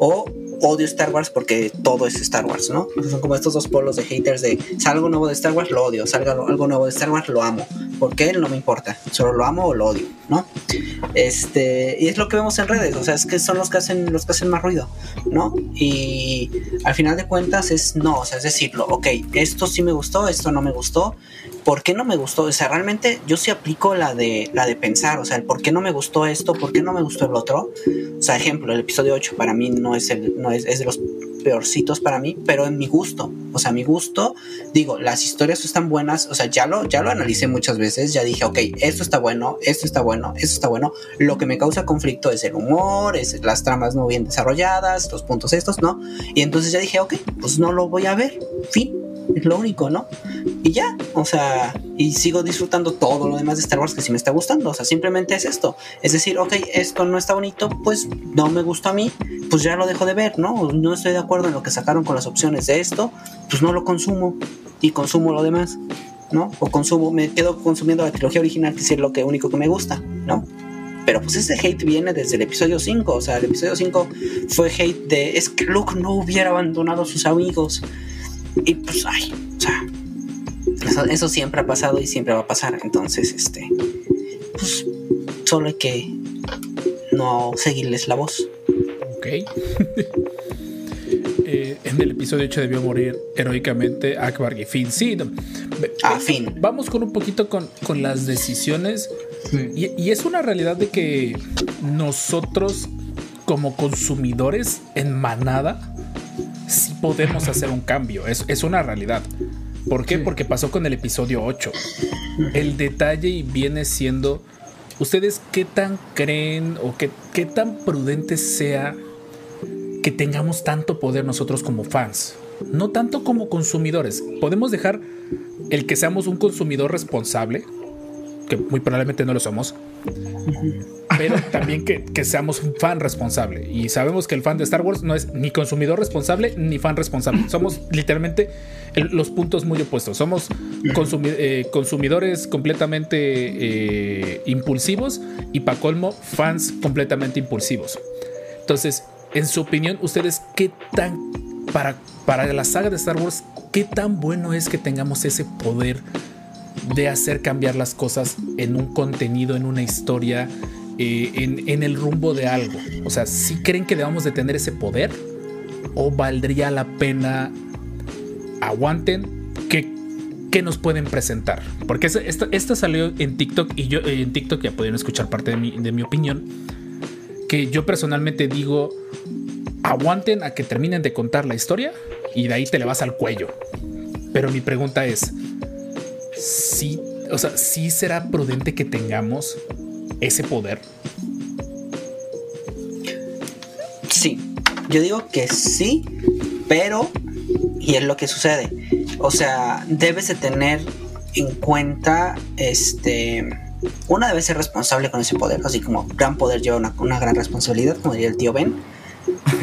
O 0.00 0.30
odio 0.60 0.86
Star 0.86 1.10
Wars 1.10 1.30
porque 1.30 1.70
todo 1.82 2.06
es 2.06 2.16
Star 2.16 2.44
Wars, 2.44 2.70
¿no? 2.70 2.88
Son 3.08 3.20
como 3.20 3.34
estos 3.34 3.54
dos 3.54 3.68
polos 3.68 3.96
de 3.96 4.04
haters 4.04 4.42
de 4.42 4.58
salga 4.78 4.98
algo 4.98 5.08
nuevo 5.08 5.26
de 5.26 5.32
Star 5.32 5.52
Wars, 5.52 5.70
lo 5.70 5.84
odio. 5.84 6.06
Salga 6.06 6.32
algo 6.32 6.66
nuevo 6.66 6.84
de 6.84 6.90
Star 6.90 7.10
Wars, 7.10 7.28
lo 7.28 7.42
amo. 7.42 7.66
¿Por 7.98 8.14
qué? 8.14 8.32
No 8.32 8.48
me 8.48 8.56
importa. 8.56 8.98
Solo 9.10 9.32
lo 9.32 9.44
amo 9.44 9.66
o 9.66 9.74
lo 9.74 9.86
odio, 9.86 10.06
¿no? 10.28 10.46
Este, 11.14 11.96
y 11.98 12.08
es 12.08 12.18
lo 12.18 12.28
que 12.28 12.36
vemos 12.36 12.58
en 12.58 12.68
redes, 12.68 12.94
o 12.94 13.02
sea, 13.02 13.14
es 13.14 13.26
que 13.26 13.38
son 13.38 13.58
los 13.58 13.68
que 13.68 13.78
hacen, 13.78 14.12
los 14.12 14.26
que 14.26 14.32
hacen 14.32 14.48
más 14.48 14.62
ruido, 14.62 14.88
¿no? 15.26 15.54
Y 15.74 16.50
al 16.84 16.94
final 16.94 17.16
de 17.16 17.26
cuentas 17.26 17.70
es 17.70 17.96
no, 17.96 18.20
o 18.20 18.24
sea, 18.24 18.38
es 18.38 18.44
decirlo, 18.44 18.86
ok, 18.86 19.06
esto 19.32 19.66
sí 19.66 19.82
me 19.82 19.92
gustó, 19.92 20.28
esto 20.28 20.52
no 20.52 20.62
me 20.62 20.70
gustó, 20.70 21.16
¿por 21.64 21.82
qué 21.82 21.94
no 21.94 22.04
me 22.04 22.16
gustó? 22.16 22.44
O 22.44 22.52
sea, 22.52 22.68
realmente 22.68 23.20
yo 23.26 23.36
sí 23.36 23.50
aplico 23.50 23.94
la 23.94 24.14
de, 24.14 24.50
la 24.54 24.66
de 24.66 24.76
pensar, 24.76 25.18
o 25.18 25.24
sea, 25.24 25.36
el 25.36 25.42
por 25.42 25.62
qué 25.62 25.72
no 25.72 25.80
me 25.80 25.90
gustó 25.90 26.26
esto, 26.26 26.52
por 26.52 26.72
qué 26.72 26.82
no 26.82 26.92
me 26.92 27.02
gustó 27.02 27.26
el 27.26 27.34
otro. 27.34 27.70
O 28.18 28.22
sea, 28.22 28.36
ejemplo, 28.36 28.72
el 28.72 28.80
episodio 28.80 29.14
8 29.14 29.34
para 29.36 29.54
mí 29.54 29.70
no 29.70 29.94
es, 29.94 30.10
el, 30.10 30.34
es, 30.52 30.64
es 30.66 30.78
de 30.78 30.84
los 30.84 30.98
peorcitos 31.42 32.00
para 32.00 32.18
mí, 32.18 32.36
pero 32.46 32.66
en 32.66 32.78
mi 32.78 32.86
gusto, 32.86 33.32
o 33.52 33.58
sea, 33.58 33.72
mi 33.72 33.82
gusto, 33.82 34.34
digo, 34.72 34.98
las 34.98 35.24
historias 35.24 35.64
están 35.64 35.88
buenas, 35.88 36.26
o 36.26 36.34
sea, 36.34 36.46
ya 36.46 36.66
lo, 36.66 36.84
ya 36.84 37.02
lo 37.02 37.10
analicé 37.10 37.48
muchas 37.48 37.78
veces, 37.78 38.12
ya 38.12 38.22
dije, 38.22 38.44
ok, 38.44 38.58
esto 38.80 39.02
está 39.02 39.18
bueno, 39.18 39.58
esto 39.62 39.86
está 39.86 40.02
bueno, 40.02 40.34
esto 40.36 40.54
está 40.54 40.68
bueno, 40.68 40.92
lo 41.18 41.38
que 41.38 41.46
me 41.46 41.58
causa 41.58 41.86
conflicto 41.86 42.30
es 42.30 42.44
el 42.44 42.54
humor, 42.54 43.16
es 43.16 43.42
las 43.42 43.64
tramas 43.64 43.94
no 43.94 44.06
bien 44.06 44.24
desarrolladas, 44.24 45.10
los 45.10 45.22
puntos 45.22 45.52
estos, 45.52 45.80
¿no? 45.80 46.00
Y 46.34 46.42
entonces 46.42 46.72
ya 46.72 46.78
dije, 46.78 47.00
ok, 47.00 47.14
pues 47.40 47.58
no 47.58 47.72
lo 47.72 47.88
voy 47.88 48.06
a 48.06 48.14
ver, 48.14 48.38
fin, 48.70 48.94
es 49.34 49.44
lo 49.44 49.58
único, 49.58 49.90
¿no? 49.90 50.06
Y 50.62 50.72
ya, 50.72 50.96
o 51.14 51.24
sea, 51.24 51.74
y 51.96 52.12
sigo 52.12 52.42
disfrutando 52.42 52.92
todo 52.92 53.28
lo 53.28 53.36
demás 53.36 53.56
de 53.56 53.62
Star 53.62 53.78
Wars 53.78 53.94
que 53.94 54.02
sí 54.02 54.10
me 54.10 54.16
está 54.16 54.30
gustando, 54.30 54.70
o 54.70 54.74
sea, 54.74 54.84
simplemente 54.84 55.34
es 55.34 55.44
esto, 55.44 55.76
es 56.02 56.12
decir, 56.12 56.38
ok, 56.38 56.54
esto 56.74 57.04
no 57.04 57.18
está 57.18 57.34
bonito, 57.34 57.68
pues 57.84 58.08
no 58.34 58.48
me 58.48 58.62
gustó 58.62 58.90
a 58.90 58.92
mí, 58.92 59.10
pues 59.50 59.62
ya 59.62 59.76
lo 59.76 59.86
dejo 59.86 60.06
de 60.06 60.14
ver, 60.14 60.38
¿no? 60.38 60.70
No 60.72 60.94
estoy 60.94 61.12
de 61.12 61.18
acuerdo 61.18 61.48
en 61.48 61.54
lo 61.54 61.62
que 61.62 61.70
sacaron 61.70 62.04
con 62.04 62.14
las 62.14 62.26
opciones 62.26 62.66
de 62.66 62.80
esto, 62.80 63.12
pues 63.48 63.62
no 63.62 63.72
lo 63.72 63.84
consumo 63.84 64.36
y 64.80 64.90
consumo 64.92 65.32
lo 65.32 65.42
demás, 65.42 65.78
¿no? 66.32 66.50
O 66.58 66.70
consumo, 66.70 67.10
me 67.10 67.30
quedo 67.30 67.62
consumiendo 67.62 68.04
la 68.04 68.12
trilogía 68.12 68.40
original, 68.40 68.74
que 68.74 68.82
sí 68.82 68.94
es 68.94 69.00
lo 69.00 69.12
que 69.12 69.24
único 69.24 69.50
que 69.50 69.56
me 69.56 69.68
gusta, 69.68 70.00
¿no? 70.00 70.44
Pero 71.06 71.20
pues 71.22 71.36
ese 71.36 71.54
hate 71.54 71.84
viene 71.84 72.12
desde 72.12 72.36
el 72.36 72.42
episodio 72.42 72.78
5, 72.78 73.12
o 73.12 73.20
sea, 73.20 73.38
el 73.38 73.46
episodio 73.46 73.74
5 73.74 74.08
fue 74.48 74.70
hate 74.70 75.08
de, 75.08 75.36
es 75.36 75.48
que 75.48 75.64
Luke 75.64 75.94
no 75.96 76.12
hubiera 76.12 76.50
abandonado 76.50 77.02
a 77.02 77.06
sus 77.06 77.26
amigos. 77.26 77.82
Y 78.64 78.74
pues, 78.74 79.04
ay, 79.06 79.32
o 79.56 79.60
sea, 79.60 79.86
eso, 80.88 81.04
eso 81.04 81.28
siempre 81.28 81.60
ha 81.60 81.66
pasado 81.66 81.98
y 82.00 82.06
siempre 82.06 82.34
va 82.34 82.40
a 82.40 82.46
pasar, 82.46 82.78
entonces, 82.82 83.32
este, 83.32 83.68
pues, 84.52 84.86
solo 85.44 85.68
hay 85.68 85.74
que 85.74 86.10
no 87.12 87.52
seguirles 87.56 88.08
la 88.08 88.14
voz. 88.16 88.46
Ok. 89.16 89.26
Eh, 91.52 91.78
en 91.82 92.00
el 92.00 92.12
episodio 92.12 92.44
8 92.44 92.60
debió 92.60 92.80
morir 92.80 93.16
heroicamente 93.36 94.16
Akbar 94.16 94.56
y 94.60 94.64
Finn. 94.66 94.92
Sí, 94.92 95.16
no, 95.16 95.24
ve- 95.80 95.92
Ah, 96.04 96.20
fin. 96.20 96.54
vamos 96.60 96.88
con 96.88 97.02
un 97.02 97.12
poquito 97.12 97.48
con, 97.48 97.68
con 97.84 98.02
las 98.02 98.24
decisiones. 98.26 99.10
Sí. 99.50 99.68
Y, 99.74 100.00
y 100.00 100.10
es 100.12 100.24
una 100.24 100.42
realidad 100.42 100.76
de 100.76 100.90
que 100.90 101.36
nosotros, 101.82 102.88
como 103.46 103.74
consumidores 103.76 104.80
en 104.94 105.12
manada, 105.12 105.92
sí 106.70 106.94
podemos 107.00 107.48
hacer 107.48 107.70
un 107.70 107.80
cambio. 107.80 108.26
Es, 108.26 108.44
es 108.48 108.62
una 108.62 108.82
realidad. 108.82 109.22
¿Por 109.88 110.06
qué? 110.06 110.18
Sí. 110.18 110.22
Porque 110.24 110.44
pasó 110.44 110.70
con 110.70 110.86
el 110.86 110.92
episodio 110.92 111.42
8. 111.44 111.72
El 112.54 112.76
detalle 112.76 113.44
viene 113.46 113.84
siendo, 113.84 114.42
¿ustedes 114.98 115.40
qué 115.52 115.64
tan 115.64 115.98
creen 116.14 116.76
o 116.82 116.96
qué, 116.96 117.10
qué 117.32 117.46
tan 117.46 117.78
prudente 117.78 118.36
sea 118.36 118.94
que 120.02 120.10
tengamos 120.10 120.64
tanto 120.64 121.00
poder 121.00 121.24
nosotros 121.24 121.62
como 121.62 121.84
fans? 121.84 122.36
No 122.72 122.90
tanto 122.90 123.24
como 123.24 123.48
consumidores. 123.48 124.22
Podemos 124.40 124.70
dejar 124.70 125.00
el 125.70 125.86
que 125.86 125.96
seamos 125.96 126.26
un 126.26 126.36
consumidor 126.36 126.92
responsable, 126.92 127.64
que 128.48 128.56
muy 128.56 128.80
probablemente 128.80 129.24
no 129.24 129.32
lo 129.32 129.40
somos, 129.40 129.74
pero 131.20 131.36
también 131.52 131.84
que, 131.84 132.24
seamos 132.24 132.62
un 132.62 132.74
fan 132.74 132.98
responsable. 132.98 133.70
Y 133.70 133.90
sabemos 133.90 134.26
que 134.26 134.34
el 134.34 134.42
fan 134.42 134.56
de 134.56 134.64
Star 134.64 134.80
Wars 134.80 135.02
no 135.02 135.14
es 135.14 135.34
ni 135.34 135.50
consumidor 135.50 135.98
responsable 135.98 136.54
ni 136.56 136.78
fan 136.78 136.96
responsable. 136.96 137.46
Somos 137.50 137.82
literalmente 137.90 138.48
los 138.94 139.28
puntos 139.28 139.66
muy 139.66 139.82
opuestos. 139.82 140.16
Somos 140.16 140.48
eh, 141.22 141.66
consumidores 141.70 142.46
completamente 142.46 143.18
eh, 143.18 144.42
impulsivos 144.46 145.20
y 145.52 145.60
para 145.60 145.78
colmo, 145.78 146.12
fans 146.12 146.72
completamente 146.80 147.38
impulsivos. 147.38 147.98
Entonces, 148.58 149.04
en 149.34 149.46
su 149.46 149.60
opinión, 149.60 149.98
¿ustedes 150.00 150.40
qué 150.56 150.70
tan, 150.96 151.18
para, 151.70 151.96
para 152.24 152.50
la 152.50 152.64
saga 152.64 152.88
de 152.88 152.96
Star 152.96 153.18
Wars, 153.18 153.44
qué 153.72 153.84
tan 153.84 154.20
bueno 154.20 154.54
es 154.54 154.70
que 154.70 154.78
tengamos 154.78 155.26
ese 155.26 155.44
poder 155.44 155.98
de 156.94 157.08
hacer 157.08 157.42
cambiar 157.42 157.76
las 157.76 157.94
cosas 157.94 158.36
en 158.56 158.74
un 158.74 158.94
contenido, 158.94 159.54
en 159.54 159.66
una 159.66 159.82
historia, 159.82 160.48
eh, 161.02 161.32
en, 161.36 161.66
en 161.66 161.82
el 161.82 161.96
rumbo 161.96 162.34
de 162.34 162.46
algo? 162.46 162.78
O 163.06 163.10
sea, 163.10 163.24
¿sí 163.24 163.62
creen 163.62 163.86
que 163.86 163.96
debamos 163.96 164.22
de 164.22 164.32
tener 164.32 164.54
ese 164.54 164.70
poder? 164.70 165.10
¿O 165.94 166.10
valdría 166.10 166.70
la 166.70 166.84
pena 166.98 167.50
aguanten? 168.60 169.54
¿Qué, 169.70 169.88
qué 170.52 170.60
nos 170.60 170.76
pueden 170.76 171.06
presentar? 171.06 171.62
Porque 171.86 172.06
esta, 172.06 172.20
esta, 172.20 172.48
esta 172.50 172.76
salió 172.76 173.14
en 173.18 173.38
TikTok 173.38 173.72
y 173.76 173.88
yo 173.88 174.00
eh, 174.00 174.20
en 174.20 174.34
TikTok 174.34 174.60
ya 174.60 174.72
pudieron 174.72 174.94
escuchar 174.94 175.30
parte 175.30 175.52
de 175.52 175.56
mi, 175.56 175.70
de 175.70 175.90
mi 175.90 176.02
opinión. 176.02 176.44
Que 177.48 177.68
yo 177.68 177.86
personalmente 177.86 178.46
digo, 178.46 178.90
aguanten 179.82 180.42
a 180.42 180.50
que 180.50 180.64
terminen 180.64 181.00
de 181.00 181.14
contar 181.14 181.46
la 181.46 181.54
historia 181.54 181.92
y 182.34 182.46
de 182.48 182.52
ahí 182.52 182.66
te 182.66 182.78
le 182.78 182.84
vas 182.84 183.00
al 183.00 183.16
cuello. 183.16 183.48
Pero 184.34 184.50
mi 184.50 184.60
pregunta 184.60 185.06
es, 185.06 185.32
¿sí, 186.36 187.00
o 187.32 187.38
sea, 187.38 187.56
¿sí 187.56 187.90
será 187.90 188.28
prudente 188.30 188.74
que 188.74 188.84
tengamos 188.84 189.56
ese 190.20 190.42
poder? 190.44 190.80
Sí, 194.10 194.38
yo 194.88 195.00
digo 195.00 195.26
que 195.32 195.48
sí, 195.48 196.04
pero, 196.68 197.10
y 197.78 197.94
es 197.94 198.02
lo 198.04 198.16
que 198.16 198.26
sucede, 198.28 198.70
o 199.18 199.30
sea, 199.30 199.84
debes 199.88 200.28
de 200.28 200.34
tener 200.34 200.80
en 201.34 201.54
cuenta, 201.54 202.34
este, 202.56 203.48
una 204.08 204.28
debe 204.28 204.42
ser 204.42 204.56
responsable 204.56 205.10
con 205.10 205.20
ese 205.20 205.36
poder, 205.36 205.60
así 205.64 205.80
como 205.80 206.06
gran 206.16 206.36
poder 206.36 206.60
lleva 206.60 206.76
una, 206.76 206.92
una 206.98 207.18
gran 207.20 207.34
responsabilidad, 207.34 207.96
como 207.96 208.14
diría 208.14 208.28
el 208.28 208.36
tío 208.36 208.52
Ben, 208.52 208.74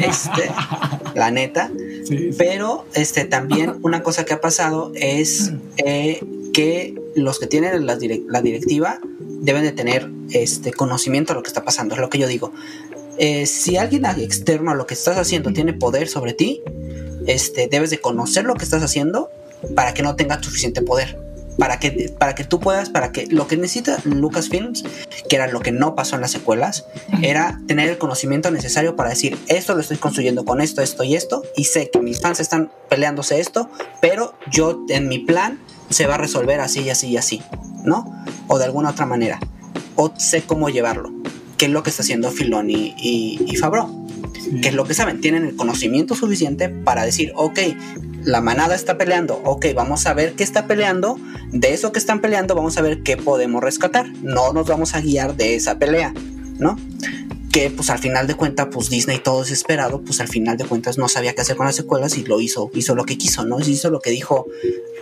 este, 0.00 0.50
la 1.14 1.30
neta, 1.30 1.70
Sí, 2.04 2.16
sí. 2.16 2.30
pero 2.38 2.86
este 2.94 3.26
también 3.26 3.74
una 3.82 4.02
cosa 4.02 4.24
que 4.24 4.32
ha 4.32 4.40
pasado 4.40 4.92
es 4.94 5.52
eh, 5.76 6.24
que 6.58 7.00
los 7.14 7.38
que 7.38 7.46
tienen 7.46 7.86
la, 7.86 7.96
direc- 7.96 8.24
la 8.26 8.42
directiva 8.42 8.98
deben 9.20 9.62
de 9.62 9.70
tener 9.70 10.10
este 10.32 10.72
conocimiento 10.72 11.32
de 11.32 11.36
lo 11.36 11.44
que 11.44 11.50
está 11.50 11.64
pasando, 11.64 11.94
es 11.94 12.00
lo 12.00 12.10
que 12.10 12.18
yo 12.18 12.26
digo. 12.26 12.52
Eh, 13.16 13.46
si 13.46 13.76
alguien 13.76 14.04
externo 14.04 14.72
a 14.72 14.74
lo 14.74 14.84
que 14.84 14.94
estás 14.94 15.18
haciendo 15.18 15.52
tiene 15.52 15.72
poder 15.72 16.08
sobre 16.08 16.32
ti, 16.32 16.60
este, 17.28 17.68
debes 17.68 17.90
de 17.90 18.00
conocer 18.00 18.44
lo 18.44 18.54
que 18.54 18.64
estás 18.64 18.82
haciendo 18.82 19.30
para 19.76 19.94
que 19.94 20.02
no 20.02 20.16
tenga 20.16 20.42
suficiente 20.42 20.82
poder. 20.82 21.16
Para 21.58 21.78
que, 21.78 22.12
para 22.18 22.34
que 22.34 22.42
tú 22.42 22.58
puedas, 22.58 22.90
para 22.90 23.12
que 23.12 23.28
lo 23.28 23.46
que 23.46 23.56
necesita 23.56 24.00
Lucasfilms, 24.02 24.82
que 25.28 25.36
era 25.36 25.46
lo 25.46 25.60
que 25.60 25.70
no 25.70 25.94
pasó 25.94 26.16
en 26.16 26.22
las 26.22 26.32
secuelas, 26.32 26.86
era 27.22 27.60
tener 27.68 27.88
el 27.88 27.98
conocimiento 27.98 28.50
necesario 28.50 28.96
para 28.96 29.10
decir, 29.10 29.38
esto 29.46 29.74
lo 29.74 29.80
estoy 29.80 29.98
construyendo 29.98 30.44
con 30.44 30.60
esto, 30.60 30.82
esto 30.82 31.04
y 31.04 31.14
esto, 31.14 31.44
y 31.56 31.64
sé 31.64 31.88
que 31.88 32.00
mis 32.00 32.20
fans 32.20 32.40
están 32.40 32.72
peleándose 32.88 33.38
esto, 33.38 33.70
pero 34.00 34.34
yo 34.50 34.84
en 34.88 35.06
mi 35.06 35.20
plan 35.20 35.60
se 35.90 36.06
va 36.06 36.14
a 36.14 36.18
resolver 36.18 36.60
así 36.60 36.80
y 36.80 36.90
así 36.90 37.08
y 37.08 37.16
así, 37.16 37.42
¿no? 37.84 38.24
O 38.46 38.58
de 38.58 38.64
alguna 38.64 38.90
otra 38.90 39.06
manera. 39.06 39.38
O 39.96 40.12
sé 40.16 40.42
cómo 40.42 40.68
llevarlo. 40.68 41.12
¿Qué 41.56 41.66
es 41.66 41.70
lo 41.70 41.82
que 41.82 41.90
está 41.90 42.02
haciendo 42.02 42.30
Filoni 42.30 42.94
y, 42.98 43.40
y 43.46 43.56
Favreau? 43.56 44.06
Sí. 44.42 44.60
¿Qué 44.60 44.68
es 44.68 44.74
lo 44.74 44.84
que 44.84 44.94
saben? 44.94 45.20
Tienen 45.20 45.44
el 45.44 45.56
conocimiento 45.56 46.14
suficiente 46.14 46.68
para 46.68 47.04
decir, 47.04 47.32
ok, 47.34 47.58
la 48.24 48.40
manada 48.40 48.74
está 48.74 48.98
peleando, 48.98 49.40
ok, 49.44 49.66
vamos 49.74 50.06
a 50.06 50.14
ver 50.14 50.34
qué 50.34 50.44
está 50.44 50.66
peleando, 50.66 51.18
de 51.50 51.72
eso 51.72 51.92
que 51.92 51.98
están 51.98 52.20
peleando 52.20 52.54
vamos 52.54 52.76
a 52.76 52.82
ver 52.82 53.02
qué 53.02 53.16
podemos 53.16 53.62
rescatar, 53.62 54.08
no 54.22 54.52
nos 54.52 54.66
vamos 54.66 54.94
a 54.94 55.00
guiar 55.00 55.36
de 55.36 55.54
esa 55.54 55.78
pelea, 55.78 56.12
¿no? 56.58 56.76
Que 57.52 57.70
pues 57.70 57.88
al 57.90 57.98
final 57.98 58.26
de 58.26 58.34
cuentas, 58.34 58.68
pues 58.70 58.90
Disney 58.90 59.18
todo 59.18 59.40
desesperado, 59.40 60.00
pues 60.02 60.20
al 60.20 60.28
final 60.28 60.56
de 60.58 60.64
cuentas 60.66 60.98
no 60.98 61.08
sabía 61.08 61.34
qué 61.34 61.40
hacer 61.40 61.56
con 61.56 61.66
las 61.66 61.76
secuelas 61.76 62.16
y 62.18 62.24
lo 62.24 62.40
hizo, 62.40 62.70
hizo 62.74 62.94
lo 62.94 63.04
que 63.04 63.16
quiso, 63.16 63.44
¿no? 63.46 63.58
Hizo 63.60 63.90
lo 63.90 64.00
que 64.00 64.10
dijo, 64.10 64.46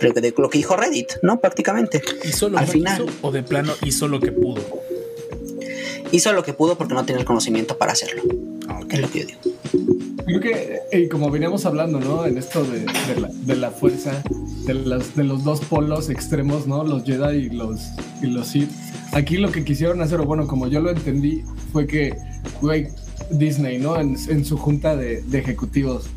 lo 0.01 0.13
que, 0.13 0.33
lo 0.37 0.49
que 0.49 0.57
dijo 0.57 0.75
Reddit, 0.77 1.13
¿no? 1.23 1.39
Prácticamente. 1.41 2.01
¿Hizo 2.23 2.49
lo 2.49 2.57
Al 2.57 2.65
que 2.65 2.71
final. 2.71 3.03
quiso 3.05 3.17
o 3.21 3.31
de 3.31 3.43
plano 3.43 3.73
hizo 3.83 4.07
lo 4.07 4.19
que 4.19 4.31
pudo? 4.31 4.61
Hizo 6.11 6.31
lo 6.33 6.43
que 6.43 6.53
pudo 6.53 6.77
porque 6.77 6.93
no 6.93 7.03
tiene 7.05 7.19
el 7.21 7.25
conocimiento 7.27 7.77
para 7.77 7.91
hacerlo, 7.91 8.23
Ah, 8.69 8.79
ok. 8.81 8.93
es 8.93 8.99
lo 9.01 9.11
que 9.11 9.19
yo 9.19 9.25
digo. 9.27 9.39
Creo 10.25 10.39
que, 10.41 10.79
y 10.93 11.07
como 11.09 11.29
veníamos 11.31 11.65
hablando, 11.65 11.99
¿no? 11.99 12.25
En 12.25 12.37
esto 12.37 12.63
de, 12.63 12.79
de 12.81 13.21
la, 13.21 13.29
de 13.31 13.55
la 13.55 13.71
fuerza, 13.71 14.23
de, 14.65 14.73
las, 14.73 15.15
de 15.15 15.23
los 15.23 15.43
dos 15.43 15.61
polos 15.61 16.09
extremos, 16.09 16.65
¿no? 16.67 16.83
Los 16.83 17.03
Jedi 17.03 17.45
y 17.45 17.49
los, 17.49 17.79
y 18.21 18.27
los 18.27 18.47
Sith. 18.47 18.69
Aquí 19.13 19.37
lo 19.37 19.51
que 19.51 19.63
quisieron 19.63 20.01
hacer, 20.01 20.19
o 20.19 20.25
bueno, 20.25 20.47
como 20.47 20.67
yo 20.67 20.79
lo 20.79 20.89
entendí, 20.91 21.43
fue 21.71 21.87
que, 21.87 22.15
güey, 22.61 22.87
Disney, 23.31 23.77
¿no? 23.79 23.99
En, 23.99 24.15
en 24.29 24.45
su 24.45 24.57
junta 24.57 24.95
de, 24.95 25.21
de 25.21 25.39
ejecutivos. 25.39 26.09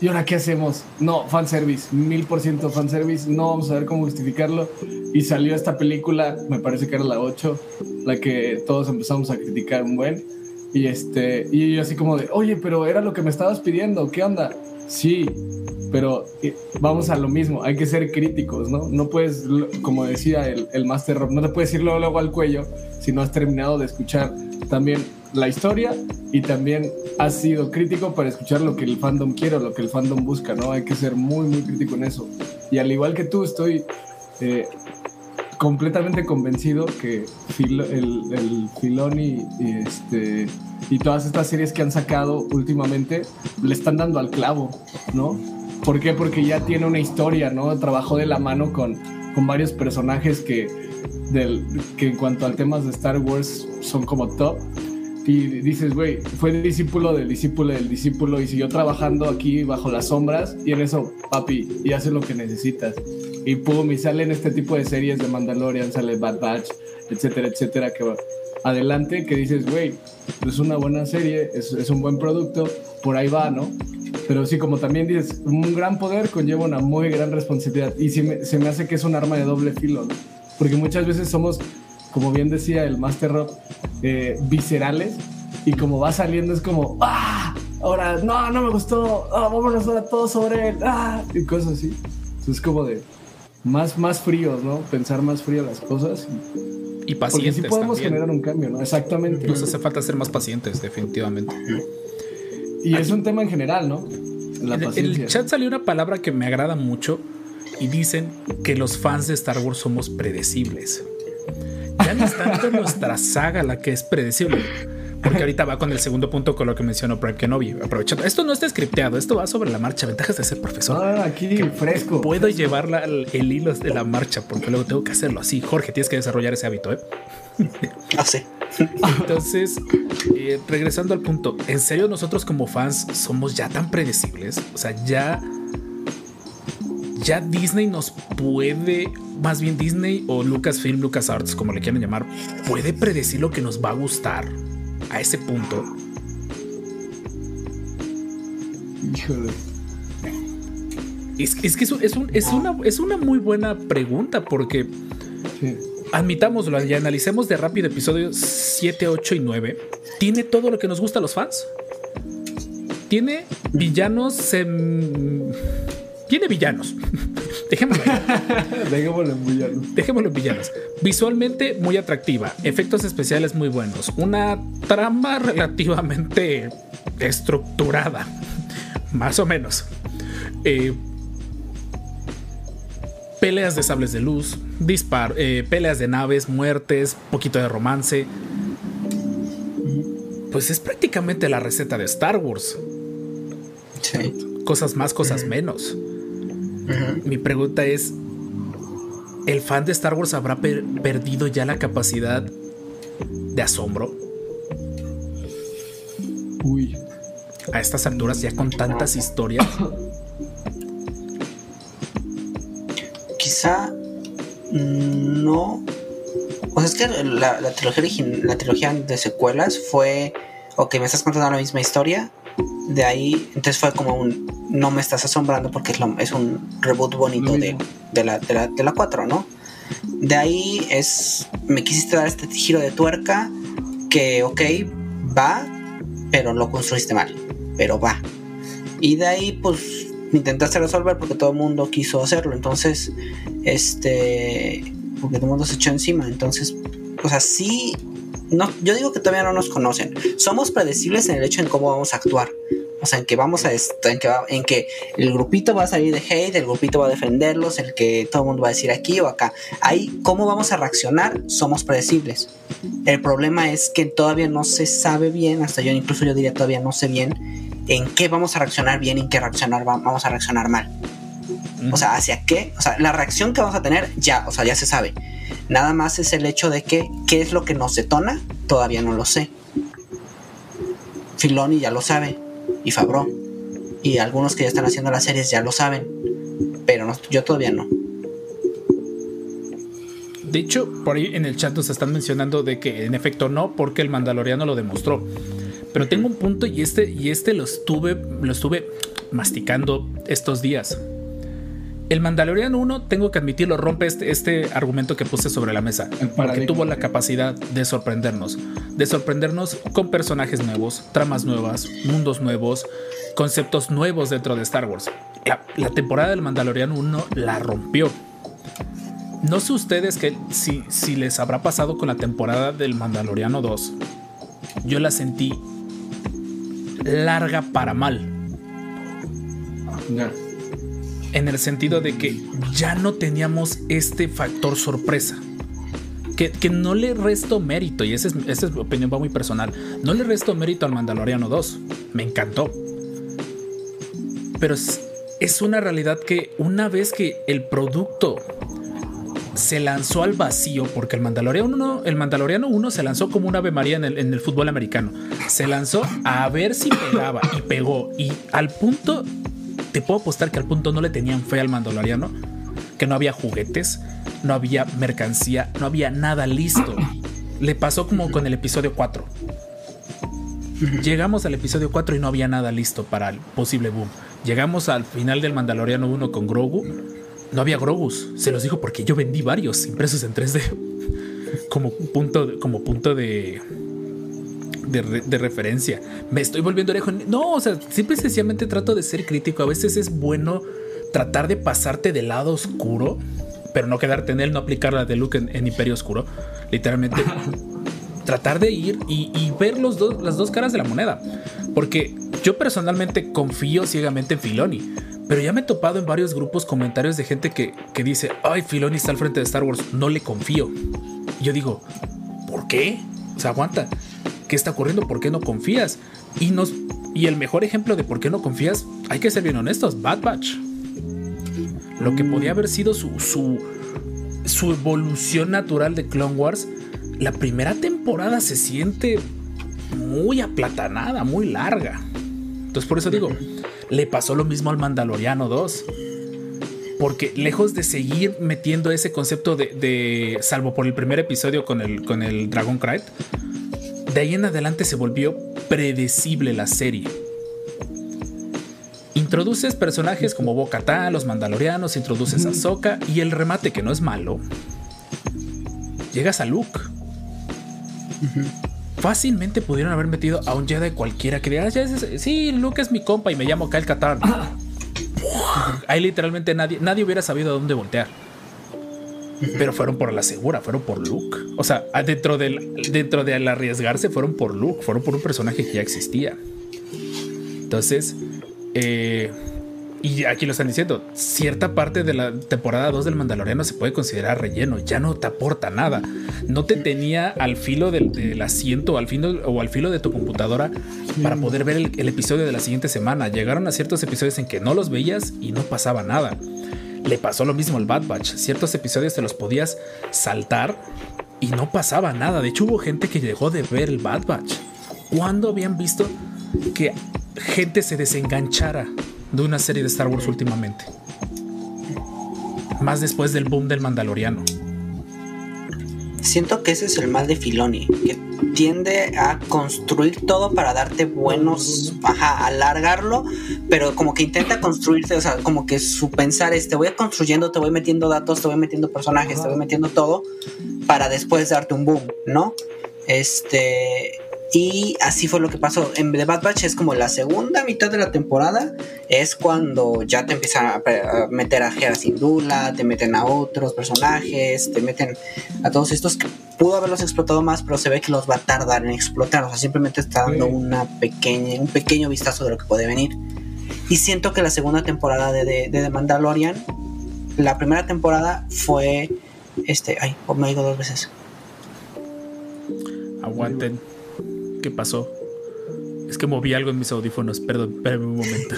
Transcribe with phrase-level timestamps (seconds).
[0.00, 0.84] ¿Y ahora qué hacemos?
[1.00, 4.68] No, fanservice, mil por ciento fanservice, no vamos a ver cómo justificarlo.
[5.14, 7.58] Y salió esta película, me parece que era la 8,
[8.04, 10.24] la que todos empezamos a criticar un buen.
[10.74, 14.10] Y este, y yo así como de, oye, pero era lo que me estabas pidiendo,
[14.10, 14.50] ¿qué onda?
[14.86, 15.26] Sí,
[15.90, 18.88] pero eh, vamos a lo mismo, hay que ser críticos, ¿no?
[18.88, 19.44] No puedes,
[19.82, 22.66] como decía el, el Master Rob, no te puedes ir luego, luego al cuello
[23.00, 24.34] si no has terminado de escuchar
[24.68, 25.04] también
[25.34, 25.94] la historia
[26.32, 29.82] y también has sido crítico para escuchar lo que el fandom quiere o lo que
[29.82, 30.72] el fandom busca, ¿no?
[30.72, 32.28] Hay que ser muy, muy crítico en eso.
[32.70, 33.84] Y al igual que tú, estoy
[34.40, 34.66] eh,
[35.64, 37.24] completamente convencido que
[37.58, 40.46] el, el Filoni y, este,
[40.90, 43.22] y todas estas series que han sacado últimamente
[43.62, 44.68] le están dando al clavo,
[45.14, 45.40] ¿no?
[45.82, 46.12] ¿Por qué?
[46.12, 47.74] Porque ya tiene una historia, ¿no?
[47.78, 48.98] Trabajó de la mano con,
[49.34, 50.68] con varios personajes que,
[51.30, 51.64] del,
[51.96, 54.58] que en cuanto al temas de Star Wars son como top.
[55.26, 60.08] Y dices, güey, fue discípulo del discípulo del discípulo y siguió trabajando aquí bajo las
[60.08, 62.94] sombras y en eso, papi, y hace lo que necesitas.
[63.44, 66.68] Y pum, y salen este tipo de series de Mandalorian, sale Bad Batch,
[67.10, 68.16] etcétera, etcétera, que va
[68.64, 69.94] adelante, que dices, güey,
[70.46, 72.66] es una buena serie, es, un buen producto,
[73.02, 73.68] por ahí va, ¿no?
[74.26, 78.22] Pero sí, como también dices, un gran poder conlleva una muy gran responsabilidad y sí
[78.22, 80.14] me- se me hace que es un arma de doble filo, ¿no?
[80.58, 81.60] Porque muchas veces somos,
[82.12, 83.50] como bien decía el Master Rob,
[84.02, 85.16] eh, viscerales
[85.66, 87.54] y como va saliendo es como, ¡ah!
[87.82, 91.22] Ahora, no, no me gustó, ah, vámonos ahora todo sobre él, ¡ah!
[91.34, 91.94] Y cosas así.
[92.38, 93.02] Entonces, como de
[93.64, 94.80] más, más fríos, ¿no?
[94.90, 96.28] Pensar más frío las cosas.
[96.56, 98.12] y- Y porque pacientes sí podemos también.
[98.14, 98.80] generar un cambio, ¿no?
[98.80, 99.46] Exactamente.
[99.46, 101.54] Nos hace falta ser más pacientes, definitivamente.
[102.82, 104.06] Y es un tema en general, ¿no?
[104.62, 107.18] La En el chat salió una palabra que me agrada mucho
[107.80, 108.28] y dicen
[108.62, 111.04] que los fans de Star Wars somos predecibles.
[112.04, 114.58] Ya no es tanto nuestra saga la que es predecible.
[115.24, 117.76] Porque ahorita va con el segundo punto con lo que mencionó Prime Kenobi.
[117.82, 118.24] Aprovechando.
[118.24, 120.06] Esto no está scripteado, esto va sobre la marcha.
[120.06, 121.02] Ventajas de ser profesor.
[121.02, 122.20] Ah, aquí, fresco.
[122.20, 125.60] Puedo llevar el, el hilo de la marcha porque luego tengo que hacerlo así.
[125.60, 126.98] Jorge, tienes que desarrollar ese hábito, ¿eh?
[128.16, 128.46] No sé.
[128.78, 129.80] Entonces,
[130.36, 134.60] eh, regresando al punto, ¿en serio nosotros como fans somos ya tan predecibles?
[134.74, 135.40] O sea, ya.
[137.22, 139.10] Ya Disney nos puede,
[139.40, 142.26] más bien Disney o Lucasfilm, LucasArts, como le quieran llamar,
[142.68, 144.44] puede predecir lo que nos va a gustar
[145.10, 145.84] a ese punto.
[149.14, 149.52] Híjole.
[151.38, 154.86] Es, es que es, un- es un- es una, es una muy buena pregunta porque
[155.60, 155.76] Sí.
[156.12, 159.76] admitámoslo y analicemos de rápido episodios 7, 8 y 9.
[160.18, 161.64] Tiene todo lo que nos gusta a los fans.
[163.08, 164.36] Tiene villanos.
[166.28, 166.94] tiene villanos.
[168.90, 169.82] Dejémoslo en villano.
[169.94, 170.72] Dejémoslo en villanos.
[171.02, 172.54] Visualmente muy atractiva.
[172.62, 174.12] Efectos especiales muy buenos.
[174.16, 176.68] Una trama relativamente
[177.18, 178.26] estructurada.
[179.12, 179.84] Más o menos.
[180.64, 180.94] Eh,
[183.40, 188.26] peleas de sables de luz, dispar, eh, peleas de naves, muertes, poquito de romance.
[190.50, 192.78] Pues es prácticamente la receta de Star Wars.
[194.00, 194.62] Sí.
[194.64, 195.96] Cosas más, cosas menos.
[197.24, 198.12] Mi pregunta es,
[199.46, 202.42] ¿el fan de Star Wars habrá per- perdido ya la capacidad
[203.20, 204.12] de asombro
[206.64, 206.96] Uy.
[207.72, 209.66] a estas alturas ya con tantas historias?
[213.38, 213.90] Quizá
[214.72, 215.84] no.
[216.74, 220.32] O sea, es que la, la trilogía la trilogía de secuelas fue.
[220.76, 222.30] Ok, me estás contando la misma historia.
[222.88, 224.43] De ahí, entonces fue como un.
[224.74, 227.76] No me estás asombrando porque es, lo- es un reboot bonito de,
[228.12, 229.46] de, la, de, la, de la 4, ¿no?
[230.06, 231.46] De ahí es.
[231.66, 233.50] Me quisiste dar este giro de tuerca
[234.10, 234.60] que, ok,
[235.36, 235.66] va,
[236.30, 237.34] pero lo construiste mal.
[237.76, 238.20] Pero va.
[239.00, 242.54] Y de ahí, pues, intentaste resolver porque todo el mundo quiso hacerlo.
[242.54, 243.12] Entonces,
[243.64, 244.82] este,
[245.20, 246.26] porque todo el mundo se echó encima.
[246.26, 246.74] Entonces,
[247.22, 247.94] o sea, sí,
[248.50, 250.14] no, yo digo que todavía no nos conocen.
[250.36, 252.48] Somos predecibles en el hecho en cómo vamos a actuar.
[253.04, 254.88] O sea, en que vamos a en que, va- en que
[255.18, 258.42] el grupito va a salir de hate, el grupito va a defenderlos, el que todo
[258.44, 259.52] el mundo va a decir aquí o acá.
[259.82, 262.48] Ahí, cómo vamos a reaccionar, somos predecibles.
[263.04, 266.80] El problema es que todavía no se sabe bien, hasta yo incluso yo diría todavía
[266.80, 270.24] no sé bien en qué vamos a reaccionar bien y en qué reaccionar va- vamos
[270.24, 270.90] a reaccionar mal.
[271.92, 274.64] O sea, hacia qué, o sea, la reacción que vamos a tener ya, o sea,
[274.64, 275.12] ya se sabe.
[275.68, 279.12] Nada más es el hecho de que qué es lo que nos detona, todavía no
[279.12, 279.50] lo sé.
[281.36, 282.38] Filoni ya lo sabe
[282.84, 283.26] y Fabro
[284.02, 286.06] y algunos que ya están haciendo las series ya lo saben,
[286.86, 287.88] pero yo todavía no.
[290.42, 293.74] De hecho, por ahí en el chat nos están mencionando de que en efecto no,
[293.74, 295.26] porque el Mandaloriano lo demostró.
[295.92, 298.88] Pero tengo un punto y este, y este lo estuve, lo estuve
[299.32, 300.98] masticando estos días.
[302.10, 306.10] El Mandaloriano 1, tengo que admitirlo, rompe este, este argumento que puse sobre la mesa.
[306.36, 308.58] Porque tuvo la capacidad de sorprendernos.
[308.90, 312.86] De sorprendernos con personajes nuevos, tramas nuevas, mundos nuevos,
[313.34, 315.10] conceptos nuevos dentro de Star Wars.
[315.46, 318.10] La, la temporada del Mandaloriano 1 la rompió.
[319.42, 323.92] No sé ustedes que si, si les habrá pasado con la temporada del Mandaloriano 2.
[324.84, 325.52] Yo la sentí
[327.02, 328.30] larga para mal.
[331.34, 332.40] En el sentido de que
[332.72, 335.38] ya no teníamos este factor sorpresa.
[336.36, 339.28] Que, que no le resto mérito, y esa es, esa es mi opinión va muy
[339.28, 339.72] personal.
[340.02, 341.78] No le resto mérito al Mandaloriano 2.
[342.12, 342.72] Me encantó.
[344.58, 345.00] Pero es,
[345.40, 348.36] es una realidad que una vez que el producto
[349.54, 353.56] se lanzó al vacío, porque el Mandaloriano 1, el Mandaloriano 1 se lanzó como un
[353.56, 355.12] ave maría en el, en el fútbol americano.
[355.48, 358.10] Se lanzó a ver si pegaba y pegó.
[358.18, 359.24] Y al punto,
[359.94, 362.28] te puedo apostar que al punto no le tenían fe al Mandaloriano,
[362.98, 364.00] que no había juguetes,
[364.42, 366.96] no había mercancía, no había nada listo.
[367.60, 369.24] Le pasó como con el episodio 4.
[371.00, 374.08] Llegamos al episodio 4 y no había nada listo para el posible boom.
[374.44, 376.84] Llegamos al final del Mandaloriano 1 con Grogu.
[377.52, 378.30] No había Grogus.
[378.34, 380.60] Se los dijo porque yo vendí varios impresos en 3D.
[381.70, 383.62] Como punto, como punto de,
[384.86, 386.00] de, re- de referencia.
[386.30, 387.10] Me estoy volviendo orejo.
[387.12, 389.62] No, o sea, simple y sencillamente trato de ser crítico.
[389.62, 390.62] A veces es bueno
[391.12, 393.18] tratar de pasarte del lado oscuro,
[393.72, 396.24] pero no quedarte en él, no aplicar la de Luke en, en Imperio Oscuro.
[396.70, 397.22] Literalmente
[398.24, 401.20] tratar de ir y, y ver los dos, las dos caras de la moneda.
[401.74, 404.94] Porque yo personalmente confío ciegamente en Filoni.
[405.26, 408.60] Pero ya me he topado en varios grupos comentarios de gente que, que dice, ay,
[408.60, 410.70] Filoni está al frente de Star Wars, no le confío.
[411.40, 411.80] Y yo digo,
[412.46, 412.98] ¿por qué?
[413.34, 413.88] O sea, aguanta.
[414.48, 415.06] ¿Qué está ocurriendo?
[415.08, 415.98] ¿Por qué no confías?
[416.38, 416.72] Y, nos,
[417.14, 420.20] y el mejor ejemplo de por qué no confías, hay que ser bien honestos, Bad
[420.20, 420.54] Batch.
[422.00, 423.58] Lo que podía haber sido su, su,
[424.44, 426.68] su evolución natural de Clone Wars,
[427.18, 429.18] la primera temporada se siente
[429.96, 432.00] muy aplatanada, muy larga.
[432.14, 433.30] Entonces por eso digo,
[433.88, 435.84] le pasó lo mismo al Mandaloriano 2.
[436.98, 441.80] Porque lejos de seguir metiendo ese concepto de, de- salvo por el primer episodio con
[441.80, 443.02] el, con el Dragon Knight,
[444.14, 445.36] de ahí en adelante se volvió
[445.68, 447.08] predecible la serie.
[449.14, 454.00] Introduces personajes como Bo-Katan, los Mandalorianos, introduces a Ahsoka y el remate que no es
[454.00, 454.38] malo.
[456.12, 456.78] Llegas a Luke.
[458.98, 462.80] Fácilmente pudieron haber metido a un Jedi cualquiera que diga, "Ah, ya ese- sí, Luke
[462.80, 464.20] es mi compa y me llamo Kyle Katarn.
[465.88, 468.06] Ahí literalmente nadie, nadie hubiera sabido a dónde voltear.
[469.58, 471.36] Pero fueron por la segura, fueron por Luke.
[471.56, 475.64] O sea, a- dentro del, dentro del arriesgarse, fueron por Luke, fueron por un personaje
[475.64, 476.36] que ya existía.
[477.62, 478.14] Entonces,
[478.74, 479.30] eh,
[480.02, 483.94] y aquí lo están diciendo, cierta parte de la temporada 2 del Mandaloriano se puede
[483.94, 486.02] considerar relleno, ya no te aporta nada.
[486.46, 490.70] No te tenía al filo del, asiento al filo, o al filo de tu computadora
[491.22, 493.28] para poder ver el episodio de la siguiente semana.
[493.28, 496.36] Llegaron a ciertos episodios en que no los veías y no pasaba nada.
[497.04, 498.34] Le pasó lo mismo al Bad Batch.
[498.34, 499.76] Ciertos episodios te los podías
[500.10, 500.80] saltar
[501.40, 502.40] y no pasaba nada.
[502.40, 504.54] De hecho, hubo gente que llegó de ver el Bad Batch.
[505.10, 506.08] ¿Cuándo habían visto
[506.74, 506.94] que
[507.36, 508.86] gente se desenganchara
[509.32, 510.84] de una serie de Star Wars últimamente?
[512.80, 514.42] Más después del boom del Mandaloriano.
[516.24, 518.16] Siento que ese es el mal de Filoni, que
[518.54, 523.24] tiende a construir todo para darte buenos, ajá, alargarlo,
[523.68, 527.52] pero como que intenta construirte, o sea, como que su pensar es, te voy construyendo,
[527.52, 530.22] te voy metiendo datos, te voy metiendo personajes, te voy metiendo todo,
[530.86, 532.54] para después darte un boom, ¿no?
[533.06, 534.12] Este,
[534.54, 535.90] Y así fue lo que pasó.
[535.96, 538.72] En The Bad Batch es como la segunda mitad de la temporada.
[539.08, 540.82] Es cuando ya te empiezan a,
[541.28, 545.18] meter a Hera Syndulla, te meten a otros personajes, te meten
[545.64, 548.38] a todos estos que pudo haberlos explotado más, pero se ve que los va a
[548.38, 549.42] tardar en explotar.
[549.42, 553.10] O sea, simplemente está dando una pequeña, un pequeño vistazo de lo que puede venir.
[553.88, 556.64] Y siento que la segunda temporada de, de, de The Mandalorian,
[557.36, 559.10] la primera temporada fue.
[559.66, 561.10] Este, ay, me digo dos veces.
[563.20, 563.93] Aguanten.
[564.64, 565.12] ¿Qué pasó?
[566.08, 567.38] Es que moví algo en mis audífonos.
[567.38, 568.54] Perdón, espérenme un momento.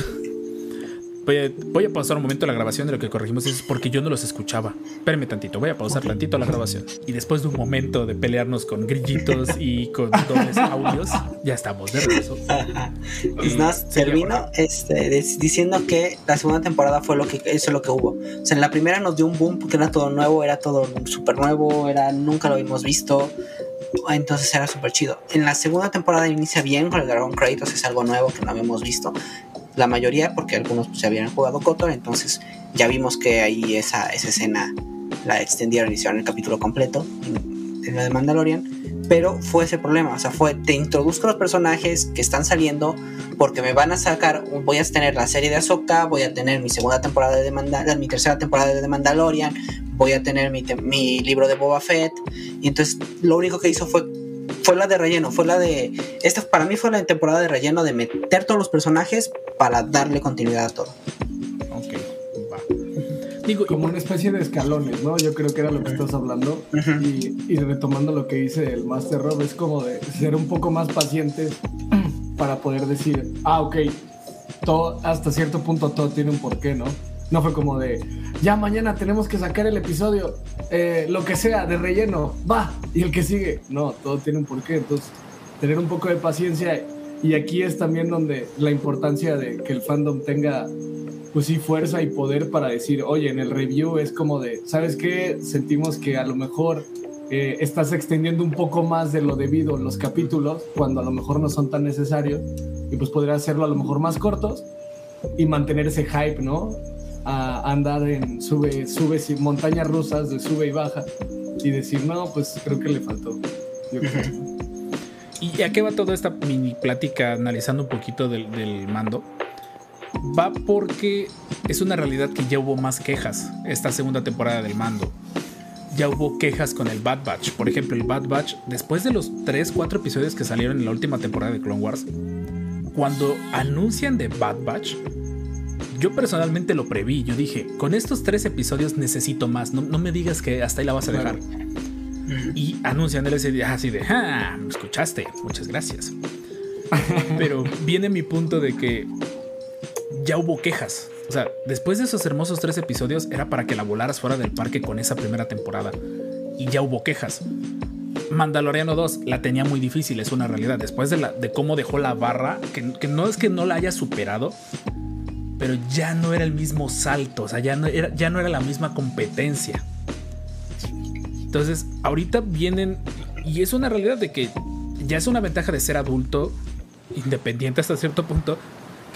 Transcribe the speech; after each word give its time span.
Voy 1.25 1.39
a, 1.39 1.51
voy 1.73 1.85
a 1.87 1.91
pausar 1.91 2.17
un 2.17 2.23
momento 2.23 2.47
la 2.47 2.53
grabación 2.53 2.87
de 2.87 2.93
lo 2.93 3.01
que 3.01 3.11
corregimos. 3.11 3.45
Es 3.47 3.61
porque 3.63 3.91
yo 3.91 4.01
no 4.01 4.09
los 4.09 4.23
escuchaba. 4.23 4.73
Espérenme 4.87 5.27
tantito. 5.27 5.59
Voy 5.59 5.71
a 5.71 5.77
pausar 5.77 6.05
tantito 6.05 6.39
la 6.39 6.47
grabación. 6.47 6.87
Y 7.09 7.11
después 7.11 7.43
de 7.43 7.49
un 7.49 7.57
momento 7.57 8.07
de 8.07 8.15
pelearnos 8.15 8.67
con 8.67 8.87
grillitos 8.87 9.49
y 9.59 9.91
con 9.91 10.13
dobles 10.29 10.57
audios, 10.57 11.11
ya 11.43 11.55
estamos 11.55 11.91
de 11.91 11.99
regreso. 12.03 12.39
Pues 13.35 13.55
sigue, 13.55 13.73
termino 13.93 14.47
este, 14.55 15.11
diciendo 15.41 15.85
que 15.89 16.21
la 16.29 16.37
segunda 16.37 16.61
temporada 16.61 17.03
fue 17.03 17.17
lo 17.17 17.27
que 17.27 17.39
eso 17.47 17.67
es 17.67 17.73
lo 17.73 17.83
que 17.83 17.91
hubo. 17.91 18.11
O 18.11 18.47
sea, 18.47 18.55
en 18.55 18.61
la 18.61 18.71
primera 18.71 19.01
nos 19.01 19.17
dio 19.17 19.27
un 19.27 19.37
boom 19.37 19.59
porque 19.59 19.77
era 19.77 19.91
todo 19.91 20.11
nuevo, 20.11 20.45
era 20.45 20.59
todo 20.59 20.89
súper 21.07 21.37
nuevo, 21.37 21.89
era 21.89 22.13
nunca 22.13 22.49
lo 22.49 22.55
habíamos 22.55 22.85
visto. 22.85 23.29
Entonces 24.11 24.55
era 24.55 24.67
súper 24.67 24.93
chido. 24.93 25.21
En 25.31 25.45
la 25.45 25.55
segunda 25.55 25.91
temporada 25.91 26.29
inicia 26.29 26.63
bien 26.63 26.91
con 26.91 27.01
el 27.01 27.07
Dragon 27.07 27.33
Kratos, 27.33 27.73
es 27.73 27.85
algo 27.85 28.05
nuevo 28.05 28.29
que 28.29 28.45
no 28.45 28.51
habíamos 28.51 28.83
visto. 28.83 29.13
La 29.75 29.87
mayoría, 29.87 30.35
porque 30.35 30.57
algunos 30.57 30.89
pues, 30.89 31.01
se 31.01 31.07
habían 31.07 31.35
jugado 31.35 31.61
Kotor, 31.61 31.91
entonces 31.91 32.41
ya 32.75 32.89
vimos 32.89 33.17
que 33.17 33.43
ahí 33.43 33.77
esa, 33.77 34.09
esa 34.09 34.29
escena 34.29 34.75
la 35.25 35.41
extendieron, 35.43 35.93
hicieron 35.93 36.19
el 36.19 36.25
capítulo 36.25 36.59
completo 36.59 37.05
en 37.85 37.97
la 37.97 38.05
de 38.05 38.11
Mandalorian. 38.11 38.65
Pero 39.09 39.41
fue 39.41 39.65
ese 39.65 39.79
problema, 39.79 40.15
o 40.15 40.19
sea, 40.19 40.31
fue 40.31 40.55
te 40.55 40.73
introduzco 40.73 41.27
los 41.27 41.37
personajes 41.37 42.07
que 42.07 42.21
están 42.21 42.45
saliendo 42.45 42.97
porque 43.39 43.63
me 43.63 43.73
van 43.73 43.93
a 43.93 43.97
sacar, 43.97 44.45
voy 44.65 44.79
a 44.79 44.85
tener 44.85 45.15
la 45.15 45.27
serie 45.27 45.51
de 45.51 45.57
Ahsoka, 45.57 46.07
voy 46.07 46.23
a 46.23 46.35
tener 46.35 46.61
mi 46.61 46.71
segunda 46.71 47.01
temporada 47.01 47.37
de 47.37 47.51
Mandalorian, 47.51 48.01
mi 48.01 48.09
tercera 48.09 48.39
temporada 48.39 48.75
de 48.75 48.81
The 48.81 48.89
Mandalorian, 48.89 49.55
voy 49.93 50.13
a 50.13 50.23
tener 50.23 50.51
mi, 50.51 50.65
mi 50.83 51.21
libro 51.21 51.47
de 51.47 51.55
Boba 51.55 51.81
Fett, 51.81 52.13
y 52.61 52.69
entonces 52.69 52.99
lo 53.23 53.37
único 53.37 53.59
que 53.61 53.69
hizo 53.69 53.87
fue 53.87 54.05
fue 54.63 54.75
la 54.75 54.87
de 54.89 54.99
relleno, 54.99 55.31
fue 55.31 55.45
la 55.45 55.59
de 55.59 55.93
esta 56.23 56.43
para 56.43 56.65
mí 56.65 56.77
fue 56.77 56.91
la 56.91 57.05
temporada 57.05 57.41
de 57.41 57.49
relleno 57.49 57.85
de 57.85 57.93
meter 57.93 58.45
todos 58.45 58.59
los 58.59 58.69
personajes 58.69 59.31
para 59.59 59.83
darle 59.85 60.21
continuidad 60.21 60.67
a 60.67 60.71
todo. 60.71 60.95
Ok, 61.71 61.95
va. 61.95 62.06
Digo, 63.47 63.67
Como 63.67 63.85
una 63.85 63.99
especie 63.99 64.33
de 64.33 64.41
escalones, 64.41 65.03
¿no? 65.03 65.17
Yo 65.17 65.33
creo 65.35 65.53
que 65.55 65.61
era 65.61 65.71
lo 65.71 65.83
que 65.83 65.93
estás 65.93 66.13
hablando. 66.15 66.63
Y, 67.03 67.53
y 67.53 67.57
retomando 67.57 68.13
lo 68.13 68.27
que 68.27 68.37
dice 68.37 68.73
el 68.73 68.85
Master 68.85 69.21
Rob, 69.23 69.41
es 69.43 69.55
como 69.55 69.85
de 69.85 70.01
ser 70.01 70.35
un 70.35 70.49
poco 70.49 70.71
más 70.71 70.89
paciente 70.89 71.49
para 72.37 72.57
poder 72.57 72.87
decir, 72.87 73.35
ah, 73.45 73.63
ok, 73.63 73.77
todo, 74.65 75.01
hasta 75.03 75.31
cierto 75.33 75.61
punto 75.61 75.91
todo 75.91 76.09
tiene 76.09 76.31
un 76.31 76.39
porqué, 76.39 76.75
¿no? 76.75 76.85
No 77.31 77.43
fue 77.43 77.53
como 77.53 77.79
de, 77.79 78.01
ya 78.41 78.57
mañana 78.57 78.95
tenemos 78.95 79.27
que 79.27 79.39
sacar 79.39 79.67
el 79.67 79.77
episodio, 79.77 80.35
eh, 80.71 81.07
lo 81.09 81.25
que 81.25 81.35
sea, 81.35 81.67
de 81.67 81.77
relleno, 81.77 82.35
va, 82.49 82.73
y 82.95 83.03
el 83.03 83.11
que 83.11 83.23
sigue. 83.23 83.61
No, 83.69 83.93
todo 83.93 84.19
tiene 84.19 84.39
un 84.39 84.45
porqué, 84.45 84.77
entonces 84.77 85.09
tener 85.61 85.79
un 85.79 85.87
poco 85.87 86.09
de 86.09 86.17
paciencia. 86.17 86.85
Y 87.23 87.35
aquí 87.35 87.63
es 87.63 87.79
también 87.79 88.11
donde 88.11 88.47
la 88.59 88.71
importancia 88.71 89.37
de 89.37 89.57
que 89.57 89.73
el 89.73 89.83
fandom 89.83 90.23
tenga, 90.23 90.69
pues 91.37 91.45
sí, 91.49 91.57
fuerza 91.57 92.01
y 92.01 92.07
poder 92.07 92.49
para 92.49 92.69
decir, 92.69 93.03
oye, 93.03 93.29
en 93.29 93.39
el 93.39 93.51
review 93.51 93.99
es 93.99 94.11
como 94.11 94.41
de, 94.41 94.63
¿sabes 94.65 94.97
qué? 94.97 95.37
Sentimos 95.43 95.99
que 95.99 96.17
a 96.17 96.25
lo 96.25 96.35
mejor 96.35 96.83
eh, 97.29 97.59
estás 97.61 97.93
extendiendo 97.93 98.43
un 98.43 98.53
poco 98.53 98.83
más 98.83 99.13
de 99.13 99.21
lo 99.21 99.37
debido 99.37 99.77
los 99.77 99.99
capítulos, 99.99 100.63
cuando 100.75 101.03
a 101.03 101.05
lo 101.05 101.11
mejor 101.11 101.39
no 101.39 101.51
son 101.51 101.69
tan 101.69 101.85
necesarios, 101.85 102.41
y 102.91 102.97
pues 102.97 103.11
podría 103.11 103.35
hacerlo 103.35 103.67
a 103.67 103.69
lo 103.69 103.75
mejor 103.75 103.99
más 103.99 104.17
cortos 104.17 104.65
y 105.37 105.45
mantener 105.45 105.89
ese 105.89 106.07
hype, 106.07 106.41
¿no? 106.41 106.75
A 107.27 107.71
andar 107.71 108.09
en 108.09 108.41
sube, 108.41 108.87
sube, 108.87 109.21
montañas 109.39 109.87
rusas 109.87 110.31
de 110.31 110.41
sube 110.41 110.69
y 110.69 110.73
baja 110.73 111.05
y 111.63 111.69
decir, 111.69 112.03
no, 112.07 112.33
pues 112.33 112.59
creo 112.65 112.81
que 112.81 112.89
le 112.89 113.01
faltó. 113.01 113.39
Yo 113.93 114.01
creo. 114.01 114.47
¿Y 115.43 115.61
a 115.61 115.71
qué 115.71 115.83
va 115.83 115.93
toda 115.93 116.15
esta 116.15 116.31
mini 116.31 116.75
plática 116.81 117.35
analizando 117.35 117.83
un 117.83 117.91
poquito 117.91 118.27
del, 118.27 118.51
del 118.53 118.89
mando? 118.89 119.23
Va 120.39 120.53
porque 120.53 121.29
es 121.69 121.81
una 121.81 121.97
realidad 121.97 122.31
que 122.31 122.45
ya 122.49 122.59
hubo 122.59 122.77
más 122.77 123.01
quejas 123.01 123.51
esta 123.65 123.93
segunda 123.93 124.23
temporada 124.25 124.63
del 124.63 124.75
mando. 124.75 125.13
Ya 125.97 126.09
hubo 126.09 126.39
quejas 126.39 126.75
con 126.75 126.89
el 126.89 127.01
Bad 127.01 127.25
Batch. 127.25 127.51
Por 127.53 127.69
ejemplo, 127.69 127.97
el 127.97 128.03
Bad 128.03 128.29
Batch, 128.29 128.55
después 128.67 129.03
de 129.05 129.13
los 129.13 129.31
3, 129.45 129.73
4 129.73 130.01
episodios 130.01 130.35
que 130.35 130.45
salieron 130.45 130.79
en 130.79 130.85
la 130.85 130.91
última 130.91 131.19
temporada 131.19 131.53
de 131.53 131.61
Clone 131.61 131.81
Wars, 131.81 132.05
cuando 132.95 133.35
anuncian 133.53 134.19
de 134.19 134.29
Bad 134.29 134.63
Batch, 134.65 134.95
yo 135.99 136.15
personalmente 136.15 136.75
lo 136.75 136.87
preví. 136.87 137.23
Yo 137.25 137.35
dije, 137.35 137.67
con 137.79 137.95
estos 137.95 138.23
3 138.25 138.45
episodios 138.47 138.97
necesito 138.97 139.49
más. 139.49 139.73
No, 139.73 139.81
no 139.81 139.99
me 139.99 140.13
digas 140.13 140.43
que 140.43 140.63
hasta 140.63 140.81
ahí 140.83 140.87
la 140.87 140.93
vas 140.93 141.09
a 141.09 141.13
dejar. 141.13 141.39
Y 142.55 142.77
anuncian 142.83 143.27
ese 143.29 143.53
día 143.53 143.73
así 143.73 143.91
de, 143.91 144.03
ah, 144.03 144.57
me 144.59 144.69
escuchaste, 144.69 145.27
muchas 145.45 145.69
gracias. 145.69 146.13
Pero 147.39 147.65
viene 147.85 148.09
mi 148.09 148.23
punto 148.23 148.61
de 148.61 148.77
que 148.77 149.07
ya 150.25 150.39
hubo 150.39 150.61
quejas. 150.61 151.11
O 151.29 151.33
sea, 151.33 151.49
después 151.67 151.99
de 151.99 152.05
esos 152.05 152.25
hermosos 152.27 152.61
tres 152.61 152.79
episodios 152.79 153.29
era 153.31 153.47
para 153.49 153.67
que 153.67 153.75
la 153.75 153.83
volaras 153.83 154.21
fuera 154.21 154.37
del 154.37 154.53
parque 154.53 154.81
con 154.81 154.99
esa 154.99 155.17
primera 155.17 155.49
temporada. 155.49 155.91
Y 156.59 156.67
ya 156.71 156.83
hubo 156.83 157.03
quejas. 157.03 157.43
Mandaloriano 158.31 158.95
2 158.95 159.21
la 159.27 159.43
tenía 159.43 159.65
muy 159.65 159.81
difícil, 159.81 160.21
es 160.21 160.33
una 160.33 160.47
realidad. 160.47 160.79
Después 160.79 161.11
de, 161.11 161.17
la, 161.17 161.35
cómo 161.55 161.77
dejó 161.77 161.99
la 161.99 162.15
barra, 162.15 162.59
que, 162.73 162.93
que 162.95 163.09
no 163.09 163.29
es 163.29 163.37
que 163.37 163.49
no 163.49 163.67
la 163.67 163.77
haya 163.77 163.93
superado, 163.93 164.53
pero 165.59 165.77
ya 165.91 166.15
no 166.15 166.35
era 166.35 166.45
el 166.45 166.53
mismo 166.53 166.89
salto, 166.89 167.45
o 167.45 167.49
sea, 167.49 167.61
ya 167.61 167.77
no 167.77 167.87
era, 167.87 168.15
ya 168.15 168.31
no 168.31 168.41
era 168.41 168.49
la 168.49 168.61
misma 168.61 168.95
competencia. 168.95 169.83
Entonces, 171.45 171.87
ahorita 172.03 172.41
vienen, 172.41 172.99
y 173.45 173.63
es 173.63 173.73
una 173.73 173.89
realidad 173.89 174.19
de 174.19 174.33
que 174.33 174.51
ya 175.07 175.17
es 175.17 175.27
una 175.27 175.41
ventaja 175.41 175.73
de 175.73 175.81
ser 175.81 175.97
adulto, 175.97 176.53
independiente 177.15 177.81
hasta 177.81 177.97
cierto 177.97 178.25
punto, 178.25 178.59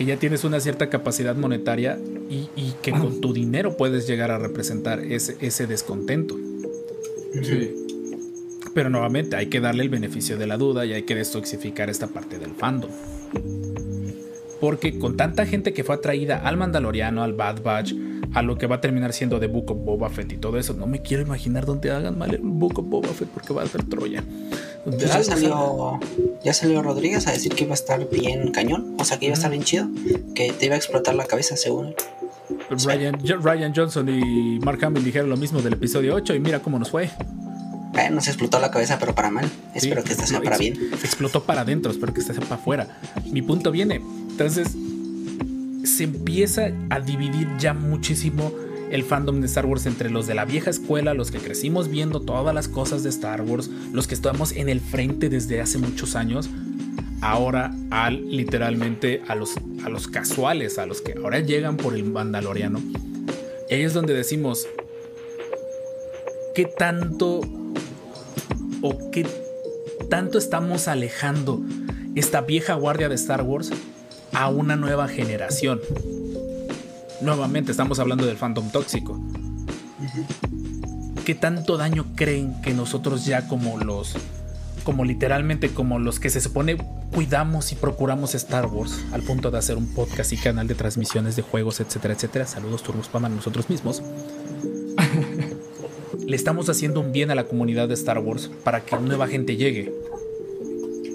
que 0.01 0.07
ya 0.07 0.17
tienes 0.17 0.45
una 0.45 0.61
cierta 0.61 0.89
capacidad 0.89 1.37
monetaria 1.37 1.99
y, 2.31 2.49
y 2.57 2.73
que 2.81 2.91
con 2.91 3.21
tu 3.21 3.35
dinero 3.35 3.77
puedes 3.77 4.07
llegar 4.07 4.31
a 4.31 4.39
representar 4.39 5.01
ese, 5.01 5.37
ese 5.43 5.67
descontento. 5.67 6.39
Sí. 7.43 7.75
Pero 8.73 8.89
nuevamente 8.89 9.37
hay 9.37 9.49
que 9.49 9.61
darle 9.61 9.83
el 9.83 9.91
beneficio 9.91 10.39
de 10.39 10.47
la 10.47 10.57
duda 10.57 10.87
y 10.87 10.95
hay 10.95 11.03
que 11.03 11.15
destoxificar 11.15 11.91
esta 11.91 12.07
parte 12.07 12.39
del 12.39 12.53
fandom. 12.53 12.91
Porque 14.59 14.99
con 14.99 15.19
tanta 15.19 15.45
gente 15.45 15.75
que 15.75 15.85
fue 15.85 15.97
atraída 15.97 16.39
al 16.49 16.57
Mandaloriano, 16.57 17.23
al 17.23 17.35
Bad 17.35 17.63
Batch, 17.63 17.93
a 18.33 18.41
lo 18.41 18.57
que 18.57 18.67
va 18.67 18.77
a 18.77 18.81
terminar 18.81 19.13
siendo 19.13 19.39
The 19.39 19.49
Book 19.49 19.71
of 19.71 19.85
Boba 19.85 20.09
Fett 20.09 20.33
y 20.33 20.39
todo 20.39 20.57
eso, 20.57 20.73
no 20.73 20.87
me 20.87 21.03
quiero 21.03 21.23
imaginar 21.23 21.67
dónde 21.67 21.91
hagan 21.91 22.17
mal 22.17 22.35
el 22.35 22.41
Book 22.41 22.79
of 22.79 22.89
Boba 22.89 23.09
Fett 23.09 23.29
porque 23.29 23.53
va 23.53 23.65
a 23.65 23.67
ser 23.67 23.85
Troya. 23.85 24.25
Pues 24.85 24.99
ya 24.99 25.23
salió, 25.23 26.01
ya 26.43 26.55
salió 26.55 26.83
Rodríguez 26.83 27.27
a 27.27 27.33
decir 27.33 27.55
que 27.55 27.65
iba 27.65 27.73
a 27.73 27.75
estar 27.75 28.09
bien 28.09 28.51
cañón, 28.51 28.97
o 28.99 29.05
sea 29.05 29.19
que 29.19 29.27
iba 29.27 29.35
a 29.35 29.37
estar 29.37 29.51
bien 29.51 29.63
chido, 29.63 29.89
que 30.35 30.53
te 30.53 30.67
iba 30.67 30.75
a 30.75 30.79
explotar 30.79 31.15
la 31.15 31.27
cabeza 31.27 31.57
según 31.57 31.89
él. 31.89 31.97
Ryan, 32.71 33.43
Ryan 33.43 33.73
Johnson 33.75 34.09
y 34.09 34.59
Mark 34.61 34.83
Hamill 34.85 35.05
dijeron 35.05 35.29
lo 35.29 35.37
mismo 35.37 35.61
del 35.61 35.75
episodio 35.75 36.15
8 36.15 36.35
y 36.35 36.41
mira 36.41 36.61
cómo 36.61 36.79
nos 36.79 36.91
fue. 36.91 37.11
Eh, 37.99 38.11
nos 38.11 38.29
explotó 38.29 38.59
la 38.61 38.71
cabeza, 38.71 38.99
pero 38.99 39.15
para 39.15 39.31
mal. 39.31 39.47
Sí, 39.75 39.89
Espero 39.89 40.05
que 40.05 40.13
esta 40.13 40.27
sea 40.27 40.39
no, 40.39 40.45
para 40.45 40.57
bien. 40.57 40.79
Explotó 40.93 41.43
para 41.43 41.63
adentro, 41.63 41.91
espero 41.91 42.15
que 42.15 42.21
esté 42.21 42.35
para 42.35 42.55
afuera. 42.55 42.87
Mi 43.27 43.43
punto 43.43 43.71
viene. 43.71 43.97
Entonces, 44.31 44.69
se 45.85 46.05
empieza 46.05 46.71
a 46.89 47.01
dividir 47.01 47.49
ya 47.59 47.75
muchísimo 47.75 48.53
el 48.91 49.05
fandom 49.05 49.41
de 49.41 49.47
Star 49.47 49.67
Wars 49.67 49.87
entre 49.87 50.11
los 50.11 50.27
de 50.27 50.35
la 50.35 50.45
vieja 50.45 50.71
escuela, 50.71 51.15
los 51.15 51.31
que 51.31 51.39
crecimos 51.39 51.89
viendo 51.89 52.21
todas 52.21 52.55
las 52.55 52.69
cosas 52.69 53.03
de 53.03 53.09
Star 53.11 53.43
Wars, 53.43 53.71
los 53.93 54.07
que 54.07 54.15
estamos 54.15 54.53
en 54.53 54.69
el 54.69 54.81
frente 54.81 55.29
desde 55.29 55.61
hace 55.61 55.79
muchos 55.79 56.17
años, 56.17 56.51
ahora 57.21 57.75
al 57.91 58.29
literalmente 58.31 59.23
a 59.29 59.35
los, 59.35 59.57
a 59.85 59.89
los 59.89 60.09
casuales, 60.09 60.79
a 60.79 60.87
los 60.87 61.01
que 61.01 61.15
ahora 61.15 61.41
llegan 61.41 61.77
por 61.77 61.95
el 61.95 62.05
Mandaloriano. 62.05 62.81
Ahí 63.71 63.83
es 63.83 63.95
donde 63.95 64.15
decimos, 64.15 64.67
¿qué 66.55 66.65
tanto 66.65 67.41
o 68.83 69.11
qué 69.13 69.27
tanto 70.09 70.39
estamos 70.39 70.89
alejando 70.89 71.61
esta 72.17 72.41
vieja 72.41 72.75
guardia 72.75 73.09
de 73.09 73.15
Star 73.15 73.43
Wars 73.43 73.71
a 74.33 74.49
una 74.49 74.75
nueva 74.75 75.07
generación? 75.07 75.81
Nuevamente 77.23 77.71
estamos 77.71 77.99
hablando 77.99 78.25
del 78.25 78.37
fandom 78.37 78.71
tóxico. 78.71 79.21
¿Qué 81.25 81.35
tanto 81.35 81.77
daño 81.77 82.07
creen 82.17 82.61
que 82.63 82.73
nosotros 82.73 83.27
ya 83.27 83.47
como 83.47 83.79
los 83.79 84.17
como 84.85 85.05
literalmente 85.05 85.69
como 85.69 85.99
los 85.99 86.19
que 86.19 86.31
se 86.31 86.41
supone 86.41 86.79
cuidamos 87.13 87.71
y 87.73 87.75
procuramos 87.75 88.35
Star 88.35 88.67
Wars 88.67 89.05
al 89.13 89.23
punto 89.23 89.51
de 89.51 89.59
hacer 89.59 89.77
un 89.77 89.87
podcast 89.87 90.33
y 90.33 90.39
canal 90.39 90.67
de 90.67 90.75
transmisiones 90.75 91.37
de 91.37 91.43
juegos, 91.43 91.81
etcétera, 91.81 92.15
etcétera. 92.15 92.47
Saludos 92.47 92.83
Turbos 92.83 93.09
Pama 93.09 93.27
a 93.29 93.31
nosotros 93.31 93.69
mismos. 93.69 94.03
Le 96.27 96.37
estamos 96.37 96.71
haciendo 96.71 97.01
un 97.01 97.13
bien 97.13 97.31
a 97.31 97.35
la 97.35 97.45
comunidad 97.45 97.89
de 97.89 97.95
Star 97.95 98.19
Wars 98.19 98.51
para 98.65 98.81
que 98.81 98.97
nueva 98.97 99.29
gente 99.29 99.57
llegue. 99.57 99.93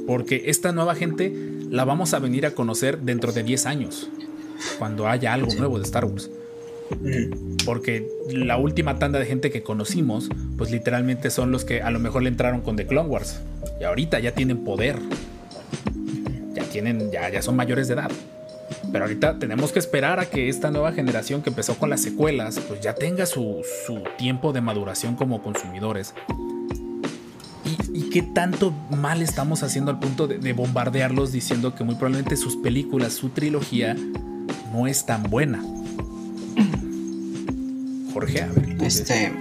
Porque 0.05 0.43
esta 0.45 0.71
nueva 0.71 0.93
gente 0.93 1.33
la 1.71 1.83
vamos 1.83 2.13
a 2.13 2.19
venir 2.19 2.45
a 2.45 2.51
conocer 2.51 2.99
dentro 2.99 3.31
de 3.31 3.41
10 3.43 3.65
años, 3.65 4.09
cuando 4.79 5.07
haya 5.07 5.33
algo 5.33 5.53
nuevo 5.55 5.77
de 5.77 5.85
Star 5.85 6.05
Wars. 6.05 6.29
Porque 7.65 8.07
la 8.29 8.57
última 8.57 8.99
tanda 8.99 9.19
de 9.19 9.25
gente 9.25 9.51
que 9.51 9.63
conocimos, 9.63 10.29
pues 10.57 10.71
literalmente 10.71 11.29
son 11.29 11.51
los 11.51 11.65
que 11.65 11.81
a 11.81 11.89
lo 11.91 11.99
mejor 11.99 12.23
le 12.23 12.29
entraron 12.29 12.61
con 12.61 12.75
The 12.75 12.85
Clone 12.85 13.09
Wars. 13.09 13.39
Y 13.79 13.83
ahorita 13.83 14.19
ya 14.19 14.33
tienen 14.33 14.63
poder. 14.63 14.99
Ya 16.53 16.63
tienen, 16.63 17.11
ya, 17.11 17.29
ya 17.29 17.41
son 17.41 17.55
mayores 17.55 17.87
de 17.87 17.95
edad. 17.95 18.11
Pero 18.91 19.05
ahorita 19.05 19.39
tenemos 19.39 19.71
que 19.71 19.79
esperar 19.79 20.19
a 20.19 20.25
que 20.25 20.47
esta 20.47 20.71
nueva 20.71 20.91
generación 20.91 21.41
que 21.41 21.49
empezó 21.49 21.75
con 21.75 21.89
las 21.89 22.01
secuelas, 22.01 22.59
pues 22.59 22.81
ya 22.81 22.95
tenga 22.95 23.25
su, 23.25 23.61
su 23.85 24.03
tiempo 24.17 24.53
de 24.53 24.61
maduración 24.61 25.15
como 25.15 25.41
consumidores. 25.41 26.13
¿Y, 27.65 27.97
y 27.97 28.09
qué 28.09 28.21
tanto 28.21 28.71
mal 28.91 29.21
estamos 29.21 29.63
haciendo 29.63 29.91
al 29.91 29.99
punto 29.99 30.27
de, 30.27 30.37
de 30.37 30.53
bombardearlos 30.53 31.31
diciendo 31.31 31.73
que 31.73 31.83
muy 31.83 31.95
probablemente 31.95 32.37
sus 32.37 32.55
películas, 32.57 33.13
su 33.13 33.29
trilogía, 33.29 33.95
no 34.75 34.87
es 34.87 35.05
tan 35.05 35.23
buena? 35.23 35.63
Jorge, 38.13 38.41
a 38.41 38.47
ver. 38.47 38.77
¿tú 38.77 38.83
Este, 38.83 39.31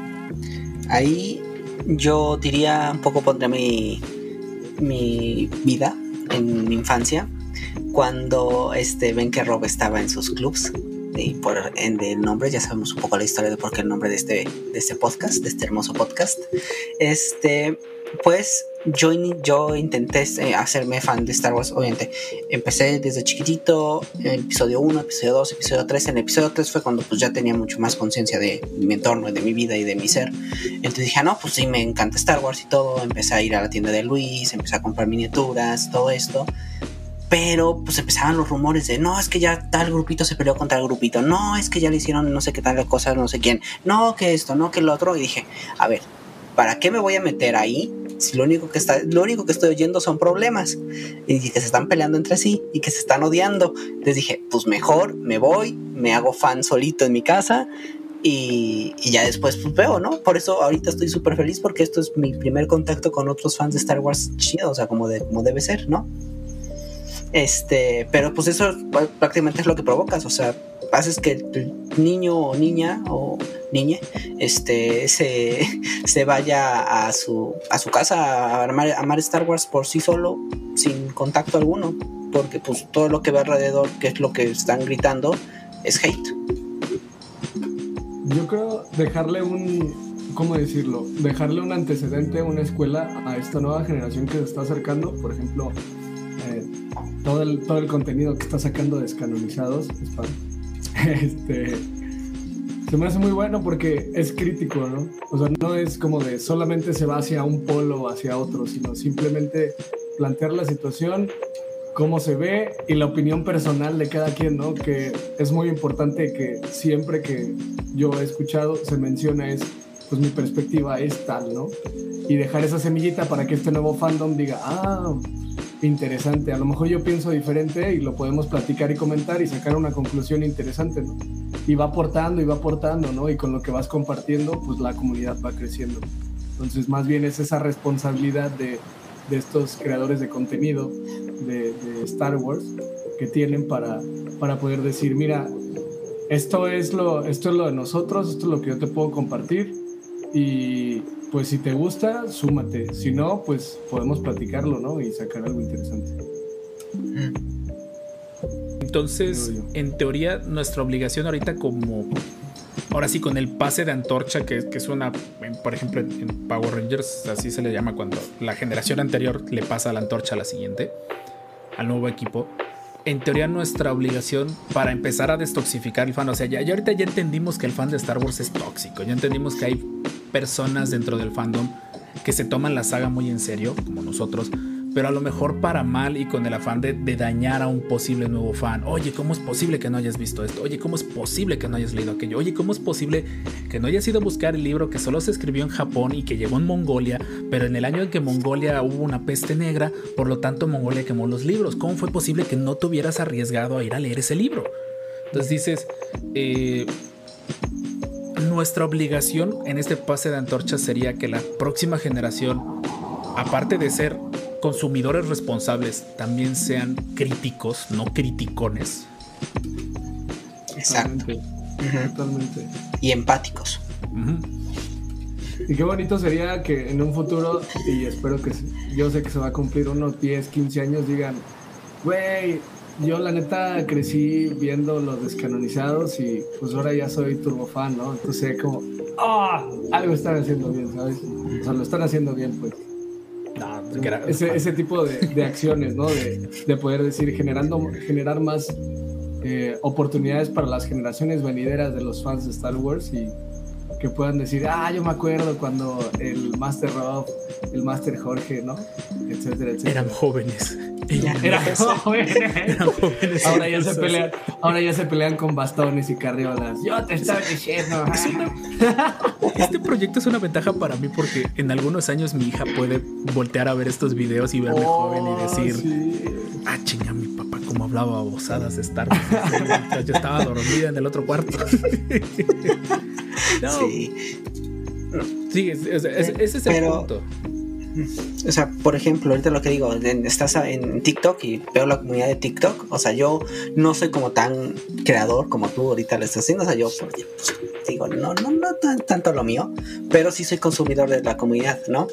ahí 0.88 1.42
yo 1.86 2.36
diría 2.36 2.90
un 2.92 3.00
poco 3.00 3.20
pondré 3.20 3.48
mi, 3.48 4.00
mi 4.78 5.50
vida 5.64 5.96
en 6.30 6.68
mi 6.68 6.76
infancia 6.76 7.28
cuando 7.92 8.74
este 8.74 9.12
ven 9.12 9.30
que 9.30 9.44
Rob 9.44 9.64
estaba 9.64 10.00
en 10.00 10.08
sus 10.08 10.30
clubs 10.30 10.72
y 11.16 11.34
por 11.34 11.72
en 11.76 12.00
el 12.02 12.20
nombre 12.20 12.50
ya 12.50 12.60
sabemos 12.60 12.92
un 12.94 13.02
poco 13.02 13.16
la 13.16 13.24
historia 13.24 13.50
de 13.50 13.56
por 13.56 13.70
qué 13.70 13.82
el 13.82 13.88
nombre 13.88 14.08
de 14.08 14.16
este 14.16 14.48
de 14.72 14.78
este 14.78 14.96
podcast 14.96 15.42
de 15.42 15.48
este 15.48 15.66
hermoso 15.66 15.92
podcast 15.92 16.40
este 16.98 17.78
pues 18.24 18.66
yo, 18.84 19.12
in- 19.12 19.42
yo 19.42 19.74
intenté 19.76 20.24
eh, 20.38 20.54
hacerme 20.54 21.00
fan 21.00 21.24
de 21.24 21.32
Star 21.32 21.54
Wars, 21.54 21.72
obviamente. 21.72 22.10
Empecé 22.50 22.98
desde 23.00 23.24
chiquitito, 23.24 24.02
en 24.18 24.40
episodio 24.40 24.80
1, 24.80 25.00
episodio 25.00 25.32
2, 25.34 25.52
episodio 25.52 25.86
3. 25.86 26.08
En 26.08 26.16
el 26.18 26.22
episodio 26.24 26.52
3 26.52 26.70
fue 26.70 26.82
cuando 26.82 27.02
pues 27.02 27.20
ya 27.20 27.32
tenía 27.32 27.54
mucho 27.54 27.78
más 27.80 27.96
conciencia 27.96 28.38
de 28.38 28.60
mi 28.78 28.94
entorno, 28.94 29.30
de 29.32 29.40
mi 29.40 29.52
vida 29.52 29.76
y 29.76 29.84
de 29.84 29.96
mi 29.96 30.08
ser. 30.08 30.30
Entonces 30.72 31.04
dije, 31.06 31.20
ah, 31.20 31.22
no, 31.22 31.38
pues 31.40 31.54
sí, 31.54 31.66
me 31.66 31.80
encanta 31.82 32.16
Star 32.16 32.40
Wars 32.40 32.60
y 32.62 32.66
todo. 32.66 33.02
Empecé 33.02 33.34
a 33.34 33.42
ir 33.42 33.56
a 33.56 33.62
la 33.62 33.70
tienda 33.70 33.90
de 33.90 34.02
Luis, 34.02 34.52
empecé 34.52 34.76
a 34.76 34.82
comprar 34.82 35.06
miniaturas, 35.08 35.90
todo 35.90 36.10
esto. 36.10 36.44
Pero 37.30 37.82
pues 37.84 37.98
empezaban 37.98 38.36
los 38.36 38.48
rumores 38.48 38.86
de, 38.86 38.98
no, 38.98 39.18
es 39.18 39.28
que 39.28 39.40
ya 39.40 39.68
tal 39.70 39.90
grupito 39.90 40.24
se 40.24 40.36
peleó 40.36 40.54
contra 40.54 40.78
el 40.78 40.84
grupito. 40.84 41.20
No, 41.22 41.56
es 41.56 41.68
que 41.68 41.80
ya 41.80 41.90
le 41.90 41.96
hicieron 41.96 42.32
no 42.32 42.40
sé 42.40 42.52
qué 42.52 42.62
tal 42.62 42.86
cosa, 42.86 43.14
no 43.14 43.26
sé 43.28 43.40
quién. 43.40 43.60
No, 43.84 44.14
que 44.14 44.34
esto, 44.34 44.54
no, 44.54 44.70
que 44.70 44.80
lo 44.82 44.92
otro. 44.92 45.16
Y 45.16 45.20
dije, 45.20 45.44
a 45.78 45.88
ver, 45.88 46.00
¿para 46.54 46.78
qué 46.78 46.90
me 46.90 46.98
voy 46.98 47.16
a 47.16 47.20
meter 47.20 47.56
ahí 47.56 47.92
si 48.18 48.36
lo 48.36 48.44
único 48.44 48.70
que 48.70 48.78
está 48.78 49.00
lo 49.04 49.22
único 49.22 49.44
que 49.44 49.52
estoy 49.52 49.70
oyendo 49.70 50.00
son 50.00 50.18
problemas 50.18 50.78
y 51.26 51.50
que 51.50 51.60
se 51.60 51.66
están 51.66 51.88
peleando 51.88 52.16
entre 52.16 52.36
sí 52.36 52.62
y 52.72 52.80
que 52.80 52.90
se 52.90 52.98
están 52.98 53.22
odiando. 53.22 53.74
Entonces 53.76 54.14
dije 54.14 54.42
pues 54.50 54.66
mejor 54.66 55.14
me 55.14 55.38
voy 55.38 55.72
me 55.72 56.14
hago 56.14 56.32
fan 56.32 56.62
solito 56.62 57.04
en 57.04 57.12
mi 57.12 57.22
casa 57.22 57.68
y, 58.26 58.94
ya 59.04 59.24
después 59.24 59.56
pues 59.58 59.74
veo 59.74 60.00
no 60.00 60.20
por 60.20 60.36
eso 60.38 60.62
ahorita 60.62 60.90
estoy 60.90 61.08
súper 61.08 61.36
feliz 61.36 61.60
porque 61.60 61.82
esto 61.82 62.00
es 62.00 62.12
mi 62.16 62.32
primer 62.32 62.66
contacto 62.66 63.12
con 63.12 63.28
otros 63.28 63.56
fans 63.58 63.74
de 63.74 63.80
Star 63.80 64.00
Wars 64.00 64.30
chido 64.36 64.70
o 64.70 64.74
sea 64.74 64.86
como 64.86 65.08
de 65.08 65.20
como 65.20 65.42
debe 65.42 65.60
ser 65.60 65.88
no 65.90 66.08
este 67.32 68.08
pero 68.10 68.32
pues 68.32 68.48
eso 68.48 68.72
pr- 68.72 69.08
prácticamente 69.18 69.60
es 69.60 69.66
lo 69.66 69.74
que 69.74 69.82
provocas 69.82 70.24
o 70.24 70.30
sea 70.30 70.54
haces 70.92 71.18
que 71.18 71.32
el 71.32 71.72
niño 71.96 72.36
o 72.36 72.56
niña 72.56 73.02
o 73.08 73.38
niña 73.72 73.98
este 74.38 75.08
se, 75.08 75.66
se 76.04 76.24
vaya 76.24 77.06
a 77.06 77.12
su 77.12 77.54
a 77.70 77.78
su 77.78 77.90
casa 77.90 78.62
a 78.62 78.64
amar, 78.64 78.90
a 78.90 79.00
amar 79.00 79.18
Star 79.18 79.44
Wars 79.44 79.66
por 79.66 79.86
sí 79.86 80.00
solo 80.00 80.38
sin 80.74 81.08
contacto 81.08 81.58
alguno 81.58 81.94
porque 82.32 82.58
pues 82.58 82.90
todo 82.90 83.08
lo 83.08 83.22
que 83.22 83.30
ve 83.30 83.40
alrededor 83.40 83.88
que 84.00 84.08
es 84.08 84.20
lo 84.20 84.32
que 84.32 84.50
están 84.50 84.84
gritando 84.84 85.34
es 85.84 86.02
hate 86.02 86.34
Yo 88.24 88.46
creo 88.46 88.84
dejarle 88.96 89.42
un, 89.42 90.32
¿cómo 90.34 90.56
decirlo? 90.56 91.06
Dejarle 91.20 91.60
un 91.60 91.72
antecedente, 91.72 92.42
una 92.42 92.62
escuela 92.62 93.22
a 93.26 93.36
esta 93.36 93.60
nueva 93.60 93.84
generación 93.84 94.26
que 94.26 94.38
se 94.38 94.44
está 94.44 94.62
acercando. 94.62 95.12
Por 95.14 95.32
ejemplo, 95.32 95.70
eh, 96.48 96.64
todo, 97.22 97.42
el, 97.42 97.60
todo 97.66 97.78
el 97.78 97.86
contenido 97.86 98.34
que 98.34 98.44
está 98.44 98.58
sacando 98.58 98.98
descanonizados. 98.98 99.88
spam, 99.88 100.26
Este, 101.04 101.76
se 102.88 102.96
me 102.96 103.06
hace 103.06 103.18
muy 103.18 103.32
bueno 103.32 103.62
porque 103.62 104.10
es 104.14 104.32
crítico, 104.32 104.86
¿no? 104.86 105.08
O 105.30 105.38
sea, 105.38 105.48
no 105.60 105.74
es 105.74 105.98
como 105.98 106.22
de 106.22 106.38
solamente 106.38 106.92
se 106.92 107.06
va 107.06 107.18
hacia 107.18 107.42
un 107.42 107.64
polo 107.64 108.02
o 108.02 108.08
hacia 108.08 108.38
otro, 108.38 108.66
sino 108.66 108.94
simplemente 108.94 109.74
plantear 110.16 110.52
la 110.52 110.64
situación, 110.64 111.28
cómo 111.94 112.20
se 112.20 112.36
ve 112.36 112.70
y 112.86 112.94
la 112.94 113.06
opinión 113.06 113.44
personal 113.44 113.98
de 113.98 114.08
cada 114.08 114.34
quien, 114.34 114.56
¿no? 114.56 114.74
Que 114.74 115.12
es 115.38 115.50
muy 115.50 115.68
importante 115.68 116.32
que 116.32 116.60
siempre 116.70 117.22
que 117.22 117.54
yo 117.94 118.12
he 118.20 118.24
escuchado 118.24 118.76
se 118.76 118.96
menciona 118.96 119.48
es, 119.50 119.62
pues 120.08 120.20
mi 120.20 120.28
perspectiva 120.28 121.00
es 121.00 121.26
tal, 121.26 121.52
¿no? 121.52 121.68
Y 122.28 122.36
dejar 122.36 122.64
esa 122.64 122.78
semillita 122.78 123.24
para 123.24 123.46
que 123.46 123.54
este 123.54 123.72
nuevo 123.72 123.94
fandom 123.94 124.36
diga, 124.36 124.60
ah, 124.62 125.14
interesante, 125.86 126.52
a 126.52 126.58
lo 126.58 126.64
mejor 126.64 126.88
yo 126.88 127.02
pienso 127.02 127.30
diferente 127.30 127.94
y 127.94 128.00
lo 128.00 128.14
podemos 128.14 128.46
platicar 128.46 128.90
y 128.90 128.96
comentar 128.96 129.40
y 129.42 129.46
sacar 129.46 129.76
una 129.76 129.92
conclusión 129.92 130.42
interesante, 130.42 131.02
¿no? 131.02 131.16
Y 131.66 131.74
va 131.74 131.86
aportando 131.86 132.42
y 132.42 132.44
va 132.44 132.54
aportando, 132.54 133.12
¿no? 133.12 133.28
Y 133.30 133.36
con 133.36 133.52
lo 133.52 133.62
que 133.62 133.70
vas 133.70 133.88
compartiendo, 133.88 134.60
pues 134.60 134.80
la 134.80 134.94
comunidad 134.94 135.36
va 135.44 135.52
creciendo. 135.52 136.00
Entonces, 136.52 136.88
más 136.88 137.06
bien 137.06 137.24
es 137.24 137.38
esa 137.40 137.58
responsabilidad 137.58 138.50
de, 138.50 138.78
de 139.30 139.36
estos 139.36 139.78
creadores 139.82 140.20
de 140.20 140.28
contenido 140.28 140.90
de, 141.46 141.72
de 141.72 142.02
Star 142.04 142.36
Wars 142.36 142.64
que 143.18 143.26
tienen 143.26 143.66
para, 143.68 144.00
para 144.38 144.58
poder 144.58 144.82
decir, 144.82 145.14
mira, 145.14 145.48
esto 146.28 146.68
es, 146.68 146.92
lo, 146.92 147.24
esto 147.24 147.50
es 147.50 147.54
lo 147.54 147.66
de 147.66 147.72
nosotros, 147.72 148.30
esto 148.30 148.46
es 148.46 148.50
lo 148.50 148.60
que 148.60 148.70
yo 148.70 148.78
te 148.78 148.86
puedo 148.86 149.10
compartir 149.10 149.74
y 150.32 151.02
pues 151.34 151.48
si 151.48 151.58
te 151.58 151.72
gusta, 151.72 152.30
súmate, 152.30 152.94
si 152.94 153.10
no, 153.10 153.42
pues 153.44 153.76
podemos 153.90 154.20
platicarlo, 154.20 154.78
¿no? 154.78 155.00
Y 155.00 155.10
sacar 155.10 155.42
algo 155.44 155.60
interesante. 155.60 156.24
Entonces, 158.80 159.50
en 159.72 159.96
teoría, 159.96 160.38
nuestra 160.38 160.84
obligación 160.84 161.26
ahorita 161.26 161.56
como... 161.56 162.08
Ahora 162.90 163.08
sí, 163.08 163.18
con 163.18 163.36
el 163.36 163.48
pase 163.48 163.84
de 163.84 163.90
antorcha, 163.90 164.46
que, 164.46 164.70
que 164.70 164.78
es 164.78 164.86
una, 164.88 165.10
por 165.64 165.74
ejemplo, 165.74 166.00
en, 166.00 166.12
en 166.12 166.46
Power 166.46 166.72
Rangers, 166.72 167.26
así 167.26 167.50
se 167.50 167.62
le 167.62 167.72
llama 167.72 167.96
cuando 167.96 168.16
la 168.38 168.54
generación 168.54 169.00
anterior 169.00 169.42
le 169.50 169.64
pasa 169.64 169.92
la 169.92 169.98
antorcha 169.98 170.36
a 170.36 170.38
la 170.38 170.44
siguiente, 170.44 170.92
al 171.76 171.88
nuevo 171.88 172.06
equipo. 172.06 172.46
En 173.06 173.18
teoría, 173.18 173.48
nuestra 173.48 173.92
obligación 173.92 174.56
para 174.72 174.92
empezar 174.92 175.32
a 175.32 175.36
destoxificar 175.36 176.06
el 176.06 176.14
fan, 176.14 176.28
o 176.28 176.34
sea, 176.36 176.46
ya, 176.46 176.62
ya 176.62 176.74
ahorita 176.74 176.92
ya 176.92 177.06
entendimos 177.06 177.58
que 177.58 177.66
el 177.66 177.72
fan 177.72 177.90
de 177.90 177.96
Star 177.96 178.18
Wars 178.18 178.38
es 178.38 178.52
tóxico, 178.52 179.02
ya 179.02 179.14
entendimos 179.14 179.56
que 179.56 179.64
hay 179.64 179.84
personas 180.34 180.90
dentro 180.90 181.16
del 181.16 181.30
fandom 181.30 181.68
que 182.24 182.32
se 182.32 182.44
toman 182.44 182.74
la 182.74 182.82
saga 182.82 183.08
muy 183.08 183.30
en 183.30 183.38
serio, 183.38 183.76
como 183.84 184.02
nosotros, 184.02 184.50
pero 184.92 185.06
a 185.06 185.12
lo 185.12 185.20
mejor 185.20 185.60
para 185.60 185.84
mal 185.84 186.16
y 186.16 186.26
con 186.26 186.44
el 186.44 186.54
afán 186.54 186.80
de, 186.80 186.92
dañar 187.16 187.62
a 187.62 187.68
un 187.68 187.82
posible 187.82 188.28
nuevo 188.28 188.52
fan. 188.52 188.82
Oye, 188.84 189.12
¿cómo 189.12 189.32
es 189.32 189.38
posible 189.38 189.78
que 189.78 189.90
no 189.90 189.96
hayas 189.96 190.18
visto 190.18 190.44
esto? 190.44 190.62
Oye, 190.62 190.80
¿cómo 190.80 190.96
es 190.96 191.04
posible 191.04 191.56
que 191.56 191.68
no 191.68 191.76
hayas 191.76 191.94
leído 191.94 192.10
aquello? 192.10 192.38
Oye, 192.38 192.52
¿cómo 192.52 192.72
es 192.72 192.80
posible 192.80 193.24
que 193.70 193.78
no 193.78 193.86
hayas 193.86 194.08
ido 194.08 194.18
a 194.18 194.24
buscar 194.24 194.56
el 194.56 194.64
libro 194.64 194.90
que 194.90 194.98
solo 194.98 195.20
se 195.20 195.30
escribió 195.30 195.62
en 195.62 195.70
Japón 195.70 196.16
y 196.16 196.24
que 196.24 196.36
llegó 196.36 196.56
en 196.56 196.66
Mongolia, 196.66 197.20
pero 197.48 197.66
en 197.66 197.76
el 197.76 197.84
año 197.84 198.02
en 198.02 198.10
que 198.10 198.18
Mongolia 198.18 198.82
hubo 198.82 199.04
una 199.04 199.24
peste 199.24 199.54
negra, 199.54 199.92
por 200.16 200.26
lo 200.26 200.40
tanto 200.40 200.66
Mongolia 200.66 201.04
quemó 201.04 201.28
los 201.28 201.44
libros? 201.44 201.76
¿Cómo 201.76 201.94
fue 201.94 202.10
posible 202.10 202.42
que 202.42 202.56
no 202.56 202.74
te 202.74 202.86
hubieras 202.86 203.20
arriesgado 203.20 203.78
a 203.78 203.84
ir 203.84 203.94
a 203.94 204.00
leer 204.00 204.18
ese 204.18 204.34
libro? 204.34 204.64
Entonces 205.26 205.48
dices, 205.48 205.86
eh, 206.34 206.86
nuestra 208.42 208.84
obligación 208.84 209.58
en 209.66 209.78
este 209.78 209.96
pase 209.96 210.30
de 210.30 210.36
antorcha 210.36 210.78
sería 210.78 211.14
que 211.14 211.28
la 211.28 211.40
próxima 211.58 211.98
generación, 211.98 212.82
aparte 213.36 213.78
de 213.78 213.90
ser 213.90 214.18
consumidores 214.60 215.28
responsables, 215.28 216.16
también 216.16 216.56
sean 216.56 216.96
críticos, 217.14 217.86
no 217.90 218.06
criticones. 218.06 219.06
exacto. 220.76 221.32
Totalmente, 222.08 222.66
y 223.00 223.12
empáticos. 223.12 223.80
Y 225.68 225.74
qué 225.74 225.84
bonito 225.84 226.18
sería 226.18 226.62
que 226.62 226.90
en 226.90 227.02
un 227.02 227.14
futuro, 227.14 227.60
y 227.86 228.06
espero 228.06 228.40
que 228.40 228.52
yo 228.94 229.10
sé 229.10 229.22
que 229.22 229.30
se 229.30 229.38
va 229.38 229.48
a 229.48 229.52
cumplir 229.52 229.88
unos 229.88 230.20
10, 230.20 230.48
15 230.48 230.80
años, 230.80 231.06
digan, 231.06 231.34
güey, 232.04 232.60
yo 233.00 233.18
la 233.18 233.32
neta 233.32 233.84
crecí 233.86 234.48
viendo 234.60 235.00
los 235.00 235.22
descanonizados 235.22 236.20
y 236.20 236.42
pues 236.60 236.74
ahora 236.74 236.94
ya 236.94 237.08
soy 237.08 237.36
turbofan, 237.36 237.96
¿no? 237.96 238.12
Entonces 238.12 238.60
como, 238.60 238.82
ah, 239.18 239.68
algo 239.92 240.14
están 240.14 240.36
haciendo 240.36 240.70
bien, 240.70 240.92
¿sabes? 240.92 241.18
O 241.22 241.64
sea, 241.64 241.72
lo 241.72 241.82
están 241.82 242.02
haciendo 242.02 242.34
bien, 242.34 242.58
pues. 242.60 242.74
No, 243.58 243.82
ese, 244.26 244.54
ese 244.54 244.72
tipo 244.72 245.04
de, 245.04 245.18
de 245.18 245.44
acciones, 245.44 245.94
¿no? 245.94 246.06
De, 246.06 246.48
de 246.66 246.76
poder 246.76 247.04
decir, 247.04 247.34
generando, 247.36 247.80
generar 248.06 248.40
más 248.40 248.66
eh, 249.46 249.76
oportunidades 249.82 250.48
para 250.48 250.66
las 250.66 250.86
generaciones 250.86 251.42
venideras 251.42 251.94
de 251.94 252.02
los 252.02 252.24
fans 252.24 252.46
de 252.46 252.50
Star 252.50 252.74
Wars 252.76 253.12
y 253.12 253.28
que 253.98 254.10
puedan 254.10 254.38
decir, 254.38 254.66
ah, 254.68 254.90
yo 254.92 255.02
me 255.02 255.10
acuerdo 255.10 255.56
cuando 255.58 255.98
el 256.18 256.56
Master 256.58 256.92
Rob, 256.94 257.26
el 257.72 257.82
Master 257.82 258.16
Jorge, 258.18 258.62
¿no? 258.62 258.76
Etcétera, 259.30 259.70
etcétera. 259.72 259.90
eran 259.90 260.08
jóvenes. 260.08 260.76
Ya. 261.08 261.34
Era 261.42 261.60
joven. 261.76 262.26
Eran 262.66 262.90
jóvenes. 262.92 263.46
Ahora 263.46 263.68
ya 263.68 263.82
se 263.82 263.94
pelean, 263.94 264.30
ahora 264.62 264.80
ya 264.80 264.92
se 264.94 265.04
pelean 265.06 265.36
con 265.36 265.54
bastones 265.54 266.08
y 266.10 266.16
carriolas. 266.16 266.78
Yo 266.84 267.04
te 267.06 267.14
estoy 267.14 267.36
diciendo. 267.50 268.04
Es 268.12 268.26
una- 268.26 268.52
Este 269.56 269.78
proyecto 269.78 270.18
es 270.18 270.26
una 270.26 270.38
ventaja 270.38 270.72
para 270.72 270.96
mí 270.96 271.08
porque 271.08 271.46
en 271.56 271.70
algunos 271.70 272.08
años 272.08 272.32
mi 272.34 272.44
hija 272.48 272.64
puede 272.76 273.00
voltear 273.34 273.68
a 273.68 273.74
ver 273.74 273.88
estos 273.88 274.14
videos 274.14 274.54
y 274.54 274.60
verme 274.60 274.82
joven 274.84 275.24
y 275.26 275.42
decir, 275.42 275.74
Oh, 275.76 275.80
sí. 275.80 276.24
ah, 276.66 276.78
chinga, 276.84 277.12
mi 277.12 277.26
papá 277.28 277.58
cómo 277.66 277.84
hablaba 277.84 278.22
bozadas 278.22 278.76
de 278.76 278.82
Star 278.82 279.08
Wars 279.08 279.20
yo 280.06 280.14
estaba 280.14 280.42
dormida 280.44 280.88
en 280.88 280.96
el 280.96 281.06
otro 281.06 281.24
cuarto. 281.26 281.56
no, 283.64 283.78
sí, 283.78 284.12
Sí. 285.52 285.70
es- 285.70 285.86
es- 285.86 286.04
es- 286.04 286.28
ese 286.38 286.58
es 286.58 286.66
el 286.66 286.72
Pero- 286.72 286.98
punto. 286.98 287.22
O 288.48 288.50
sea, 288.50 288.72
por 288.82 288.96
ejemplo, 288.96 289.30
ahorita 289.30 289.50
lo 289.50 289.62
que 289.62 289.70
digo, 289.70 289.92
en- 289.94 290.26
estás 290.26 290.56
en 290.56 291.00
TikTok 291.00 291.44
y 291.44 291.62
veo 291.72 291.86
la 291.86 291.98
comunidad 291.98 292.26
de 292.26 292.34
TikTok. 292.34 292.86
O 292.90 292.98
sea, 292.98 293.12
yo 293.12 293.38
no 293.76 293.94
soy 293.94 294.10
como 294.10 294.32
tan 294.32 294.74
creador 295.04 295.48
como 295.48 295.68
tú 295.68 295.90
ahorita 295.90 296.18
lo 296.18 296.24
estás 296.24 296.42
haciendo. 296.42 296.64
O 296.64 296.66
sea, 296.66 296.74
yo 296.76 296.90
pues, 296.98 297.24
digo, 297.86 298.08
no, 298.08 298.34
no, 298.34 298.50
no 298.50 298.74
tan, 298.82 298.98
tanto 298.98 299.32
lo 299.32 299.44
mío, 299.44 299.72
pero 300.10 300.32
sí 300.32 300.42
soy 300.42 300.58
consumidor 300.58 301.08
de 301.08 301.22
la 301.22 301.36
comunidad, 301.36 301.78
¿no? 301.86 302.08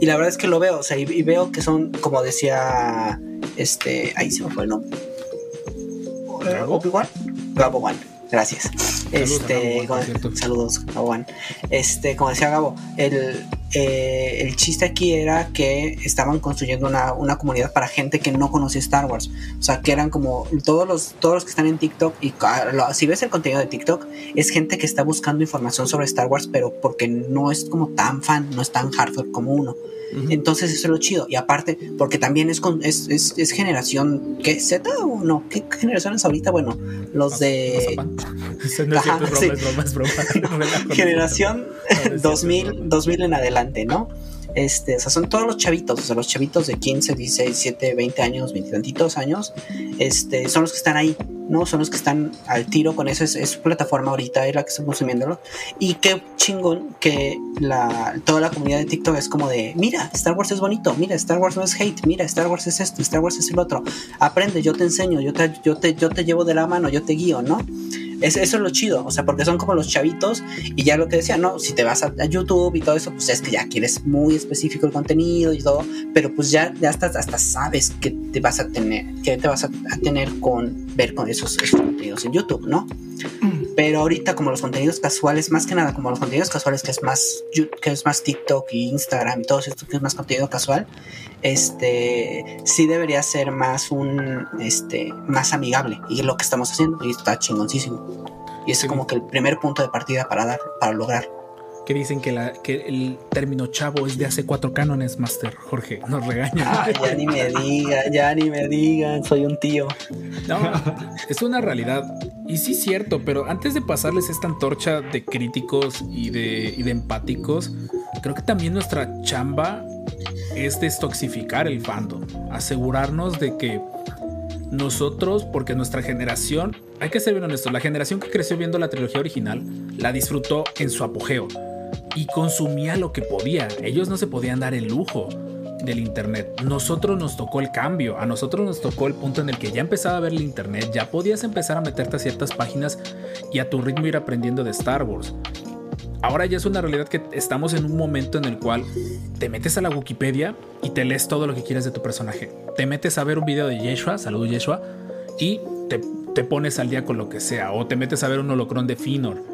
Y 0.00 0.04
la 0.06 0.14
verdad 0.16 0.30
es 0.30 0.36
que 0.36 0.48
lo 0.48 0.58
veo, 0.58 0.80
o 0.80 0.82
sea, 0.82 0.98
y, 0.98 1.02
y 1.02 1.22
veo 1.22 1.52
que 1.52 1.62
son, 1.62 1.92
como 1.92 2.22
decía, 2.24 3.20
este, 3.56 4.12
ahí 4.16 4.32
se 4.32 4.42
me 4.42 4.50
fue 4.52 4.64
el 4.64 4.70
nombre. 4.70 4.98
Eh. 6.44 6.62
¿Obi-Wan? 6.66 7.06
Wan, 7.80 7.96
gracias. 8.30 8.66
a 9.12 9.16
este, 9.16 9.54
Gabo 9.54 9.86
como- 9.88 10.02
cierto. 10.02 10.36
saludos, 10.36 10.84
Gabo. 10.86 11.16
Este, 11.70 12.16
como 12.16 12.30
decía 12.30 12.50
Gabo, 12.50 12.74
el, 12.96 13.46
eh, 13.72 14.42
el 14.42 14.56
chiste 14.56 14.84
aquí 14.84 15.12
era 15.12 15.48
que 15.52 15.98
estaban 16.04 16.40
construyendo 16.40 16.88
una, 16.88 17.12
una 17.12 17.38
comunidad 17.38 17.72
para 17.72 17.86
gente 17.86 18.18
que 18.18 18.32
no 18.32 18.50
conocía 18.50 18.80
Star 18.80 19.06
Wars. 19.06 19.30
O 19.58 19.62
sea, 19.62 19.80
que 19.80 19.92
eran 19.92 20.10
como 20.10 20.46
todos 20.64 20.88
los, 20.88 21.14
todos 21.20 21.36
los 21.36 21.44
que 21.44 21.50
están 21.50 21.66
en 21.66 21.78
TikTok. 21.78 22.14
Y 22.20 22.34
si 22.94 23.06
ves 23.06 23.22
el 23.22 23.30
contenido 23.30 23.60
de 23.60 23.66
TikTok, 23.66 24.06
es 24.34 24.50
gente 24.50 24.78
que 24.78 24.86
está 24.86 25.02
buscando 25.02 25.42
información 25.42 25.86
sobre 25.86 26.04
Star 26.06 26.26
Wars, 26.26 26.48
pero 26.50 26.72
porque 26.80 27.06
no 27.08 27.50
es 27.50 27.64
como 27.64 27.88
tan 27.88 28.22
fan, 28.22 28.50
no 28.50 28.62
es 28.62 28.72
tan 28.72 28.90
hardcore 28.90 29.30
como 29.30 29.52
uno. 29.52 29.76
Entonces 30.28 30.72
eso 30.72 30.86
es 30.86 30.90
lo 30.90 30.98
chido. 30.98 31.26
Y 31.28 31.36
aparte, 31.36 31.78
porque 31.96 32.18
también 32.18 32.50
es 32.50 32.60
con, 32.60 32.82
es, 32.84 33.08
es, 33.08 33.34
es 33.36 33.52
generación, 33.52 34.38
¿qué? 34.42 34.58
¿Z 34.58 34.88
o 35.04 35.20
no? 35.22 35.44
¿Qué 35.48 35.64
generación 35.78 36.14
es 36.14 36.24
ahorita? 36.24 36.50
Bueno, 36.50 36.76
los 37.12 37.38
de 37.38 37.96
generación 38.70 39.20
No, 40.42 40.58
no 40.58 40.64
es 40.64 41.32
cierto, 41.34 41.64
es 42.14 42.22
2000, 42.22 42.64
broma. 42.64 42.80
2000 42.88 43.22
en 43.22 43.34
adelante, 43.34 43.59
¿no? 43.64 44.08
Este, 44.54 44.96
o 44.96 45.00
sea, 45.00 45.10
son 45.10 45.28
todos 45.28 45.46
los 45.46 45.56
chavitos, 45.56 46.00
o 46.00 46.02
sea, 46.02 46.16
los 46.16 46.26
chavitos 46.28 46.66
de 46.66 46.74
15, 46.74 47.14
16, 47.14 47.48
17, 47.48 47.94
20 47.94 48.22
años, 48.22 48.52
20 48.52 48.68
y 48.68 48.72
tantitos 48.72 49.16
años, 49.16 49.52
este, 49.98 50.48
son 50.48 50.62
los 50.62 50.72
que 50.72 50.78
están 50.78 50.96
ahí, 50.96 51.16
¿no? 51.48 51.66
Son 51.66 51.78
los 51.78 51.90
que 51.90 51.96
están 51.96 52.32
al 52.46 52.66
tiro 52.66 52.96
con 52.96 53.08
esa 53.08 53.24
es, 53.24 53.36
es 53.36 53.50
su 53.50 53.60
plataforma 53.60 54.10
ahorita, 54.10 54.46
es 54.46 54.54
la 54.54 54.62
que 54.64 54.70
están 54.70 54.86
consumiéndolo. 54.86 55.40
Y 55.78 55.94
qué 55.94 56.22
chingón 56.36 56.96
que 57.00 57.38
la, 57.60 58.20
toda 58.24 58.40
la 58.40 58.50
comunidad 58.50 58.78
de 58.78 58.86
TikTok 58.86 59.16
es 59.16 59.28
como 59.28 59.48
de, 59.48 59.72
mira, 59.76 60.10
Star 60.14 60.36
Wars 60.36 60.50
es 60.50 60.60
bonito, 60.60 60.94
mira, 60.94 61.14
Star 61.14 61.38
Wars 61.38 61.56
no 61.56 61.62
es 61.62 61.80
hate, 61.80 62.04
mira, 62.06 62.24
Star 62.24 62.48
Wars 62.48 62.66
es 62.66 62.80
esto, 62.80 63.02
Star 63.02 63.20
Wars 63.20 63.38
es 63.38 63.50
el 63.50 63.58
otro. 63.58 63.84
Aprende, 64.18 64.62
yo 64.62 64.72
te 64.72 64.84
enseño, 64.84 65.20
yo 65.20 65.32
te, 65.32 65.52
yo 65.64 65.76
te, 65.76 65.94
yo 65.94 66.08
te 66.10 66.24
llevo 66.24 66.44
de 66.44 66.54
la 66.54 66.66
mano, 66.66 66.88
yo 66.88 67.02
te 67.02 67.12
guío, 67.12 67.42
¿no? 67.42 67.60
Es, 68.20 68.36
eso 68.36 68.56
es 68.56 68.62
lo 68.62 68.70
chido, 68.70 69.04
o 69.04 69.10
sea, 69.10 69.24
porque 69.24 69.44
son 69.44 69.58
como 69.58 69.74
los 69.74 69.88
chavitos 69.88 70.42
y 70.76 70.84
ya 70.84 70.96
lo 70.96 71.08
que 71.08 71.16
decía, 71.16 71.36
¿no? 71.36 71.58
Si 71.58 71.72
te 71.72 71.84
vas 71.84 72.02
a, 72.02 72.12
YouTube 72.26 72.74
y 72.76 72.80
todo 72.80 72.96
eso, 72.96 73.10
pues 73.12 73.28
es 73.28 73.40
que 73.40 73.50
ya 73.50 73.66
quieres 73.66 74.06
muy 74.06 74.34
específico 74.36 74.86
el 74.86 74.92
contenido 74.92 75.52
y 75.52 75.58
todo, 75.58 75.84
pero 76.12 76.34
pues 76.34 76.50
ya, 76.50 76.74
ya 76.80 76.90
hasta, 76.90 77.06
hasta 77.06 77.38
sabes 77.38 77.92
que 78.00 78.10
te 78.10 78.40
vas 78.40 78.60
a 78.60 78.68
tener, 78.68 79.06
que 79.22 79.36
te 79.36 79.48
vas 79.48 79.64
a, 79.64 79.70
a 79.90 79.96
tener 79.98 80.38
con 80.40 80.86
ver 80.96 81.14
con 81.14 81.28
esos, 81.28 81.56
esos 81.62 81.80
contenidos 81.80 82.24
en 82.24 82.32
YouTube, 82.32 82.66
¿no? 82.66 82.86
Pero 83.80 84.00
ahorita 84.00 84.34
como 84.34 84.50
los 84.50 84.60
contenidos 84.60 85.00
casuales, 85.00 85.50
más 85.50 85.66
que 85.66 85.74
nada 85.74 85.94
como 85.94 86.10
los 86.10 86.18
contenidos 86.18 86.50
casuales 86.50 86.82
que 86.82 86.90
es 86.90 87.02
más 87.02 87.44
que 87.80 87.90
es 87.90 88.04
más 88.04 88.22
TikTok 88.22 88.66
y 88.72 88.90
Instagram 88.90 89.40
y 89.40 89.44
todo 89.44 89.60
esto 89.60 89.86
que 89.86 89.96
es 89.96 90.02
más 90.02 90.14
contenido 90.14 90.50
casual, 90.50 90.86
este 91.40 92.58
sí 92.64 92.86
debería 92.86 93.22
ser 93.22 93.52
más 93.52 93.90
un 93.90 94.46
este 94.60 95.14
más 95.26 95.54
amigable 95.54 95.98
y 96.10 96.20
es 96.20 96.26
lo 96.26 96.36
que 96.36 96.44
estamos 96.44 96.70
haciendo 96.70 97.02
y 97.06 97.10
está 97.10 97.38
chingoncísimo. 97.38 98.26
Y 98.66 98.72
es 98.72 98.78
Sí. 98.80 98.86
como 98.86 99.06
que 99.06 99.14
el 99.14 99.22
primer 99.22 99.58
punto 99.58 99.80
de 99.80 99.88
partida 99.88 100.28
para 100.28 100.44
dar 100.44 100.60
para 100.78 100.92
lograr. 100.92 101.39
Que 101.86 101.94
dicen 101.94 102.20
que, 102.20 102.30
la, 102.30 102.52
que 102.52 102.86
el 102.86 103.18
término 103.30 103.66
chavo 103.66 104.06
es 104.06 104.16
de 104.16 104.26
hace 104.26 104.46
cuatro 104.46 104.72
cánones, 104.72 105.18
Master 105.18 105.54
Jorge. 105.54 106.00
Nos 106.08 106.26
regañan. 106.26 106.68
Ay, 106.70 106.94
ya 107.02 107.14
ni 107.14 107.26
me 107.26 107.48
digan, 107.48 108.12
ya 108.12 108.34
ni 108.34 108.50
me 108.50 108.68
digan, 108.68 109.24
soy 109.24 109.44
un 109.44 109.58
tío. 109.58 109.88
No, 110.46 110.58
es 111.28 111.42
una 111.42 111.60
realidad. 111.60 112.04
Y 112.46 112.58
sí 112.58 112.74
cierto, 112.74 113.22
pero 113.24 113.46
antes 113.46 113.74
de 113.74 113.82
pasarles 113.82 114.28
esta 114.28 114.46
antorcha 114.46 115.00
de 115.00 115.24
críticos 115.24 116.04
y 116.10 116.30
de, 116.30 116.74
y 116.76 116.82
de 116.82 116.90
empáticos, 116.90 117.72
creo 118.22 118.34
que 118.34 118.42
también 118.42 118.74
nuestra 118.74 119.22
chamba 119.22 119.84
es 120.54 120.80
destoxificar 120.80 121.66
el 121.66 121.80
fandom. 121.80 122.26
Asegurarnos 122.50 123.40
de 123.40 123.56
que 123.56 123.80
nosotros, 124.70 125.44
porque 125.44 125.74
nuestra 125.74 126.02
generación, 126.02 126.76
hay 127.00 127.10
que 127.10 127.20
ser 127.20 127.34
bien 127.34 127.44
honestos, 127.44 127.72
la 127.72 127.80
generación 127.80 128.20
que 128.20 128.30
creció 128.30 128.56
viendo 128.56 128.78
la 128.78 128.88
trilogía 128.88 129.20
original, 129.20 129.62
la 129.96 130.12
disfrutó 130.12 130.64
en 130.78 130.90
su 130.90 131.02
apogeo 131.02 131.48
y 132.14 132.26
consumía 132.26 132.96
lo 132.96 133.12
que 133.12 133.22
podía. 133.22 133.68
Ellos 133.82 134.08
no 134.08 134.16
se 134.16 134.26
podían 134.26 134.60
dar 134.60 134.74
el 134.74 134.88
lujo 134.88 135.28
del 135.84 135.98
internet. 135.98 136.60
Nosotros 136.64 137.18
nos 137.18 137.36
tocó 137.36 137.60
el 137.60 137.70
cambio, 137.70 138.18
a 138.18 138.26
nosotros 138.26 138.66
nos 138.66 138.80
tocó 138.80 139.06
el 139.06 139.14
punto 139.14 139.40
en 139.40 139.48
el 139.48 139.58
que 139.58 139.72
ya 139.72 139.80
empezaba 139.80 140.18
a 140.18 140.20
ver 140.20 140.32
el 140.32 140.42
internet, 140.42 140.90
ya 140.92 141.10
podías 141.10 141.44
empezar 141.44 141.76
a 141.76 141.80
meterte 141.80 142.16
a 142.16 142.18
ciertas 142.18 142.52
páginas 142.52 142.98
y 143.52 143.58
a 143.58 143.70
tu 143.70 143.80
ritmo 143.80 144.06
ir 144.06 144.16
aprendiendo 144.16 144.64
de 144.64 144.70
Star 144.70 145.02
Wars. 145.02 145.34
Ahora 146.22 146.44
ya 146.44 146.58
es 146.58 146.66
una 146.66 146.82
realidad 146.82 147.08
que 147.08 147.22
estamos 147.32 147.72
en 147.72 147.86
un 147.86 147.96
momento 147.96 148.36
en 148.36 148.44
el 148.44 148.58
cual 148.58 148.84
te 149.38 149.48
metes 149.48 149.78
a 149.78 149.80
la 149.80 149.88
Wikipedia 149.88 150.54
y 150.82 150.90
te 150.90 151.04
lees 151.04 151.28
todo 151.28 151.46
lo 151.46 151.54
que 151.54 151.62
quieres 151.62 151.86
de 151.86 151.92
tu 151.92 152.02
personaje. 152.02 152.52
Te 152.76 152.84
metes 152.84 153.16
a 153.16 153.24
ver 153.24 153.38
un 153.38 153.46
video 153.46 153.66
de 153.66 153.78
Yeshua, 153.78 154.18
saludos 154.18 154.50
Yeshua, 154.50 154.82
y 155.38 155.60
te, 155.88 155.98
te 156.34 156.44
pones 156.44 156.78
al 156.78 156.90
día 156.90 157.06
con 157.06 157.16
lo 157.16 157.30
que 157.30 157.40
sea. 157.40 157.72
O 157.72 157.86
te 157.86 157.96
metes 157.96 158.22
a 158.22 158.28
ver 158.28 158.38
un 158.38 158.50
holocrón 158.50 158.86
de 158.86 158.96
Finor. 158.96 159.49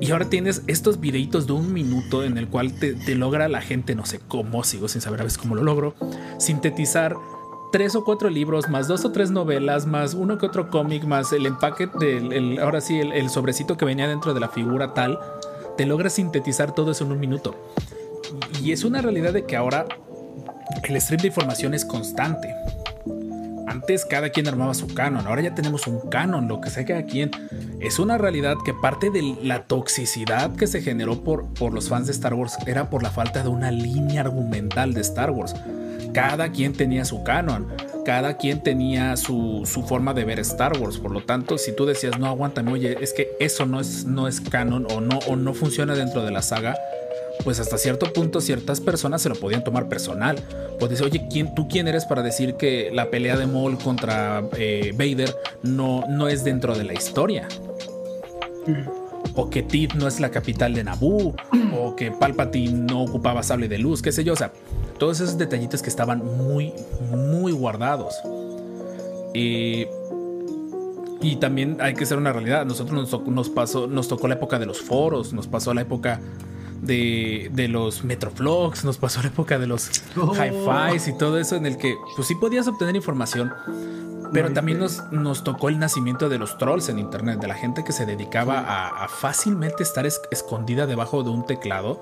Y 0.00 0.10
ahora 0.10 0.28
tienes 0.28 0.62
estos 0.66 1.00
videitos 1.00 1.46
de 1.46 1.54
un 1.54 1.72
minuto 1.72 2.22
en 2.22 2.36
el 2.36 2.48
cual 2.48 2.72
te, 2.78 2.94
te 2.94 3.14
logra 3.14 3.48
la 3.48 3.62
gente, 3.62 3.94
no 3.94 4.04
sé 4.04 4.20
cómo, 4.28 4.62
sigo 4.62 4.88
sin 4.88 5.00
saber 5.00 5.20
a 5.20 5.24
veces 5.24 5.38
cómo 5.38 5.54
lo 5.54 5.62
logro, 5.62 5.94
sintetizar 6.38 7.16
tres 7.72 7.96
o 7.96 8.04
cuatro 8.04 8.28
libros, 8.28 8.68
más 8.68 8.88
dos 8.88 9.04
o 9.04 9.12
tres 9.12 9.30
novelas, 9.30 9.86
más 9.86 10.12
uno 10.14 10.36
que 10.38 10.46
otro 10.46 10.70
cómic, 10.70 11.04
más 11.04 11.32
el 11.32 11.46
empaque 11.46 11.88
del, 11.98 12.32
el- 12.32 12.58
ahora 12.58 12.80
sí, 12.80 12.98
el, 13.00 13.12
el 13.12 13.30
sobrecito 13.30 13.76
que 13.76 13.84
venía 13.86 14.06
dentro 14.06 14.34
de 14.34 14.40
la 14.40 14.48
figura 14.48 14.92
tal, 14.92 15.18
te 15.76 15.86
logra 15.86 16.10
sintetizar 16.10 16.74
todo 16.74 16.90
eso 16.92 17.04
en 17.04 17.12
un 17.12 17.20
minuto. 17.20 17.54
Y 18.62 18.72
es 18.72 18.84
una 18.84 19.00
realidad 19.00 19.32
de 19.32 19.44
que 19.46 19.56
ahora 19.56 19.86
el 20.84 21.00
stream 21.00 21.22
de 21.22 21.28
información 21.28 21.72
es 21.74 21.84
constante. 21.84 22.54
Antes 23.66 24.04
cada 24.04 24.30
quien 24.30 24.46
armaba 24.48 24.74
su 24.74 24.86
canon, 24.94 25.26
ahora 25.26 25.42
ya 25.42 25.54
tenemos 25.54 25.86
un 25.86 26.08
canon, 26.08 26.48
lo 26.48 26.60
que 26.60 26.70
sea 26.70 26.84
cada 26.84 27.04
quien. 27.04 27.30
Es 27.80 27.98
una 27.98 28.16
realidad 28.16 28.56
que 28.64 28.72
parte 28.72 29.10
de 29.10 29.36
la 29.42 29.64
toxicidad 29.64 30.54
que 30.54 30.66
se 30.66 30.82
generó 30.82 31.22
por, 31.22 31.52
por 31.54 31.74
los 31.74 31.88
fans 31.88 32.06
de 32.06 32.12
Star 32.12 32.34
Wars 32.34 32.56
era 32.66 32.90
por 32.90 33.02
la 33.02 33.10
falta 33.10 33.42
de 33.42 33.48
una 33.48 33.70
línea 33.70 34.20
argumental 34.20 34.94
de 34.94 35.00
Star 35.00 35.30
Wars. 35.30 35.54
Cada 36.12 36.50
quien 36.50 36.72
tenía 36.72 37.04
su 37.04 37.22
canon, 37.24 37.66
cada 38.04 38.36
quien 38.36 38.62
tenía 38.62 39.16
su, 39.16 39.62
su 39.66 39.82
forma 39.82 40.14
de 40.14 40.24
ver 40.24 40.38
Star 40.38 40.78
Wars. 40.78 40.98
Por 40.98 41.10
lo 41.10 41.24
tanto, 41.24 41.58
si 41.58 41.74
tú 41.74 41.86
decías, 41.86 42.18
no, 42.18 42.26
aguántame, 42.26 42.72
oye, 42.72 42.96
es 43.00 43.12
que 43.12 43.30
eso 43.40 43.66
no 43.66 43.80
es, 43.80 44.04
no 44.04 44.28
es 44.28 44.40
canon 44.40 44.86
o 44.90 45.00
no, 45.00 45.18
o 45.26 45.36
no 45.36 45.54
funciona 45.54 45.94
dentro 45.94 46.24
de 46.24 46.30
la 46.30 46.42
saga, 46.42 46.76
pues 47.44 47.60
hasta 47.60 47.78
cierto 47.78 48.12
punto 48.12 48.40
ciertas 48.40 48.80
personas 48.80 49.22
se 49.22 49.28
lo 49.28 49.34
podían 49.34 49.62
tomar 49.64 49.88
personal. 49.88 50.36
Pues 50.78 50.90
decir, 50.90 51.06
oye, 51.06 51.26
¿quién, 51.30 51.54
¿tú 51.54 51.68
quién 51.68 51.88
eres 51.88 52.04
para 52.04 52.22
decir 52.22 52.54
que 52.54 52.90
la 52.92 53.10
pelea 53.10 53.36
de 53.36 53.46
Maul 53.46 53.78
contra 53.78 54.42
eh, 54.56 54.92
Vader 54.96 55.34
no, 55.62 56.04
no 56.08 56.28
es 56.28 56.44
dentro 56.44 56.76
de 56.76 56.84
la 56.84 56.92
historia? 56.94 57.48
O 59.34 59.50
que 59.50 59.62
Tid 59.62 59.92
no 59.92 60.08
es 60.08 60.18
la 60.20 60.30
capital 60.30 60.74
de 60.74 60.82
Naboo, 60.84 61.34
o 61.78 61.94
que 61.94 62.10
Palpatine 62.10 62.72
no 62.90 63.02
ocupaba 63.02 63.42
sable 63.42 63.68
de 63.68 63.78
luz, 63.78 64.00
qué 64.02 64.10
sé 64.12 64.24
yo, 64.24 64.32
o 64.32 64.36
sea, 64.36 64.50
todos 64.98 65.20
esos 65.20 65.36
detallitos 65.36 65.82
que 65.82 65.90
estaban 65.90 66.24
muy, 66.24 66.72
muy 67.10 67.52
guardados. 67.52 68.14
Eh, 69.34 69.88
y 71.20 71.36
también 71.36 71.76
hay 71.80 71.94
que 71.94 72.06
ser 72.06 72.18
una 72.18 72.32
realidad. 72.32 72.64
Nosotros 72.64 72.94
nos, 72.98 73.10
tocó- 73.10 73.30
nos 73.30 73.48
pasó, 73.50 73.86
nos 73.86 74.08
tocó 74.08 74.28
la 74.28 74.34
época 74.34 74.58
de 74.58 74.66
los 74.66 74.80
foros, 74.80 75.32
nos 75.32 75.46
pasó 75.46 75.74
la 75.74 75.82
época 75.82 76.20
de, 76.82 77.50
de 77.52 77.68
los 77.68 78.04
Metrovlogs, 78.04 78.84
nos 78.84 78.98
pasó 78.98 79.22
la 79.22 79.28
época 79.28 79.58
de 79.58 79.66
los 79.66 79.90
Oh. 80.16 80.32
hi-fis 80.34 81.08
y 81.08 81.16
todo 81.18 81.38
eso 81.38 81.56
en 81.56 81.66
el 81.66 81.76
que 81.76 81.96
pues 82.14 82.28
sí 82.28 82.34
podías 82.34 82.66
obtener 82.68 82.96
información, 82.96 83.52
pero 84.32 84.52
también 84.52 84.78
nos, 84.78 85.02
nos 85.12 85.44
tocó 85.44 85.68
el 85.68 85.78
nacimiento 85.78 86.28
de 86.28 86.38
los 86.38 86.58
trolls 86.58 86.88
en 86.88 86.98
internet, 86.98 87.38
de 87.40 87.46
la 87.48 87.54
gente 87.54 87.84
que 87.84 87.92
se 87.92 88.06
dedicaba 88.06 88.60
a, 88.60 89.04
a 89.04 89.08
fácilmente 89.08 89.82
estar 89.82 90.06
es- 90.06 90.20
escondida 90.30 90.86
debajo 90.86 91.22
de 91.22 91.30
un 91.30 91.46
teclado, 91.46 92.00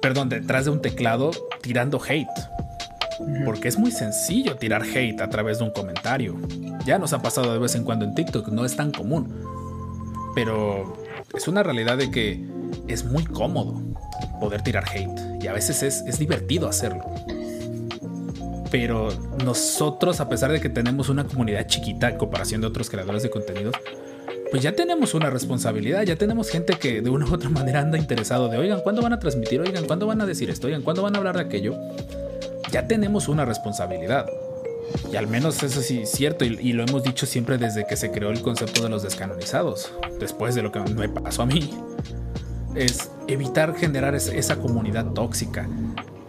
perdón, 0.00 0.28
detrás 0.28 0.64
de 0.66 0.70
un 0.70 0.80
teclado 0.82 1.30
tirando 1.60 2.00
hate. 2.06 2.28
Porque 3.44 3.66
es 3.66 3.76
muy 3.76 3.90
sencillo 3.90 4.56
tirar 4.56 4.82
hate 4.82 5.20
a 5.20 5.28
través 5.28 5.58
de 5.58 5.64
un 5.64 5.70
comentario. 5.72 6.36
Ya 6.86 6.98
nos 7.00 7.12
ha 7.12 7.20
pasado 7.20 7.52
de 7.52 7.58
vez 7.58 7.74
en 7.74 7.82
cuando 7.82 8.04
en 8.04 8.14
TikTok, 8.14 8.46
no 8.48 8.64
es 8.64 8.76
tan 8.76 8.92
común. 8.92 9.34
Pero 10.36 10.96
es 11.34 11.48
una 11.48 11.64
realidad 11.64 11.96
de 11.98 12.12
que 12.12 12.46
es 12.88 13.04
muy 13.04 13.24
cómodo 13.24 13.80
poder 14.40 14.62
tirar 14.62 14.84
hate. 14.88 15.42
Y 15.42 15.46
a 15.46 15.52
veces 15.52 15.82
es, 15.82 16.02
es 16.06 16.18
divertido 16.18 16.68
hacerlo. 16.68 17.04
Pero 18.70 19.08
nosotros, 19.44 20.20
a 20.20 20.28
pesar 20.28 20.52
de 20.52 20.60
que 20.60 20.68
tenemos 20.68 21.08
una 21.08 21.24
comunidad 21.24 21.66
chiquita 21.66 22.10
en 22.10 22.18
comparación 22.18 22.60
de 22.60 22.66
otros 22.66 22.90
creadores 22.90 23.22
de 23.22 23.30
contenidos, 23.30 23.74
pues 24.50 24.62
ya 24.62 24.72
tenemos 24.72 25.14
una 25.14 25.30
responsabilidad, 25.30 26.02
ya 26.02 26.16
tenemos 26.16 26.48
gente 26.48 26.74
que 26.74 27.02
de 27.02 27.10
una 27.10 27.26
u 27.26 27.34
otra 27.34 27.50
manera 27.50 27.80
anda 27.80 27.98
interesado 27.98 28.48
de, 28.48 28.56
oigan, 28.56 28.80
¿cuándo 28.80 29.02
van 29.02 29.12
a 29.12 29.18
transmitir? 29.18 29.60
Oigan, 29.60 29.84
¿cuándo 29.86 30.06
van 30.06 30.20
a 30.20 30.26
decir 30.26 30.48
esto? 30.50 30.66
Oigan, 30.66 30.82
¿cuándo 30.82 31.02
van 31.02 31.14
a 31.14 31.18
hablar 31.18 31.36
de 31.36 31.42
aquello? 31.42 31.74
Ya 32.70 32.86
tenemos 32.86 33.28
una 33.28 33.44
responsabilidad. 33.44 34.26
Y 35.12 35.16
al 35.16 35.26
menos 35.26 35.62
eso 35.62 35.82
sí 35.82 36.00
es 36.00 36.10
cierto, 36.10 36.46
y, 36.46 36.58
y 36.60 36.72
lo 36.72 36.82
hemos 36.82 37.02
dicho 37.02 37.26
siempre 37.26 37.58
desde 37.58 37.86
que 37.86 37.96
se 37.96 38.10
creó 38.10 38.30
el 38.30 38.40
concepto 38.40 38.82
de 38.82 38.88
los 38.88 39.02
descanonizados, 39.02 39.92
después 40.18 40.54
de 40.54 40.62
lo 40.62 40.72
que 40.72 40.80
me 40.80 41.08
pasó 41.10 41.42
a 41.42 41.46
mí, 41.46 41.70
es 42.82 43.10
evitar 43.26 43.74
generar 43.74 44.14
es- 44.14 44.28
esa 44.28 44.56
comunidad 44.60 45.12
tóxica. 45.12 45.68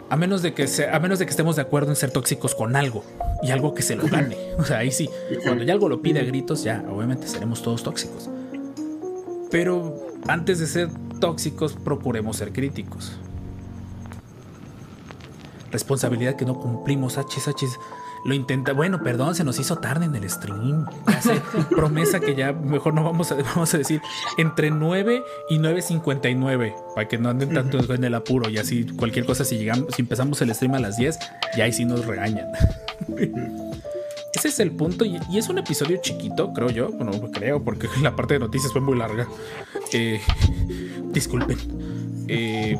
A 0.08 0.16
menos, 0.16 0.42
de 0.42 0.54
que 0.54 0.66
se- 0.66 0.88
a 0.90 0.98
menos 0.98 1.18
de 1.20 1.24
que 1.26 1.30
estemos 1.30 1.54
de 1.56 1.62
acuerdo 1.62 1.90
en 1.90 1.96
ser 1.96 2.10
tóxicos 2.10 2.54
con 2.54 2.74
algo 2.74 3.04
y 3.42 3.50
algo 3.52 3.74
que 3.74 3.82
se 3.82 3.94
lo 3.94 4.02
gane. 4.08 4.36
O 4.58 4.64
sea, 4.64 4.78
ahí 4.78 4.90
sí, 4.90 5.08
cuando 5.44 5.62
ya 5.64 5.72
algo 5.72 5.88
lo 5.88 6.02
pide 6.02 6.20
a 6.20 6.24
gritos, 6.24 6.64
ya 6.64 6.84
obviamente 6.90 7.28
seremos 7.28 7.62
todos 7.62 7.82
tóxicos. 7.84 8.28
Pero 9.50 9.96
antes 10.28 10.58
de 10.58 10.66
ser 10.66 10.88
tóxicos, 11.20 11.74
procuremos 11.74 12.36
ser 12.36 12.52
críticos. 12.52 13.12
Responsabilidad 15.70 16.34
que 16.34 16.44
no 16.44 16.58
cumplimos, 16.58 17.16
achis, 17.18 17.46
achis. 17.46 17.70
Lo 18.24 18.34
intenta, 18.34 18.72
bueno, 18.72 19.02
perdón, 19.02 19.34
se 19.34 19.44
nos 19.44 19.58
hizo 19.58 19.76
tarde 19.78 20.04
en 20.04 20.14
el 20.14 20.28
stream. 20.28 20.86
Sé, 21.20 21.40
promesa 21.70 22.20
que 22.20 22.34
ya 22.34 22.52
mejor 22.52 22.94
no 22.94 23.04
vamos 23.04 23.32
a, 23.32 23.34
vamos 23.54 23.72
a 23.74 23.78
decir 23.78 24.02
entre 24.36 24.70
9 24.70 25.22
y 25.48 25.58
9.59 25.58 26.74
para 26.94 27.08
que 27.08 27.18
no 27.18 27.30
anden 27.30 27.54
tanto 27.54 27.78
en 27.92 28.04
el 28.04 28.14
apuro 28.14 28.50
y 28.50 28.58
así 28.58 28.84
cualquier 28.84 29.24
cosa 29.24 29.44
si 29.44 29.58
llegamos, 29.58 29.86
si 29.94 30.02
empezamos 30.02 30.40
el 30.42 30.54
stream 30.54 30.74
a 30.74 30.80
las 30.80 30.96
10, 30.96 31.18
ya 31.56 31.64
ahí 31.64 31.72
sí 31.72 31.84
nos 31.84 32.04
regañan. 32.06 32.46
Ese 34.32 34.48
es 34.48 34.60
el 34.60 34.70
punto 34.70 35.04
y, 35.04 35.18
y 35.30 35.38
es 35.38 35.48
un 35.48 35.58
episodio 35.58 35.98
chiquito, 36.00 36.52
creo 36.52 36.70
yo. 36.70 36.90
Bueno, 36.90 37.12
creo, 37.32 37.62
porque 37.62 37.88
la 38.00 38.14
parte 38.14 38.34
de 38.34 38.40
noticias 38.40 38.72
fue 38.72 38.80
muy 38.80 38.96
larga. 38.96 39.26
Eh, 39.92 40.20
disculpen. 41.12 41.58
Eh, 42.28 42.78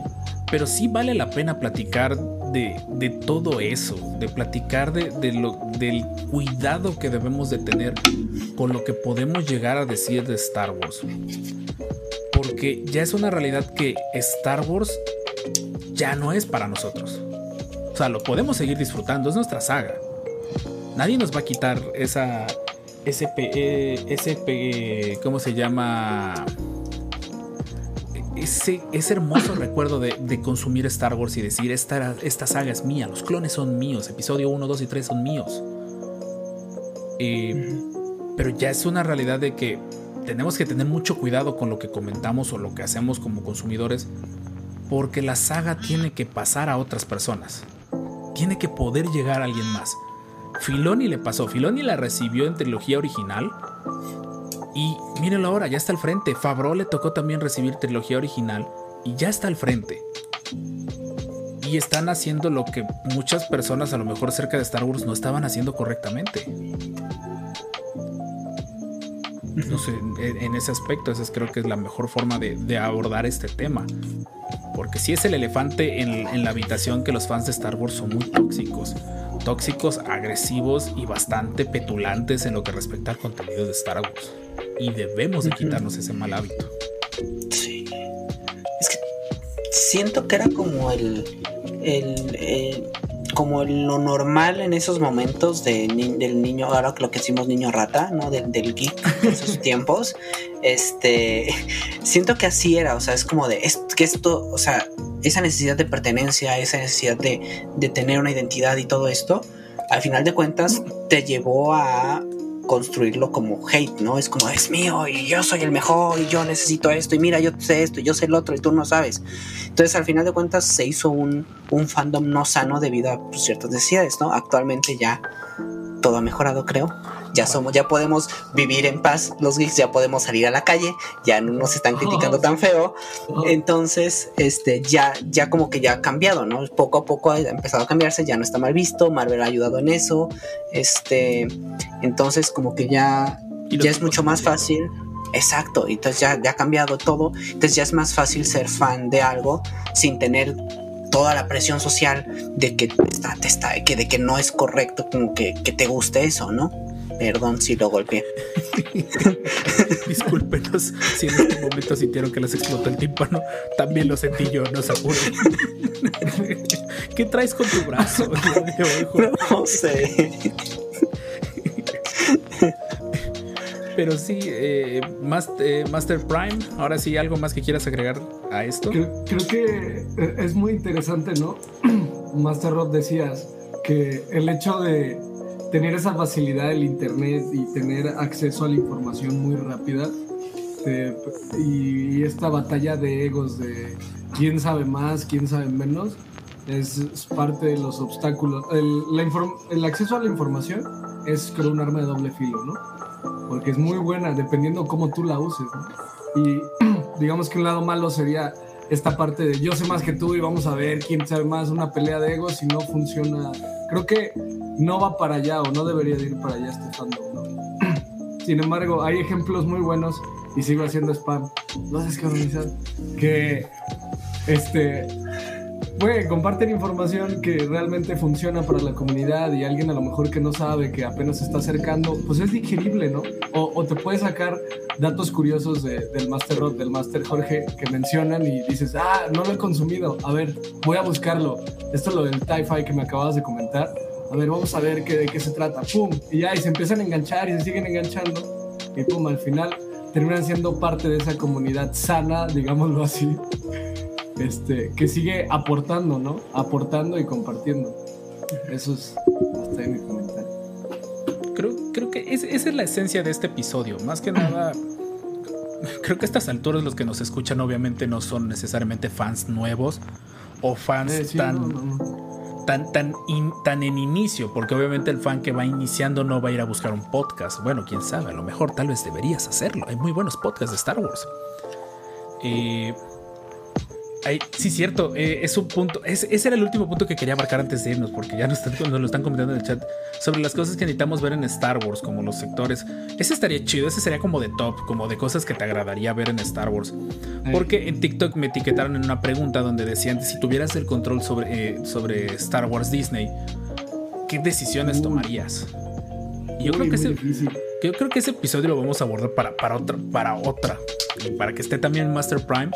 pero 0.50 0.66
sí 0.66 0.88
vale 0.88 1.14
la 1.14 1.28
pena 1.28 1.58
platicar 1.58 2.16
de, 2.52 3.10
todo 3.26 3.60
eso, 3.60 3.96
de 4.18 4.28
platicar 4.28 4.92
de, 4.92 5.10
del 5.78 6.04
cuidado 6.30 6.98
que 6.98 7.10
debemos 7.10 7.50
de 7.50 7.58
tener 7.58 7.94
con 8.56 8.72
lo 8.72 8.84
que 8.84 8.92
podemos 8.92 9.46
llegar 9.48 9.76
a 9.76 9.86
decir 9.86 10.26
de 10.26 10.34
Star 10.34 10.70
Wars. 10.70 11.00
Porque 12.32 12.84
ya 12.86 13.02
es 13.02 13.14
una 13.14 13.30
realidad 13.30 13.72
que 13.74 13.94
Star 14.14 14.60
Wars 14.62 14.90
ya 15.92 16.14
no 16.16 16.32
es 16.32 16.46
para 16.46 16.68
nosotros. 16.68 17.20
O 17.92 17.96
sea, 17.96 18.08
lo 18.08 18.22
podemos 18.22 18.56
seguir 18.56 18.78
disfrutando, 18.78 19.28
es 19.28 19.36
nuestra 19.36 19.60
saga. 19.60 19.94
Nadie 20.96 21.18
nos 21.18 21.34
va 21.34 21.40
a 21.40 21.44
quitar 21.44 21.80
esa. 21.94 22.46
Ese, 23.04 23.28
eh, 23.38 24.04
ese 24.08 25.18
¿cómo 25.22 25.38
se 25.38 25.54
llama? 25.54 26.34
Ese, 28.36 28.80
ese 28.92 29.14
hermoso 29.14 29.54
recuerdo 29.54 29.98
de, 29.98 30.14
de 30.20 30.40
consumir 30.40 30.86
Star 30.86 31.14
Wars 31.14 31.36
y 31.36 31.42
decir, 31.42 31.72
esta, 31.72 32.46
saga 32.46 32.70
es 32.70 32.84
mía, 32.84 33.08
los 33.08 33.22
clones 33.22 33.52
son 33.52 33.78
míos, 33.78 34.08
episodio 34.08 34.50
1, 34.50 34.66
2 34.66 34.82
y 34.82 34.86
3 34.86 35.06
son 35.06 35.22
míos. 35.22 35.62
Eh, 37.18 37.78
pero 38.36 38.50
ya 38.50 38.70
es 38.70 38.86
una 38.86 39.02
realidad 39.02 39.40
de 39.40 39.54
que 39.54 39.78
tenemos 40.24 40.56
que 40.56 40.64
tener 40.64 40.86
mucho 40.86 41.18
cuidado 41.18 41.56
con 41.56 41.70
lo 41.70 41.78
que 41.78 41.90
comentamos 41.90 42.52
o 42.52 42.58
lo 42.58 42.74
que 42.74 42.82
hacemos 42.82 43.18
como 43.18 43.42
consumidores, 43.42 44.08
porque 44.88 45.22
la 45.22 45.36
saga 45.36 45.78
tiene 45.78 46.12
que 46.12 46.24
pasar 46.24 46.68
a 46.68 46.76
otras 46.76 47.04
personas. 47.04 47.64
Tiene 48.34 48.58
que 48.58 48.68
poder 48.68 49.06
llegar 49.08 49.42
a 49.42 49.44
alguien 49.44 49.66
más. 49.72 49.94
Filoni 50.60 51.08
le 51.08 51.18
pasó, 51.18 51.48
Filoni 51.48 51.82
la 51.82 51.96
recibió 51.96 52.46
en 52.46 52.54
trilogía 52.54 52.98
original. 52.98 53.50
Y 54.74 54.96
mírenlo 55.20 55.48
ahora, 55.48 55.66
ya 55.66 55.76
está 55.76 55.92
al 55.92 55.98
frente. 55.98 56.34
Favreau 56.34 56.74
le 56.74 56.84
tocó 56.84 57.12
también 57.12 57.40
recibir 57.40 57.74
trilogía 57.76 58.16
original 58.18 58.68
y 59.04 59.14
ya 59.16 59.28
está 59.28 59.48
al 59.48 59.56
frente. 59.56 60.00
Y 61.62 61.76
están 61.76 62.08
haciendo 62.08 62.50
lo 62.50 62.64
que 62.64 62.84
muchas 63.14 63.44
personas 63.46 63.92
a 63.92 63.98
lo 63.98 64.04
mejor 64.04 64.32
cerca 64.32 64.56
de 64.56 64.62
Star 64.62 64.84
Wars 64.84 65.04
no 65.04 65.12
estaban 65.12 65.44
haciendo 65.44 65.74
correctamente. 65.74 66.44
No 69.54 69.78
sé, 69.78 69.92
en, 70.20 70.54
ese 70.54 70.72
aspecto, 70.72 71.10
esa 71.12 71.22
es- 71.22 71.30
creo 71.30 71.50
que 71.50 71.60
es 71.60 71.66
la 71.66 71.76
mejor 71.76 72.08
forma 72.08 72.38
de, 72.38 72.78
abordar 72.78 73.26
este 73.26 73.48
tema. 73.48 73.86
Porque 74.74 74.98
si 74.98 75.12
es 75.12 75.24
el 75.24 75.34
elefante 75.34 76.00
en 76.00 76.44
la 76.44 76.50
habitación 76.50 77.04
que 77.04 77.12
los 77.12 77.26
fans 77.28 77.44
de 77.46 77.50
Star 77.52 77.74
Wars 77.76 77.94
son 77.94 78.10
muy 78.10 78.24
tóxicos. 78.30 78.94
Tóxicos, 79.44 79.98
agresivos 79.98 80.92
y 80.96 81.06
bastante 81.06 81.64
petulantes 81.64 82.46
en 82.46 82.54
lo 82.54 82.62
que 82.62 82.72
respecta 82.72 83.12
al 83.12 83.18
contenido 83.18 83.64
de 83.64 83.72
Star 83.72 84.00
Wars. 84.00 84.32
Y 84.78 84.92
debemos 84.92 85.44
de 85.44 85.50
quitarnos 85.50 85.96
ese 85.96 86.12
mal 86.12 86.32
hábito. 86.32 86.68
Sí. 87.50 87.84
Es 88.80 88.88
que 88.88 88.96
siento 89.72 90.26
que 90.28 90.36
era 90.36 90.48
como 90.50 90.90
el, 90.90 91.24
el, 91.82 92.36
el- 92.36 92.90
como 93.40 93.64
lo 93.64 93.98
normal 93.98 94.60
en 94.60 94.74
esos 94.74 95.00
momentos 95.00 95.64
de 95.64 95.88
ni- 95.88 96.12
del 96.18 96.42
niño, 96.42 96.66
ahora 96.66 96.94
lo 96.98 97.10
que 97.10 97.20
decimos 97.20 97.48
niño 97.48 97.72
rata, 97.72 98.10
¿no? 98.12 98.30
Del, 98.30 98.52
del 98.52 98.74
geek 98.74 99.20
de 99.22 99.30
esos 99.30 99.58
tiempos. 99.62 100.14
Este, 100.62 101.48
siento 102.02 102.34
que 102.36 102.44
así 102.44 102.76
era, 102.76 102.94
o 102.96 103.00
sea, 103.00 103.14
es 103.14 103.24
como 103.24 103.48
de, 103.48 103.60
es 103.62 103.78
que 103.96 104.04
esto, 104.04 104.46
o 104.46 104.58
sea, 104.58 104.86
esa 105.22 105.40
necesidad 105.40 105.74
de 105.74 105.86
pertenencia, 105.86 106.58
esa 106.58 106.76
necesidad 106.76 107.16
de, 107.16 107.66
de 107.78 107.88
tener 107.88 108.18
una 108.18 108.30
identidad 108.30 108.76
y 108.76 108.84
todo 108.84 109.08
esto, 109.08 109.40
al 109.88 110.02
final 110.02 110.22
de 110.22 110.34
cuentas 110.34 110.82
te 111.08 111.22
llevó 111.22 111.72
a 111.72 112.22
construirlo 112.70 113.32
como 113.32 113.68
hate, 113.68 114.00
¿no? 114.00 114.16
Es 114.16 114.28
como, 114.28 114.48
es 114.48 114.70
mío 114.70 115.08
y 115.08 115.26
yo 115.26 115.42
soy 115.42 115.62
el 115.62 115.72
mejor 115.72 116.20
y 116.20 116.28
yo 116.28 116.44
necesito 116.44 116.88
esto 116.90 117.16
y 117.16 117.18
mira, 117.18 117.40
yo 117.40 117.50
sé 117.58 117.82
esto 117.82 117.98
y 117.98 118.04
yo 118.04 118.14
sé 118.14 118.26
el 118.26 118.34
otro 118.34 118.54
y 118.54 118.60
tú 118.60 118.70
no 118.70 118.84
sabes. 118.84 119.24
Entonces, 119.66 119.96
al 119.96 120.04
final 120.04 120.24
de 120.24 120.30
cuentas, 120.30 120.66
se 120.66 120.86
hizo 120.86 121.10
un, 121.10 121.48
un 121.70 121.88
fandom 121.88 122.30
no 122.30 122.44
sano 122.44 122.78
debido 122.78 123.10
a 123.10 123.28
pues, 123.28 123.42
ciertas 123.42 123.72
necesidades, 123.72 124.20
¿no? 124.20 124.32
Actualmente 124.32 124.96
ya 124.96 125.20
todo 126.00 126.18
ha 126.18 126.20
mejorado, 126.20 126.64
creo. 126.64 126.94
Ya 127.34 127.46
somos, 127.46 127.72
ya 127.72 127.88
podemos 127.88 128.28
vivir 128.54 128.86
en 128.86 129.02
paz, 129.02 129.32
los 129.40 129.58
geeks 129.58 129.76
ya 129.76 129.90
podemos 129.90 130.24
salir 130.24 130.46
a 130.46 130.50
la 130.50 130.64
calle, 130.64 130.94
ya 131.24 131.40
no 131.40 131.52
nos 131.52 131.76
están 131.76 131.96
criticando 131.96 132.40
tan 132.40 132.58
feo. 132.58 132.94
Entonces, 133.46 134.30
este, 134.36 134.82
ya, 134.82 135.12
ya 135.30 135.50
como 135.50 135.70
que 135.70 135.80
ya 135.80 135.94
ha 135.94 136.00
cambiado, 136.00 136.46
¿no? 136.46 136.64
Poco 136.76 136.98
a 136.98 137.04
poco 137.04 137.30
ha 137.30 137.38
empezado 137.38 137.84
a 137.84 137.86
cambiarse, 137.86 138.24
ya 138.24 138.36
no 138.36 138.42
está 138.42 138.58
mal 138.58 138.74
visto, 138.74 139.10
Marvel 139.10 139.42
ha 139.42 139.46
ayudado 139.46 139.78
en 139.78 139.88
eso, 139.88 140.28
este, 140.72 141.46
entonces 142.02 142.50
como 142.50 142.74
que 142.74 142.88
ya, 142.88 143.40
ya 143.68 143.90
es 143.90 144.02
mucho 144.02 144.22
más 144.22 144.42
fácil. 144.42 144.90
Exacto, 145.32 145.86
entonces 145.86 146.20
ya, 146.20 146.40
ya 146.42 146.50
ha 146.50 146.56
cambiado 146.56 146.98
todo, 146.98 147.30
entonces 147.36 147.76
ya 147.76 147.84
es 147.84 147.92
más 147.92 148.14
fácil 148.14 148.44
ser 148.44 148.68
fan 148.68 149.10
de 149.10 149.22
algo 149.22 149.62
sin 149.94 150.18
tener 150.18 150.56
toda 151.10 151.34
la 151.34 151.46
presión 151.46 151.80
social 151.80 152.26
de 152.56 152.76
que 152.76 152.88
está, 153.10 153.34
te 153.34 153.48
está, 153.48 153.84
que 153.84 153.96
de 153.96 154.08
que 154.08 154.18
no 154.18 154.38
es 154.38 154.52
correcto 154.52 155.08
como 155.10 155.34
que, 155.34 155.54
que 155.54 155.72
te 155.72 155.86
guste 155.86 156.24
eso, 156.24 156.50
¿no? 156.50 156.70
Perdón 157.20 157.60
si 157.60 157.76
lo 157.76 157.90
golpeé. 157.90 158.24
Discúlpenos 160.08 160.92
si 161.18 161.26
en 161.26 161.34
este 161.34 161.60
momento 161.60 161.94
sintieron 161.94 162.32
que 162.32 162.40
les 162.40 162.54
explotó 162.54 162.88
el 162.88 162.96
tímpano. 162.96 163.40
También 163.76 164.08
lo 164.08 164.16
sentí 164.16 164.48
yo, 164.50 164.64
no 164.72 164.80
se 164.82 164.92
apuren. 164.92 165.34
¿Qué 167.14 167.26
traes 167.26 167.54
con 167.54 167.68
tu 167.68 167.82
brazo? 167.84 168.32
No 169.50 169.66
sé. 169.66 170.40
Pero 173.96 174.16
sí, 174.16 174.38
eh, 174.44 175.00
Mas- 175.22 175.50
eh, 175.58 175.84
Master 175.90 176.20
Prime, 176.20 176.58
ahora 176.78 176.96
sí, 176.98 177.16
algo 177.18 177.36
más 177.36 177.52
que 177.52 177.60
quieras 177.60 177.86
agregar 177.86 178.18
a 178.50 178.64
esto. 178.64 178.90
Creo, 178.90 179.24
creo 179.26 179.46
que 179.46 180.06
eh, 180.16 180.34
es 180.38 180.54
muy 180.54 180.72
interesante, 180.72 181.32
¿no? 181.38 181.58
Master 182.34 182.72
Rob 182.72 182.92
decías 182.92 183.48
que 183.84 184.22
el 184.32 184.48
hecho 184.48 184.80
de 184.80 185.18
tener 185.70 185.94
esa 185.94 186.14
facilidad 186.14 186.68
del 186.68 186.84
internet 186.84 187.44
y 187.52 187.72
tener 187.72 188.08
acceso 188.08 188.64
a 188.64 188.68
la 188.68 188.76
información 188.76 189.40
muy 189.40 189.56
rápida 189.56 190.08
este, 190.80 191.16
y, 191.58 192.18
y 192.18 192.22
esta 192.22 192.48
batalla 192.48 192.96
de 192.96 193.26
egos 193.26 193.58
de 193.58 193.96
quién 194.36 194.58
sabe 194.58 194.84
más, 194.84 195.26
quién 195.26 195.46
sabe 195.46 195.66
menos, 195.66 196.16
es, 196.66 196.98
es 196.98 197.26
parte 197.26 197.66
de 197.66 197.78
los 197.78 198.00
obstáculos. 198.00 198.64
El, 198.72 199.16
la 199.16 199.28
el 199.70 199.84
acceso 199.84 200.16
a 200.16 200.20
la 200.20 200.26
información 200.26 200.82
es 201.26 201.52
creo 201.54 201.72
un 201.72 201.80
arma 201.80 202.00
de 202.00 202.06
doble 202.06 202.30
filo, 202.30 202.64
¿no? 202.64 202.74
Porque 203.48 203.72
es 203.72 203.78
muy 203.78 203.98
buena 203.98 204.32
dependiendo 204.32 204.86
cómo 204.86 205.10
tú 205.10 205.24
la 205.24 205.38
uses, 205.38 205.66
¿no? 205.74 206.42
Y 206.42 206.62
digamos 207.20 207.48
que 207.48 207.58
un 207.58 207.64
lado 207.64 207.84
malo 207.84 208.08
sería 208.08 208.54
esta 208.90 209.16
parte 209.16 209.44
de 209.44 209.60
yo 209.60 209.72
sé 209.72 209.86
más 209.86 210.02
que 210.02 210.12
tú 210.12 210.34
y 210.34 210.40
vamos 210.40 210.66
a 210.66 210.74
ver 210.74 210.98
quién 210.98 211.26
sabe 211.26 211.44
más, 211.44 211.70
una 211.70 211.92
pelea 211.92 212.18
de 212.18 212.34
egos 212.34 212.62
y 212.62 212.66
no 212.66 212.80
funciona. 212.80 213.52
Creo 213.88 214.04
que 214.04 214.32
no 214.78 215.00
va 215.00 215.16
para 215.16 215.36
allá 215.36 215.62
o 215.62 215.70
no 215.70 215.84
debería 215.84 216.16
de 216.16 216.24
ir 216.24 216.40
para 216.40 216.54
allá 216.56 216.70
este 216.70 216.98
fandom. 216.98 217.58
Sin 218.44 218.60
embargo, 218.60 219.02
hay 219.02 219.20
ejemplos 219.20 219.64
muy 219.64 219.80
buenos 219.80 220.20
y 220.56 220.62
sigo 220.62 220.84
haciendo 220.84 221.12
spam. 221.14 221.48
No 221.90 222.00
haces 222.00 222.18
canonizar. 222.18 222.66
Que 223.18 223.64
este 224.46 225.06
güey, 226.00 226.26
comparten 226.26 226.70
información 226.70 227.40
que 227.42 227.58
realmente 227.68 228.16
funciona 228.16 228.62
para 228.62 228.78
la 228.80 228.92
comunidad 228.92 229.52
y 229.52 229.64
alguien 229.64 229.90
a 229.90 229.94
lo 229.94 230.00
mejor 230.00 230.30
que 230.30 230.40
no 230.40 230.52
sabe, 230.52 230.90
que 230.92 231.04
apenas 231.04 231.38
se 231.38 231.44
está 231.44 231.58
acercando, 231.58 232.16
pues 232.26 232.40
es 232.40 232.50
digerible, 232.52 233.10
¿no? 233.10 233.22
O, 233.52 233.70
o 233.74 233.84
te 233.84 233.94
puede 233.94 234.18
sacar 234.18 234.56
datos 234.98 235.30
curiosos 235.30 235.82
de- 235.82 236.06
del 236.08 236.28
Master 236.28 236.58
Rod, 236.58 236.76
del 236.76 236.90
Master 236.90 237.22
Jorge, 237.24 237.66
que 237.78 237.90
mencionan 237.90 238.46
y 238.46 238.62
dices, 238.68 238.94
ah, 238.94 239.26
no 239.34 239.44
lo 239.44 239.52
he 239.52 239.58
consumido, 239.58 240.16
a 240.24 240.32
ver, 240.32 240.54
voy 240.86 240.96
a 240.96 241.02
buscarlo. 241.02 241.56
Esto 241.92 242.10
es 242.10 242.16
lo 242.16 242.24
del 242.24 242.40
TIE 242.40 242.84
que 242.84 242.92
me 242.92 243.02
acabas 243.02 243.34
de 243.34 243.42
comentar. 243.42 243.92
A 244.32 244.36
ver, 244.36 244.48
vamos 244.48 244.74
a 244.74 244.80
ver 244.80 245.02
qué, 245.04 245.16
de 245.18 245.26
qué 245.26 245.40
se 245.40 245.50
trata. 245.50 245.82
¡Pum! 245.92 246.10
Y 246.30 246.40
ya, 246.40 246.54
y 246.54 246.58
se 246.58 246.68
empiezan 246.68 247.00
a 247.00 247.02
enganchar 247.02 247.48
y 247.48 247.52
se 247.54 247.60
siguen 247.64 247.86
enganchando. 247.86 248.76
Y 248.96 249.02
pum, 249.04 249.26
al 249.26 249.38
final 249.38 249.70
terminan 250.14 250.44
siendo 250.44 250.78
parte 250.78 251.08
de 251.08 251.16
esa 251.18 251.36
comunidad 251.36 251.90
sana, 251.94 252.46
digámoslo 252.46 253.02
así, 253.04 253.36
este, 254.40 254.92
que 254.96 255.08
sigue 255.08 255.46
aportando, 255.50 256.18
¿no? 256.18 256.40
Aportando 256.52 257.18
y 257.18 257.24
compartiendo. 257.24 257.94
Eso 258.70 258.94
es 258.94 259.14
hasta 259.62 259.82
ahí 259.82 259.88
mi 259.88 259.98
comentario. 260.00 260.48
Creo, 261.54 261.70
creo 261.92 262.10
que 262.10 262.34
es- 262.34 262.42
esa 262.44 262.68
es 262.70 262.74
la 262.74 262.82
esencia 262.84 263.22
de 263.22 263.30
este 263.30 263.46
episodio. 263.48 263.96
Más 264.04 264.20
que 264.20 264.32
nada, 264.32 264.72
creo 266.02 266.18
que 266.18 266.24
a 266.24 266.26
estas 266.26 266.48
alturas 266.48 266.82
los 266.82 266.94
que 266.94 267.04
nos 267.04 267.20
escuchan 267.20 267.60
obviamente 267.60 268.06
no 268.06 268.20
son 268.20 268.48
necesariamente 268.48 269.08
fans 269.10 269.48
nuevos 269.48 270.00
o 270.62 270.74
fans 270.74 271.12
Eh, 271.12 271.24
sí, 271.24 271.38
tan, 271.38 271.60
no, 271.60 271.82
no, 271.82 272.64
tan, 272.66 272.92
tan, 272.92 273.12
in- 273.28 273.52
tan 273.64 273.82
en 273.82 273.98
inicio, 273.98 274.52
porque 274.52 274.74
obviamente 274.74 275.10
el 275.10 275.18
fan 275.18 275.42
que 275.42 275.52
va 275.52 275.64
iniciando 275.64 276.24
no 276.24 276.40
va 276.40 276.50
a 276.50 276.52
ir 276.52 276.60
a 276.60 276.64
buscar 276.64 276.92
un 276.92 277.10
podcast. 277.10 277.62
Bueno, 277.62 277.84
quién 277.88 278.02
sabe, 278.02 278.30
a 278.30 278.34
lo 278.34 278.42
mejor 278.42 278.72
tal 278.72 278.88
vez 278.88 279.04
deberías 279.04 279.46
hacerlo. 279.48 279.84
Hay 279.88 279.96
muy 279.96 280.12
buenos 280.12 280.36
podcasts 280.36 280.70
de 280.70 280.76
Star 280.76 280.98
Wars. 280.98 281.26
Eh, 282.42 282.94
sí, 284.56 284.70
cierto, 284.70 285.14
eh, 285.16 285.40
es 285.42 285.56
un 285.56 285.66
punto. 285.68 286.02
es- 286.04 286.26
ese 286.30 286.48
era 286.48 286.56
el 286.56 286.62
último 286.62 286.88
punto 286.88 287.06
que 287.06 287.16
quería 287.16 287.36
marcar 287.36 287.60
antes 287.60 287.84
de 287.84 287.92
irnos, 287.92 288.10
porque 288.10 288.36
ya 288.36 288.46
nos, 288.46 288.58
están, 288.64 288.90
nos 288.90 289.00
lo 289.00 289.06
están 289.06 289.22
comentando 289.22 289.54
en 289.54 289.60
el 289.60 289.66
chat 289.66 289.82
sobre 290.20 290.40
las 290.40 290.54
cosas 290.54 290.76
que 290.76 290.84
necesitamos 290.84 291.20
ver 291.22 291.32
en 291.32 291.44
Star 291.44 291.78
Wars, 291.86 292.02
como 292.02 292.22
los 292.22 292.36
sectores. 292.36 292.84
Ese 293.18 293.32
estaría 293.34 293.64
chido, 293.64 293.88
ese 293.88 294.00
sería 294.00 294.18
como 294.18 294.38
de 294.40 294.50
top, 294.58 294.76
como 294.86 295.08
de 295.08 295.16
cosas 295.16 295.44
que 295.44 295.54
te 295.54 295.64
agradaría 295.64 296.12
ver 296.12 296.28
en 296.28 296.38
Star 296.40 296.68
Wars. 296.68 296.92
Porque 297.50 297.88
en 297.88 298.00
TikTok 298.00 298.36
me 298.36 298.48
etiquetaron 298.48 298.96
en 298.96 299.04
una 299.04 299.20
pregunta 299.20 299.60
donde 299.62 299.84
decían, 299.86 300.22
si 300.22 300.38
tuvieras 300.38 300.76
el 300.76 300.84
control 300.86 301.22
sobre, 301.22 301.70
eh, 301.70 301.84
sobre 301.84 302.26
Star 302.34 302.66
Wars 302.66 302.90
Disney, 302.90 303.28
¿qué 304.28 304.38
decisiones 304.38 305.00
tomarías? 305.02 305.66
Y 306.58 306.64
yo 306.64 306.72
creo, 306.72 306.90
que 306.90 306.96
ese, 306.96 307.08
difícil. 307.10 307.48
que 307.80 307.88
yo 307.88 307.94
creo 307.94 308.10
que 308.10 308.18
ese 308.18 308.32
episodio 308.32 308.68
lo 308.68 308.76
vamos 308.76 309.00
a 309.00 309.04
abordar 309.04 309.30
para, 309.30 309.56
para 309.56 309.76
otra, 309.76 309.96
para 310.12 310.34
otra. 310.34 310.76
Para 311.38 311.52
que 311.54 311.62
esté 311.62 311.78
también 311.78 312.12
Master 312.12 312.44
Prime. 312.44 312.70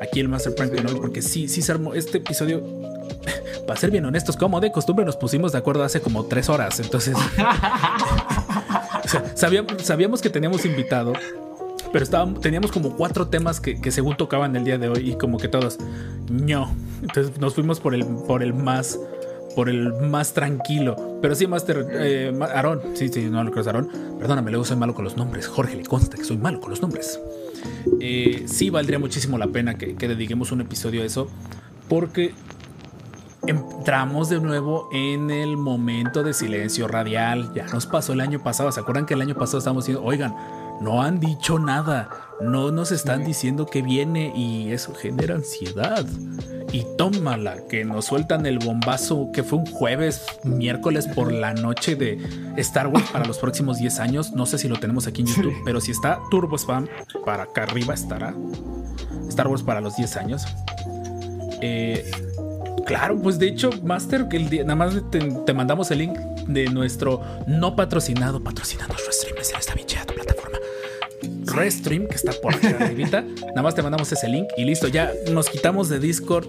Aquí 0.00 0.20
el 0.20 0.28
Master 0.28 0.54
Prime 0.54 0.72
que 0.72 0.82
no, 0.82 0.94
porque 0.96 1.22
sí, 1.22 1.48
sí 1.48 1.62
se 1.62 1.72
armó 1.72 1.94
este 1.94 2.18
episodio. 2.18 2.62
Para 3.66 3.80
ser 3.80 3.90
bien 3.90 4.04
honestos, 4.04 4.36
como 4.36 4.60
de 4.60 4.70
costumbre 4.70 5.04
nos 5.04 5.16
pusimos 5.16 5.52
de 5.52 5.58
acuerdo 5.58 5.84
hace 5.84 6.00
como 6.00 6.26
tres 6.26 6.48
horas. 6.48 6.80
Entonces, 6.80 7.16
sabíamos, 9.34 10.20
que 10.20 10.30
teníamos 10.30 10.64
invitado, 10.66 11.14
pero 11.92 12.04
estábamos, 12.04 12.40
teníamos 12.40 12.70
como 12.70 12.96
cuatro 12.96 13.28
temas 13.28 13.60
que, 13.60 13.90
según 13.90 14.16
tocaban 14.16 14.54
el 14.56 14.64
día 14.64 14.78
de 14.78 14.88
hoy 14.88 15.10
y 15.10 15.16
como 15.16 15.38
que 15.38 15.48
todos, 15.48 15.78
no. 16.30 16.74
Entonces 17.02 17.38
nos 17.38 17.54
fuimos 17.54 17.80
por 17.80 17.94
el, 17.94 18.04
por 18.04 18.42
el 18.42 18.52
más, 18.52 18.98
por 19.56 19.70
el 19.70 19.94
más 19.94 20.34
tranquilo. 20.34 21.18
Pero 21.22 21.34
sí, 21.34 21.46
Master, 21.46 21.86
eh, 21.92 22.38
Aarón, 22.54 22.82
sí, 22.94 23.08
sí, 23.08 23.28
no 23.30 23.42
lo 23.42 23.50
creo, 23.50 23.64
Aarón. 23.64 23.88
Perdóname, 24.18 24.50
luego 24.50 24.66
soy 24.66 24.76
malo 24.76 24.94
con 24.94 25.04
los 25.04 25.16
nombres. 25.16 25.46
Jorge, 25.46 25.76
le 25.76 25.84
consta 25.84 26.16
que 26.16 26.24
soy 26.24 26.36
malo 26.36 26.60
con 26.60 26.70
los 26.70 26.82
nombres. 26.82 27.18
Eh, 28.00 28.44
sí, 28.46 28.70
valdría 28.70 28.98
muchísimo 28.98 29.38
la 29.38 29.46
pena 29.48 29.76
que, 29.76 29.94
que 29.94 30.08
dediquemos 30.08 30.52
un 30.52 30.60
episodio 30.60 31.02
a 31.02 31.04
eso, 31.04 31.28
porque 31.88 32.34
entramos 33.46 34.28
de 34.28 34.40
nuevo 34.40 34.88
en 34.92 35.30
el 35.30 35.56
momento 35.56 36.22
de 36.22 36.32
silencio 36.32 36.88
radial. 36.88 37.52
Ya 37.54 37.66
nos 37.66 37.86
pasó 37.86 38.12
el 38.12 38.20
año 38.20 38.42
pasado. 38.42 38.70
¿Se 38.72 38.80
acuerdan 38.80 39.06
que 39.06 39.14
el 39.14 39.20
año 39.20 39.34
pasado 39.34 39.58
estábamos 39.58 39.84
diciendo, 39.86 40.06
oigan, 40.06 40.34
no 40.80 41.02
han 41.02 41.20
dicho 41.20 41.58
nada, 41.58 42.08
no 42.40 42.70
nos 42.70 42.92
están 42.92 43.24
diciendo 43.24 43.66
que 43.66 43.82
viene 43.82 44.32
y 44.36 44.72
eso 44.72 44.94
genera 44.94 45.34
ansiedad? 45.36 46.04
Y 46.72 46.84
tómala, 46.98 47.66
que 47.68 47.84
nos 47.84 48.06
sueltan 48.06 48.46
el 48.46 48.58
bombazo 48.58 49.30
que 49.32 49.44
fue 49.44 49.60
un 49.60 49.66
jueves, 49.66 50.22
miércoles 50.42 51.06
por 51.06 51.32
la 51.32 51.54
noche 51.54 51.94
de 51.94 52.18
Star 52.56 52.88
Wars 52.88 53.08
para 53.12 53.24
los 53.24 53.38
próximos 53.38 53.78
10 53.78 54.00
años. 54.00 54.32
No 54.32 54.44
sé 54.46 54.58
si 54.58 54.66
lo 54.68 54.76
tenemos 54.80 55.06
aquí 55.06 55.20
en 55.20 55.28
YouTube, 55.28 55.54
pero 55.64 55.80
si 55.80 55.92
está 55.92 56.18
Turbo 56.30 56.56
Spam, 56.58 56.88
para 57.24 57.44
acá 57.44 57.62
arriba 57.62 57.94
estará. 57.94 58.34
Star 59.28 59.46
Wars 59.46 59.62
para 59.62 59.80
los 59.80 59.94
10 59.96 60.16
años. 60.16 60.44
Eh, 61.60 62.10
Claro, 62.86 63.18
pues 63.18 63.38
de 63.38 63.46
hecho, 63.48 63.70
Master, 63.82 64.28
que 64.28 64.36
el 64.36 64.50
día- 64.50 64.62
nada 64.62 64.74
más 64.76 64.94
te, 65.10 65.18
te 65.18 65.54
mandamos 65.54 65.90
el 65.90 66.00
link 66.00 66.18
de 66.48 66.66
nuestro 66.68 67.22
no 67.46 67.74
patrocinado, 67.76 68.44
patrocinando 68.44 68.94
Restream, 69.06 69.38
es 69.40 69.52
en 69.52 69.56
esta 69.58 69.72
bichera 69.72 70.04
tu 70.04 70.12
plataforma. 70.12 70.43
Restream, 71.54 72.06
que 72.06 72.16
está 72.16 72.32
por 72.32 72.54
acá 72.54 72.76
arribita. 72.80 73.22
Nada 73.22 73.62
más 73.62 73.74
te 73.74 73.82
mandamos 73.82 74.10
ese 74.10 74.28
link 74.28 74.48
y 74.56 74.64
listo, 74.64 74.88
ya 74.88 75.12
nos 75.30 75.48
quitamos 75.48 75.88
de 75.88 75.98
Discord. 75.98 76.48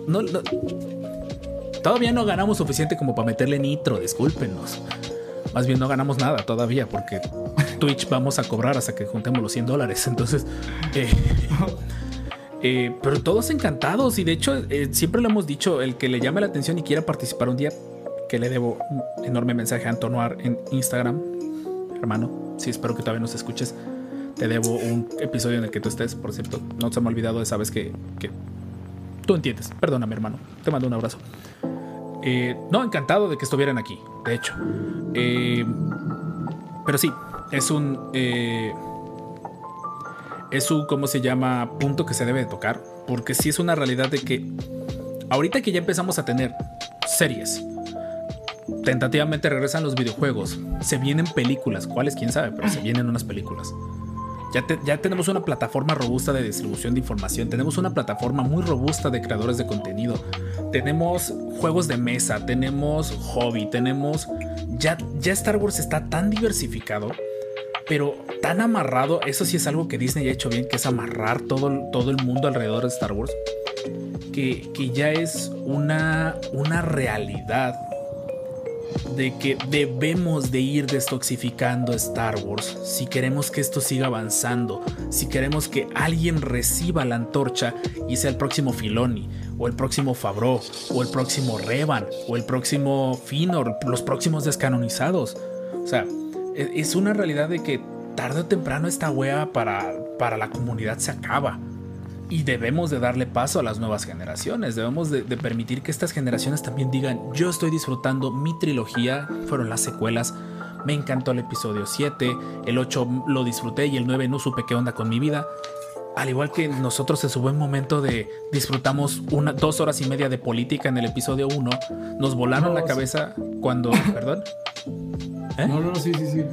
Todavía 1.84 2.11
no 2.11 2.26
ganamos 2.26 2.57
suficiente 2.57 2.98
como 2.98 3.14
para 3.14 3.27
meterle 3.27 3.60
nitro, 3.60 3.99
discúlpenos. 3.99 4.82
Más 5.53 5.68
bien 5.68 5.80
no 5.80 5.88
ganamos 5.88 6.18
nada 6.18 6.38
todavía 6.45 6.88
porque 6.88 7.22
Twitch 7.80 8.10
vamos 8.10 8.40
a 8.40 8.44
cobrar 8.44 8.77
hasta 8.77 8.95
que 8.95 9.06
juntemos 9.06 9.41
los 9.41 9.52
100 9.53 9.65
dólares. 9.68 10.06
Entonces, 10.07 10.45
eh, 10.94 11.07
eh, 12.61 12.91
pero 13.02 13.22
todos 13.22 13.49
encantados 13.52 14.18
y 14.18 14.23
de 14.23 14.32
hecho 14.32 14.64
eh, 14.69 14.90
siempre 14.91 15.22
lo 15.22 15.30
hemos 15.30 15.45
dicho, 15.45 15.82
el 15.82 15.95
que 15.95 16.10
le 16.10 16.19
llame 16.19 16.41
la 16.41 16.48
atención 16.48 16.77
y 16.80 16.84
quiera 16.84 17.06
participar 17.06 17.49
un 17.49 17.57
día, 17.57 17.72
que 18.27 18.40
le 18.40 18.49
debo 18.49 18.80
un 18.90 19.26
enorme 19.26 19.53
mensaje 19.53 19.86
a 19.86 19.91
Antonoir 19.91 20.38
en 20.44 20.60
Instagram, 20.72 21.22
hermano, 21.99 22.56
sí 22.57 22.72
espero 22.72 22.95
que 22.95 23.02
todavía 23.02 23.22
nos 23.22 23.36
escuches, 23.36 23.76
te 24.36 24.48
debo 24.48 24.72
un 24.72 25.07
episodio 25.20 25.57
en 25.57 25.66
el 25.66 25.72
que 25.72 25.80
tú 25.80 25.90
estés, 25.90 26.16
por 26.16 26.34
cierto, 26.34 26.60
no 26.82 26.91
se 26.91 26.99
me 27.02 27.07
ha 27.07 27.10
olvidado 27.10 27.41
esa 27.41 27.57
vez 27.57 27.72
que, 27.72 27.91
que 28.20 28.30
tú 29.26 29.36
entiendes, 29.36 29.72
perdóname 29.80 30.14
hermano, 30.16 30.38
te 30.64 30.72
mando 30.72 30.88
un 30.88 30.94
abrazo. 30.94 31.18
Eh, 32.24 32.56
no, 32.72 32.84
encantado 32.84 33.30
de 33.30 33.38
que 33.38 33.45
estuvieran 33.45 33.78
aquí, 33.78 33.99
de 34.26 34.34
hecho. 34.34 34.53
Eh, 35.14 35.66
pero 36.86 36.98
sí, 36.98 37.12
es 37.52 37.70
un... 37.70 38.10
eh, 38.14 38.74
es 40.52 40.72
un, 40.72 40.86
¿cómo 40.86 41.07
se 41.07 41.22
llama? 41.22 41.78
Punto 41.80 42.06
que 42.06 42.14
se 42.14 42.26
debe 42.26 42.40
de 42.40 42.45
tocar. 42.45 42.82
Porque 43.07 43.34
sí 43.36 43.49
es 43.49 43.60
una 43.60 43.76
realidad 43.76 44.10
de 44.10 44.20
que 44.20 44.45
ahorita 45.30 45.62
que 45.62 45.72
ya 45.72 45.80
empezamos 45.80 46.18
a 46.18 46.26
tener 46.26 46.53
series, 47.07 47.64
tentativamente 48.84 49.49
regresan 49.49 49.84
los 49.84 49.95
videojuegos, 49.95 50.60
se 50.82 50.98
vienen 50.98 51.26
películas, 51.28 51.88
cuáles 51.88 52.16
quién 52.16 52.32
sabe, 52.32 52.52
pero 52.52 52.70
se 52.70 52.80
vienen 52.80 53.10
unas 53.10 53.24
películas. 53.24 53.74
Ya, 54.56 54.65
te- 54.65 54.80
ya 54.86 55.02
tenemos 55.02 55.27
una 55.27 55.44
plataforma 55.44 55.95
robusta 55.95 56.32
de 56.32 56.41
distribución 56.41 56.94
de 56.94 57.02
información, 57.02 57.49
tenemos 57.49 57.77
una 57.77 57.94
plataforma 57.94 58.41
muy 58.41 58.64
robusta 58.64 59.10
de 59.10 59.22
creadores 59.22 59.57
de 59.57 59.68
contenido, 59.68 60.15
tenemos 60.72 61.34
juegos 61.60 61.90
de 61.90 61.98
mesa, 61.98 62.45
tenemos 62.45 63.11
hobby, 63.11 63.69
tenemos... 63.69 64.30
Ya, 64.69 64.98
ya 65.19 65.34
Star 65.34 65.57
Wars 65.57 65.77
está 65.80 66.06
tan 66.10 66.30
diversificado 66.30 67.11
pero 67.88 68.15
tan 68.41 68.61
amarrado, 68.61 69.19
eso 69.27 69.44
sí 69.44 69.57
es 69.57 69.68
algo 69.68 69.90
que 69.90 69.98
Disney 69.98 70.30
ha 70.30 70.32
hecho 70.32 70.48
bien, 70.48 70.68
que 70.69 70.77
es 70.77 70.86
amarrar 70.86 71.41
todo, 71.41 71.90
todo 71.91 72.10
el 72.11 72.18
mundo 72.23 72.48
alrededor 72.48 72.84
de 72.84 72.88
Star 72.88 73.11
Wars, 73.11 73.32
que, 74.34 74.72
que 74.73 74.90
ya 74.90 75.11
es 75.11 75.52
una, 75.65 76.36
una 76.53 76.82
realidad 76.82 77.76
de 79.15 79.38
que 79.38 79.57
debemos 79.69 80.51
de 80.51 80.59
ir 80.59 80.85
destoxificando 80.88 81.93
Star 81.93 82.35
Wars 82.43 82.77
si 82.84 83.05
queremos 83.07 83.51
que 83.51 83.61
esto 83.61 83.81
siga 83.81 84.07
avanzando, 84.07 84.84
si 85.09 85.27
queremos 85.27 85.67
que 85.67 85.88
alguien 85.95 86.41
reciba 86.41 87.05
la 87.05 87.15
antorcha 87.15 87.76
y 88.07 88.17
sea 88.17 88.30
el 88.30 88.38
próximo 88.38 88.73
Filoni, 88.73 89.30
o 89.57 89.67
el 89.67 89.73
próximo 89.73 90.13
Favreau, 90.13 90.59
o 90.89 91.01
el 91.01 91.09
próximo 91.09 91.57
Revan, 91.57 92.05
o 92.27 92.35
el 92.35 92.43
próximo 92.45 93.19
Finor, 93.26 93.77
los 93.85 94.01
próximos 94.01 94.43
descanonizados. 94.43 95.38
O 95.84 95.88
sea, 95.88 96.05
e- 96.55 96.72
es 96.76 96.95
una 96.95 97.13
realidad 97.13 97.49
de 97.49 97.63
que 97.63 97.80
tarde 98.15 98.41
o 98.41 98.45
temprano 98.45 98.88
esta 98.88 99.11
wea 99.11 99.51
para, 99.53 99.93
para 100.19 100.38
la 100.38 100.49
comunidad 100.49 100.97
se 100.97 101.11
acaba. 101.11 101.59
Y 102.30 102.43
debemos 102.43 102.89
de 102.89 102.99
darle 102.99 103.26
paso 103.27 103.60
a 103.60 103.64
las 103.64 103.80
nuevas 103.80 104.03
generaciones. 104.06 104.76
Debemos 104.76 105.10
de, 105.11 105.22
de 105.23 105.38
permitir 105.38 105.81
que 105.84 105.91
estas 105.91 106.11
generaciones 106.11 106.64
también 106.64 106.89
digan, 106.91 107.19
yo 107.34 107.49
estoy 107.49 107.69
disfrutando 107.69 108.31
mi 108.31 108.57
trilogía, 108.60 109.27
fueron 109.47 109.69
las 109.69 109.81
secuelas. 109.81 110.34
Me 110.85 110.93
encantó 110.93 111.31
el 111.31 111.39
episodio 111.39 111.85
7, 111.85 112.35
el 112.65 112.77
8 112.77 113.26
lo 113.27 113.43
disfruté 113.43 113.88
y 113.88 113.97
el 113.97 114.06
9 114.07 114.27
no 114.27 114.39
supe 114.39 114.64
qué 114.68 114.76
onda 114.76 114.93
con 114.93 115.10
mi 115.10 115.19
vida. 115.19 115.45
Al 116.15 116.30
igual 116.30 116.52
que 116.52 116.68
nosotros 116.69 117.23
en 117.23 117.30
su 117.30 117.41
buen 117.41 117.57
momento 117.57 118.02
de 118.02 118.30
disfrutamos 118.52 119.22
una, 119.31 119.52
dos 119.53 119.80
horas 119.81 119.99
y 120.02 120.06
media 120.07 120.30
de 120.30 120.38
política 120.38 120.88
en 120.89 120.97
el 120.97 121.06
episodio 121.06 121.47
1, 121.47 121.69
nos 122.19 122.35
volaron 122.35 122.69
No, 122.69 122.76
la 122.76 122.81
sí. 122.81 122.88
cabeza 122.88 123.34
cuando... 123.61 123.91
¿Perdón? 124.14 124.43
¿Eh? 125.57 125.68
No, 125.68 125.80
no, 125.80 125.93
sí, 125.95 126.14
sí, 126.14 126.26
sí. 126.27 126.43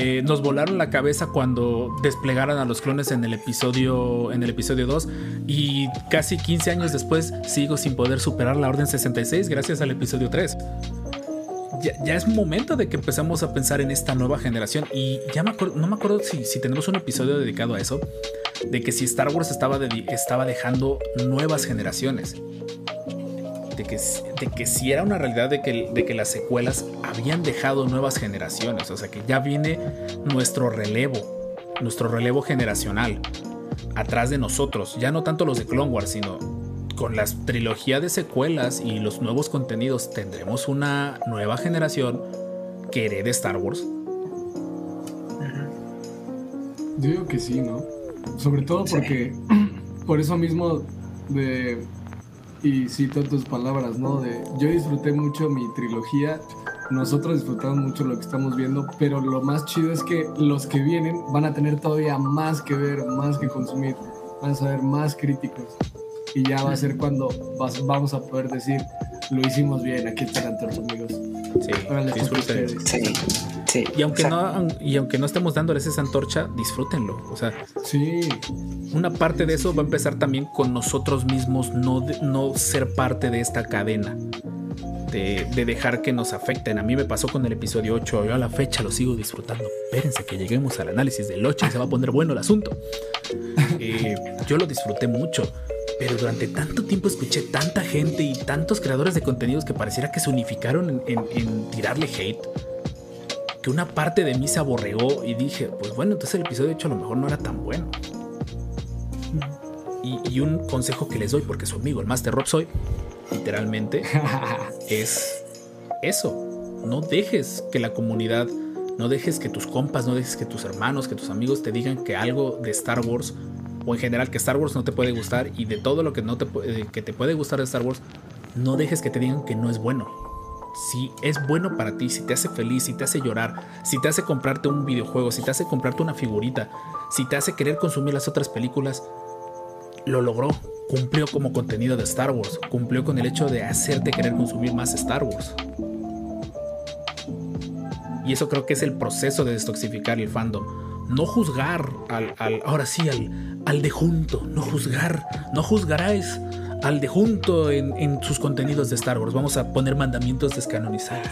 Eh, 0.00 0.22
nos 0.22 0.42
volaron 0.42 0.78
la 0.78 0.90
cabeza 0.90 1.26
cuando 1.26 1.92
desplegaron 2.04 2.56
a 2.58 2.64
los 2.64 2.80
clones 2.80 3.10
en 3.10 3.24
el 3.24 3.34
episodio 3.34 4.30
en 4.30 4.44
el 4.44 4.50
episodio 4.50 4.86
2 4.86 5.08
y 5.48 5.88
casi 6.08 6.36
15 6.36 6.70
años 6.70 6.92
después 6.92 7.34
sigo 7.48 7.76
sin 7.76 7.96
poder 7.96 8.20
superar 8.20 8.56
la 8.56 8.68
orden 8.68 8.86
66 8.86 9.48
gracias 9.48 9.80
al 9.80 9.90
episodio 9.90 10.30
3. 10.30 10.56
Ya, 12.04 12.14
es 12.14 12.28
momento 12.28 12.76
de 12.76 12.88
que 12.88 12.94
empezamos 12.94 13.42
a 13.42 13.52
pensar 13.52 13.80
en 13.80 13.90
esta 13.90 14.14
nueva 14.14 14.38
generación 14.38 14.84
y 14.94 15.18
ya 15.34 15.42
no 15.42 15.52
me 15.88 15.96
acuerdo 15.96 16.20
si, 16.20 16.60
tenemos 16.60 16.86
un 16.86 16.94
episodio 16.94 17.36
dedicado 17.36 17.74
a 17.74 17.80
eso, 17.80 18.00
de 18.70 18.80
que 18.80 18.92
si 18.92 19.04
Star 19.04 19.34
Wars 19.34 19.50
estaba 19.50 19.78
dejando 20.44 21.00
nuevas 21.26 21.64
generaciones. 21.64 22.36
De 23.78 23.84
que, 23.84 23.96
de 23.96 24.46
que 24.54 24.66
si 24.66 24.90
era 24.90 25.04
una 25.04 25.18
realidad 25.18 25.48
de 25.48 25.62
que, 25.62 25.88
de 25.94 26.04
que 26.04 26.12
las 26.12 26.28
secuelas 26.28 26.84
habían 27.04 27.44
dejado 27.44 27.86
nuevas 27.86 28.18
generaciones. 28.18 28.90
O 28.90 28.96
sea 28.96 29.08
que 29.08 29.22
ya 29.28 29.38
viene 29.38 29.78
nuestro 30.24 30.68
relevo, 30.68 31.14
nuestro 31.80 32.08
relevo 32.08 32.42
generacional 32.42 33.20
atrás 33.94 34.30
de 34.30 34.38
nosotros. 34.38 34.96
Ya 34.98 35.12
no 35.12 35.22
tanto 35.22 35.44
los 35.44 35.58
de 35.58 35.64
Clone 35.66 35.92
Wars, 35.92 36.10
sino 36.10 36.38
con 36.96 37.14
la 37.14 37.24
trilogía 37.44 38.00
de 38.00 38.08
secuelas 38.08 38.80
y 38.84 38.98
los 38.98 39.22
nuevos 39.22 39.48
contenidos 39.48 40.10
tendremos 40.10 40.66
una 40.66 41.20
nueva 41.28 41.56
generación 41.56 42.20
que 42.90 43.06
herede 43.06 43.30
Star 43.30 43.58
Wars. 43.58 43.84
Yo 46.98 47.10
digo 47.10 47.26
que 47.26 47.38
sí, 47.38 47.60
¿no? 47.60 47.84
Sobre 48.38 48.62
todo 48.62 48.86
Sí. 48.86 48.94
porque 48.96 49.32
por 50.06 50.18
eso 50.18 50.36
mismo 50.36 50.82
de 51.28 51.86
y 52.62 52.88
cito 52.88 53.22
tus 53.22 53.44
palabras, 53.44 53.98
¿no? 53.98 54.20
De 54.20 54.42
yo 54.58 54.68
disfruté 54.68 55.12
mucho 55.12 55.48
mi 55.48 55.62
trilogía, 55.74 56.40
nosotros 56.90 57.36
disfrutamos 57.36 57.78
mucho 57.78 58.04
lo 58.04 58.14
que 58.16 58.22
estamos 58.22 58.56
viendo, 58.56 58.86
pero 58.98 59.20
lo 59.20 59.40
más 59.42 59.64
chido 59.66 59.92
es 59.92 60.02
que 60.02 60.28
los 60.38 60.66
que 60.66 60.80
vienen 60.80 61.20
van 61.32 61.44
a 61.44 61.54
tener 61.54 61.78
todavía 61.80 62.18
más 62.18 62.60
que 62.62 62.74
ver, 62.74 63.04
más 63.06 63.38
que 63.38 63.48
consumir, 63.48 63.94
van 64.42 64.52
a 64.52 64.54
ser 64.54 64.82
más 64.82 65.14
críticos. 65.14 65.76
Y 66.34 66.46
ya 66.48 66.62
va 66.62 66.72
a 66.72 66.76
ser 66.76 66.96
cuando 66.96 67.28
vas- 67.58 67.84
vamos 67.86 68.12
a 68.14 68.20
poder 68.20 68.48
decir, 68.48 68.80
lo 69.30 69.40
hicimos 69.40 69.82
bien, 69.82 70.06
aquí 70.08 70.24
están 70.24 70.48
ante 70.48 70.66
amigos. 70.66 71.12
Sí, 71.60 71.70
Órale, 71.88 72.12
disfruten. 72.12 72.64
ustedes. 72.66 72.76
Sí, 72.84 73.00
sí. 73.68 73.84
Y 73.96 74.02
aunque, 74.02 74.24
no, 74.24 74.66
y 74.80 74.96
aunque 74.96 75.18
no 75.18 75.26
estemos 75.26 75.54
dándoles 75.54 75.86
esa 75.86 76.00
antorcha, 76.00 76.48
disfrútenlo. 76.56 77.22
O 77.30 77.36
sea, 77.36 77.52
Sí, 77.84 78.20
una 78.92 79.10
parte 79.10 79.46
de 79.46 79.54
eso 79.54 79.74
va 79.74 79.82
a 79.82 79.84
empezar 79.84 80.16
también 80.18 80.44
con 80.46 80.72
nosotros 80.74 81.24
mismos, 81.24 81.70
no, 81.72 82.04
no 82.22 82.54
ser 82.56 82.94
parte 82.94 83.30
de 83.30 83.40
esta 83.40 83.64
cadena. 83.64 84.16
De, 85.10 85.46
de 85.54 85.64
dejar 85.64 86.02
que 86.02 86.12
nos 86.12 86.34
afecten. 86.34 86.78
A 86.78 86.82
mí 86.82 86.94
me 86.94 87.06
pasó 87.06 87.28
con 87.28 87.46
el 87.46 87.52
episodio 87.54 87.94
8. 87.94 88.26
Yo 88.26 88.34
a 88.34 88.36
la 88.36 88.50
fecha 88.50 88.82
lo 88.82 88.90
sigo 88.90 89.16
disfrutando. 89.16 89.64
Espérense 89.90 90.22
que 90.26 90.36
lleguemos 90.36 90.78
al 90.80 90.88
análisis 90.90 91.28
del 91.28 91.46
8 91.46 91.64
y 91.66 91.70
se 91.70 91.78
va 91.78 91.86
a 91.86 91.88
poner 91.88 92.10
bueno 92.10 92.32
el 92.32 92.38
asunto. 92.38 92.76
Eh, 93.80 94.16
yo 94.46 94.56
lo 94.56 94.66
disfruté 94.66 95.06
mucho. 95.06 95.50
Pero 96.00 96.16
durante 96.16 96.48
tanto 96.48 96.84
tiempo 96.84 97.08
escuché 97.08 97.42
tanta 97.42 97.80
gente 97.80 98.22
y 98.22 98.34
tantos 98.34 98.80
creadores 98.80 99.14
de 99.14 99.20
contenidos 99.22 99.64
que 99.64 99.72
pareciera 99.72 100.10
que 100.10 100.20
se 100.20 100.30
unificaron 100.30 100.90
en, 100.90 101.02
en- 101.06 101.24
en 101.34 101.70
tirarle 101.70 102.06
hate. 102.06 102.38
Que 103.62 103.70
una 103.70 103.86
parte 103.86 104.24
de 104.24 104.34
mí 104.34 104.48
se 104.48 104.58
aborregó 104.58 105.24
y 105.24 105.34
dije, 105.34 105.66
pues 105.66 105.94
bueno, 105.94 106.12
entonces 106.12 106.36
el 106.36 106.46
episodio 106.46 106.72
8 106.74 106.86
a 106.86 106.90
lo 106.90 106.96
mejor 106.96 107.16
no 107.16 107.26
era 107.26 107.38
tan 107.38 107.64
bueno. 107.64 107.90
Y, 110.02 110.20
y 110.30 110.40
un 110.40 110.66
consejo 110.66 111.08
que 111.08 111.18
les 111.18 111.32
doy, 111.32 111.42
porque 111.42 111.66
su 111.66 111.76
amigo, 111.76 112.00
el 112.00 112.06
Master 112.06 112.32
Rob 112.32 112.46
soy, 112.46 112.68
literalmente, 113.30 114.02
es 114.88 115.44
eso. 116.02 116.80
No 116.84 117.00
dejes 117.00 117.64
que 117.72 117.78
la 117.78 117.92
comunidad, 117.92 118.46
no 118.98 119.08
dejes 119.08 119.38
que 119.38 119.48
tus 119.48 119.66
compas, 119.66 120.06
no 120.06 120.14
dejes 120.14 120.36
que 120.36 120.46
tus 120.46 120.64
hermanos, 120.64 121.08
que 121.08 121.14
tus 121.14 121.30
amigos 121.30 121.62
te 121.62 121.72
digan 121.72 122.04
que 122.04 122.16
algo 122.16 122.58
de 122.62 122.70
Star 122.70 123.04
Wars, 123.04 123.34
o 123.84 123.94
en 123.94 124.00
general 124.00 124.30
que 124.30 124.38
Star 124.38 124.56
Wars 124.56 124.74
no 124.74 124.84
te 124.84 124.92
puede 124.92 125.12
gustar, 125.12 125.50
y 125.56 125.64
de 125.64 125.78
todo 125.78 126.02
lo 126.02 126.12
que, 126.12 126.22
no 126.22 126.38
te, 126.38 126.46
eh, 126.64 126.86
que 126.90 127.02
te 127.02 127.12
puede 127.12 127.34
gustar 127.34 127.58
de 127.58 127.64
Star 127.64 127.82
Wars, 127.82 128.00
no 128.54 128.76
dejes 128.76 129.02
que 129.02 129.10
te 129.10 129.18
digan 129.18 129.44
que 129.44 129.54
no 129.54 129.70
es 129.70 129.78
bueno. 129.78 130.27
Si 130.74 131.10
es 131.22 131.44
bueno 131.46 131.76
para 131.76 131.96
ti, 131.96 132.08
si 132.08 132.22
te 132.22 132.34
hace 132.34 132.48
feliz, 132.48 132.84
si 132.84 132.94
te 132.94 133.04
hace 133.04 133.20
llorar, 133.20 133.54
si 133.82 134.00
te 134.00 134.08
hace 134.08 134.22
comprarte 134.22 134.68
un 134.68 134.84
videojuego, 134.84 135.32
si 135.32 135.42
te 135.42 135.50
hace 135.50 135.64
comprarte 135.64 136.02
una 136.02 136.14
figurita, 136.14 136.70
si 137.10 137.24
te 137.26 137.36
hace 137.36 137.54
querer 137.54 137.78
consumir 137.78 138.14
las 138.14 138.28
otras 138.28 138.48
películas, 138.48 139.02
lo 140.06 140.22
logró. 140.22 140.48
Cumplió 140.88 141.26
como 141.26 141.52
contenido 141.52 141.96
de 141.96 142.04
Star 142.04 142.30
Wars. 142.30 142.58
Cumplió 142.70 143.04
con 143.04 143.18
el 143.18 143.26
hecho 143.26 143.46
de 143.46 143.62
hacerte 143.62 144.10
querer 144.10 144.34
consumir 144.34 144.72
más 144.72 144.94
Star 144.94 145.22
Wars. 145.22 145.54
Y 148.24 148.32
eso 148.32 148.48
creo 148.48 148.64
que 148.64 148.74
es 148.74 148.82
el 148.82 148.94
proceso 148.94 149.44
de 149.44 149.52
destoxificar 149.52 150.18
el 150.18 150.28
fandom. 150.28 150.64
No 151.08 151.26
juzgar 151.26 151.90
al, 152.08 152.62
ahora 152.64 152.86
sí, 152.86 153.08
al, 153.08 153.58
al 153.66 153.82
de 153.82 153.90
junto. 153.90 154.42
No 154.46 154.62
juzgar. 154.62 155.26
No 155.52 155.62
juzgaráis 155.62 156.40
al 156.82 157.00
de 157.00 157.08
junto 157.08 157.70
en, 157.70 157.96
en 157.96 158.22
sus 158.22 158.38
contenidos 158.38 158.90
de 158.90 158.96
Star 158.96 159.18
Wars. 159.18 159.34
Vamos 159.34 159.56
a 159.56 159.72
poner 159.72 159.96
mandamientos 159.96 160.54
descanonizados 160.54 161.28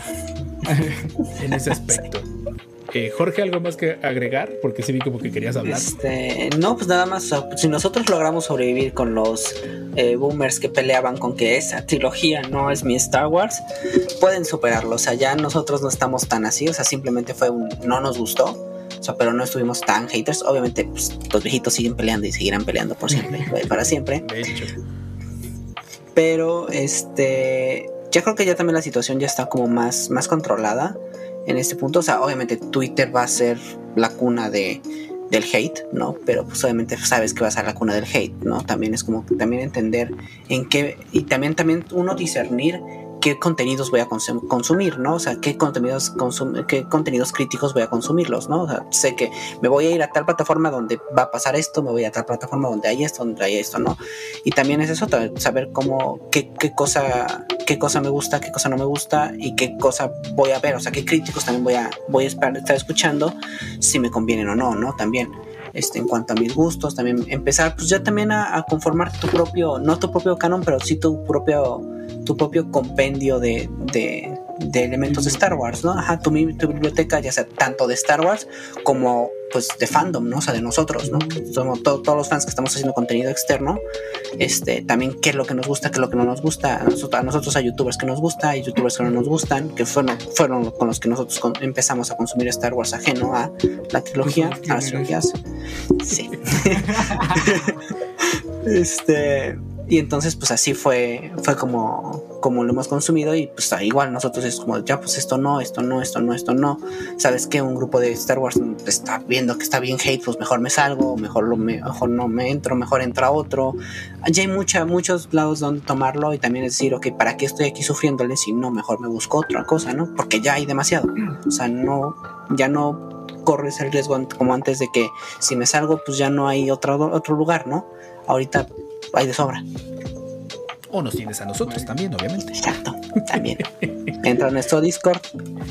en 1.42 1.52
ese 1.52 1.70
aspecto. 1.70 2.20
Eh, 2.94 3.10
Jorge, 3.10 3.42
¿algo 3.42 3.60
más 3.60 3.76
que 3.76 3.98
agregar? 4.02 4.50
Porque 4.62 4.82
sí 4.82 4.92
vi 4.92 5.00
como 5.00 5.18
que 5.18 5.30
querías 5.30 5.56
hablar. 5.56 5.78
Este, 5.78 6.48
no, 6.58 6.76
pues 6.76 6.86
nada 6.86 7.04
más, 7.04 7.30
si 7.56 7.68
nosotros 7.68 8.08
logramos 8.08 8.46
sobrevivir 8.46 8.94
con 8.94 9.14
los 9.14 9.54
eh, 9.96 10.16
boomers 10.16 10.60
que 10.60 10.68
peleaban 10.68 11.18
con 11.18 11.36
que 11.36 11.56
esa 11.56 11.84
trilogía 11.84 12.42
no 12.42 12.70
es 12.70 12.84
mi 12.84 12.94
Star 12.96 13.26
Wars, 13.26 13.60
pueden 14.20 14.44
superarlo. 14.44 14.94
O 14.94 14.98
sea, 14.98 15.14
ya 15.14 15.34
nosotros 15.34 15.82
no 15.82 15.88
estamos 15.88 16.28
tan 16.28 16.46
así, 16.46 16.68
o 16.68 16.72
sea, 16.72 16.84
simplemente 16.84 17.34
fue 17.34 17.50
un 17.50 17.68
no 17.84 18.00
nos 18.00 18.18
gustó. 18.18 18.46
O 18.98 19.02
sea, 19.02 19.14
pero 19.16 19.32
no 19.32 19.44
estuvimos 19.44 19.82
tan 19.82 20.08
haters. 20.08 20.42
Obviamente, 20.42 20.84
pues, 20.84 21.18
los 21.30 21.42
viejitos 21.42 21.74
siguen 21.74 21.96
peleando 21.96 22.26
y 22.26 22.32
seguirán 22.32 22.64
peleando 22.64 22.94
por 22.94 23.10
siempre, 23.10 23.44
para 23.68 23.84
siempre. 23.84 24.24
De 24.26 24.40
hecho. 24.40 24.64
Pero 26.16 26.70
este, 26.70 27.90
ya 28.10 28.22
creo 28.22 28.34
que 28.34 28.46
ya 28.46 28.54
también 28.54 28.74
la 28.74 28.80
situación 28.80 29.20
ya 29.20 29.26
está 29.26 29.50
como 29.50 29.68
más, 29.68 30.08
más 30.08 30.28
controlada 30.28 30.96
en 31.46 31.58
este 31.58 31.76
punto. 31.76 31.98
O 31.98 32.02
sea, 32.02 32.22
obviamente 32.22 32.56
Twitter 32.56 33.14
va 33.14 33.22
a 33.22 33.28
ser 33.28 33.58
la 33.96 34.08
cuna 34.08 34.48
de, 34.48 34.80
del 35.30 35.44
hate, 35.52 35.84
¿no? 35.92 36.16
Pero 36.24 36.46
pues 36.46 36.64
obviamente 36.64 36.96
sabes 36.96 37.34
que 37.34 37.42
va 37.42 37.48
a 37.48 37.50
ser 37.50 37.66
la 37.66 37.74
cuna 37.74 37.94
del 37.94 38.04
hate, 38.04 38.32
¿no? 38.44 38.64
También 38.64 38.94
es 38.94 39.04
como 39.04 39.26
también 39.38 39.60
entender 39.60 40.10
en 40.48 40.66
qué, 40.70 40.96
y 41.12 41.24
también, 41.24 41.54
también 41.54 41.84
uno 41.92 42.14
discernir 42.14 42.80
qué 43.26 43.40
contenidos 43.40 43.90
voy 43.90 43.98
a 43.98 44.08
consum- 44.08 44.46
consumir, 44.46 45.00
¿no? 45.00 45.16
O 45.16 45.18
sea, 45.18 45.40
qué 45.40 45.56
contenidos, 45.56 46.14
qué 46.68 46.84
contenidos 46.88 47.32
críticos 47.32 47.74
voy 47.74 47.82
a 47.82 47.90
consumirlos, 47.90 48.48
¿no? 48.48 48.62
O 48.62 48.68
sea, 48.68 48.86
sé 48.92 49.16
que 49.16 49.32
me 49.60 49.68
voy 49.68 49.86
a 49.86 49.90
ir 49.90 50.00
a 50.04 50.12
tal 50.12 50.24
plataforma 50.24 50.70
donde 50.70 51.00
va 51.18 51.22
a 51.22 51.30
pasar 51.32 51.56
esto, 51.56 51.82
me 51.82 51.90
voy 51.90 52.04
a 52.04 52.12
tal 52.12 52.24
plataforma 52.24 52.68
donde 52.68 52.86
hay 52.86 53.02
esto, 53.02 53.24
donde 53.24 53.44
hay 53.44 53.56
esto, 53.56 53.80
¿no? 53.80 53.98
Y 54.44 54.52
también 54.52 54.80
es 54.80 54.90
eso, 54.90 55.08
saber 55.38 55.70
cómo, 55.72 56.20
qué, 56.30 56.52
qué 56.56 56.72
cosa, 56.72 57.44
qué 57.66 57.80
cosa 57.80 58.00
me 58.00 58.10
gusta, 58.10 58.38
qué 58.38 58.52
cosa 58.52 58.68
no 58.68 58.76
me 58.76 58.84
gusta 58.84 59.32
y 59.36 59.56
qué 59.56 59.76
cosa 59.76 60.12
voy 60.34 60.52
a 60.52 60.60
ver, 60.60 60.76
o 60.76 60.80
sea, 60.80 60.92
qué 60.92 61.04
críticos 61.04 61.44
también 61.44 61.64
voy 61.64 61.74
a, 61.74 61.90
voy 62.08 62.26
a 62.26 62.28
estar 62.28 62.56
escuchando, 62.76 63.34
si 63.80 63.98
me 63.98 64.08
convienen 64.08 64.48
o 64.50 64.54
no, 64.54 64.76
¿no? 64.76 64.94
También. 64.94 65.32
Este, 65.76 65.98
en 65.98 66.08
cuanto 66.08 66.32
a 66.32 66.36
mis 66.36 66.54
gustos, 66.54 66.94
también 66.94 67.26
empezar 67.28 67.76
pues 67.76 67.90
ya 67.90 68.02
también 68.02 68.32
a, 68.32 68.64
conformar 68.66 69.12
tu 69.20 69.26
propio, 69.26 69.78
no 69.78 69.98
tu 69.98 70.10
propio 70.10 70.38
canon, 70.38 70.62
pero 70.64 70.80
sí 70.80 70.98
tu 70.98 71.22
propio, 71.24 71.82
tu 72.24 72.34
propio 72.34 72.70
compendio 72.70 73.38
de, 73.38 73.68
de 74.58 74.84
elementos 74.84 75.24
de 75.24 75.30
Star 75.30 75.54
Wars, 75.54 75.84
¿no? 75.84 75.92
Ajá, 75.92 76.18
tu, 76.18 76.30
biblioteca, 76.30 77.20
ya 77.20 77.32
sea 77.32 77.46
tanto 77.46 77.86
de 77.86 77.94
Star 77.94 78.20
Wars 78.20 78.48
como 78.82 79.30
pues 79.52 79.68
de 79.78 79.86
fandom, 79.86 80.28
¿no? 80.28 80.38
O 80.38 80.40
sea, 80.40 80.52
de 80.52 80.60
nosotros, 80.60 81.10
¿no? 81.10 81.18
Somos 81.52 81.82
to- 81.82 82.02
todos 82.02 82.18
los 82.18 82.28
fans 82.28 82.44
que 82.44 82.50
estamos 82.50 82.72
haciendo 82.72 82.94
contenido 82.94 83.30
externo, 83.30 83.78
este, 84.38 84.82
también 84.82 85.16
qué 85.20 85.30
es 85.30 85.36
lo 85.36 85.44
que 85.46 85.54
nos 85.54 85.66
gusta, 85.68 85.90
qué 85.90 85.94
es 85.94 86.00
lo 86.00 86.10
que 86.10 86.16
no 86.16 86.24
nos 86.24 86.42
gusta, 86.42 86.76
a 86.78 86.84
nosotros, 86.84 87.20
a 87.20 87.22
nosotros 87.22 87.54
hay 87.56 87.64
youtubers 87.66 87.96
que 87.96 88.06
nos 88.06 88.20
gusta, 88.20 88.50
hay 88.50 88.62
youtubers 88.62 88.98
que 88.98 89.04
no 89.04 89.10
nos 89.10 89.28
gustan, 89.28 89.68
que 89.70 89.86
fueron, 89.86 90.18
fueron 90.34 90.70
con 90.72 90.88
los 90.88 90.98
que 90.98 91.08
nosotros 91.08 91.40
empezamos 91.60 92.10
a 92.10 92.16
consumir 92.16 92.48
Star 92.48 92.74
Wars 92.74 92.92
ajeno 92.92 93.34
a 93.36 93.52
la 93.92 94.00
trilogía, 94.02 94.50
a 94.68 94.74
las 94.74 94.86
trilogías. 94.86 95.32
Sí. 96.04 96.28
este, 98.66 99.56
Y 99.88 99.98
entonces, 99.98 100.34
pues 100.34 100.50
así 100.50 100.74
fue, 100.74 101.32
fue 101.42 101.56
como, 101.56 102.24
como 102.40 102.64
lo 102.64 102.72
hemos 102.72 102.88
consumido. 102.88 103.34
Y 103.36 103.46
pues 103.46 103.72
igual 103.82 104.12
nosotros 104.12 104.44
es 104.44 104.56
como, 104.56 104.78
ya, 104.84 105.00
pues 105.00 105.16
esto 105.16 105.38
no, 105.38 105.60
esto 105.60 105.82
no, 105.82 106.02
esto 106.02 106.20
no, 106.20 106.34
esto 106.34 106.54
no. 106.54 106.80
Sabes 107.18 107.46
que 107.46 107.62
un 107.62 107.76
grupo 107.76 108.00
de 108.00 108.10
Star 108.12 108.38
Wars 108.38 108.58
está 108.86 109.18
viendo 109.18 109.56
que 109.58 109.62
está 109.62 109.78
bien 109.78 109.98
hate, 110.04 110.24
pues 110.24 110.38
mejor 110.40 110.60
me 110.60 110.70
salgo, 110.70 111.16
mejor, 111.16 111.44
lo, 111.44 111.56
mejor 111.56 112.10
no 112.10 112.26
me 112.26 112.50
entro, 112.50 112.74
mejor 112.74 113.00
entra 113.00 113.30
otro. 113.30 113.74
Ya 114.30 114.42
hay 114.42 114.48
mucha, 114.48 114.84
muchos 114.84 115.28
lados 115.32 115.60
donde 115.60 115.82
tomarlo 115.82 116.34
y 116.34 116.38
también 116.38 116.64
decir, 116.64 116.92
ok, 116.92 117.08
¿para 117.16 117.36
qué 117.36 117.46
estoy 117.46 117.66
aquí 117.66 117.84
sufriéndole 117.84 118.36
si 118.36 118.52
no, 118.52 118.72
mejor 118.72 119.00
me 119.00 119.06
busco 119.06 119.38
otra 119.38 119.64
cosa, 119.64 119.92
¿no? 119.92 120.12
Porque 120.16 120.40
ya 120.40 120.54
hay 120.54 120.66
demasiado. 120.66 121.08
O 121.46 121.50
sea, 121.50 121.68
no, 121.68 122.16
ya 122.50 122.68
no 122.68 123.26
corres 123.44 123.80
el 123.80 123.92
riesgo 123.92 124.18
como 124.36 124.52
antes 124.52 124.80
de 124.80 124.88
que 124.92 125.08
si 125.38 125.54
me 125.54 125.66
salgo, 125.66 126.02
pues 126.04 126.18
ya 126.18 126.28
no 126.28 126.48
hay 126.48 126.72
otro, 126.72 126.98
otro 127.12 127.36
lugar, 127.36 127.68
¿no? 127.68 127.86
Ahorita 128.26 128.66
hay 129.16 129.26
de 129.26 129.34
sobra. 129.34 129.62
O 130.90 131.02
nos 131.02 131.14
tienes 131.14 131.40
a 131.40 131.44
nosotros 131.46 131.84
también, 131.84 132.14
obviamente. 132.14 132.52
Exacto, 132.52 132.94
también. 133.26 133.58
Entra 134.24 134.48
a 134.48 134.50
nuestro 134.50 134.80
Discord, 134.80 135.20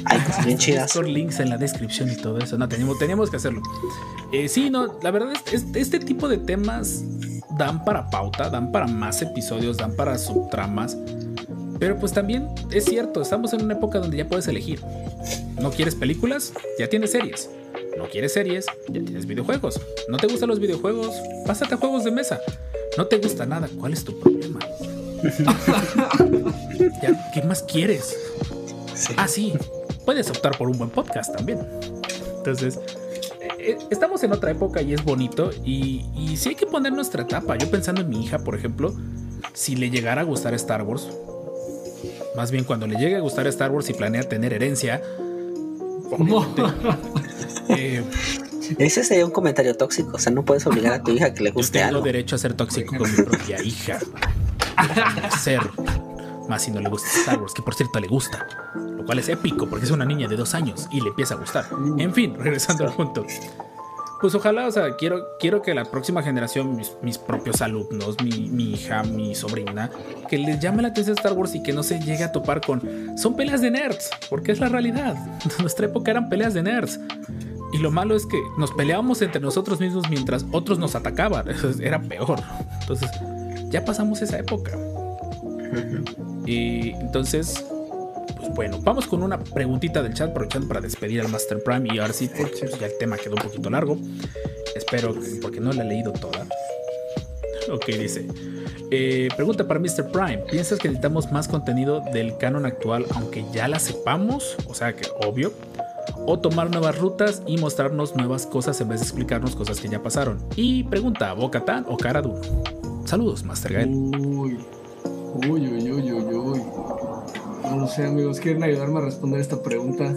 hay 0.05 0.19
cosas 0.19 0.45
bien 0.45 0.57
chidas. 0.57 0.87
Discord 0.87 1.07
links 1.07 1.39
en 1.39 1.49
la 1.49 1.57
descripción 1.57 2.11
y 2.11 2.15
todo 2.15 2.39
eso. 2.39 2.57
No, 2.57 2.67
teníamos, 2.67 2.99
teníamos 2.99 3.29
que 3.29 3.37
hacerlo. 3.37 3.61
Eh, 4.31 4.49
sí, 4.49 4.69
no, 4.69 4.99
la 5.01 5.11
verdad 5.11 5.33
es, 5.51 5.63
es, 5.63 5.75
este 5.75 5.99
tipo 5.99 6.27
de 6.27 6.37
temas 6.37 7.03
dan 7.57 7.83
para 7.85 8.09
pauta, 8.09 8.49
dan 8.49 8.71
para 8.71 8.87
más 8.87 9.21
episodios, 9.21 9.77
dan 9.77 9.95
para 9.95 10.17
subtramas. 10.17 10.97
Pero 11.79 11.97
pues 11.97 12.13
también 12.13 12.47
es 12.71 12.85
cierto, 12.85 13.21
estamos 13.21 13.53
en 13.53 13.63
una 13.63 13.73
época 13.73 13.99
donde 13.99 14.17
ya 14.17 14.27
puedes 14.27 14.47
elegir. 14.47 14.81
¿No 15.59 15.71
quieres 15.71 15.95
películas? 15.95 16.53
Ya 16.79 16.89
tienes 16.89 17.11
series. 17.11 17.49
¿No 17.97 18.09
quieres 18.09 18.33
series? 18.33 18.65
Ya 18.87 19.01
tienes 19.01 19.25
videojuegos. 19.25 19.79
¿No 20.09 20.17
te 20.17 20.27
gustan 20.27 20.49
los 20.49 20.59
videojuegos? 20.59 21.15
Pásate 21.45 21.75
a 21.75 21.77
juegos 21.77 22.03
de 22.03 22.11
mesa. 22.11 22.41
¿No 22.97 23.05
te 23.07 23.17
gusta 23.17 23.45
nada? 23.45 23.69
¿Cuál 23.79 23.93
es 23.93 24.03
tu 24.03 24.19
problema? 24.19 24.59
¿Ya? 27.01 27.31
¿Qué 27.33 27.41
más 27.43 27.63
quieres? 27.63 28.17
Sí. 28.93 29.13
Ah, 29.17 29.27
sí. 29.27 29.53
Puedes 30.05 30.29
optar 30.29 30.57
por 30.57 30.69
un 30.69 30.77
buen 30.77 30.89
podcast 30.89 31.35
también. 31.35 31.59
Entonces, 32.37 32.79
eh, 33.57 33.77
estamos 33.89 34.23
en 34.23 34.33
otra 34.33 34.51
época 34.51 34.81
y 34.81 34.93
es 34.93 35.03
bonito. 35.03 35.51
Y, 35.63 36.05
y 36.15 36.37
sí 36.37 36.49
hay 36.49 36.55
que 36.55 36.65
poner 36.65 36.93
nuestra 36.93 37.23
etapa. 37.23 37.57
Yo 37.57 37.69
pensando 37.71 38.01
en 38.01 38.09
mi 38.09 38.23
hija, 38.23 38.39
por 38.39 38.55
ejemplo, 38.55 38.93
si 39.53 39.75
le 39.75 39.89
llegara 39.89 40.21
a 40.21 40.25
gustar 40.25 40.53
Star 40.53 40.83
Wars, 40.83 41.07
más 42.35 42.51
bien 42.51 42.65
cuando 42.65 42.87
le 42.87 42.97
llegue 42.97 43.15
a 43.15 43.19
gustar 43.21 43.47
Star 43.47 43.71
Wars 43.71 43.89
y 43.89 43.93
planea 43.93 44.23
tener 44.23 44.53
herencia, 44.53 45.01
eh, 47.69 48.03
Ese 48.77 49.03
sería 49.03 49.25
un 49.25 49.31
comentario 49.31 49.75
tóxico. 49.75 50.11
O 50.15 50.19
sea, 50.19 50.31
no 50.31 50.43
puedes 50.43 50.65
obligar 50.67 50.93
a 50.93 51.03
tu 51.03 51.11
hija 51.11 51.27
a 51.27 51.33
que 51.33 51.43
le 51.43 51.49
yo 51.49 51.55
guste 51.55 51.79
tengo 51.79 51.89
algo. 51.89 52.01
derecho 52.01 52.35
a 52.35 52.39
ser 52.39 52.53
tóxico 52.53 52.97
con 52.97 53.09
mi 53.11 53.23
propia 53.23 53.61
hija. 53.63 53.99
Ser. 55.39 55.61
Más 56.49 56.61
si 56.63 56.71
no 56.71 56.79
le 56.79 56.89
gusta 56.89 57.09
Star 57.19 57.39
Wars, 57.39 57.53
que 57.53 57.61
por 57.61 57.73
cierto 57.73 57.99
le 57.99 58.07
gusta. 58.07 58.47
Lo 58.75 59.05
cual 59.05 59.19
es 59.19 59.29
épico 59.29 59.67
porque 59.67 59.85
es 59.85 59.91
una 59.91 60.05
niña 60.05 60.27
de 60.27 60.35
dos 60.35 60.53
años 60.53 60.87
y 60.91 61.01
le 61.01 61.09
empieza 61.09 61.33
a 61.35 61.37
gustar. 61.37 61.65
En 61.97 62.13
fin, 62.13 62.35
regresando 62.37 62.85
al 62.85 62.93
punto. 62.93 63.25
Pues 64.21 64.33
ojalá, 64.33 64.67
o 64.67 64.71
sea, 64.71 64.95
quiero, 64.95 65.25
quiero 65.39 65.61
que 65.61 65.73
la 65.73 65.85
próxima 65.85 66.23
generación, 66.23 66.75
mis, 66.75 66.93
mis 67.01 67.17
propios 67.17 67.61
alumnos, 67.61 68.15
mi, 68.23 68.49
mi 68.49 68.73
hija, 68.73 69.03
mi 69.03 69.35
sobrina, 69.35 69.91
que 70.29 70.37
les 70.37 70.59
llame 70.59 70.81
la 70.81 70.89
atención 70.89 71.17
Star 71.17 71.33
Wars 71.33 71.53
y 71.55 71.61
que 71.61 71.73
no 71.73 71.83
se 71.83 71.99
llegue 71.99 72.23
a 72.23 72.31
topar 72.31 72.61
con. 72.61 73.17
Son 73.17 73.35
peleas 73.35 73.61
de 73.61 73.71
nerds, 73.71 74.09
porque 74.29 74.51
es 74.51 74.59
la 74.59 74.69
realidad. 74.69 75.15
En 75.57 75.61
nuestra 75.61 75.85
época 75.85 76.11
eran 76.11 76.29
peleas 76.29 76.53
de 76.53 76.63
nerds. 76.63 76.99
Y 77.73 77.77
lo 77.77 77.91
malo 77.91 78.15
es 78.15 78.25
que 78.25 78.41
nos 78.57 78.71
peleábamos 78.71 79.21
entre 79.21 79.41
nosotros 79.41 79.79
mismos 79.79 80.09
mientras 80.09 80.45
otros 80.51 80.79
nos 80.79 80.95
atacaban. 80.95 81.49
Eso 81.49 81.71
era 81.81 82.01
peor. 82.01 82.39
Entonces, 82.81 83.09
ya 83.69 83.83
pasamos 83.83 84.21
esa 84.21 84.39
época. 84.39 84.71
Y 86.45 86.91
entonces, 86.91 87.65
pues 88.37 88.49
bueno, 88.55 88.79
vamos 88.81 89.05
con 89.07 89.23
una 89.23 89.37
preguntita 89.39 90.01
del 90.03 90.13
chat, 90.13 90.29
aprovechando 90.31 90.67
para 90.67 90.81
despedir 90.81 91.21
al 91.21 91.29
Master 91.29 91.61
Prime. 91.63 91.87
Y 91.93 91.99
ahora 91.99 92.13
sí, 92.13 92.29
porque 92.35 92.67
ya 92.79 92.87
el 92.87 92.97
tema 92.97 93.17
quedó 93.17 93.35
un 93.35 93.41
poquito 93.41 93.69
largo. 93.69 93.97
Espero, 94.75 95.13
que- 95.13 95.39
porque 95.41 95.59
no 95.59 95.71
la 95.71 95.83
he 95.83 95.87
leído 95.87 96.11
toda. 96.13 96.45
Ok, 97.71 97.85
dice. 97.87 98.27
eh, 98.91 99.29
pregunta 99.35 99.67
para 99.67 99.79
Mr. 99.79 100.11
Prime. 100.11 100.37
¿Piensas 100.49 100.77
que 100.79 100.87
necesitamos 100.87 101.31
más 101.31 101.47
contenido 101.47 102.01
del 102.13 102.37
canon 102.37 102.65
actual, 102.65 103.05
aunque 103.15 103.43
ya 103.51 103.67
la 103.67 103.79
sepamos? 103.79 104.55
O 104.67 104.73
sea 104.75 104.95
que 104.95 105.07
obvio. 105.25 105.51
O 106.27 106.39
tomar 106.39 106.69
nuevas 106.69 106.97
rutas 106.99 107.41
y 107.47 107.57
mostrarnos 107.57 108.15
nuevas 108.15 108.45
cosas 108.45 108.79
en 108.81 108.89
vez 108.89 108.99
de 108.99 109.05
explicarnos 109.07 109.55
cosas 109.55 109.79
que 109.79 109.89
ya 109.89 110.01
pasaron. 110.03 110.39
Y 110.55 110.83
pregunta, 110.83 111.33
¿Bocatán 111.33 111.85
o 111.89 111.97
Cara? 111.97 112.21
Saludos, 113.05 113.43
Master 113.43 113.73
Gael. 113.73 113.89
Uy, 113.89 114.59
uy, 115.49 115.67
uy, 115.67 115.91
uy, 115.91 116.11
uy, 116.11 116.33
uy. 116.35 116.61
No 117.69 117.77
lo 117.77 117.87
sé, 117.87 118.05
amigos. 118.05 118.39
¿Quieren 118.39 118.63
ayudarme 118.63 118.99
a 118.99 119.03
responder 119.03 119.39
esta 119.39 119.61
pregunta? 119.61 120.13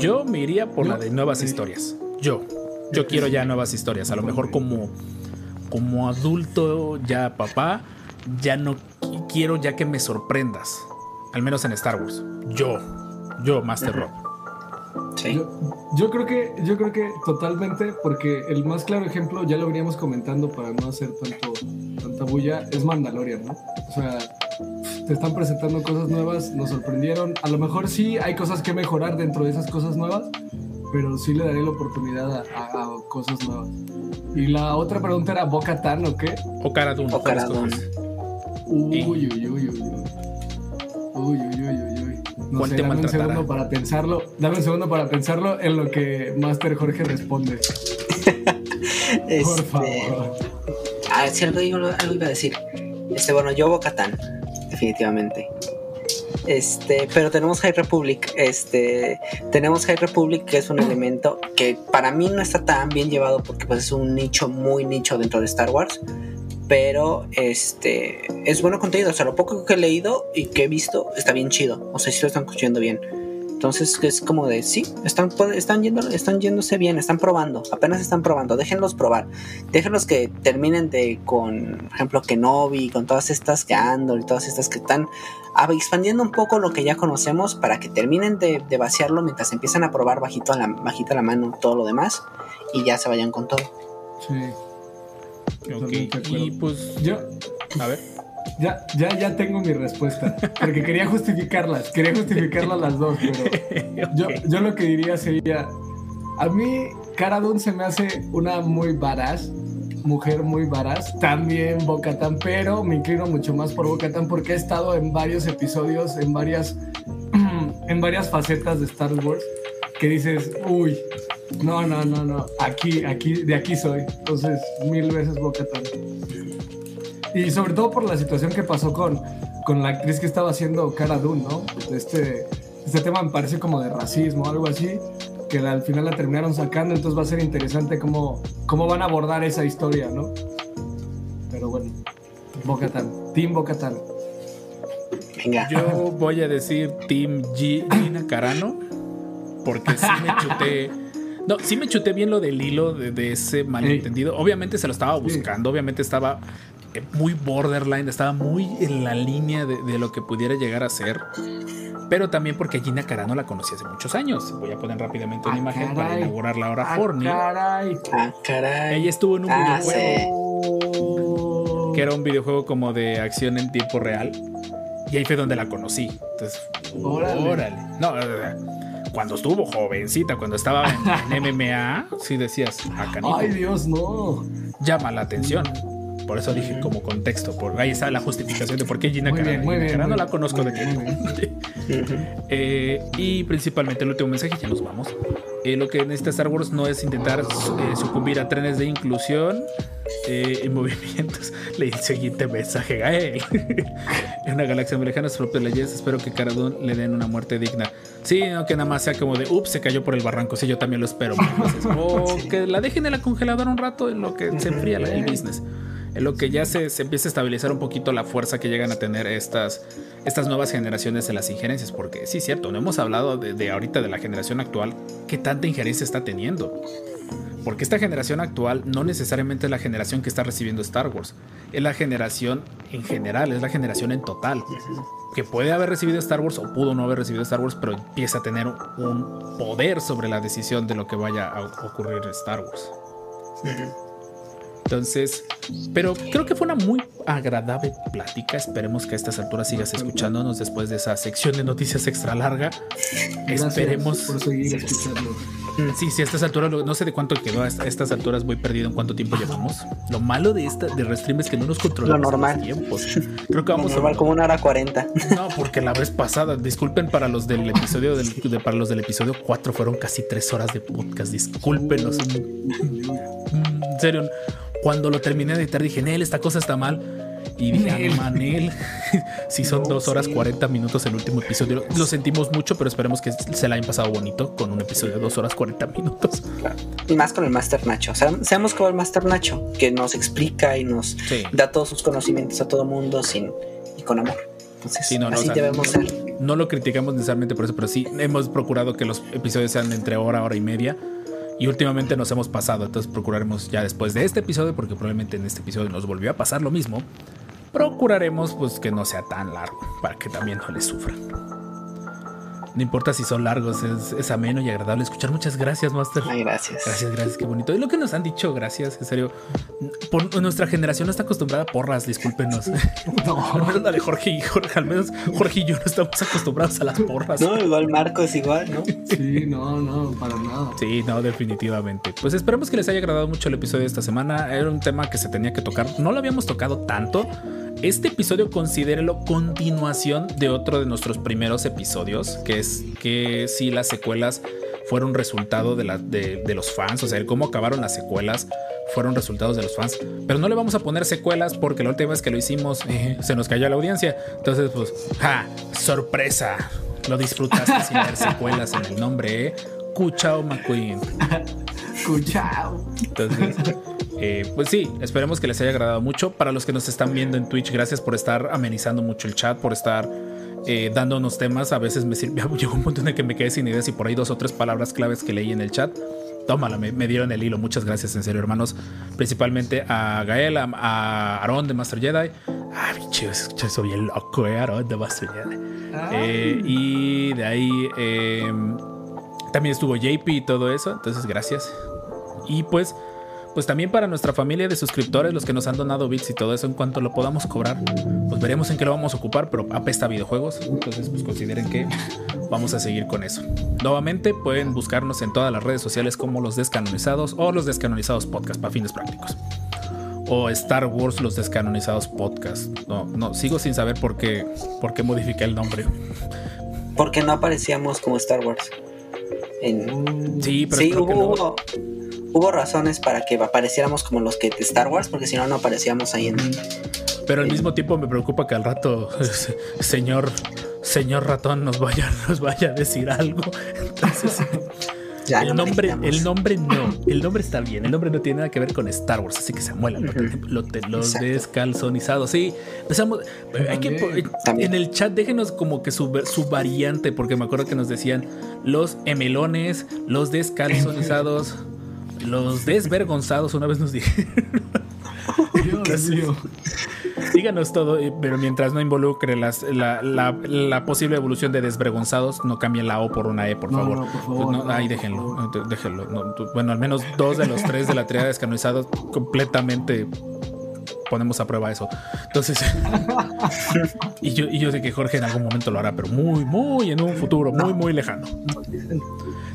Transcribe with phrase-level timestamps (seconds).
[0.00, 1.46] Yo me iría por Yo- la de nuevas sí.
[1.46, 1.96] historias.
[2.20, 2.42] Yo.
[2.92, 4.10] Yo quiero ya nuevas historias.
[4.10, 4.88] A lo mejor como,
[5.70, 7.82] como adulto, ya papá,
[8.42, 10.76] ya no qui- quiero ya que me sorprendas.
[11.32, 12.22] Al menos en Star Wars.
[12.48, 12.78] Yo.
[13.44, 14.10] Yo, Master Rob.
[15.16, 15.34] Sí.
[15.34, 15.48] Yo,
[15.96, 19.96] yo creo que, yo creo que totalmente, porque el más claro ejemplo, ya lo veníamos
[19.96, 21.52] comentando para no hacer tanto,
[22.02, 23.52] tanta bulla, es Mandalorian, ¿no?
[23.52, 24.18] O sea,
[25.10, 27.34] te están presentando cosas nuevas, nos sorprendieron.
[27.42, 30.22] A lo mejor sí hay cosas que mejorar dentro de esas cosas nuevas,
[30.92, 33.68] pero sí le daré la oportunidad a, a- a cosas nuevas.
[34.36, 36.32] Y la otra pregunta era Boca Tan o qué?
[36.62, 37.12] O Cara Dune.
[37.12, 37.74] O Cara ¿cuál Dune.
[37.74, 37.90] escoges?
[38.68, 39.82] Uy, uy, uy, uy, uy.
[41.14, 42.14] Uy, uy, uy, uy, uy.
[42.52, 44.22] No ¿Cuál sé, dame un segundo para pensarlo.
[44.38, 47.58] Dame un segundo para pensarlo en lo que Master Jorge responde.
[48.44, 50.36] Por Este, favor.
[51.12, 52.52] A ver si algo, iba- algo iba a decir.
[53.10, 54.12] Este, bueno, yo Bocatán,
[54.80, 55.48] definitivamente.
[56.46, 58.32] Este, pero tenemos High Republic.
[58.36, 59.20] Este,
[59.52, 63.42] tenemos High Republic, que es un elemento que para mí no está tan bien llevado
[63.42, 66.00] porque pues es un nicho muy nicho dentro de Star Wars.
[66.66, 69.10] Pero este es bueno contenido.
[69.10, 71.90] O sea, lo poco que he leído y que he visto está bien chido.
[71.92, 73.00] O sea, sí lo están construyendo bien.
[73.60, 78.22] Entonces es como de sí, están, están, yendo, están yéndose bien, están probando, apenas están
[78.22, 79.26] probando, déjenlos probar,
[79.70, 84.48] déjenlos que terminen de con, por ejemplo, Kenobi, con todas estas que Andor y todas
[84.48, 85.08] estas que están
[85.68, 89.84] expandiendo un poco lo que ya conocemos para que terminen de, de vaciarlo mientras empiezan
[89.84, 92.22] a probar bajito a la, bajito a la mano todo lo demás
[92.72, 93.60] y ya se vayan con todo.
[94.26, 95.70] Sí.
[95.70, 95.92] Ok.
[96.30, 97.18] Y pues, Yo
[97.78, 98.19] a ver.
[98.58, 100.36] Ya, ya, ya tengo mi respuesta.
[100.58, 101.90] Porque quería justificarlas.
[101.90, 105.68] Quería justificarlas las dos, pero yo, yo lo que diría sería.
[106.38, 109.48] A mí, Cara Dune se me hace una muy varaz.
[110.04, 111.18] Mujer muy varaz.
[111.18, 116.16] También Bocatan, pero me inclino mucho más por Bocatan porque he estado en varios episodios,
[116.16, 116.76] en varias,
[117.88, 119.42] en varias facetas de Star Wars
[120.00, 120.98] que dices, uy,
[121.62, 124.00] no, no, no, no, aquí, aquí, de aquí soy.
[124.00, 124.58] Entonces,
[124.90, 125.82] mil veces Bocatan.
[127.34, 129.20] Y sobre todo por la situación que pasó con,
[129.64, 131.62] con la actriz que estaba haciendo Cara Dune, ¿no?
[131.94, 132.46] Este,
[132.84, 134.98] este tema me parece como de racismo, algo así,
[135.48, 139.02] que la- al final la terminaron sacando, entonces va a ser interesante cómo, cómo van
[139.02, 140.32] a abordar esa historia, ¿no?
[141.50, 141.92] Pero bueno,
[142.64, 143.10] Bocatán.
[143.34, 143.94] Team Bocatán.
[145.36, 145.68] Venga.
[145.70, 145.80] Yo
[146.18, 148.78] voy a decir Team G- Gina Carano,
[149.64, 150.90] porque sí me chuté.
[151.48, 154.36] No, sí me chuté bien lo del hilo de, de ese malentendido.
[154.36, 156.38] Obviamente se lo estaba buscando, obviamente estaba
[157.12, 161.20] muy borderline, estaba muy en la línea de, de lo que pudiera llegar a ser.
[162.08, 164.52] Pero también porque Gina Carano la conocí hace muchos años.
[164.58, 166.22] Voy a poner rápidamente una Ah, imagen para caray.
[166.22, 167.96] inaugurarla ahora Ah, caray.
[168.12, 169.00] Ah, caray.
[169.00, 174.00] Ella estuvo en un Ah, videojuego que era un videojuego como de acción en tiempo
[174.00, 174.32] real.
[175.12, 176.06] Y ahí fue donde la conocí.
[176.32, 176.60] Entonces,
[177.02, 177.48] Órale.
[177.48, 177.76] órale.
[178.00, 178.12] No,
[179.12, 180.84] cuando estuvo jovencita, cuando estaba
[181.30, 184.44] en, en MMA, sí decías, acá Ay, Dios, no.
[184.80, 185.64] llama la atención.
[186.30, 187.58] Por eso dije como contexto.
[187.58, 189.50] Por ahí está la justificación de por qué Gina Muy Carano.
[189.50, 191.02] bien, muy Gina bien, Carano muy la conozco de tiempo.
[192.48, 195.08] Eh, y principalmente el último mensaje, ya nos vamos.
[195.64, 199.60] Eh, lo que necesita Star Wars no es intentar eh, sucumbir a trenes de inclusión
[200.28, 201.52] eh, y movimientos.
[201.78, 203.42] Leí el siguiente mensaje, Gael.
[204.46, 205.92] en una galaxia muy lejana, sus propias leyes.
[205.92, 207.90] Espero que Cara Dune le den una muerte digna.
[208.22, 210.54] Sí, no que nada más sea como de, ups, se cayó por el barranco.
[210.54, 211.34] Sí, yo también lo espero.
[211.98, 215.24] O que la dejen en la congeladora un rato en lo que se enfría el
[215.24, 215.60] business.
[216.14, 218.90] En lo que ya se, se empieza a estabilizar un poquito la fuerza que llegan
[218.90, 219.82] a tener estas,
[220.24, 221.92] estas nuevas generaciones de las injerencias.
[221.92, 224.94] Porque sí, cierto, no hemos hablado de, de ahorita de la generación actual,
[225.28, 226.82] qué tanta injerencia está teniendo.
[227.64, 231.34] Porque esta generación actual no necesariamente es la generación que está recibiendo Star Wars.
[231.72, 234.64] Es la generación en general, es la generación en total.
[235.36, 238.38] Que puede haber recibido Star Wars o pudo no haber recibido Star Wars, pero empieza
[238.38, 242.60] a tener un poder sobre la decisión de lo que vaya a ocurrir en Star
[242.60, 242.90] Wars.
[244.94, 245.44] Entonces,
[245.94, 248.56] pero creo que fue una muy agradable plática.
[248.56, 252.70] Esperemos que a estas alturas sigas escuchándonos después de esa sección de noticias extra larga.
[253.46, 254.18] Gracias Esperemos.
[254.22, 255.30] por seguir escuchando.
[255.96, 258.10] Sí, sí, a estas alturas, lo- no sé de cuánto quedó, a est- a estas
[258.10, 259.76] alturas voy perdido en cuánto tiempo llevamos.
[260.10, 262.56] Lo malo de esta de Restream es que no nos controlamos Lo normal.
[262.56, 263.06] los tiempos.
[263.48, 264.16] Creo que vamos Normal, a...
[264.16, 265.06] como una hora cuarenta.
[265.36, 268.98] No, porque la vez pasada, disculpen para los del episodio del, de- para los del
[268.98, 271.30] episodio 4 fueron casi tres horas de podcast.
[271.30, 272.18] Discúlpenos.
[272.18, 274.28] En serio,
[274.82, 277.26] cuando lo terminé de editar dije, Nel, esta cosa está mal.
[277.56, 278.12] Y dije, Nel.
[278.12, 278.70] ah, Manel,
[279.48, 281.84] si son dos horas 40 minutos el último episodio.
[281.96, 285.20] Lo sentimos mucho, pero esperemos que se la hayan pasado bonito con un episodio de
[285.20, 286.42] dos horas 40 minutos.
[287.08, 288.12] Y más con el Master Nacho.
[288.12, 291.42] O sea, seamos como el Master Nacho, que nos explica y nos Sí.
[291.52, 293.50] da todos sus conocimientos a todo mundo sin
[293.98, 294.36] y con amor.
[294.76, 296.06] Entonces, Sí, no, no, así o sea, debemos ser.
[296.40, 300.16] No lo criticamos necesariamente por eso, pero sí hemos procurado que los episodios sean entre
[300.16, 300.96] hora, hora y media.
[301.60, 305.44] Y últimamente nos hemos pasado, entonces procuraremos ya después de este episodio, porque probablemente en
[305.44, 307.02] este episodio nos volvió a pasar lo mismo.
[307.70, 311.69] Procuraremos pues que no sea tan largo, para que también no les sufran.
[312.74, 315.30] No importa si son largos, es, es ameno y agradable escuchar.
[315.30, 316.22] Muchas gracias, Master.
[316.28, 316.82] Ay, gracias.
[316.84, 317.74] Gracias, gracias, qué bonito.
[317.74, 319.32] Y lo que nos han dicho, gracias, en serio.
[320.10, 322.68] Por, nuestra generación no está acostumbrada a porras, discúlpenos.
[323.54, 326.80] al menos la de Jorge y Jorge, al menos Jorge y yo no estamos acostumbrados
[326.80, 327.40] a las porras.
[327.40, 328.82] No, igual Marco es igual, ¿no?
[329.04, 330.70] Sí, no, no, para nada.
[330.78, 332.14] Sí, no, definitivamente.
[332.20, 334.54] Pues esperemos que les haya agradado mucho el episodio de esta semana.
[334.54, 335.86] Era un tema que se tenía que tocar.
[335.98, 337.26] No lo habíamos tocado tanto.
[337.82, 343.88] Este episodio considérelo continuación de otro de nuestros primeros episodios, que es que si las
[343.88, 344.42] secuelas
[344.90, 348.48] fueron resultado de, la, de, de los fans, o sea, el cómo acabaron las secuelas
[348.94, 349.98] fueron resultados de los fans.
[350.26, 353.16] Pero no le vamos a poner secuelas porque la última vez que lo hicimos eh,
[353.22, 354.14] se nos cayó la audiencia.
[354.36, 355.46] Entonces, pues, ¡ja!
[355.72, 356.70] ¡Sorpresa!
[357.08, 359.54] Lo disfrutaste sin ver secuelas en el nombre, ¿eh?
[359.94, 361.00] Cuchao McQueen.
[362.06, 362.84] Cuchao.
[363.02, 363.56] Entonces,
[364.20, 366.32] eh, pues sí, esperemos que les haya agradado mucho.
[366.32, 369.58] Para los que nos están viendo en Twitch, gracias por estar amenizando mucho el chat,
[369.58, 370.08] por estar
[370.66, 371.72] eh, dándonos temas.
[371.72, 373.92] A veces me sirvió, llegó un punto en el que me quedé sin ideas y
[373.92, 375.90] por ahí dos o tres palabras claves que leí en el chat.
[376.46, 377.58] Tómala, me, me dieron el hilo.
[377.58, 378.74] Muchas gracias, en serio, hermanos.
[379.16, 382.30] Principalmente a Gael, a, a Aaron de Master Jedi.
[382.74, 385.56] Ah, bicho, soy bien loco, eh, Aaron de Master Jedi.
[386.12, 388.52] Eh, y de ahí eh,
[389.52, 390.92] también estuvo JP y todo eso.
[390.92, 391.72] Entonces, gracias.
[392.48, 392.94] Y pues,
[393.54, 396.54] pues también para nuestra familia de suscriptores, los que nos han donado bits y todo
[396.54, 397.78] eso, en cuanto lo podamos cobrar,
[398.28, 400.60] pues veremos en qué lo vamos a ocupar, pero apesta videojuegos.
[400.62, 401.86] Entonces, pues consideren que
[402.50, 403.42] vamos a seguir con eso.
[403.82, 408.60] Nuevamente, pueden buscarnos en todas las redes sociales como los descanonizados o los descanonizados podcast
[408.60, 409.36] para fines prácticos.
[410.28, 412.66] O Star Wars, los descanonizados podcast.
[412.86, 414.46] No, no, sigo sin saber por qué,
[414.80, 415.86] por qué modifiqué el nombre.
[416.96, 418.70] Porque no aparecíamos como Star Wars.
[419.60, 421.56] En- Sí, pero Sí, creo que hubo, no.
[422.32, 425.56] Hubo, razones para que apareciéramos como los que de Star Wars, porque si no, no
[425.56, 426.36] aparecíamos ahí en.
[427.26, 429.08] Pero al mismo tiempo me preocupa que al rato,
[429.80, 430.30] señor,
[430.82, 433.42] señor ratón, nos vaya, nos vaya a decir algo.
[433.74, 434.38] Entonces,
[435.30, 438.38] Ya, el no nombre, el nombre no, el nombre está bien, el nombre no tiene
[438.38, 440.04] nada que ver con Star Wars, así que se muelan
[440.48, 441.24] los Exacto.
[441.24, 442.30] descalzonizados.
[442.30, 443.20] Sí, empezamos.
[443.68, 444.24] Hay que.
[444.44, 444.74] También.
[444.74, 448.26] en el chat déjenos como que su, su variante, porque me acuerdo que nos decían
[448.64, 451.54] los emelones, los descalzonizados,
[452.26, 453.54] los desvergonzados.
[453.54, 454.32] Una vez nos dijeron.
[455.84, 456.36] Dios mío.
[457.34, 462.44] Díganos todo, eh, pero mientras no involucre las, la, la- la posible evolución de desvergonzados,
[462.44, 463.96] no cambien la O por una E, por No, favor.
[463.98, 466.34] no, por Pues favor, no, no, ahí déjenlo, déjenlo.
[466.54, 470.06] bueno, al menos dos de los tres de la triada descanonizados completamente
[471.08, 471.88] ponemos a prueba eso.
[472.28, 472.58] Entonces,
[474.20, 476.90] y yo, y yo sé que Jorge en algún momento lo hará, pero muy, muy
[476.92, 478.26] en un futuro, muy, muy lejano.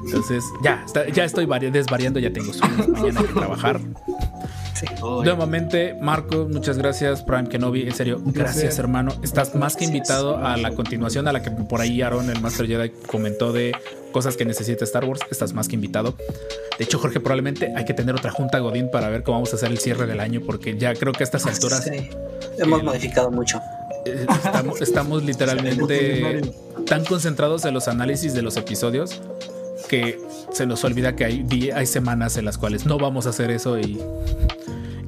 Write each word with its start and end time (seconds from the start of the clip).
Entonces, 0.06 0.44
ya, 0.64 0.84
está- 0.86 1.07
ya 1.10 1.26
estoy 1.26 1.45
vari- 1.45 1.72
desvariando, 1.72 2.19
ya 2.19 2.32
tengo 2.32 2.53
sueño, 2.53 2.88
mañana 2.90 3.19
hay 3.22 3.26
que 3.27 3.34
trabajar. 3.34 3.82
Ay, 3.82 4.95
Nuevamente, 5.23 5.95
Marco, 6.02 6.48
muchas 6.52 6.77
gracias. 6.77 7.23
Prime 7.23 7.48
Kenobi, 7.48 7.84
en 7.84 7.94
serio, 7.94 8.18
placer. 8.18 8.34
gracias, 8.44 8.77
hermano. 8.80 9.14
Estás 9.23 9.56
más 9.56 9.76
que 9.76 9.86
Gracias. 9.86 9.88
invitado 9.88 10.38
a 10.38 10.57
la 10.57 10.72
continuación 10.72 11.27
a 11.27 11.32
la 11.34 11.41
que 11.41 11.49
por 11.52 11.80
ahí 11.82 12.02
Aaron, 12.02 12.30
el 12.30 12.41
Master 12.41 12.68
Jedi, 12.68 12.90
comentó 13.07 13.53
de 13.53 13.73
cosas 14.11 14.36
que 14.36 14.44
necesita 14.45 14.84
Star 14.84 15.06
Wars. 15.06 15.22
Estás 15.32 15.53
más 15.53 15.69
que 15.69 15.76
invitado. 15.76 16.15
De 16.77 16.84
hecho, 16.84 16.99
Jorge, 16.99 17.19
probablemente 17.22 17.73
hay 17.76 17.86
que 17.86 17.94
tener 17.94 18.15
otra 18.15 18.32
junta 18.32 18.60
Godín 18.60 18.91
para 18.91 19.07
ver 19.10 19.23
cómo 19.23 19.38
vamos 19.38 19.53
a 19.53 19.56
hacer 19.56 19.72
el 19.72 19.77
cierre 19.80 20.07
del 20.07 20.19
año, 20.19 20.41
porque 20.45 20.77
ya 20.77 20.94
creo 20.94 21.14
que 21.14 21.23
a 21.23 21.26
estas 21.26 21.45
alturas 21.45 21.84
Sí. 21.86 22.10
Hemos 22.60 22.82
eh, 22.82 22.84
modificado 22.84 23.32
mucho. 23.32 23.61
eh, 24.06 24.26
estamos, 24.30 24.82
estamos 24.82 25.23
literalmente 25.69 26.41
tan 26.86 27.06
concentrados 27.06 27.64
en 27.65 27.73
los 27.73 27.88
análisis 27.88 28.34
de 28.34 28.41
los 28.41 28.57
episodios 28.57 29.22
que 29.86 30.20
se 30.52 30.66
nos 30.66 30.84
olvida 30.84 31.16
que 31.16 31.26
hay, 31.26 31.44
di- 31.44 31.72
hay 31.72 31.86
semanas 31.86 32.38
en 32.38 32.45
las 32.45 32.57
cuales 32.57 32.86
no 32.86 32.98
vamos 32.98 33.26
a 33.28 33.30
hacer 33.30 33.52
eso 33.52 33.80
y, 33.80 33.99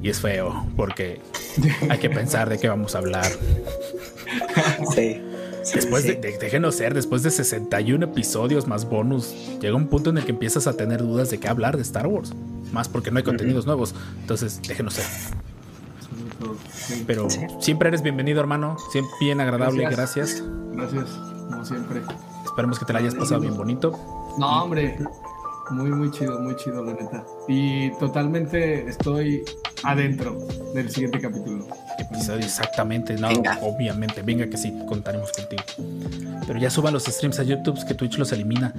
y 0.02 0.08
es 0.08 0.20
feo 0.20 0.66
porque 0.76 1.20
hay 1.88 1.98
que 1.98 2.10
pensar 2.10 2.48
de 2.48 2.58
qué 2.58 2.68
vamos 2.68 2.94
a 2.94 2.98
hablar. 2.98 3.26
Sí. 4.94 5.20
sí, 5.62 5.74
Después 5.74 6.02
sí. 6.02 6.08
de, 6.10 6.14
de- 6.16 6.38
déjenos 6.38 6.74
ser, 6.76 6.94
después 6.94 7.22
de 7.22 7.30
61 7.30 8.04
episodios 8.04 8.66
más 8.66 8.84
bonus, 8.88 9.34
llega 9.60 9.74
un 9.76 9.88
punto 9.88 10.10
en 10.10 10.18
el 10.18 10.24
que 10.24 10.30
empiezas 10.32 10.66
a 10.66 10.74
tener 10.74 11.00
dudas 11.00 11.30
de 11.30 11.38
qué 11.38 11.48
hablar 11.48 11.76
de 11.76 11.82
Star 11.82 12.06
Wars. 12.06 12.32
Más 12.72 12.88
porque 12.88 13.10
no 13.10 13.16
hay 13.18 13.24
contenidos 13.24 13.64
nuevos. 13.66 13.94
Entonces, 14.20 14.60
déjenos 14.66 14.94
ser. 14.94 15.06
Pero 17.06 17.28
Sí. 17.30 17.40
siempre 17.60 17.88
eres 17.88 18.02
bienvenido, 18.02 18.40
hermano. 18.40 18.76
Siempre 18.92 19.12
bien 19.20 19.40
agradable. 19.40 19.84
Gracias. 19.90 20.42
Gracias. 20.74 21.04
Gracias, 21.04 21.18
como 21.50 21.64
siempre. 21.64 22.02
Esperemos 22.44 22.78
que 22.78 22.84
te 22.84 22.92
la 22.92 22.98
hayas 23.00 23.14
pasado 23.14 23.40
bien 23.40 23.56
bonito. 23.56 23.92
No, 24.38 24.64
hombre. 24.64 24.98
Muy, 25.70 25.90
muy 25.90 26.10
chido, 26.10 26.38
muy 26.40 26.56
chido, 26.56 26.82
la 26.82 26.94
neta. 26.94 27.24
Y 27.46 27.90
totalmente 27.98 28.88
estoy 28.88 29.44
adentro 29.82 30.38
del 30.74 30.88
siguiente 30.90 31.20
capítulo. 31.20 31.66
episodio 31.98 32.44
exactamente, 32.46 33.14
no, 33.16 33.28
Venga. 33.28 33.58
obviamente, 33.62 34.22
venga 34.22 34.46
que 34.48 34.56
sí, 34.56 34.72
contaremos 34.88 35.30
contigo. 35.32 35.62
Pero 36.46 36.58
ya 36.58 36.70
suban 36.70 36.94
los 36.94 37.04
streams 37.04 37.38
a 37.40 37.42
YouTube 37.42 37.84
que 37.86 37.92
Twitch 37.94 38.16
los 38.16 38.32
elimina. 38.32 38.72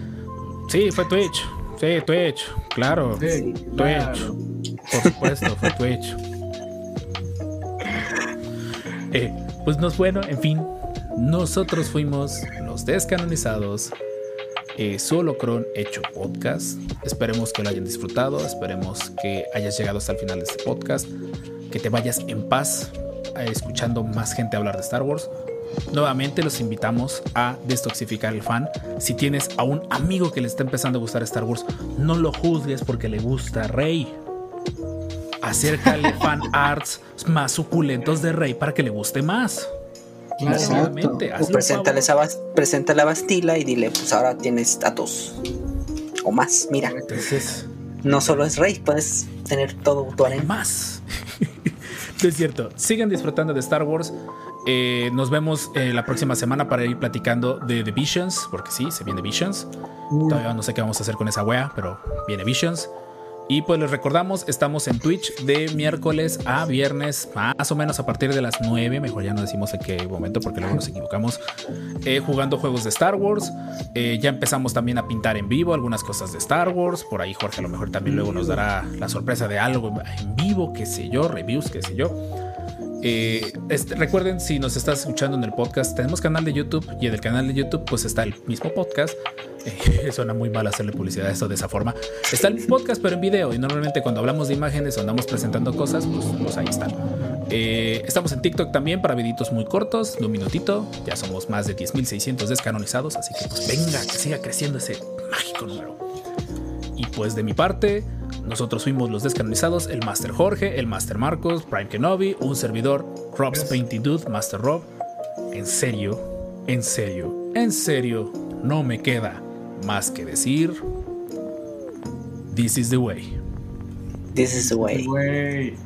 Sí, 0.69 0.89
fue 0.91 1.05
Twitch. 1.05 1.45
Sí, 1.79 1.87
Twitch, 2.05 2.41
claro. 2.73 3.17
Sí, 3.19 3.53
Twitch. 3.53 3.75
claro. 3.75 4.35
Por 4.91 5.01
supuesto, 5.03 5.55
fue 5.57 5.71
Twitch. 5.71 6.15
Eh, 9.13 9.33
pues 9.65 9.77
no 9.77 9.87
es 9.87 9.97
bueno, 9.97 10.21
en 10.27 10.39
fin. 10.39 10.61
Nosotros 11.17 11.89
fuimos 11.89 12.41
los 12.63 12.85
descanonizados. 12.85 13.91
Eh, 14.81 14.97
Solocron 14.97 15.67
hecho 15.75 16.01
podcast. 16.13 16.79
Esperemos 17.03 17.51
que 17.51 17.63
lo 17.63 17.67
hayan 17.67 17.83
disfrutado. 17.83 18.39
Esperemos 18.39 19.11
que 19.21 19.43
hayas 19.53 19.77
llegado 19.77 19.97
hasta 19.97 20.13
el 20.13 20.19
final 20.19 20.39
de 20.39 20.45
este 20.45 20.63
podcast. 20.63 21.05
Que 21.69 21.81
te 21.81 21.89
vayas 21.89 22.19
en 22.29 22.47
paz 22.47 22.89
eh, 23.35 23.47
escuchando 23.51 24.05
más 24.05 24.33
gente 24.33 24.55
hablar 24.55 24.77
de 24.77 24.81
Star 24.81 25.03
Wars. 25.03 25.29
Nuevamente 25.91 26.41
los 26.43 26.61
invitamos 26.61 27.21
a 27.35 27.57
destoxificar 27.67 28.33
el 28.33 28.41
fan. 28.41 28.69
Si 28.99 29.15
tienes 29.15 29.49
a 29.57 29.63
un 29.63 29.81
amigo 29.89 30.31
que 30.31 30.39
le 30.39 30.47
está 30.47 30.63
empezando 30.63 30.97
a 30.97 31.01
gustar 31.01 31.23
Star 31.23 31.43
Wars, 31.43 31.65
no 31.97 32.15
lo 32.15 32.31
juzgues 32.31 32.81
porque 32.81 33.09
le 33.09 33.19
gusta 33.19 33.67
Rey. 33.67 34.07
Acércale 35.41 36.13
fan 36.21 36.39
arts 36.53 37.01
más 37.27 37.51
suculentos 37.51 38.21
de 38.21 38.31
Rey 38.31 38.53
para 38.53 38.73
que 38.73 38.83
le 38.83 38.91
guste 38.91 39.21
más. 39.23 39.67
Claro. 40.39 40.57
Obviamente, 40.57 41.31
O 41.31 41.35
hazle 41.35 41.45
un 41.47 41.51
preséntale, 41.53 42.01
favor. 42.01 42.23
esa 42.25 42.37
bas- 42.39 42.53
preséntale 42.55 43.01
a 43.01 43.05
Bastila 43.05 43.57
y 43.57 43.63
dile, 43.63 43.89
pues 43.91 44.11
ahora 44.13 44.37
tienes 44.37 44.79
datos. 44.79 45.35
O 46.23 46.31
más, 46.31 46.67
mira. 46.71 46.89
Entonces, 46.89 47.65
No 48.03 48.21
solo 48.21 48.45
es 48.45 48.55
rey, 48.57 48.79
puedes 48.79 49.27
tener 49.47 49.73
todo 49.73 50.05
tu 50.15 50.25
harem. 50.25 50.45
más. 50.47 51.01
Es 52.23 52.35
cierto. 52.35 52.69
Sigan 52.75 53.07
disfrutando 53.09 53.53
de 53.53 53.61
Star 53.61 53.83
Wars. 53.83 54.13
Eh, 54.67 55.09
nos 55.13 55.29
vemos 55.29 55.71
eh, 55.75 55.93
la 55.93 56.03
próxima 56.05 56.35
semana 56.35 56.67
para 56.67 56.83
ir 56.83 56.97
platicando 56.97 57.59
de 57.59 57.81
The 57.81 57.91
Visions, 57.91 58.45
porque 58.51 58.71
sí, 58.71 58.91
se 58.91 59.05
viene 59.05 59.21
Visions. 59.21 59.67
Todavía 60.27 60.53
no 60.53 60.61
sé 60.61 60.73
qué 60.73 60.81
vamos 60.81 60.99
a 60.99 61.03
hacer 61.03 61.15
con 61.15 61.29
esa 61.29 61.43
wea, 61.43 61.71
pero 61.75 61.97
viene 62.27 62.43
Visions. 62.43 62.89
Y 63.51 63.63
pues 63.63 63.79
les 63.79 63.89
recordamos, 63.89 64.47
estamos 64.47 64.87
en 64.87 64.99
Twitch 64.99 65.35
de 65.43 65.69
miércoles 65.73 66.39
a 66.45 66.65
viernes, 66.65 67.27
más 67.33 67.71
o 67.71 67.75
menos 67.75 67.99
a 67.99 68.05
partir 68.05 68.31
de 68.31 68.43
las 68.43 68.61
9, 68.61 68.99
mejor 68.99 69.23
ya 69.23 69.33
no 69.33 69.41
decimos 69.41 69.73
en 69.73 69.79
qué 69.79 70.07
momento 70.07 70.39
porque 70.39 70.59
luego 70.59 70.75
nos 70.75 70.87
equivocamos, 70.87 71.39
eh, 72.05 72.19
jugando 72.19 72.59
juegos 72.59 72.83
de 72.83 72.91
Star 72.91 73.15
Wars. 73.15 73.51
Eh, 73.95 74.19
ya 74.21 74.29
empezamos 74.29 74.75
también 74.75 74.99
a 74.99 75.07
pintar 75.07 75.35
en 75.35 75.49
vivo 75.49 75.73
algunas 75.73 76.03
cosas 76.03 76.31
de 76.31 76.37
Star 76.37 76.69
Wars. 76.69 77.03
Por 77.09 77.23
ahí 77.23 77.33
Jorge 77.33 77.61
a 77.61 77.63
lo 77.63 77.69
mejor 77.69 77.89
también 77.89 78.15
luego 78.15 78.31
nos 78.31 78.45
dará 78.45 78.85
la 78.99 79.09
sorpresa 79.09 79.47
de 79.47 79.57
algo 79.57 79.99
en 80.19 80.35
vivo, 80.35 80.71
qué 80.71 80.85
sé 80.85 81.09
yo, 81.09 81.27
reviews, 81.27 81.71
qué 81.71 81.81
sé 81.81 81.95
yo. 81.95 82.13
Eh, 83.01 83.53
este, 83.69 83.95
recuerden, 83.95 84.41
si 84.41 84.59
nos 84.59 84.75
estás 84.75 84.99
escuchando 84.99 85.37
en 85.37 85.43
el 85.43 85.53
podcast, 85.53 85.95
tenemos 85.95 86.19
canal 86.19 86.43
de 86.43 86.51
YouTube 86.51 86.85
y 86.99 87.07
en 87.07 87.13
el 87.13 87.21
canal 87.21 87.47
de 87.47 87.53
YouTube 87.53 87.85
pues 87.85 88.03
está 88.05 88.23
el 88.23 88.35
mismo 88.45 88.73
podcast. 88.73 89.13
Eh, 89.65 90.11
suena 90.13 90.33
muy 90.33 90.49
mal 90.49 90.67
hacerle 90.67 90.91
publicidad 90.91 91.27
a 91.27 91.31
esto 91.31 91.47
de 91.47 91.55
esa 91.55 91.69
forma. 91.69 91.95
Está 92.31 92.49
el 92.49 92.65
podcast 92.65 93.01
pero 93.01 93.15
en 93.15 93.21
video 93.21 93.53
y 93.53 93.59
normalmente 93.59 94.01
cuando 94.01 94.19
hablamos 94.19 94.49
de 94.49 94.55
imágenes 94.55 94.97
o 94.97 95.01
andamos 95.01 95.25
presentando 95.25 95.73
cosas, 95.75 96.05
pues, 96.05 96.25
pues 96.41 96.57
ahí 96.57 96.67
están. 96.67 96.91
Eh, 97.49 98.03
estamos 98.05 98.31
en 98.33 98.41
TikTok 98.41 98.71
también 98.71 99.01
para 99.01 99.15
videitos 99.15 99.51
muy 99.51 99.65
cortos, 99.65 100.17
de 100.17 100.25
un 100.25 100.31
minutito. 100.31 100.85
Ya 101.05 101.15
somos 101.15 101.49
más 101.49 101.67
de 101.67 101.75
10.600 101.75 102.47
descanonizados, 102.47 103.15
así 103.15 103.33
que 103.33 103.47
pues 103.47 103.67
venga, 103.67 104.01
que 104.01 104.17
siga 104.17 104.39
creciendo 104.39 104.77
ese 104.77 104.97
mágico 105.31 105.65
número. 105.65 105.97
Y 106.95 107.05
pues 107.07 107.33
de 107.33 107.43
mi 107.43 107.53
parte, 107.53 108.03
nosotros 108.45 108.83
fuimos 108.83 109.09
los 109.09 109.23
descanonizados, 109.23 109.87
el 109.87 109.99
Master 110.05 110.31
Jorge, 110.31 110.79
el 110.79 110.87
Master 110.87 111.17
Marcos, 111.17 111.63
Prime 111.63 111.87
Kenobi, 111.87 112.35
un 112.39 112.55
servidor, 112.55 113.05
Rob's 113.37 113.63
Painting 113.63 114.01
Dude, 114.01 114.29
Master 114.29 114.59
Rob. 114.59 114.81
En 115.53 115.65
serio, 115.65 116.19
en 116.67 116.83
serio, 116.83 117.51
en 117.55 117.71
serio, 117.71 118.31
no 118.63 118.83
me 118.83 119.01
queda 119.01 119.41
más 119.85 120.11
que 120.11 120.25
decir. 120.25 120.73
This 122.55 122.77
is 122.77 122.89
the 122.89 122.97
way. 122.97 123.39
This 124.35 124.53
is 124.53 124.69
the 124.69 124.75
way. 124.75 125.77